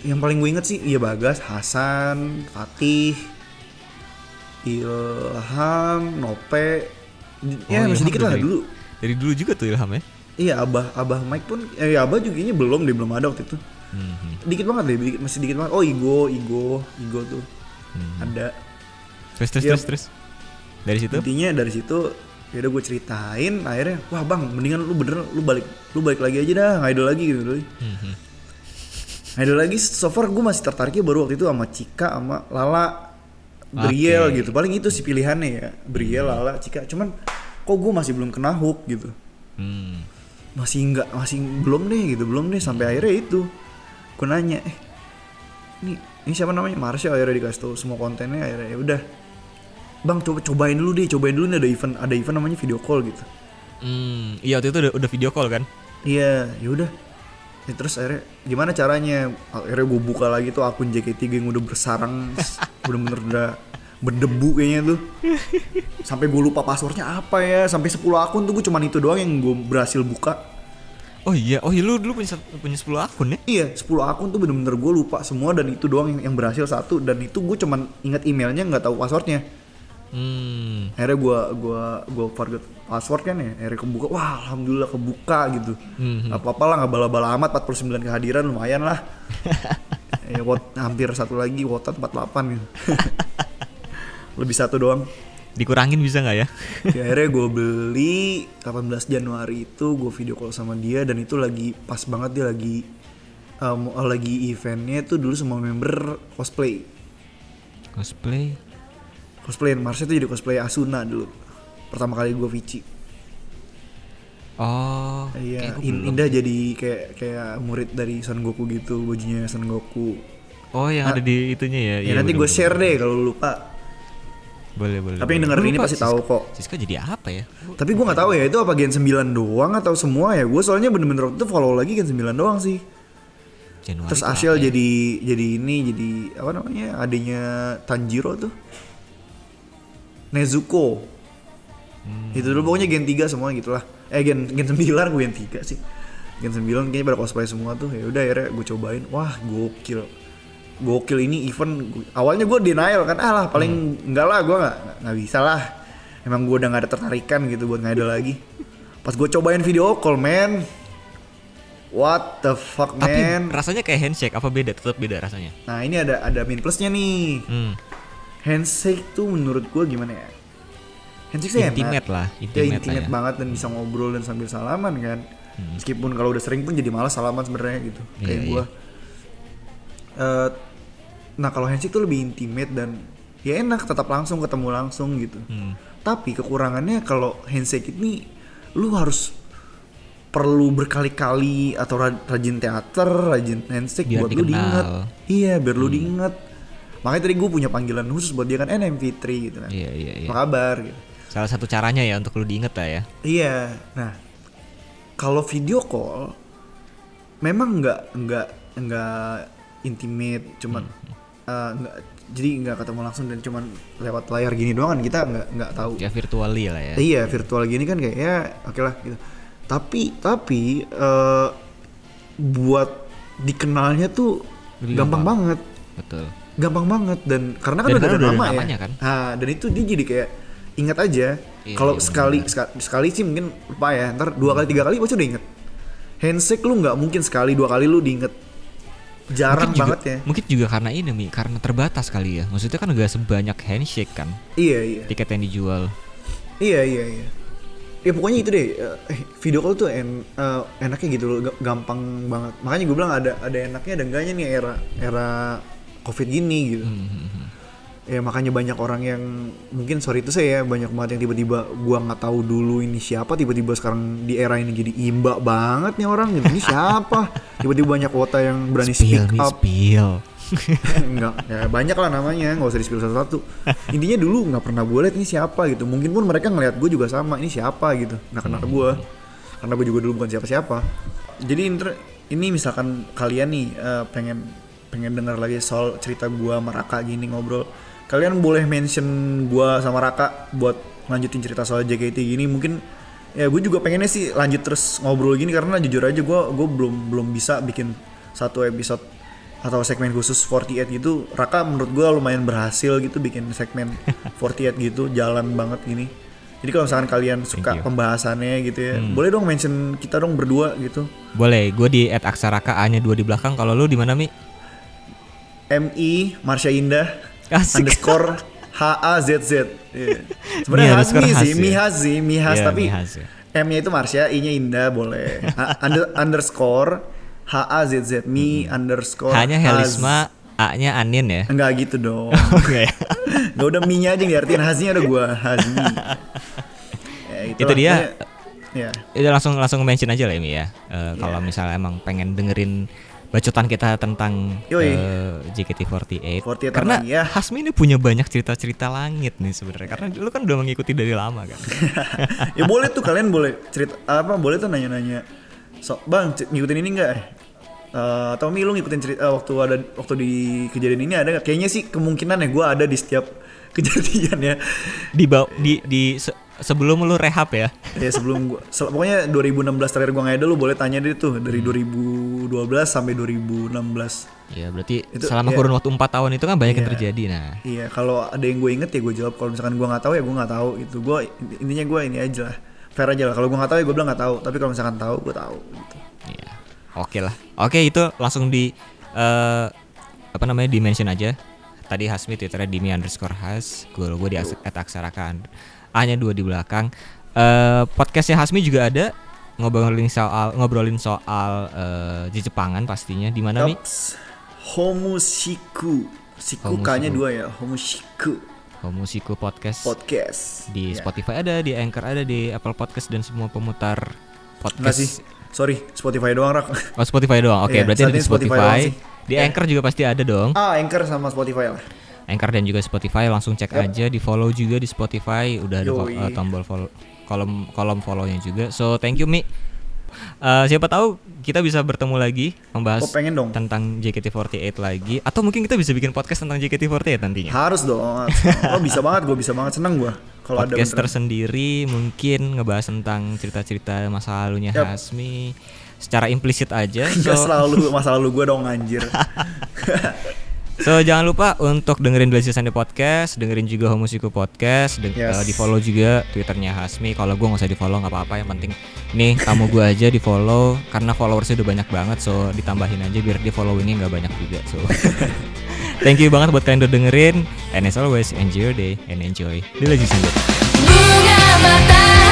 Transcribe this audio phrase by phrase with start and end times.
[0.00, 3.14] Yang paling gue inget sih iya Bagas, Hasan, Fatih,
[4.62, 6.88] Ilham, Nope,
[7.68, 8.58] ya Oh, masih Ilham dikit lah dari- dulu.
[8.98, 10.00] Dari dulu juga tuh Ilham ya.
[10.32, 13.56] Iya Abah, Abah Mike pun, eh Abah juga kayaknya belum deh belum ada waktu itu.
[13.92, 14.40] Hmm.
[14.42, 15.72] Dikit banget deh, dikit, masih dikit banget.
[15.72, 17.42] Oh Igo, Igo, Igo tuh
[17.92, 18.24] Hmm.
[18.24, 18.56] ada.
[19.36, 19.70] Terus terus Yep.
[19.70, 20.02] terus terus.
[20.82, 21.14] Dari situ?
[21.14, 21.98] Intinya dari situ
[22.52, 25.64] ya udah gue ceritain akhirnya wah bang mendingan lu bener lu balik
[25.96, 28.14] lu balik lagi aja dah ngidol lagi gitu dulu Hmm, hmm.
[29.40, 33.12] ngidol lagi so far gue masih tertariknya baru waktu itu sama Cika sama Lala
[33.72, 34.44] Briel Oke.
[34.44, 34.52] gitu.
[34.52, 36.84] Paling itu sih pilihannya ya Briel Lala Cika.
[36.84, 37.08] Cuman
[37.64, 39.08] kok gue masih belum kena hook gitu.
[39.56, 40.04] Hmm.
[40.52, 42.60] masih nggak masih belum deh gitu belum deh.
[42.60, 43.48] Sampai akhirnya itu
[44.20, 44.76] gue nanya eh
[45.80, 45.96] ini
[46.28, 46.76] ini siapa namanya?
[46.76, 49.00] Marsha akhirnya dikasih tahu semua kontennya akhirnya ya udah
[50.02, 53.02] bang coba cobain dulu deh cobain dulu nih ada event ada event namanya video call
[53.02, 53.22] gitu
[53.82, 55.62] Hmm, iya waktu itu udah, udah video call kan?
[56.02, 56.90] iya ya udah
[57.62, 62.34] Ya, terus akhirnya gimana caranya akhirnya gue buka lagi tuh akun JKT yang udah bersarang
[62.82, 63.48] bener-bener udah
[63.98, 64.98] berdebu kayaknya tuh
[66.02, 69.38] sampai gue lupa passwordnya apa ya sampai 10 akun tuh gue cuman itu doang yang
[69.38, 70.42] gue berhasil buka
[71.22, 73.38] Oh iya, oh iya lu dulu punya punya 10 akun ya?
[73.46, 76.98] Iya, 10 akun tuh bener-bener gue lupa semua dan itu doang yang, yang berhasil satu
[76.98, 79.46] dan itu gue cuman ingat emailnya nggak tahu passwordnya.
[80.12, 80.92] Hmm.
[80.92, 85.72] Akhirnya gue gua gua forget password kan ya, akhirnya kebuka, wah alhamdulillah kebuka gitu.
[85.96, 86.28] Hmm.
[86.28, 89.00] Gak apa-apa lah, nggak bala-bala amat 49 kehadiran lumayan lah.
[90.32, 92.66] ya, wot, hampir satu lagi wotan 48 gitu.
[94.44, 95.08] Lebih satu doang.
[95.52, 96.46] Dikurangin bisa nggak ya?
[96.92, 101.76] Ya, akhirnya gue beli 18 Januari itu gue video call sama dia dan itu lagi
[101.76, 102.84] pas banget dia lagi
[103.60, 106.88] um, lagi eventnya tuh dulu semua member cosplay
[107.92, 108.56] Cosplay.
[109.42, 111.26] Cosplay Marsha tuh jadi cosplay Asuna dulu
[111.88, 112.80] pertama kali gue Vici
[114.52, 116.06] Oh, Iya, In-.
[116.06, 120.20] Indah jadi kayak kayak murid dari Son Goku gitu, bajunya Son Goku.
[120.70, 121.96] Oh, yang ada di itunya ya.
[121.98, 123.72] Ya, Iya, nanti gue share deh kalau lu lupa.
[124.72, 125.18] Boleh, boleh.
[125.18, 125.56] Tapi yang boleh.
[125.56, 126.42] denger ini pasti Siska- tahu kok.
[126.52, 127.44] Siska jadi apa ya?
[127.74, 129.00] Tapi gue nggak tahu ya itu apa Gen 9
[129.32, 130.44] doang atau semua ya.
[130.44, 132.78] Gue soalnya bener-bener waktu itu follow lagi Gen 9 doang sih.
[133.82, 134.08] Januari.
[134.08, 134.52] Terus apa ya?
[134.62, 134.88] jadi
[135.26, 137.40] jadi ini jadi apa namanya adanya
[137.82, 138.52] Tanjiro tuh.
[140.32, 141.04] Nezuko.
[142.02, 142.34] Hmm.
[142.34, 143.84] Itu dulu pokoknya Gen 3 semua gitulah.
[144.08, 144.80] Eh Gen Gen 9
[145.12, 145.78] gue Gen 3 sih.
[146.40, 147.92] Gen 9 kayaknya pada cosplay semua tuh.
[147.92, 149.02] Ya udah akhirnya gue cobain.
[149.12, 150.02] Wah, gokil.
[150.82, 151.78] Gokil ini event
[152.10, 154.08] awalnya gue denial kan ah lah paling Hmm.
[154.10, 154.76] enggak lah gue nggak
[155.06, 155.60] nggak bisa lah
[156.26, 158.34] emang gue udah nggak ada tertarikan gitu buat ngidol lagi
[158.98, 160.66] pas gue cobain video call man
[161.94, 164.72] what the fuck Tapi man rasanya kayak handshake apa beda?
[164.72, 165.52] Tetap beda rasanya.
[165.68, 167.44] Nah ini ada ada min plusnya nih.
[167.44, 167.72] Hmm.
[168.42, 170.28] Handshake tuh menurut gua gimana ya?
[171.30, 171.72] Handshake sih enak.
[171.72, 173.02] Intimate lah, Ya intimate lah intimate ya.
[173.02, 173.14] Hmm.
[173.14, 175.18] banget dan bisa ngobrol dan sambil salaman kan.
[175.72, 178.02] Meskipun kalau udah sering pun jadi malas salaman sebenarnya gitu.
[178.18, 178.62] Iya, Kayak gua.
[180.14, 180.48] Eh,
[181.34, 183.00] nah kalau handshake tuh lebih intimate dan
[183.40, 185.38] ya enak tetap langsung ketemu langsung gitu.
[185.44, 185.72] Hmm.
[186.00, 188.26] Tapi kekurangannya kalau handshake ini
[188.72, 189.32] lu harus
[190.28, 194.48] perlu berkali-kali atau ra- rajin teater, rajin handshake Biar buat lu dikenal.
[194.48, 194.86] diinget.
[195.28, 196.34] Iya, biar lu diinget.
[197.02, 199.70] Makanya tadi gue punya panggilan khusus buat dia kan NMV3 gitu kan.
[199.70, 200.28] Iya, iya, iya.
[200.30, 200.98] Apa kabar gitu.
[201.28, 203.02] Salah satu caranya ya untuk lu diinget lah ya.
[203.22, 203.56] Iya.
[203.98, 204.12] Nah,
[205.16, 206.30] kalau video call
[207.42, 208.46] memang nggak nggak
[208.78, 209.36] nggak
[209.82, 210.86] intimate, cuman
[211.42, 211.94] eh, nggak
[212.32, 213.64] jadi nggak ketemu langsung dan cuman
[213.98, 215.92] lewat layar gini doang kan kita nggak nggak tahu.
[215.98, 216.94] Ya virtually lah ya.
[216.96, 219.16] Iya virtual gini kan kayak ya oke lah gitu.
[219.66, 221.48] Tapi tapi eh,
[222.38, 222.90] buat
[223.42, 224.40] dikenalnya tuh
[224.80, 225.24] Lebih gampang, gampang.
[225.24, 225.60] banget,
[225.98, 226.24] Betul.
[226.54, 228.50] Gampang banget dan karena kan Dan udah ada udah ada nama ya.
[228.52, 228.90] namanya kan.
[228.96, 230.28] Nah, dan itu dia jadi kayak
[230.74, 231.26] ingat aja.
[231.62, 232.38] Iya, Kalau iya, sekali
[232.78, 234.10] sekali sih mungkin lupa ya.
[234.10, 235.44] Ntar dua kali tiga kali pasti udah inget.
[236.18, 238.32] Handshake lu nggak mungkin sekali dua kali lu diinget.
[239.32, 240.16] Jarang mungkin juga, banget ya.
[240.22, 242.44] Mungkin juga karena ini Mi, karena terbatas kali ya.
[242.46, 245.02] Maksudnya kan gak sebanyak handshake kan Iya iya.
[245.06, 245.82] tiket yang dijual.
[246.58, 247.26] Iya iya iya.
[248.02, 248.66] Ya pokoknya itu deh.
[248.74, 248.98] eh,
[249.38, 252.52] video call tuh en, eh, enaknya gitu loh, ga- gampang banget.
[252.60, 255.28] Makanya gue bilang ada ada enaknya ada enggaknya nih era era
[256.02, 256.86] covid gini gitu.
[256.86, 257.30] Hmm,
[258.02, 259.22] Ya makanya banyak orang yang
[259.70, 263.38] mungkin sorry itu saya ya banyak banget yang tiba-tiba gua nggak tahu dulu ini siapa
[263.38, 266.50] tiba-tiba sekarang di era ini jadi imba banget nih orang gitu.
[266.50, 267.30] Ini siapa?
[267.62, 269.54] Tiba-tiba banyak kota yang berani Spill, speak up.
[269.54, 270.10] spill.
[271.08, 273.38] Enggak, ya banyak lah namanya, nggak usah di spill satu-satu.
[273.94, 275.86] Intinya dulu nggak pernah gue lihat ini siapa gitu.
[275.86, 278.18] Mungkin pun mereka ngelihat gue juga sama, ini siapa gitu.
[278.34, 278.90] Nah kenal gue,
[279.62, 280.82] karena gue juga dulu bukan siapa-siapa.
[281.40, 281.96] Jadi inter-
[282.28, 284.42] ini misalkan kalian nih eh, pengen
[284.92, 287.64] pengen dengar lagi soal cerita gue sama Raka gini ngobrol,
[288.12, 289.08] kalian boleh mention
[289.48, 290.76] gue sama Raka buat
[291.08, 292.44] lanjutin cerita soal JKT gini.
[292.44, 292.76] Mungkin
[293.32, 297.08] ya gue juga pengennya sih lanjut terus ngobrol gini karena jujur aja gue gue belum
[297.08, 297.96] belum bisa bikin
[298.36, 299.00] satu episode
[299.64, 303.96] atau segmen khusus 48 gitu Raka menurut gue lumayan berhasil gitu bikin segmen
[304.36, 306.12] 48 gitu jalan banget gini
[306.60, 307.72] jadi kalau misalkan kalian suka.
[307.74, 307.82] Hmm.
[307.88, 312.76] pembahasannya gitu ya boleh dong mention kita dong berdua gitu Boleh, gue di at aksaraka
[312.76, 313.56] A-nya dua di belakang.
[313.56, 314.28] Kalau lu di mana Mi?
[315.72, 317.08] MI Marsha Indah
[317.48, 317.80] Asik.
[317.80, 318.36] underscore
[318.72, 319.52] H A Z Z
[319.92, 320.24] Iya.
[320.64, 321.56] sebenarnya Mi Hazmi sih ya?
[321.58, 323.26] Mihaz sih Mihaz Iya, tapi Mihaz ya.
[323.54, 325.44] M nya itu Marsha I nya Indah boleh
[325.78, 327.04] under, underscore
[327.44, 329.56] H A Z Z Mi underscore Hanya.
[329.56, 331.44] Helisma, A-nya Anin ya.
[331.46, 332.88] Enggak gitu dong Oke.
[333.52, 335.76] Gak udah minyak aja yang diartiin Hazmi ada gua Hazmi
[337.28, 337.76] ya, Itu itulah.
[337.76, 337.94] dia.
[338.72, 340.72] Ya Itu langsung langsung mention aja lah Mi ya.
[340.88, 342.88] Eh, Kalau misalnya emang pengen dengerin
[343.32, 344.92] bacotan kita tentang Yoi.
[344.92, 346.44] eh, JKT48.
[346.44, 347.24] 48 Karena ya.
[347.24, 349.88] Hasmi ini punya banyak cerita-cerita langit nih sebenarnya.
[349.88, 351.56] Karena lu kan udah mengikuti dari lama kan.
[352.60, 355.24] ya boleh tuh kalian boleh cerita apa boleh tuh nanya-nanya
[355.82, 357.10] so bang ngikutin ini enggak
[357.92, 360.30] Eh atau Mi lu ngikutin cerita eh, waktu ada waktu di
[360.72, 363.28] kejadian ini ada nggak kayaknya sih kemungkinan ya gue ada di setiap
[363.76, 364.54] kejadian ya
[365.12, 365.24] di
[365.60, 366.32] di di se-
[366.62, 367.68] sebelum lu rehab ya.
[367.94, 371.58] ya sebelum gua sel- pokoknya 2016 terakhir gue ngedel lu boleh tanya deh tuh dari
[371.58, 372.48] 2012
[372.84, 373.74] sampai 2016
[374.52, 375.56] Ya berarti Itu, selama ya.
[375.56, 376.92] kurun waktu 4 tahun itu kan banyak yang Iya.
[376.92, 377.22] terjadi.
[377.26, 379.34] Nah, Iya, kalau ada yang gue inget ya gue jawab.
[379.34, 380.68] Kalau misalkan gue nggak tahu ya gue nggak tahu.
[380.76, 381.16] Itu gue
[381.58, 382.56] intinya gue ini aja lah,
[382.90, 383.34] fair aja lah.
[383.34, 384.34] Kalau gue nggak tahu ya gue bilang nggak tahu.
[384.44, 385.56] Tapi kalau misalkan tahu gue tahu.
[385.56, 385.96] Gitu.
[386.28, 386.48] Iya.
[386.94, 387.32] Oke lah.
[387.56, 388.76] Oke itu langsung di
[389.10, 389.66] eh
[390.28, 391.32] apa namanya dimension aja.
[391.88, 393.88] Tadi Hasmi twitternya Dimi underscore Has.
[393.90, 395.48] Gue gue di at aksarakan.
[395.92, 396.88] A-nya dua di belakang.
[397.32, 399.12] Eh podcastnya Hasmi juga ada
[399.60, 403.28] ngobrolin soal ngobrolin soal eh di Jepangan pastinya.
[403.28, 403.76] Di mana mi?
[403.76, 404.16] Tops
[404.76, 406.08] Homushiku.
[406.40, 406.80] Siku.
[406.82, 407.46] K-nya dua ya.
[407.46, 408.42] Homushiku
[408.82, 409.86] Homusiko Podcast.
[409.86, 410.74] Podcast.
[410.74, 410.98] di Ya.
[410.98, 414.10] Spotify ada, di Anchor ada, di Apple Podcast dan semua pemutar
[414.58, 415.22] podcast sih.
[415.54, 416.66] Sorry, Spotify doang rak.
[416.98, 417.62] Oh Spotify doang.
[417.62, 418.80] Oke, Iya, berarti saat ada di Spotify Spotify.
[419.22, 419.46] Di Iya.
[419.46, 420.50] Anchor juga pasti ada dong.
[420.58, 421.82] Ah, Anchor sama Spotify lah.
[422.24, 423.82] Anchor dan juga Spotify langsung cek Yap.
[423.88, 426.14] aja di follow juga di Spotify udah ada Yoi.
[426.16, 426.88] uh, tombol follow
[427.24, 429.42] kolom kolom follownya juga so thank you Mi
[430.44, 433.48] Uh, siapa tahu kita bisa bertemu lagi membahas Oh, pengen dong.
[433.48, 438.28] tentang JKT48 lagi atau mungkin kita bisa bikin podcast tentang JKT48 nantinya Harus dong.
[438.76, 440.12] Oh, bisa banget, gue bisa banget seneng gue.
[440.44, 444.92] Kalau ada podcast tersendiri mungkin ngebahas tentang cerita-cerita masa lalunya Yap.
[444.92, 445.56] Hasmi
[445.96, 449.00] secara implisit aja Gak so, selalu masa lalu gue dong anjir.
[450.82, 455.38] So jangan lupa untuk dengerin Blazing Sunday Podcast, dengerin juga Homusiko Podcast, deng- Yes.
[455.38, 457.14] eh, di follow juga Twitternya Hasmi.
[457.14, 458.74] Kalau gue nggak usah di follow nggak apa-apa, yang penting
[459.12, 463.38] nih tamu gue aja di follow karena followersnya udah banyak banget, so ditambahin aja biar
[463.38, 464.58] dia followingnya nggak banyak juga.
[464.66, 464.82] So
[466.04, 467.36] thank you banget buat kalian udah dengerin,
[467.70, 470.34] and as always enjoy your day and enjoy the Blazing Sunday.
[470.82, 472.31] Bunga matahari